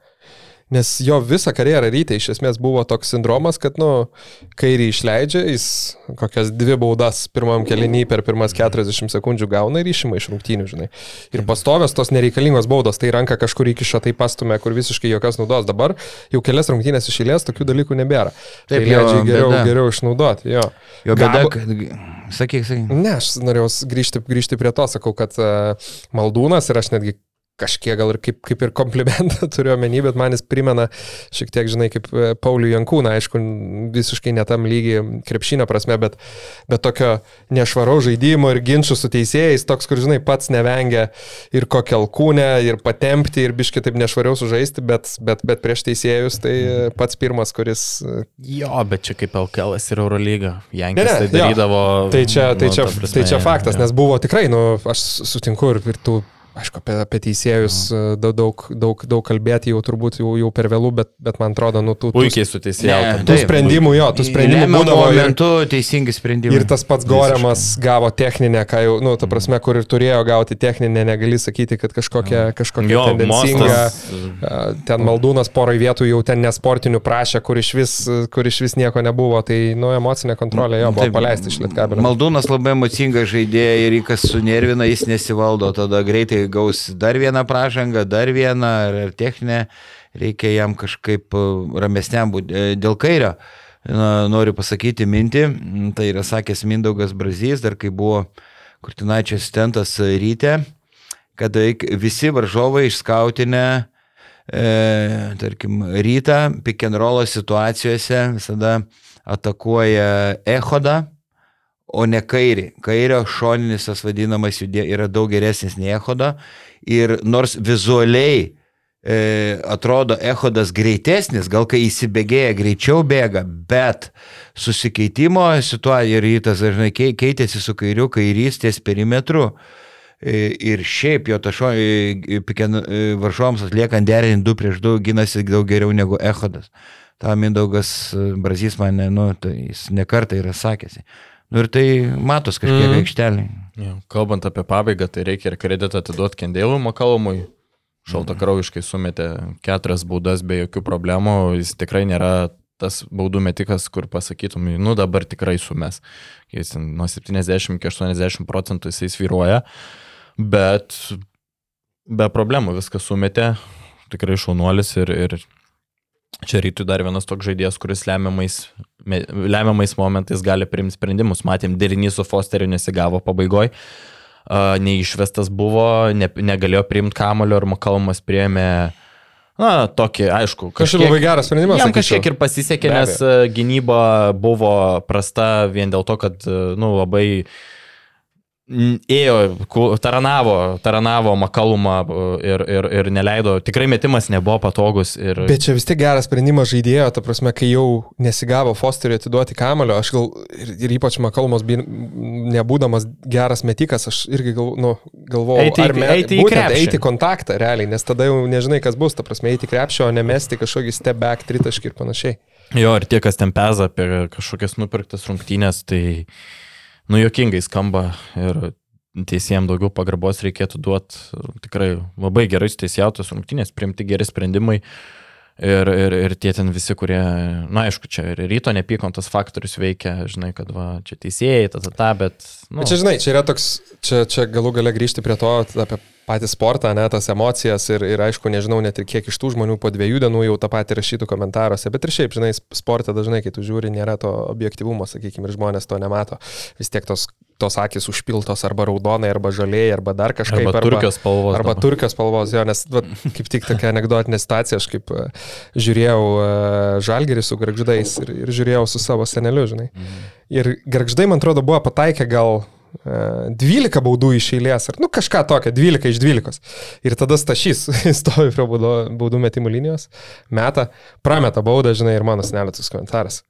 Nes 0.74 0.98
jo 1.00 1.16
visą 1.24 1.54
karjerą 1.56 1.88
ryte 1.88 2.16
iš 2.18 2.26
esmės 2.34 2.58
buvo 2.60 2.82
toks 2.84 3.14
sindromas, 3.14 3.56
kad, 3.60 3.78
nu, 3.80 4.10
kairį 4.60 4.90
išleidžia, 4.92 5.40
jis 5.48 5.64
kokias 6.20 6.50
dvi 6.52 6.76
baudas 6.80 7.22
pirmam 7.32 7.64
kelinį 7.68 8.02
per 8.10 8.20
pirmas 8.26 8.52
40 8.56 9.08
sekundžių 9.14 9.48
gauna 9.48 9.80
ir 9.80 9.88
išima 9.88 10.18
iš 10.20 10.28
rungtynių, 10.32 10.66
žinai. 10.68 10.88
Ir 11.32 11.44
pastovės 11.48 11.96
tos 11.96 12.12
nereikalingos 12.12 12.68
baudos, 12.68 13.00
tai 13.00 13.14
ranka 13.16 13.38
kažkur 13.40 13.70
įkiša, 13.72 14.02
tai 14.04 14.12
pastumė, 14.16 14.58
kur 14.60 14.76
visiškai 14.76 15.08
jokios 15.14 15.40
naudos. 15.40 15.64
Dabar 15.68 15.96
jau 16.34 16.42
kelias 16.44 16.68
rungtynės 16.68 17.08
išėlės, 17.08 17.48
tokių 17.48 17.68
dalykų 17.72 17.96
nebėra. 18.02 18.34
Taip, 18.68 18.76
tai 18.76 18.82
leidžia 18.84 19.22
geriau, 19.24 19.52
bėda. 19.54 19.62
geriau 19.70 19.92
išnaudoti. 19.94 20.52
Jo, 20.52 20.66
jo 21.08 21.16
bėda, 21.16 21.46
Gabo... 21.46 21.54
kad... 21.56 22.18
Sakyk, 22.28 22.68
sakyk. 22.68 22.92
Ne, 22.92 23.14
aš 23.16 23.38
norėjau 23.40 23.70
grįžti, 23.88 24.20
grįžti 24.20 24.60
prie 24.60 24.74
to, 24.76 24.84
sakau, 24.92 25.14
kad 25.16 25.32
uh, 25.40 25.92
Maldūnas 26.12 26.68
ir 26.68 26.80
aš 26.82 26.92
netgi 26.92 27.16
kažkiek 27.58 27.98
gal 27.98 28.12
ir 28.14 28.20
kaip, 28.22 28.40
kaip 28.46 28.62
ir 28.64 28.72
komplimentą 28.76 29.48
turiu 29.54 29.74
omeny, 29.74 30.00
bet 30.04 30.18
man 30.18 30.34
jis 30.34 30.44
primena 30.46 30.88
šiek 31.34 31.52
tiek, 31.54 31.68
žinai, 31.70 31.90
kaip 31.92 32.08
e, 32.12 32.32
Paulių 32.38 32.72
Jankūną, 32.72 33.12
aišku, 33.18 33.40
visiškai 33.94 34.34
netam 34.36 34.68
lygiai 34.68 35.22
krepšinio 35.28 35.66
prasme, 35.70 35.98
bet, 36.00 36.18
bet 36.70 36.84
tokio 36.84 37.18
nešvaraus 37.54 38.06
žaidimo 38.06 38.52
ir 38.54 38.62
ginčių 38.64 38.98
su 38.98 39.10
teisėjais, 39.12 39.66
toks, 39.68 39.90
kur, 39.90 40.00
žinai, 40.02 40.20
pats 40.24 40.52
nevengia 40.54 41.08
ir 41.54 41.68
kokią 41.70 41.98
alkūnę, 42.02 42.48
ir 42.66 42.80
patempti, 42.84 43.44
ir 43.46 43.56
biški 43.58 43.82
taip 43.84 43.98
nešvariau 43.98 44.38
sužaisti, 44.38 44.84
bet, 44.84 45.16
bet, 45.24 45.44
bet 45.48 45.64
prieš 45.64 45.86
teisėjus 45.90 46.40
tai 46.44 46.56
pats 46.98 47.18
pirmas, 47.18 47.54
kuris... 47.56 47.84
E, 48.06 48.22
jo, 48.60 48.72
bet 48.88 49.06
čia 49.08 49.18
kaip 49.18 49.36
LKL 49.42 49.76
ir 49.78 50.02
Eurolyga. 50.04 50.54
Jankis 50.74 51.04
ne, 51.04 51.10
ne, 51.10 51.18
tai 51.26 51.34
darydavo. 51.34 51.84
Jo. 52.06 52.08
Tai 52.14 52.24
čia, 52.30 52.48
tai, 52.58 52.70
nu, 52.70 52.78
čia, 52.78 52.88
prasme, 52.88 53.14
tai 53.16 53.28
čia 53.28 53.42
faktas, 53.42 53.76
ja. 53.78 53.84
nes 53.84 53.94
buvo 53.96 54.18
tikrai, 54.22 54.46
nu, 54.52 54.64
aš 54.88 55.04
sutinku 55.28 55.74
ir, 55.74 55.82
ir 55.88 56.00
tų 56.04 56.20
aišku, 56.58 56.80
apie, 56.82 56.96
apie 57.04 57.20
teisėjus 57.28 57.76
e, 57.90 58.00
daug, 58.20 58.34
daug, 58.36 58.64
daug, 58.70 59.02
daug 59.10 59.24
kalbėti 59.26 59.72
jau 59.72 59.80
turbūt 59.84 60.18
jau, 60.20 60.34
jau 60.40 60.50
per 60.54 60.68
vėlų, 60.72 60.90
bet, 61.00 61.10
bet 61.22 61.38
man 61.42 61.54
atrodo, 61.54 61.82
nu, 61.84 61.94
tų... 61.98 62.10
Puikiai 62.16 62.46
su 62.48 62.60
teisėjau. 62.62 63.22
Tų 63.28 63.38
sprendimų, 63.42 63.94
jo, 63.98 64.08
tų 64.18 64.26
sprendimų 64.28 64.68
būdavo. 64.74 65.04
momentu 65.06 65.48
teisingi 65.70 66.14
sprendimai. 66.16 66.58
Ir 66.58 66.66
tas 66.68 66.84
pats 66.88 67.06
Goriamas 67.08 67.64
gavo 67.82 68.10
techninę, 68.14 68.64
ką 68.68 68.82
jau, 68.84 68.96
nu, 69.04 69.14
ta 69.20 69.28
prasme, 69.30 69.60
kur 69.64 69.78
ir 69.80 69.88
turėjo 69.88 70.20
gauti 70.28 70.58
techninę, 70.58 71.04
negali 71.08 71.38
sakyti, 71.40 71.78
kad 71.80 71.94
kažkokia, 71.96 72.48
kažkokia 72.58 72.94
jo, 72.94 73.04
tendencinga. 73.12 73.68
Mostas. 73.68 74.82
Ten 74.88 75.06
maldūnas 75.06 75.52
porai 75.54 75.78
vietų 75.80 76.08
jau 76.10 76.22
ten 76.26 76.42
nesportinių 76.44 77.02
prašė, 77.04 77.42
kur 77.44 77.60
iš 77.60 77.72
vis, 77.78 77.96
kur 78.34 78.48
iš 78.48 78.62
vis 78.66 78.76
nieko 78.80 79.02
nebuvo, 79.04 79.40
tai, 79.46 79.60
nu, 79.78 79.92
emocinė 79.96 80.38
kontrolė 80.40 80.82
jo 80.82 80.92
buvo 80.96 81.10
paleisti 81.14 81.52
iš 81.52 81.60
lietkabelio. 81.64 82.04
Maldūnas 82.04 82.50
labai 82.50 82.74
emocinga 82.76 83.24
žaidėja 83.28 83.86
ir 83.86 83.98
kas 84.06 84.24
sunervina, 84.28 84.86
jis 84.88 85.06
nesivaldo, 85.10 85.70
tada 85.76 86.02
greitai 86.06 86.44
gaus 86.52 86.88
dar 86.98 87.18
vieną 87.20 87.44
pražangą, 87.48 88.04
dar 88.08 88.32
vieną 88.34 88.66
ar, 88.88 88.98
techninę, 89.16 89.66
reikia 90.18 90.52
jam 90.56 90.76
kažkaip 90.78 91.34
e, 91.34 91.46
ramesniam 91.80 92.32
būti. 92.34 92.54
E, 92.54 92.76
dėl 92.80 92.98
kairio 93.00 93.36
noriu 94.28 94.52
pasakyti 94.52 95.06
mintį, 95.08 95.42
tai 95.96 96.10
yra 96.10 96.20
sakęs 96.26 96.64
Mindaugas 96.68 97.14
Brazys, 97.16 97.62
dar 97.64 97.76
kai 97.78 97.88
buvo 97.94 98.26
Kurtinaičio 98.84 99.38
asistentas 99.38 99.94
ryte, 99.98 100.58
kad 101.38 101.56
visi 102.02 102.28
varžovai 102.34 102.88
išskautinę 102.88 103.64
e, 104.52 104.64
tarkim, 105.40 105.82
rytą, 106.04 106.40
roll 106.98 107.24
situacijose 107.26 108.24
visada 108.36 108.80
atakuoja 109.24 110.36
Ehodą, 110.46 111.04
o 111.88 112.04
ne 112.06 112.20
kairį. 112.20 112.72
Kairio 112.84 113.22
šoninis 113.26 113.88
tas 113.88 114.04
vadinamas 114.04 114.60
judė 114.62 114.84
yra 114.88 115.08
daug 115.08 115.30
geresnis 115.32 115.78
nei 115.80 115.94
Ehodo 115.96 116.34
ir 116.86 117.16
nors 117.24 117.56
vizualiai 117.56 118.44
e, 118.44 119.18
atrodo 119.64 120.18
Ehodas 120.20 120.72
greitesnis, 120.76 121.48
gal 121.48 121.66
kai 121.70 121.82
įsibėgėja 121.86 122.54
greičiau 122.58 123.02
bėga, 123.08 123.44
bet 123.44 124.10
susikeitimo 124.58 125.50
situacija 125.64 126.20
ir 126.20 126.26
rytas 126.26 126.64
dažnai 126.64 126.92
keitėsi 126.92 127.62
su 127.62 127.76
kairiu, 127.78 128.10
kairys 128.12 128.60
ties 128.62 128.80
perimetru. 128.84 129.52
E, 130.18 130.48
ir 130.66 130.80
šiaip 130.82 131.28
jo 131.30 131.36
tašo 131.38 131.68
e, 131.78 132.16
e, 132.26 133.02
varžoms 133.22 133.62
atliekant 133.62 134.08
derinį 134.08 134.42
2 134.42 134.54
prieš 134.58 134.80
2 134.82 134.96
gynasi 135.06 135.44
daug 135.46 135.68
geriau 135.68 135.92
negu 135.94 136.18
Ehodas. 136.18 136.72
Ta 137.22 137.36
Mindaugas 137.38 138.14
Brazys 138.38 138.78
mane, 138.78 139.08
nu, 139.14 139.30
tai 139.38 139.68
jis 139.68 139.88
nekartą 139.94 140.38
yra 140.38 140.54
sakęs. 140.54 140.98
Nu, 141.48 141.62
ir 141.64 141.70
tai 141.72 141.84
matos 142.20 142.60
kažkiek 142.60 142.90
mm. 142.90 142.96
aikštelį. 143.02 143.44
Ja, 143.78 143.94
kalbant 144.12 144.44
apie 144.48 144.64
pabaigą, 144.66 145.06
tai 145.12 145.24
reikia 145.28 145.52
ir 145.52 145.58
kreditą 145.60 146.02
atiduoti 146.02 146.42
Kendėlui 146.42 146.80
Makalumui. 146.82 147.46
Šaltakraujiškai 148.08 148.80
sumetė 148.84 149.28
keturias 149.64 150.04
baudas 150.08 150.42
be 150.44 150.62
jokių 150.62 150.82
problemų. 150.84 151.34
Jis 151.60 151.74
tikrai 151.76 152.06
nėra 152.08 152.50
tas 152.80 153.02
baudų 153.10 153.42
metikas, 153.44 153.88
kur 153.92 154.06
pasakytum, 154.10 154.68
nu 154.80 154.94
dabar 154.96 155.26
tikrai 155.28 155.56
sumes. 155.60 156.00
Jis 156.54 156.76
nuo 156.78 157.08
70 157.10 157.76
iki 157.76 157.90
80 157.90 158.48
procentų 158.48 158.92
jisai 158.92 159.10
sviruoja, 159.12 159.62
bet 160.38 160.96
be 162.08 162.28
problemų 162.32 162.78
viską 162.78 163.02
sumetė. 163.02 163.52
Tikrai 164.08 164.38
šaunuolis 164.40 164.94
ir, 165.02 165.12
ir 165.12 165.40
Čia 166.46 166.60
rytui 166.62 166.86
dar 166.86 167.02
vienas 167.02 167.26
toks 167.26 167.48
žaidėjas, 167.48 167.80
kuris 167.82 168.04
lemiamais, 168.06 168.68
lemiamais 169.08 169.96
momentais 169.98 170.44
gali 170.44 170.68
priimti 170.68 170.98
sprendimus. 170.98 171.44
Matėm, 171.48 171.78
derinys 171.80 172.18
su 172.18 172.26
Fosteriu 172.26 172.68
nesigavo 172.70 173.22
pabaigoje, 173.24 173.72
uh, 173.72 174.76
neišvestas 174.82 175.50
buvo, 175.50 175.88
ne, 176.14 176.28
negalėjo 176.28 176.84
priimti 176.90 177.18
kamulio 177.18 177.62
ir 177.62 177.68
Makalmas 177.76 178.24
priėmė 178.24 178.68
Na, 179.58 179.88
tokį, 179.90 180.28
aišku. 180.30 180.68
Kažkaip 180.70 181.00
labai 181.02 181.16
geras 181.18 181.48
sprendimas. 181.48 181.80
Jam 181.80 181.90
kažkiek 181.90 182.28
ir 182.30 182.36
pasisekė, 182.38 182.92
nes 182.94 183.16
gynyba 183.50 184.30
buvo 184.30 184.70
prasta 185.02 185.66
vien 185.66 185.90
dėl 185.90 186.04
to, 186.06 186.14
kad, 186.22 186.46
nu, 186.78 186.92
labai 187.00 187.24
uh, 187.40 187.56
ėjo, 188.68 189.36
taranavo, 190.04 190.54
taranavo 190.84 191.32
Makalumą 191.40 191.96
ir, 192.44 192.64
ir, 192.68 192.88
ir 193.00 193.10
neleido, 193.14 193.56
tikrai 193.64 193.86
metimas 193.88 194.28
nebuvo 194.32 194.58
patogus. 194.66 195.14
Ir... 195.16 195.40
Bet 195.48 195.64
čia 195.64 195.74
vis 195.76 195.86
tiek 195.88 195.98
geras 196.00 196.28
sprendimas 196.28 196.68
žaidėjo, 196.72 197.08
ta 197.16 197.24
prasme, 197.24 197.54
kai 197.56 197.70
jau 197.70 197.86
nesigavo 198.20 198.74
Fosteriui 198.76 199.16
atiduoti 199.20 199.56
kamulio, 199.58 199.96
aš 199.96 200.12
gal 200.16 200.28
ir, 200.52 200.74
ir 200.84 200.96
ypač 200.98 201.16
Makalumas, 201.24 201.64
nebūdamas 201.64 203.08
geras 203.24 203.64
metikas, 203.68 204.08
aš 204.12 204.22
irgi 204.28 204.52
gal, 204.58 204.74
nu, 204.80 204.94
galvojau, 205.32 205.64
eiti, 205.64 205.84
ar 205.86 205.96
me, 205.96 206.12
eiti, 206.18 206.42
būtent, 206.44 206.76
eiti 206.76 207.00
kontaktą 207.02 207.56
realiai, 207.60 207.88
nes 207.88 208.04
tada 208.04 208.28
jau 208.28 208.44
nežinai, 208.50 208.82
kas 208.84 209.00
bus, 209.00 209.16
ta 209.16 209.24
prasme, 209.26 209.54
eiti 209.54 209.70
krepšio, 209.70 210.10
o 210.10 210.14
nemesti 210.14 210.60
kažkokį 210.60 210.94
step 210.94 211.24
back, 211.24 211.48
tritaškį 211.48 211.92
ir 211.92 211.98
panašiai. 211.98 212.40
Jo, 212.76 212.92
ir 213.00 213.08
tie, 213.08 213.22
kas 213.24 213.40
ten 213.40 213.54
peza 213.56 213.88
apie 213.88 214.26
kažkokias 214.28 214.76
nupirktas 214.76 215.24
rungtynės, 215.30 215.86
tai 215.88 216.02
nu, 217.08 217.20
jokingai 217.20 217.60
skamba 217.64 218.10
ir 218.38 218.72
teisėjams 219.28 219.70
daugiau 219.70 219.90
pagarbos 219.90 220.42
reikėtų 220.46 220.80
duoti. 220.84 221.22
Tikrai 221.64 221.94
labai 222.20 222.46
gerai 222.50 222.68
teisėjautos 222.70 223.32
rungtynės, 223.34 223.74
priimti 223.74 224.06
geri 224.08 224.26
sprendimai. 224.28 224.82
Ir, 225.58 225.88
ir, 225.90 226.14
ir 226.14 226.34
tie 226.38 226.52
ten 226.54 226.68
visi, 226.70 226.94
kurie, 226.94 227.18
na 227.66 227.88
aišku, 227.88 228.06
čia 228.06 228.28
ir 228.30 228.44
ryto 228.46 228.70
nepykantos 228.70 229.26
faktorius 229.26 229.74
veikia, 229.82 230.12
žinai, 230.30 230.52
kad 230.54 230.70
va, 230.70 231.00
čia 231.02 231.16
teisėjai, 231.18 231.72
ta, 231.72 231.80
ta, 231.82 231.90
ta, 231.90 232.10
bet... 232.20 232.46
Nu. 232.70 232.86
Čia, 232.86 233.00
žinai, 233.00 233.16
čia 233.18 233.32
yra 233.32 233.42
toks, 233.42 233.66
čia, 233.98 234.22
čia 234.30 234.46
galų 234.46 234.76
gale 234.76 234.92
grįžti 234.94 235.24
prie 235.26 235.34
to 235.40 235.50
apie 235.66 235.98
patį 236.28 236.50
sportą, 236.52 236.92
ne, 236.96 237.06
tas 237.12 237.30
emocijas 237.32 237.88
ir, 237.94 238.04
ir 238.04 238.22
aišku, 238.28 238.52
nežinau 238.52 238.78
net 238.84 239.00
ir 239.00 239.08
kiek 239.08 239.28
iš 239.32 239.40
tų 239.40 239.54
žmonių 239.56 239.78
po 239.80 239.92
dviejų 239.94 240.22
dienų 240.26 240.44
jau 240.50 240.60
tą 240.60 240.70
patį 240.72 241.00
rašytų 241.00 241.28
komentaruose, 241.30 241.90
bet 241.94 242.04
ir 242.04 242.14
šiaip, 242.14 242.36
žinai, 242.36 242.52
sportą 242.54 243.16
dažnai, 243.16 243.42
kai 243.44 243.54
tu 243.54 243.64
žiūri, 243.66 243.92
nėra 243.94 244.18
to 244.20 244.30
objektivumo, 244.52 245.08
sakykime, 245.08 245.48
ir 245.48 245.56
žmonės 245.56 245.88
to 245.88 246.00
nemato. 246.00 246.40
Vis 246.80 246.92
tiek 246.92 247.08
tos 247.08 247.28
tos 247.58 247.74
akis 247.74 248.06
užpiltos 248.06 248.62
arba 248.64 248.86
raudonai, 248.86 249.32
arba 249.34 249.50
žaliai, 249.50 249.90
arba 249.90 250.14
dar 250.14 250.32
kažkaip. 250.38 250.62
Arba, 250.62 250.78
arba 250.78 250.84
turkios 250.86 251.18
spalvos. 251.18 251.56
Arba 251.58 251.74
dabar. 251.74 251.82
turkios 251.82 252.14
spalvos, 252.14 252.54
jo, 252.54 252.62
nes 252.68 252.84
va, 252.94 253.02
kaip 253.36 253.50
tik 253.50 253.66
tokia 253.66 253.90
anegdotinė 253.90 254.38
situacija, 254.38 254.78
aš 254.78 254.86
kaip 254.92 255.10
uh, 255.10 255.26
žiūrėjau 255.74 256.22
uh, 256.22 256.46
žalgerį 257.04 257.42
su 257.42 257.58
garždais 257.58 258.14
ir, 258.22 258.34
ir 258.46 258.54
žiūrėjau 258.60 258.86
su 258.94 259.02
savo 259.02 259.26
seneliu, 259.26 259.66
žinai. 259.70 259.90
Mhm. 259.90 260.26
Ir 260.54 260.74
garždai, 260.86 261.26
man 261.28 261.42
atrodo, 261.42 261.66
buvo 261.66 261.82
pataikę 261.90 262.28
gal 262.30 262.62
12 263.04 263.98
e, 263.98 264.02
baudų 264.04 264.32
iš 264.38 264.52
eilės, 264.58 264.88
ar 264.92 264.98
nu 265.02 265.10
kažką 265.12 265.44
tokio, 265.50 265.72
12 265.74 266.12
iš 266.12 266.20
12. 266.22 266.72
Ir 267.08 267.16
tada 267.18 267.38
Stašys 267.40 267.86
stovi 268.20 268.52
prie 268.54 268.66
baudų 268.68 269.42
metimų 269.44 269.72
linijos, 269.74 270.08
meta, 270.54 270.88
prameta 271.24 271.64
baudą, 271.64 271.94
žinai, 271.98 272.16
ir 272.18 272.26
mano 272.26 272.46
senelėtas 272.46 272.90
komentaras. 272.92 273.42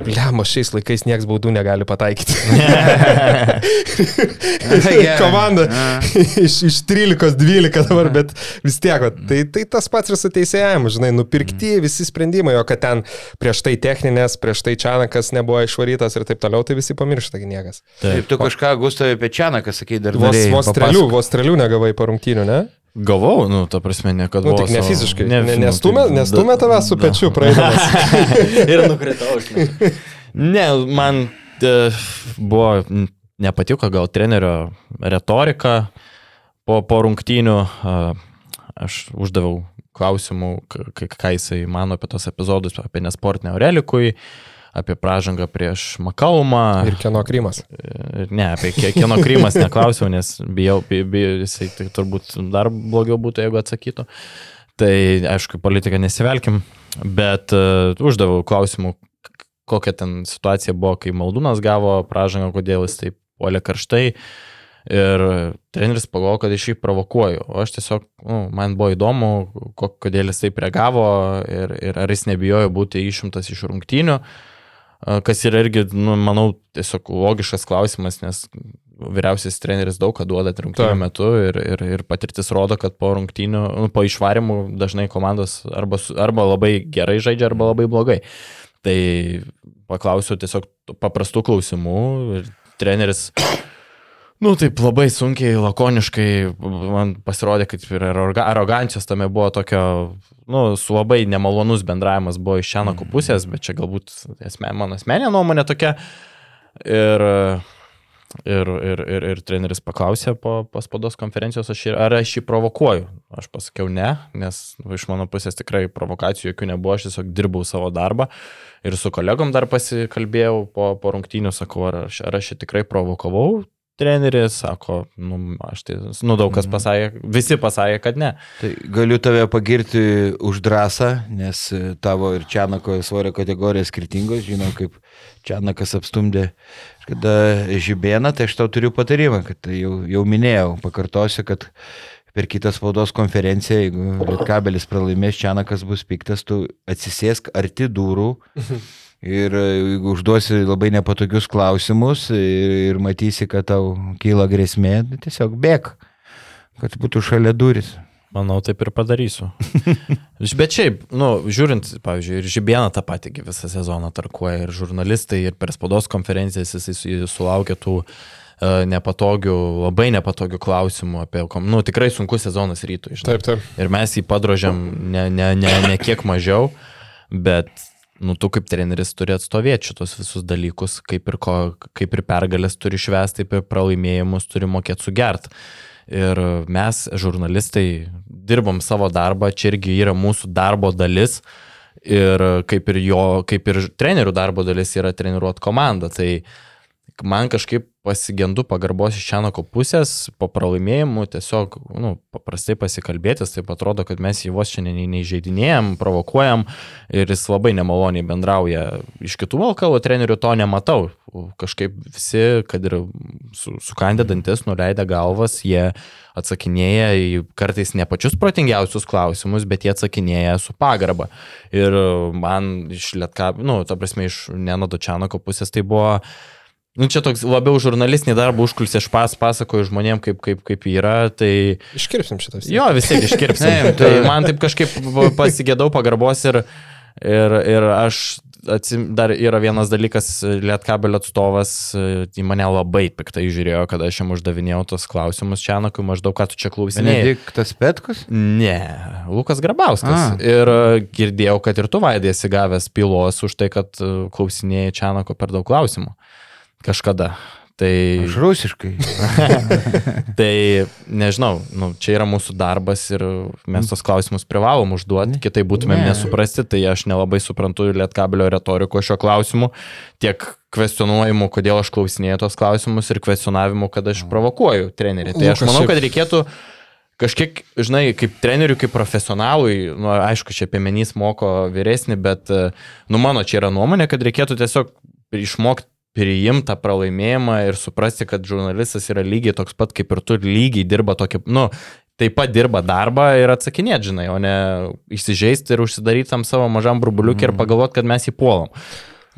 Bliamo, 0.00 0.44
šiais 0.46 0.70
laikais 0.72 1.02
nieks 1.04 1.26
baudų 1.28 1.50
negali 1.52 1.84
pataikyti. 1.88 2.36
Komanda 5.20 5.66
iš, 6.44 6.62
iš 6.68 6.78
13-12 6.88 7.88
dabar, 7.88 8.10
bet 8.14 8.32
vis 8.64 8.78
tiek, 8.82 9.04
tai, 9.28 9.42
tai 9.52 9.64
tas 9.68 9.88
pats 9.92 10.12
ir 10.12 10.18
su 10.20 10.30
teisėjimu, 10.32 10.92
žinai, 10.94 11.12
nupirkti 11.16 11.76
mm. 11.76 11.84
visi 11.84 12.06
sprendimai, 12.08 12.56
o 12.60 12.64
kad 12.68 12.82
ten 12.82 13.04
prieš 13.42 13.64
tai 13.66 13.76
techninės, 13.80 14.38
prieš 14.40 14.64
tai 14.66 14.76
Čianakas 14.80 15.32
nebuvo 15.36 15.62
išvarytas 15.66 16.16
ir 16.16 16.26
taip 16.28 16.42
toliau, 16.42 16.64
tai 16.66 16.78
visi 16.78 16.96
pamiršta, 16.96 17.40
niekas. 17.40 17.82
Taip, 18.02 18.28
tu 18.30 18.40
kažką, 18.40 18.74
Gustavai, 18.80 19.16
apie 19.18 19.32
Čianaką 19.32 19.74
sakai 19.76 20.00
dar. 20.02 20.18
Vos, 20.20 20.36
vos 20.52 20.70
strėlių, 20.70 21.06
vos 21.12 21.30
strėlių 21.30 21.58
negavai 21.60 21.92
po 21.96 22.08
rungtynių, 22.10 22.46
ne? 22.48 22.60
Gavau, 22.94 23.44
nu, 23.48 23.66
ta 23.70 23.78
prasme, 23.80 24.12
ne 24.12 24.26
kad 24.28 24.44
Nu, 24.44 24.56
tik 24.58 24.72
ne 24.74 24.82
fiziškai. 24.82 25.26
Ne, 25.30 25.42
Ne, 25.46 25.56
nu, 25.56 25.66
nestumė, 25.68 26.08
tai- 26.08 26.16
nestumė 26.16 26.56
tavęs 26.58 26.88
su 26.90 26.96
pečiu 26.98 27.30
praeidamas. 27.30 27.84
ir 28.72 28.82
nukritau. 28.90 29.38
Ne, 30.34 30.64
man 30.90 31.28
e, 31.62 31.74
buvo, 32.36 32.80
nepatiko 33.38 33.90
gal 33.94 34.08
trenerio 34.10 34.72
retorika 34.98 35.86
po, 36.66 36.80
po 36.82 37.02
rungtynių. 37.06 37.58
Aš 38.80 38.98
uždaviau 39.14 39.60
klausimų, 39.96 40.50
ką 40.96 41.34
jisai 41.36 41.62
mano 41.70 41.94
apie 41.98 42.08
tos 42.10 42.26
epizodus, 42.30 42.78
apie 42.80 43.02
nesportinę 43.04 43.52
Aurelikui, 43.54 44.14
apie 44.76 44.94
pražangą 44.94 45.46
prieš 45.50 45.98
Makaumą. 46.02 46.86
Ir 46.86 46.96
kieno 47.00 47.22
krymas. 47.26 47.62
Ir 47.70 48.30
Ne, 48.30 48.52
apie 48.54 48.70
kieno 48.76 49.18
krymas 49.22 49.58
neklausiau, 49.58 50.10
nes 50.12 50.36
bijau, 50.46 50.80
bijau, 50.86 51.36
jisai 51.42 51.70
tai 51.74 51.88
turbūt 51.94 52.36
dar 52.52 52.70
blogiau 52.70 53.18
būtų, 53.20 53.46
jeigu 53.46 53.58
atsakytų. 53.60 54.06
Tai 54.80 54.92
aišku, 55.34 55.58
politiką 55.60 55.98
nesivelkim, 56.00 56.62
bet 57.04 57.52
uh, 57.52 57.92
uždaviau 58.00 58.44
klausimų, 58.46 58.94
kokia 59.68 59.92
ten 59.92 60.22
situacija 60.26 60.72
buvo, 60.74 60.96
kai 61.02 61.12
Maldūnas 61.14 61.60
gavo 61.62 61.98
pražangą, 62.08 62.52
kodėl 62.54 62.86
jis 62.86 62.96
taip 63.02 63.18
puolė 63.40 63.60
karštai. 63.64 64.06
Ir 64.90 65.22
treneris 65.76 66.06
pagalvojo, 66.08 66.38
kad 66.40 66.54
aš 66.56 66.70
jį 66.70 66.74
provokuoju. 66.80 67.42
O 67.52 67.58
aš 67.60 67.74
tiesiog, 67.74 68.06
nu, 68.24 68.38
man 68.56 68.78
buvo 68.80 68.94
įdomu, 68.94 69.28
ko- 69.76 69.90
kodėl 70.00 70.32
jis 70.32 70.40
taip 70.46 70.62
reagavo 70.64 71.04
ir, 71.44 71.74
ir 71.84 71.98
ar 72.00 72.08
jis 72.08 72.24
nebijojo 72.30 72.70
būti 72.72 73.02
išimtas 73.04 73.52
iš 73.52 73.66
rungtynių. 73.68 74.16
A, 74.16 74.49
Kas 75.00 75.44
yra 75.48 75.62
irgi, 75.64 75.86
nu, 75.96 76.14
manau, 76.20 76.50
tiesiog 76.76 77.08
logiškas 77.08 77.64
klausimas, 77.68 78.20
nes 78.20 78.44
vyriausias 79.00 79.56
treneris 79.62 79.96
daug 80.00 80.12
ką 80.16 80.26
duoda 80.28 80.52
rungtynių 80.52 80.96
metu 81.00 81.30
ir, 81.40 81.56
ir, 81.56 81.84
ir 81.96 82.04
patirtis 82.04 82.52
rodo, 82.52 82.76
kad 82.80 82.98
po 83.00 83.14
rungtynių, 83.16 83.62
nu, 83.80 83.88
po 83.92 84.04
išvarimų 84.04 84.58
dažnai 84.80 85.08
komandos 85.12 85.62
arba, 85.72 85.96
arba 86.20 86.44
labai 86.52 86.74
gerai 86.84 87.16
žaidžia, 87.22 87.48
arba 87.48 87.70
labai 87.72 87.88
blogai. 87.90 88.18
Tai 88.84 88.98
paklausiau 89.90 90.36
tiesiog 90.40 90.68
paprastų 91.00 91.44
klausimų 91.48 92.00
ir 92.38 92.52
treneris 92.80 93.28
Nu, 94.40 94.54
taip 94.56 94.78
labai 94.80 95.10
sunkiai, 95.12 95.52
lakoniškai, 95.60 96.28
man 96.64 97.10
pasirodė, 97.26 97.66
kad 97.68 97.82
ir 97.92 98.04
aroga- 98.08 98.46
arogancijos 98.48 99.04
tame 99.04 99.26
buvo 99.28 99.50
tokio, 99.52 99.80
nu, 100.48 100.62
su 100.80 100.94
labai 100.96 101.26
nemalonus 101.28 101.82
bendravimas 101.84 102.38
buvo 102.40 102.56
iš 102.62 102.70
Šianako 102.72 103.04
pusės, 103.12 103.44
bet 103.50 103.60
čia 103.66 103.74
galbūt 103.76 104.08
esmė, 104.48 104.70
mano 104.72 104.96
asmenė 104.96 105.28
nuomonė 105.34 105.66
tokia. 105.68 105.90
Ir, 106.88 107.20
ir, 108.46 108.70
ir, 108.92 109.02
ir, 109.16 109.26
ir 109.34 109.42
treneris 109.44 109.82
paklausė 109.84 110.32
po, 110.40 110.62
po 110.72 110.80
spaudos 110.80 111.18
konferencijos, 111.20 111.68
aš, 111.74 111.82
jį- 111.90 111.96
ar 112.00 112.14
aš 112.22 112.32
jį 112.38 112.42
provokuoju. 112.48 113.04
Aš 113.36 113.50
pasakiau 113.52 113.90
ne, 113.92 114.14
nes 114.32 114.60
nu, 114.80 114.94
iš 114.96 115.04
mano 115.10 115.26
pusės 115.28 115.58
tikrai 115.58 115.82
provokacijų 115.92 116.54
jokių 116.54 116.70
nebuvo, 116.72 116.94
aš 116.96 117.10
tiesiog 117.10 117.28
dirbau 117.36 117.60
savo 117.68 117.90
darbą. 117.92 118.30
Ir 118.88 118.96
su 118.96 119.12
kolegom 119.12 119.52
dar 119.52 119.68
pasikalbėjau 119.68 120.64
po, 120.72 120.94
po 120.96 121.12
rungtynių, 121.12 121.52
sakau, 121.52 121.90
ar 121.90 122.06
aš, 122.06 122.22
ar 122.24 122.40
aš 122.40 122.54
jį 122.54 122.58
tikrai 122.64 122.86
provokavau. 122.88 123.66
Treneris 124.00 124.56
sako, 124.62 125.02
nu, 125.20 125.38
aš 125.68 125.84
tai, 125.84 125.98
nu, 126.24 126.36
daug 126.40 126.52
kas 126.54 126.68
pasakė, 126.70 127.22
visi 127.36 127.58
pasakė, 127.60 127.98
kad 128.04 128.20
ne. 128.20 128.30
Tai 128.62 128.70
galiu 128.96 129.20
tave 129.22 129.44
pagirti 129.52 130.02
už 130.40 130.62
drąsą, 130.64 131.10
nes 131.36 131.66
tavo 132.00 132.32
ir 132.38 132.46
Čianako 132.48 133.00
svorio 133.06 133.34
kategorijos 133.36 133.92
skirtingos. 133.92 134.46
Žinau, 134.46 134.70
kaip 134.76 134.96
Čianakas 135.44 135.92
apstumdė 135.98 136.50
kada 137.10 137.34
žibėną, 137.82 138.32
tai 138.36 138.46
aš 138.48 138.56
tau 138.58 138.70
turiu 138.72 138.92
patarimą, 138.94 139.42
kad 139.46 139.58
tai 139.66 139.82
jau, 139.82 140.00
jau 140.08 140.24
minėjau, 140.28 140.76
pakartosiu, 140.84 141.44
kad 141.48 141.66
per 142.36 142.46
kitą 142.50 142.70
spaudos 142.74 143.12
konferenciją, 143.16 143.80
jeigu 143.84 144.28
Lietkabelis 144.28 144.86
pralaimės, 144.90 145.38
Čianakas 145.40 145.84
bus 145.86 146.04
piktas, 146.06 146.44
tu 146.46 146.62
atsisėsk 146.90 147.52
arti 147.58 147.90
durų. 147.90 148.34
Ir 149.20 149.52
e, 149.52 149.64
jeigu 149.76 150.14
užduosi 150.14 150.62
labai 150.64 150.88
nepatogius 150.94 151.48
klausimus 151.50 152.28
ir, 152.32 152.76
ir 152.90 153.00
matysi, 153.02 153.44
kad 153.50 153.68
tau 153.68 153.92
kyla 154.22 154.46
grėsmė, 154.48 155.02
tai 155.10 155.18
tiesiog 155.26 155.58
bėk, 155.60 155.92
kad 156.80 156.96
būtų 157.00 157.20
šalia 157.28 157.52
duris. 157.52 157.92
Manau, 158.30 158.60
taip 158.62 158.80
ir 158.84 158.92
padarysiu. 158.94 159.48
Bet 160.60 160.72
šiaip, 160.76 161.02
nu, 161.10 161.32
žiūrint, 161.50 161.88
pavyzdžiui, 162.04 162.36
ir 162.38 162.50
Žibieną 162.54 162.92
tą 162.94 163.02
patį 163.02 163.32
visą 163.42 163.68
sezoną 163.72 164.12
tarkuoja, 164.14 164.68
ir 164.68 164.74
žurnalistai, 164.74 165.42
ir 165.48 165.56
per 165.58 165.72
spaudos 165.74 166.06
konferencijas 166.10 166.76
jisai 166.76 166.94
su- 166.94 167.26
sulaukia 167.28 167.74
tų 167.74 167.96
uh, 168.00 168.84
nepatogių, 168.86 169.56
labai 169.88 170.12
nepatogių 170.14 170.62
klausimų 170.62 171.24
apie, 171.24 171.42
nu, 171.66 171.82
tikrai 171.82 172.12
sunkus 172.14 172.46
sezonas 172.46 172.86
rytų, 172.86 173.16
žinai. 173.18 173.32
Taip, 173.34 173.46
taip. 173.48 173.66
Ir 173.82 173.90
mes 173.90 174.14
jį 174.14 174.22
padrožiam 174.30 174.78
ne, 175.10 175.26
ne, 175.34 175.50
ne, 175.58 175.74
ne 175.90 175.98
kiek 175.98 176.22
mažiau, 176.28 176.70
bet, 177.34 177.72
nu, 178.20 178.36
tu 178.36 178.50
kaip 178.52 178.68
treneris 178.68 179.14
turi 179.16 179.34
atstovėti 179.34 179.90
šitos 179.90 180.14
visus 180.18 180.44
dalykus, 180.44 180.98
kaip 181.08 181.28
ir, 181.32 181.38
ko, 181.40 181.54
kaip 181.96 182.16
ir 182.16 182.22
pergalės 182.28 182.76
turi 182.80 183.00
švęsti, 183.00 183.44
taip 183.44 183.56
ir 183.56 183.64
pralaimėjimus 183.68 184.48
turi 184.50 184.68
mokėti 184.68 185.08
sugert. 185.08 185.48
Ir 186.10 186.40
mes, 186.68 187.04
žurnalistai, 187.22 188.10
dirbam 188.26 188.80
savo 188.84 189.08
darbą, 189.12 189.52
čia 189.54 189.70
irgi 189.72 189.94
yra 190.02 190.14
mūsų 190.16 190.50
darbo 190.52 190.90
dalis. 190.92 191.38
Ir 192.00 192.42
kaip 192.68 192.88
ir 192.92 192.98
jo, 193.02 193.22
kaip 193.48 193.68
ir 193.68 193.78
trenerių 194.00 194.32
darbo 194.34 194.64
dalis 194.66 194.92
yra 194.96 195.12
treniruoti 195.16 195.62
komandą. 195.62 196.10
Tai 196.12 196.28
man 197.22 197.48
kažkaip 197.48 197.88
pasigendu 198.02 198.64
pagarbos 198.64 199.16
iš 199.16 199.26
Čianako 199.28 199.62
pusės, 199.68 200.30
po 200.40 200.48
pralaimėjimų 200.48 201.26
tiesiog, 201.34 201.76
nu, 202.00 202.14
paprastai 202.32 202.76
pasikalbėtis, 202.80 203.52
taip 203.52 203.68
atrodo, 203.72 204.06
kad 204.08 204.22
mes 204.24 204.40
jį 204.40 204.54
vos 204.56 204.72
šiandien 204.72 204.96
neįžeidinėjom, 205.12 205.92
provokuojam 206.00 206.64
ir 207.12 207.28
jis 207.28 207.44
labai 207.52 207.74
nemaloniai 207.76 208.24
bendrauja. 208.26 208.86
Iš 209.20 209.36
kitų 209.40 209.60
LKL 209.72 210.00
trenerių 210.00 210.38
to 210.40 210.54
nematau. 210.56 211.10
Kažkaip 211.60 211.98
visi, 212.08 212.44
kad 212.66 212.88
ir 212.88 213.02
su, 213.54 213.76
sukandę 213.84 214.24
dantis, 214.26 214.64
nuleidę 214.66 215.04
galvas, 215.06 215.60
jie 215.66 215.90
atsakinėja 216.40 217.10
į 217.20 217.42
kartais 217.58 217.92
ne 217.98 218.06
pačius 218.08 218.36
protingiausius 218.40 219.04
klausimus, 219.08 219.66
bet 219.68 219.84
jie 219.84 219.92
atsakinėja 219.92 220.56
su 220.62 220.72
pagarba. 220.72 221.28
Ir 221.74 221.94
man 222.32 222.88
iš 222.94 223.12
Lietka, 223.20 223.52
nu, 223.60 223.82
ta 223.84 223.98
prasme, 224.00 224.30
iš 224.30 224.46
Nenado 224.54 224.98
Čianako 224.98 225.42
pusės 225.44 225.74
tai 225.74 225.84
buvo 225.84 226.16
Nu, 227.00 227.08
čia 227.08 227.22
toks 227.24 227.40
labiau 227.48 227.78
žurnalistinį 227.80 228.34
darbą 228.36 228.66
užkulsė, 228.68 229.00
aš 229.00 229.08
pas, 229.12 229.32
pasakoju 229.40 229.88
žmonėm, 229.88 230.20
kaip, 230.20 230.36
kaip, 230.44 230.60
kaip 230.68 230.84
yra, 230.90 231.30
tai... 231.32 231.78
Iškirpsim 231.96 232.42
šitą. 232.44 232.60
Jo, 232.68 232.90
vis 232.96 233.08
tiek 233.08 233.24
iškirpsim. 233.24 233.90
Tai 234.00 234.12
tu- 234.20 234.26
man 234.28 234.44
taip 234.44 234.60
kažkaip 234.60 234.92
pasigėdau 235.38 235.88
pagarbos 235.94 236.44
ir, 236.50 236.60
ir, 237.24 237.56
ir 237.72 237.88
aš 237.96 238.20
atsim, 238.68 239.06
dar 239.16 239.32
yra 239.32 239.56
vienas 239.62 239.88
dalykas, 239.88 240.26
Lietkabelio 240.44 241.16
atstovas 241.20 241.70
į 241.96 242.44
mane 242.44 242.66
labai 242.68 243.06
piktai 243.16 243.46
žiūrėjo, 243.48 243.86
kada 243.88 244.10
aš 244.10 244.20
jam 244.20 244.34
uždavinėjau 244.34 244.82
tos 244.92 245.06
klausimus 245.10 245.62
Čianakui, 245.64 246.04
maždaug 246.04 246.36
ką 246.36 246.50
tu 246.52 246.58
čia 246.60 246.68
klausinėjai. 246.74 247.22
Benediktas 247.24 247.72
Petkus? 247.80 248.26
Ne, 248.28 248.76
Lukas 249.32 249.62
Grabauskas. 249.64 250.12
A. 250.12 250.36
Ir 250.44 250.72
girdėjau, 251.16 251.56
kad 251.64 251.80
ir 251.80 251.88
tu 251.88 252.02
vaidai 252.04 252.34
esi 252.34 252.52
gavęs 252.52 252.90
pilos 252.92 253.40
už 253.46 253.56
tai, 253.56 253.70
kad 253.72 253.96
klausinėjai 254.36 254.92
Čianako 255.00 255.38
per 255.40 255.56
daug 255.56 255.64
klausimų. 255.68 256.12
Kažkada. 256.84 257.34
Tai, 257.80 258.24
Aš 258.26 258.34
rusiškai. 258.36 258.90
tai 260.38 260.84
nežinau, 261.08 261.62
nu, 261.72 261.94
čia 261.96 262.18
yra 262.18 262.26
mūsų 262.28 262.52
darbas 262.60 263.06
ir 263.08 263.22
mes 263.64 263.86
tos 263.88 264.02
klausimus 264.04 264.44
privalom 264.44 264.92
užduoti, 264.98 265.40
kitai 265.40 265.64
būtumėm 265.64 266.02
Ne. 266.02 266.10
nesuprasti, 266.10 266.66
tai 266.68 266.82
aš 266.90 267.06
nelabai 267.08 267.40
suprantu 267.40 267.86
Lietkabelio 267.96 268.50
retoriko 268.52 269.00
šio 269.00 269.16
klausimu, 269.20 269.70
tiek 270.20 270.44
kvestionuojimu, 270.76 271.48
kodėl 271.48 271.80
aš 271.80 271.88
klausinėjau 271.94 272.42
tos 272.42 272.58
klausimus 272.60 273.08
ir 273.14 273.22
kvestionavimu, 273.24 273.88
kad 273.88 274.10
aš 274.12 274.26
provokuoju 274.28 274.92
trenerį. 274.92 275.32
Tai 275.38 275.48
aš 275.54 275.64
manau, 275.64 275.86
kad 275.88 276.02
reikėtų 276.04 276.42
kažkiek, 277.20 277.62
žinai, 277.80 278.10
kaip 278.16 278.36
treneriui, 278.44 278.76
kaip 278.80 278.92
profesionalui, 278.92 279.86
nu, 279.96 280.12
aišku, 280.20 280.52
čia 280.56 280.68
piemenys 280.68 281.16
moko 281.16 281.70
vyresnį, 281.72 282.20
bet, 282.20 282.52
nu, 283.08 283.22
mano 283.24 283.40
čia 283.40 283.62
yra 283.62 283.72
nuomonė, 283.72 284.04
kad 284.08 284.20
reikėtų 284.28 284.60
tiesiog 284.60 284.92
išmokti 285.40 285.88
priimti 286.16 286.66
tą 286.70 286.76
pralaimėjimą 286.80 287.56
ir 287.68 287.78
suprasti, 287.78 288.26
kad 288.28 288.46
žurnalistas 288.46 289.06
yra 289.12 289.24
lygiai 289.26 289.54
toks 289.56 289.76
pat 289.78 289.94
kaip 289.96 290.10
ir 290.14 290.22
tu, 290.26 290.38
lygiai 290.42 290.86
dirba 290.88 291.14
tokį, 291.18 291.44
nu, 291.50 291.68
taip 292.20 292.36
pat 292.36 292.52
dirba 292.52 292.82
darbą 292.84 293.30
ir 293.40 293.52
atsakinėti, 293.52 294.10
žinai, 294.10 294.26
o 294.32 294.38
ne 294.42 294.54
išsižeisti 295.14 295.76
ir 295.76 295.84
užsidaryti 295.86 296.32
tam 296.32 296.44
savo 296.44 296.68
mažam 296.72 297.00
burbuliukį 297.02 297.46
mm. 297.46 297.48
ir 297.48 297.56
pagalvoti, 297.60 297.96
kad 298.00 298.10
mes 298.10 298.28
jį 298.28 298.36
puolam. 298.36 298.74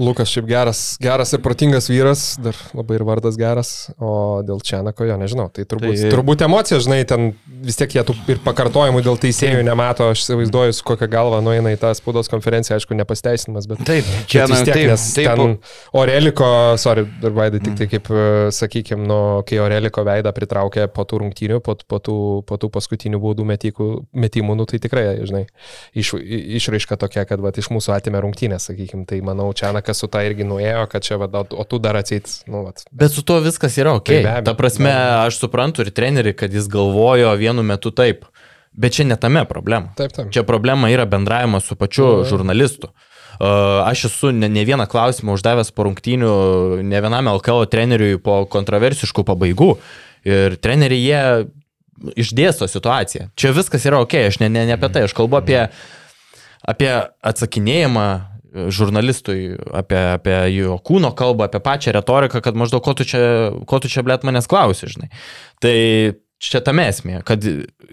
Lukas 0.00 0.30
šiaip 0.32 0.46
geras, 0.48 0.78
geras 1.04 1.34
ir 1.36 1.42
protingas 1.44 1.90
vyras, 1.90 2.22
dar 2.40 2.56
labai 2.72 2.96
ir 2.96 3.02
vardas 3.04 3.36
geras, 3.36 3.90
o 4.00 4.40
dėl 4.40 4.62
Čianako 4.64 5.04
jo 5.04 5.18
nežinau. 5.20 5.50
Tai 5.52 5.66
turbūt, 5.68 5.98
tai... 6.00 6.12
turbūt 6.14 6.44
emocija, 6.46 6.78
žinai, 6.80 7.02
ten 7.08 7.34
vis 7.44 7.76
tiek 7.76 7.92
jie 7.98 8.04
tų 8.08 8.14
ir 8.32 8.40
pakartojimų 8.40 9.02
dėl 9.04 9.20
teisėjų 9.20 9.60
nemato, 9.66 10.06
aš 10.14 10.22
įsivaizduoju, 10.24 10.76
su 10.78 10.86
kokią 10.88 11.10
galvą 11.12 11.42
nueina 11.44 11.74
į 11.74 11.80
tą 11.82 11.90
spaudos 11.98 12.32
konferenciją, 12.32 12.78
aišku, 12.80 12.96
nepasteisinimas, 12.96 13.68
bet 13.68 13.82
taip, 13.84 14.08
čia 14.32 14.46
vis 14.48 14.62
tiek, 14.64 14.78
taip, 14.78 14.86
nes 14.94 15.04
taip, 15.12 15.28
ten 15.28 15.58
Oreliko, 16.00 16.48
sorry, 16.80 17.04
dar 17.20 17.36
vaidai, 17.36 17.60
tik 17.60 17.76
tai 17.82 17.90
kaip, 17.92 18.08
sakykime, 18.56 19.04
nu, 19.12 19.20
kai 19.44 19.60
Oreliko 19.60 20.06
veidą 20.08 20.32
pritraukė 20.32 20.88
po 20.88 21.04
tų 21.04 21.20
rungtynių, 21.26 21.60
po, 21.60 21.76
po, 21.76 22.00
tų, 22.00 22.16
po 22.48 22.56
tų 22.56 22.72
paskutinių 22.72 23.20
baudų 23.20 23.44
metimų, 23.44 24.56
nu, 24.56 24.68
tai 24.72 24.80
tikrai, 24.80 25.04
žinai, 25.28 25.44
iš, 25.92 26.14
išraiška 26.62 26.96
tokia, 27.04 27.28
kad 27.28 27.44
va, 27.44 27.52
iš 27.52 27.68
mūsų 27.76 27.92
atėmė 28.00 28.24
rungtynės, 28.24 28.70
sakykime, 28.72 29.04
tai 29.10 29.20
manau, 29.20 29.52
čia 29.52 29.68
kas 29.86 30.02
su 30.02 30.08
tą 30.10 30.22
irgi 30.26 30.46
nuėjo, 30.48 30.86
kad 30.92 31.04
čia, 31.04 31.18
va, 31.20 31.28
o 31.42 31.64
tu 31.68 31.80
dar 31.82 31.98
atseit, 32.00 32.30
nu, 32.50 32.64
va. 32.66 32.74
Bet 32.90 33.14
su 33.14 33.24
tuo 33.26 33.38
viskas 33.44 33.76
yra 33.80 33.96
ok. 33.98 34.10
Tai 34.24 34.40
Ta 34.46 34.56
prasme, 34.58 34.92
aš 35.22 35.40
suprantu 35.42 35.86
ir 35.86 35.92
treneri, 35.94 36.34
kad 36.36 36.52
jis 36.54 36.68
galvojo 36.72 37.34
vienu 37.40 37.64
metu 37.66 37.94
taip. 37.94 38.26
Bet 38.72 38.96
čia 38.96 39.04
ne 39.04 39.18
tame 39.20 39.44
problema. 39.48 39.92
Taip, 39.98 40.14
taip. 40.16 40.30
Čia 40.32 40.46
problema 40.48 40.88
yra 40.88 41.04
bendravimas 41.04 41.66
su 41.68 41.76
pačiu 41.76 42.06
mhm. 42.08 42.28
žurnalistu. 42.30 42.92
Aš 43.42 44.04
esu 44.06 44.30
ne, 44.32 44.48
ne 44.48 44.62
vieną 44.64 44.86
klausimą 44.86 45.34
uždavęs 45.34 45.72
po 45.74 45.86
rungtynių, 45.88 46.32
ne 46.86 47.00
vienam 47.02 47.30
LKO 47.32 47.64
treneriui 47.72 48.20
po 48.22 48.42
kontroversiškų 48.52 49.24
pabaigų. 49.26 49.72
Ir 50.28 50.56
treneriai 50.62 51.02
jie 51.02 51.22
išdėsto 52.22 52.68
situaciją. 52.70 53.30
Čia 53.38 53.52
viskas 53.56 53.84
yra 53.88 54.02
ok, 54.04 54.14
aš 54.30 54.38
ne, 54.42 54.50
ne, 54.52 54.66
ne 54.68 54.76
apie 54.76 54.90
tai, 54.92 55.04
aš 55.08 55.14
kalbu 55.16 55.40
apie, 55.40 55.58
apie 56.68 56.92
atsakinėjimą 57.32 58.06
žurnalistui, 58.52 59.54
apie, 59.72 60.00
apie 60.16 60.36
jo 60.56 60.76
kūno 60.84 61.12
kalbą, 61.16 61.48
apie 61.48 61.62
pačią 61.64 61.94
retoriką, 61.96 62.42
kad 62.44 62.58
maždaug 62.58 62.84
ko 62.84 62.94
tu 62.98 63.06
čia, 63.08 63.22
ko 63.68 63.80
tu 63.80 63.90
čia 63.92 64.04
blėt 64.06 64.26
manęs 64.28 64.50
klausi, 64.50 64.90
žinai. 64.92 65.08
Tai 65.62 65.76
čia 66.42 66.60
tame 66.64 66.84
esmė, 66.90 67.20
kad, 67.26 67.44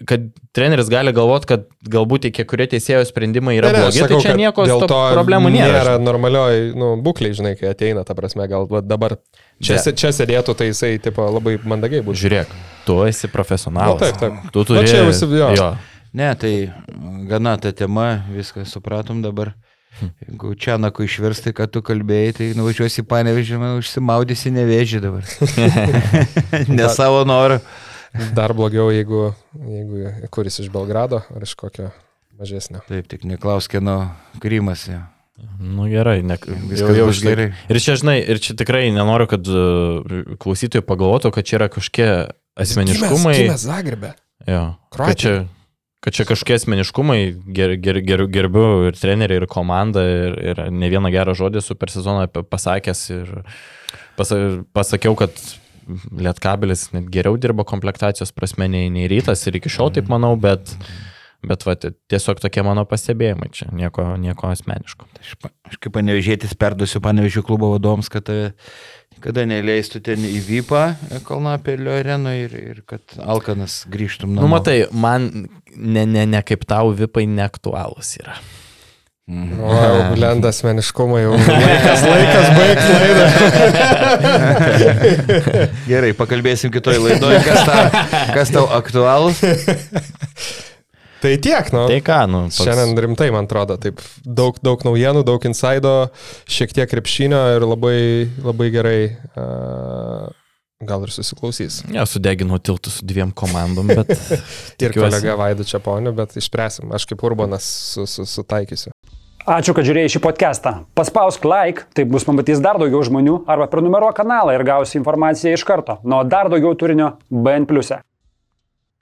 kad 0.10 0.26
treneris 0.58 0.90
gali 0.92 1.14
galvoti, 1.16 1.48
kad 1.52 1.68
galbūt 1.94 2.28
tie 2.34 2.46
kurie 2.50 2.66
teisėjo 2.72 3.04
sprendimai 3.08 3.56
yra 3.60 3.70
ne, 3.70 3.84
blogi, 3.84 4.02
ne, 4.02 4.08
tai 4.08 4.10
sakau, 4.10 4.22
tai 4.24 4.26
čia 4.26 4.40
nieko 4.40 4.66
problemų 5.14 5.52
nėra. 5.54 5.76
Nėra 5.76 5.94
normalioj 6.02 6.64
nu, 6.80 6.90
būklei, 7.06 7.32
žinai, 7.38 7.54
kai 7.60 7.70
ateina, 7.72 8.04
ta 8.08 8.18
prasme, 8.18 8.48
gal 8.50 8.66
dabar 8.82 9.20
čia, 9.62 9.78
De. 9.78 9.94
čia 10.02 10.12
sėdėtų, 10.16 10.58
tai 10.58 10.72
jisai 10.72 10.96
tipo, 11.04 11.30
labai 11.38 11.60
mandagiai 11.62 12.02
būtų. 12.06 12.24
Žiūrėk, 12.26 12.58
tu 12.90 13.00
esi 13.06 13.30
profesionalas. 13.32 14.02
Na, 14.02 14.10
taip, 14.10 14.20
taip. 14.24 14.52
Tu 14.56 14.66
turi... 14.66 14.82
Na, 14.82 14.90
čia 14.90 15.06
visi, 15.08 15.30
jo. 15.30 15.54
jo. 15.60 15.72
Ne, 16.18 16.34
tai 16.42 16.54
gana 17.30 17.54
ta 17.62 17.72
tema, 17.72 18.12
viską 18.34 18.66
supratom 18.66 19.22
dabar. 19.22 19.54
Jeigu 20.00 20.54
čia 20.56 20.78
nako 20.80 21.04
išverstai, 21.04 21.54
kad 21.58 21.72
tu 21.74 21.82
kalbėjai, 21.86 22.34
tai 22.38 22.50
nuvažiuosi 22.58 23.04
į 23.04 23.08
panevežį, 23.10 23.60
man 23.60 23.80
užsimaudysi 23.82 24.54
nevėžį 24.56 25.02
dabar. 25.04 25.28
ne 26.80 26.90
savo 26.94 27.26
norą. 27.28 27.60
Dar 28.34 28.56
blogiau, 28.58 28.88
jeigu, 28.94 29.30
jeigu 29.54 30.30
kuris 30.34 30.62
iš 30.64 30.72
Belgrado 30.74 31.22
ar 31.30 31.46
iš 31.46 31.54
kokio 31.60 31.92
mažesnio. 32.40 32.82
Taip, 32.88 33.10
tik 33.12 33.26
neklaus, 33.30 33.68
kieno 33.70 34.00
Krymas. 34.42 34.88
Ja. 34.90 35.04
Nu 35.60 35.86
gerai, 35.92 36.22
ne, 36.26 36.40
viskas 36.72 36.96
jau, 36.98 37.06
jau 37.06 37.12
gerai. 37.24 37.50
Ir 37.72 37.80
čia, 37.84 37.96
žinai, 38.00 38.18
ir 38.24 38.42
čia 38.44 38.56
tikrai 38.60 38.88
nenoriu, 38.96 39.28
kad 39.30 39.46
uh, 39.52 40.34
klausytojai 40.42 40.84
pagalvotų, 40.88 41.32
kad 41.36 41.48
čia 41.48 41.60
yra 41.60 41.70
kažkokie 41.72 42.10
asmeniškumai. 42.60 43.36
Mes 43.52 43.64
Zagrebė. 43.68 44.14
Jo. 44.48 44.64
Čia, 45.20 45.36
kad 46.00 46.16
čia 46.16 46.26
kažkokie 46.28 46.56
asmeniškumai, 46.56 47.20
ger, 47.56 47.76
ger, 47.84 48.00
ger, 48.08 48.24
gerbiu 48.32 48.88
ir 48.88 49.00
treneriai, 49.00 49.42
ir 49.42 49.48
komandą, 49.52 50.04
ir, 50.08 50.38
ir 50.52 50.62
ne 50.72 50.92
vieną 50.92 51.12
gerą 51.12 51.36
žodį 51.36 51.64
su 51.64 51.76
per 51.80 51.92
sezoną 51.92 52.30
pasakęs 52.48 53.02
ir 53.16 53.34
pas, 54.20 54.32
pasakiau, 54.76 55.18
kad 55.20 55.36
Lietkabelis 55.90 56.92
net 56.94 57.08
geriau 57.10 57.38
dirba 57.42 57.66
komplektacijos 57.66 58.30
prasme 58.36 58.68
nei, 58.70 58.92
nei 58.94 59.08
rytas 59.10 59.42
ir 59.50 59.58
iki 59.58 59.72
šiol 59.74 59.90
taip 59.96 60.12
manau, 60.12 60.36
bet, 60.40 60.76
bet 61.46 61.66
va, 61.68 61.76
tiesiog 61.80 62.42
tokie 62.44 62.64
mano 62.68 62.84
pastebėjimai 62.90 63.50
čia, 63.56 63.70
nieko, 63.76 64.06
nieko 64.20 64.50
asmeniško. 64.52 65.08
Aš, 65.22 65.36
aš 65.70 65.80
kaip 65.80 65.96
panevežėtis 65.96 66.56
perduosiu 66.60 67.02
panevežių 67.04 67.46
klubo 67.48 67.74
vadovams, 67.76 68.12
kad 68.12 68.28
tave 68.28 68.54
kada 69.24 69.44
neleistų 69.48 70.00
ten 70.06 70.24
į 70.28 70.40
Vypą 70.46 70.84
Kalnapėlio 71.28 71.92
areną 72.00 72.32
ir, 72.40 72.56
ir 72.56 72.80
kad 72.88 73.02
Alkanas 73.20 73.84
grįžtum 73.92 74.32
namo. 74.34 74.46
Nu, 74.46 74.52
matai, 74.52 74.78
man 74.92 75.50
ne, 75.76 76.06
ne, 76.08 76.26
ne 76.30 76.42
kaip 76.46 76.64
tau 76.70 76.94
Vypai 76.96 77.26
neaktualūs 77.30 78.16
yra. 78.22 78.40
Mhm. 79.30 79.60
O, 79.62 79.74
jau 79.78 80.16
blenda 80.16 80.50
asmeniškumą, 80.50 81.20
jau 81.22 81.36
laikas, 81.64 82.02
laikas 82.10 82.48
baigti 82.56 82.92
laidą. 82.96 83.26
Gerai, 85.86 86.16
pakalbėsim 86.18 86.74
kitoj 86.74 86.98
laidoje, 87.04 87.44
kas, 87.46 87.62
ta, 87.68 87.78
kas 88.34 88.50
tau 88.56 88.66
aktualus. 88.80 89.38
Tai 91.20 91.32
tiek, 91.44 91.72
nu. 91.76 91.86
Tai 91.92 92.00
ką, 92.06 92.20
nu. 92.32 92.42
Toks... 92.48 92.64
Šiandien 92.64 93.00
rimtai, 93.04 93.30
man 93.36 93.48
atrodo, 93.50 93.76
taip 93.82 94.00
daug, 94.24 94.60
daug 94.64 94.84
naujienų, 94.88 95.26
daug 95.28 95.44
insaido, 95.50 95.94
šiek 96.48 96.76
tiek 96.76 96.90
krepšinio 96.92 97.42
ir 97.58 97.66
labai, 97.68 98.00
labai 98.46 98.70
gerai. 98.72 99.00
Uh, 99.36 100.30
gal 100.88 101.04
ir 101.04 101.12
susiklausys. 101.12 101.82
Ne, 101.90 101.98
ja, 102.00 102.08
sudeginau 102.08 102.60
tiltų 102.64 102.94
su 102.94 103.08
dviem 103.08 103.34
komandom, 103.36 103.92
bet... 103.92 104.14
ir 104.84 104.96
kolega 104.96 105.36
Vaidu 105.40 105.68
Čiaponiu, 105.68 106.16
bet 106.16 106.38
išspręsim. 106.40 106.94
Aš 106.96 107.10
kaip 107.10 107.24
urbanas 107.28 107.68
su, 107.68 108.08
su, 108.08 108.24
sutaikysiu. 108.24 108.96
Ačiū, 109.50 109.74
kad 109.74 109.88
žiūrėjai 109.88 110.12
šį 110.14 110.22
podcastą. 110.24 110.74
Paspausk 110.96 111.46
like, 111.48 111.88
tai 111.98 112.04
bus 112.08 112.26
pamatys 112.28 112.62
dar 112.64 112.78
daugiau 112.80 113.02
žmonių, 113.08 113.42
arba 113.50 113.66
prenumeruok 113.72 114.16
kanalą 114.20 114.54
ir 114.56 114.64
gausi 114.68 115.00
informaciją 115.00 115.56
iš 115.58 115.64
karto. 115.68 115.98
Nuo 116.08 116.22
dar 116.28 116.52
daugiau 116.52 116.76
turinio 116.78 117.16
BN⁇. 117.32 117.68
E. 117.98 118.04